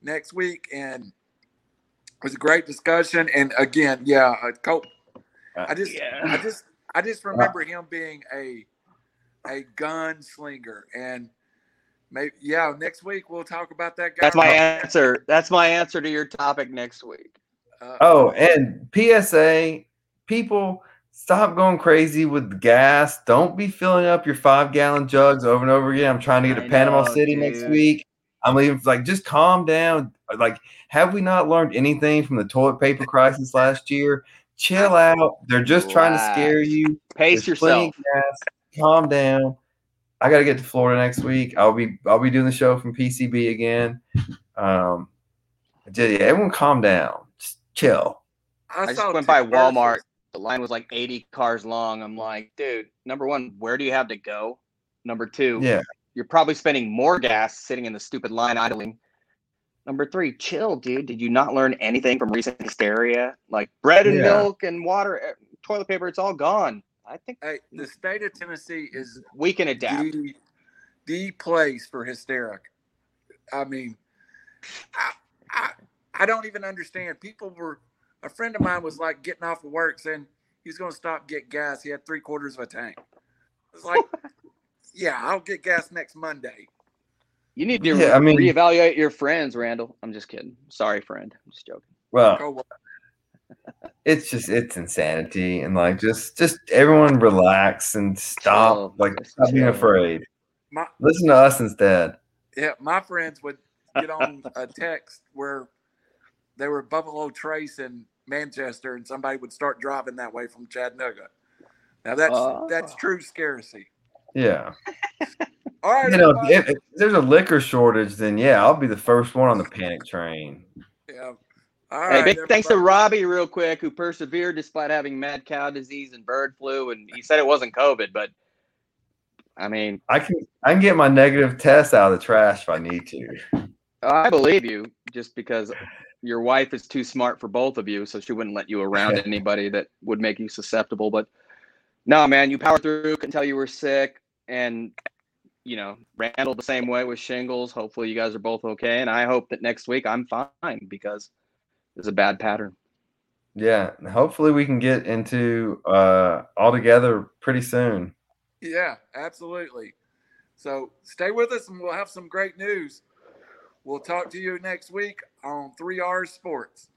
next 0.02 0.32
week. 0.32 0.68
And 0.72 1.06
it 1.06 2.22
was 2.22 2.34
a 2.34 2.38
great 2.38 2.66
discussion. 2.66 3.28
And 3.34 3.52
again, 3.58 4.02
yeah, 4.04 4.34
uh, 4.42 4.52
Colt, 4.62 4.86
I 5.56 5.74
just, 5.74 5.94
yeah. 5.94 6.20
I 6.24 6.36
just, 6.36 6.64
I 6.96 7.02
just 7.02 7.26
remember 7.26 7.62
him 7.62 7.86
being 7.90 8.22
a, 8.34 8.64
a 9.46 9.64
gunslinger 9.76 10.84
and 10.96 11.28
maybe, 12.10 12.30
yeah, 12.40 12.72
next 12.78 13.04
week 13.04 13.28
we'll 13.28 13.44
talk 13.44 13.70
about 13.70 13.96
that 13.96 14.16
guy. 14.16 14.22
That's 14.22 14.34
my 14.34 14.46
answer. 14.46 15.22
That's 15.28 15.50
my 15.50 15.66
answer 15.66 16.00
to 16.00 16.08
your 16.08 16.24
topic 16.24 16.70
next 16.70 17.04
week. 17.04 17.36
Uh, 17.82 17.98
oh, 18.00 18.30
and 18.30 18.88
PSA 18.94 19.80
people 20.26 20.82
stop 21.10 21.54
going 21.54 21.76
crazy 21.76 22.24
with 22.24 22.62
gas. 22.62 23.22
Don't 23.26 23.58
be 23.58 23.68
filling 23.68 24.06
up 24.06 24.24
your 24.24 24.34
five 24.34 24.72
gallon 24.72 25.06
jugs 25.06 25.44
over 25.44 25.62
and 25.62 25.70
over 25.70 25.92
again. 25.92 26.14
I'm 26.14 26.20
trying 26.20 26.44
to 26.44 26.48
get 26.48 26.54
to 26.54 26.64
I 26.64 26.68
Panama 26.70 27.02
know, 27.02 27.12
City 27.12 27.34
dude. 27.34 27.42
next 27.42 27.68
week. 27.68 28.06
I'm 28.42 28.54
leaving. 28.54 28.80
Like, 28.86 29.04
just 29.04 29.26
calm 29.26 29.66
down. 29.66 30.14
Like, 30.38 30.58
have 30.88 31.12
we 31.12 31.20
not 31.20 31.46
learned 31.46 31.76
anything 31.76 32.22
from 32.22 32.36
the 32.36 32.44
toilet 32.44 32.80
paper 32.80 33.04
crisis 33.04 33.52
last 33.52 33.90
year? 33.90 34.24
Chill 34.56 34.94
out. 34.94 35.46
They're 35.46 35.64
just 35.64 35.90
trying 35.90 36.12
to 36.12 36.32
scare 36.32 36.62
you. 36.62 37.00
Pace 37.14 37.44
There's 37.44 37.60
yourself. 37.60 37.94
Calm 38.78 39.08
down. 39.08 39.56
I 40.20 40.30
got 40.30 40.38
to 40.38 40.44
get 40.44 40.58
to 40.58 40.64
Florida 40.64 41.00
next 41.00 41.20
week. 41.20 41.56
I'll 41.58 41.72
be 41.72 41.98
I'll 42.06 42.18
be 42.18 42.30
doing 42.30 42.46
the 42.46 42.52
show 42.52 42.78
from 42.78 42.94
PCB 42.94 43.50
again. 43.50 44.00
Um, 44.56 45.08
just, 45.92 46.12
yeah, 46.12 46.26
everyone, 46.26 46.50
calm 46.50 46.80
down. 46.80 47.26
Just 47.38 47.58
chill. 47.74 48.22
I, 48.74 48.84
I 48.84 48.94
just 48.94 49.12
went 49.14 49.26
by 49.26 49.42
Walmart. 49.42 49.98
The 50.32 50.38
line 50.38 50.60
was 50.62 50.70
like 50.70 50.86
80 50.90 51.26
cars 51.30 51.64
long. 51.64 52.02
I'm 52.02 52.16
like, 52.16 52.52
dude, 52.56 52.86
number 53.04 53.26
one, 53.26 53.54
where 53.58 53.76
do 53.76 53.84
you 53.84 53.92
have 53.92 54.08
to 54.08 54.16
go? 54.16 54.58
Number 55.04 55.26
two, 55.26 55.60
yeah, 55.62 55.82
you're 56.14 56.24
probably 56.24 56.54
spending 56.54 56.90
more 56.90 57.18
gas 57.18 57.58
sitting 57.58 57.84
in 57.84 57.92
the 57.92 58.00
stupid 58.00 58.30
line 58.30 58.56
idling. 58.56 58.98
Number 59.86 60.04
three, 60.04 60.32
chill, 60.32 60.76
dude. 60.76 61.06
Did 61.06 61.20
you 61.20 61.30
not 61.30 61.54
learn 61.54 61.74
anything 61.74 62.18
from 62.18 62.30
recent 62.30 62.60
hysteria? 62.60 63.36
Like 63.48 63.70
bread 63.82 64.06
and 64.06 64.16
yeah. 64.16 64.22
milk 64.22 64.64
and 64.64 64.84
water, 64.84 65.20
eh, 65.20 65.32
toilet 65.62 65.86
paper, 65.86 66.08
it's 66.08 66.18
all 66.18 66.34
gone. 66.34 66.82
I 67.08 67.18
think 67.18 67.38
hey, 67.40 67.58
the 67.72 67.86
state 67.86 68.24
of 68.24 68.32
Tennessee 68.32 68.88
is 68.92 69.22
we 69.34 69.52
can 69.52 69.68
adapt. 69.68 70.12
The, 70.12 70.34
the 71.06 71.30
place 71.32 71.86
for 71.86 72.04
hysteric. 72.04 72.62
I 73.52 73.64
mean, 73.64 73.96
I, 74.92 75.12
I 75.50 75.70
I 76.14 76.26
don't 76.26 76.46
even 76.46 76.64
understand. 76.64 77.20
People 77.20 77.50
were 77.50 77.78
a 78.24 78.28
friend 78.28 78.56
of 78.56 78.62
mine 78.62 78.82
was 78.82 78.98
like 78.98 79.22
getting 79.22 79.44
off 79.44 79.62
of 79.62 79.70
work 79.70 80.00
saying 80.00 80.26
he's 80.64 80.78
going 80.78 80.90
to 80.90 80.96
stop 80.96 81.28
get 81.28 81.48
gas. 81.48 81.84
He 81.84 81.90
had 81.90 82.04
three 82.04 82.20
quarters 82.20 82.54
of 82.54 82.60
a 82.60 82.66
tank. 82.66 82.96
It's 83.72 83.84
like 83.84 84.04
yeah, 84.94 85.20
I'll 85.22 85.38
get 85.38 85.62
gas 85.62 85.92
next 85.92 86.16
Monday. 86.16 86.66
You 87.56 87.64
need 87.64 87.82
to 87.84 87.96
yeah, 87.96 88.08
re- 88.08 88.12
I 88.12 88.18
mean, 88.20 88.38
reevaluate 88.38 88.96
your 88.96 89.08
friends, 89.08 89.56
Randall. 89.56 89.96
I'm 90.02 90.12
just 90.12 90.28
kidding. 90.28 90.56
Sorry, 90.68 91.00
friend. 91.00 91.34
I'm 91.34 91.50
just 91.50 91.66
joking. 91.66 91.82
Well, 92.12 92.62
it's 94.04 94.30
just 94.30 94.50
it's 94.50 94.76
insanity, 94.76 95.62
and 95.62 95.74
like 95.74 95.98
just 95.98 96.36
just 96.36 96.58
everyone 96.70 97.18
relax 97.18 97.94
and 97.94 98.16
stop, 98.18 98.76
chill, 98.76 98.94
like 98.98 99.12
stop 99.24 99.50
being 99.52 99.68
afraid. 99.68 100.22
My, 100.70 100.86
Listen 101.00 101.28
to 101.28 101.34
us 101.34 101.58
instead. 101.58 102.18
Yeah, 102.58 102.72
my 102.78 103.00
friends 103.00 103.42
would 103.42 103.56
get 103.98 104.10
on 104.10 104.42
a 104.54 104.66
text 104.66 105.22
where 105.32 105.68
they 106.58 106.68
were 106.68 106.82
Buffalo 106.82 107.30
Trace 107.30 107.78
in 107.78 108.04
Manchester, 108.28 108.96
and 108.96 109.06
somebody 109.06 109.38
would 109.38 109.52
start 109.52 109.80
driving 109.80 110.16
that 110.16 110.32
way 110.32 110.46
from 110.46 110.66
Chattanooga. 110.66 111.28
Now 112.04 112.16
that's 112.16 112.34
uh, 112.34 112.66
that's 112.68 112.94
true 112.96 113.22
scarcity. 113.22 113.86
Yeah. 114.34 114.74
All 115.86 115.92
right. 115.92 116.10
You 116.10 116.18
know, 116.18 116.34
if, 116.48 116.68
if, 116.68 116.78
there's 116.96 117.12
a 117.12 117.20
liquor 117.20 117.60
shortage, 117.60 118.16
then 118.16 118.36
yeah, 118.36 118.60
I'll 118.60 118.74
be 118.74 118.88
the 118.88 118.96
first 118.96 119.36
one 119.36 119.48
on 119.48 119.56
the 119.56 119.62
panic 119.62 120.04
train. 120.04 120.64
Yeah. 121.08 121.34
All 121.92 122.00
right. 122.00 122.26
Hey, 122.26 122.34
big 122.34 122.48
thanks 122.48 122.66
to 122.66 122.76
Robbie, 122.76 123.24
real 123.24 123.46
quick, 123.46 123.80
who 123.80 123.92
persevered 123.92 124.56
despite 124.56 124.90
having 124.90 125.16
mad 125.16 125.44
cow 125.44 125.70
disease 125.70 126.12
and 126.12 126.26
bird 126.26 126.56
flu, 126.58 126.90
and 126.90 127.08
he 127.14 127.22
said 127.22 127.38
it 127.38 127.46
wasn't 127.46 127.72
COVID, 127.72 128.12
but 128.12 128.30
I 129.56 129.68
mean, 129.68 130.00
I 130.08 130.18
can 130.18 130.34
I 130.64 130.72
can 130.72 130.80
get 130.80 130.96
my 130.96 131.06
negative 131.06 131.56
test 131.56 131.94
out 131.94 132.12
of 132.12 132.18
the 132.18 132.24
trash 132.24 132.62
if 132.62 132.68
I 132.68 132.78
need 132.78 133.06
to. 133.06 133.38
I 134.02 134.28
believe 134.28 134.64
you, 134.64 134.90
just 135.12 135.36
because 135.36 135.70
your 136.20 136.40
wife 136.40 136.74
is 136.74 136.88
too 136.88 137.04
smart 137.04 137.38
for 137.38 137.46
both 137.46 137.78
of 137.78 137.86
you, 137.86 138.06
so 138.06 138.18
she 138.18 138.32
wouldn't 138.32 138.56
let 138.56 138.68
you 138.68 138.82
around 138.82 139.18
anybody 139.24 139.68
that 139.68 139.86
would 140.02 140.20
make 140.20 140.40
you 140.40 140.48
susceptible. 140.48 141.12
But 141.12 141.28
no, 142.06 142.26
man, 142.26 142.50
you 142.50 142.58
powered 142.58 142.82
through. 142.82 143.18
Couldn't 143.18 143.30
tell 143.30 143.44
you 143.44 143.54
were 143.54 143.68
sick 143.68 144.20
and 144.48 144.90
you 145.66 145.76
know, 145.76 145.96
Randall 146.16 146.54
the 146.54 146.62
same 146.62 146.86
way 146.86 147.02
with 147.02 147.18
shingles. 147.18 147.72
Hopefully, 147.72 148.08
you 148.08 148.14
guys 148.14 148.34
are 148.34 148.40
both 148.40 148.64
okay, 148.64 149.00
and 149.00 149.10
I 149.10 149.24
hope 149.24 149.48
that 149.48 149.62
next 149.62 149.88
week 149.88 150.06
I'm 150.06 150.24
fine 150.26 150.86
because 150.88 151.30
it's 151.96 152.06
a 152.06 152.12
bad 152.12 152.38
pattern. 152.38 152.76
Yeah, 153.56 153.90
hopefully 154.12 154.52
we 154.52 154.64
can 154.64 154.78
get 154.78 155.06
into 155.06 155.80
uh 155.84 156.42
all 156.56 156.70
together 156.70 157.30
pretty 157.40 157.62
soon. 157.62 158.14
Yeah, 158.60 158.94
absolutely. 159.14 159.94
So 160.54 160.92
stay 161.02 161.32
with 161.32 161.50
us 161.52 161.68
and 161.68 161.80
we'll 161.80 161.92
have 161.92 162.08
some 162.08 162.28
great 162.28 162.56
news. 162.56 163.02
We'll 163.84 164.00
talk 164.00 164.30
to 164.30 164.38
you 164.38 164.58
next 164.60 164.90
week 164.90 165.18
on 165.44 165.72
3R 165.80 166.28
Sports. 166.28 166.88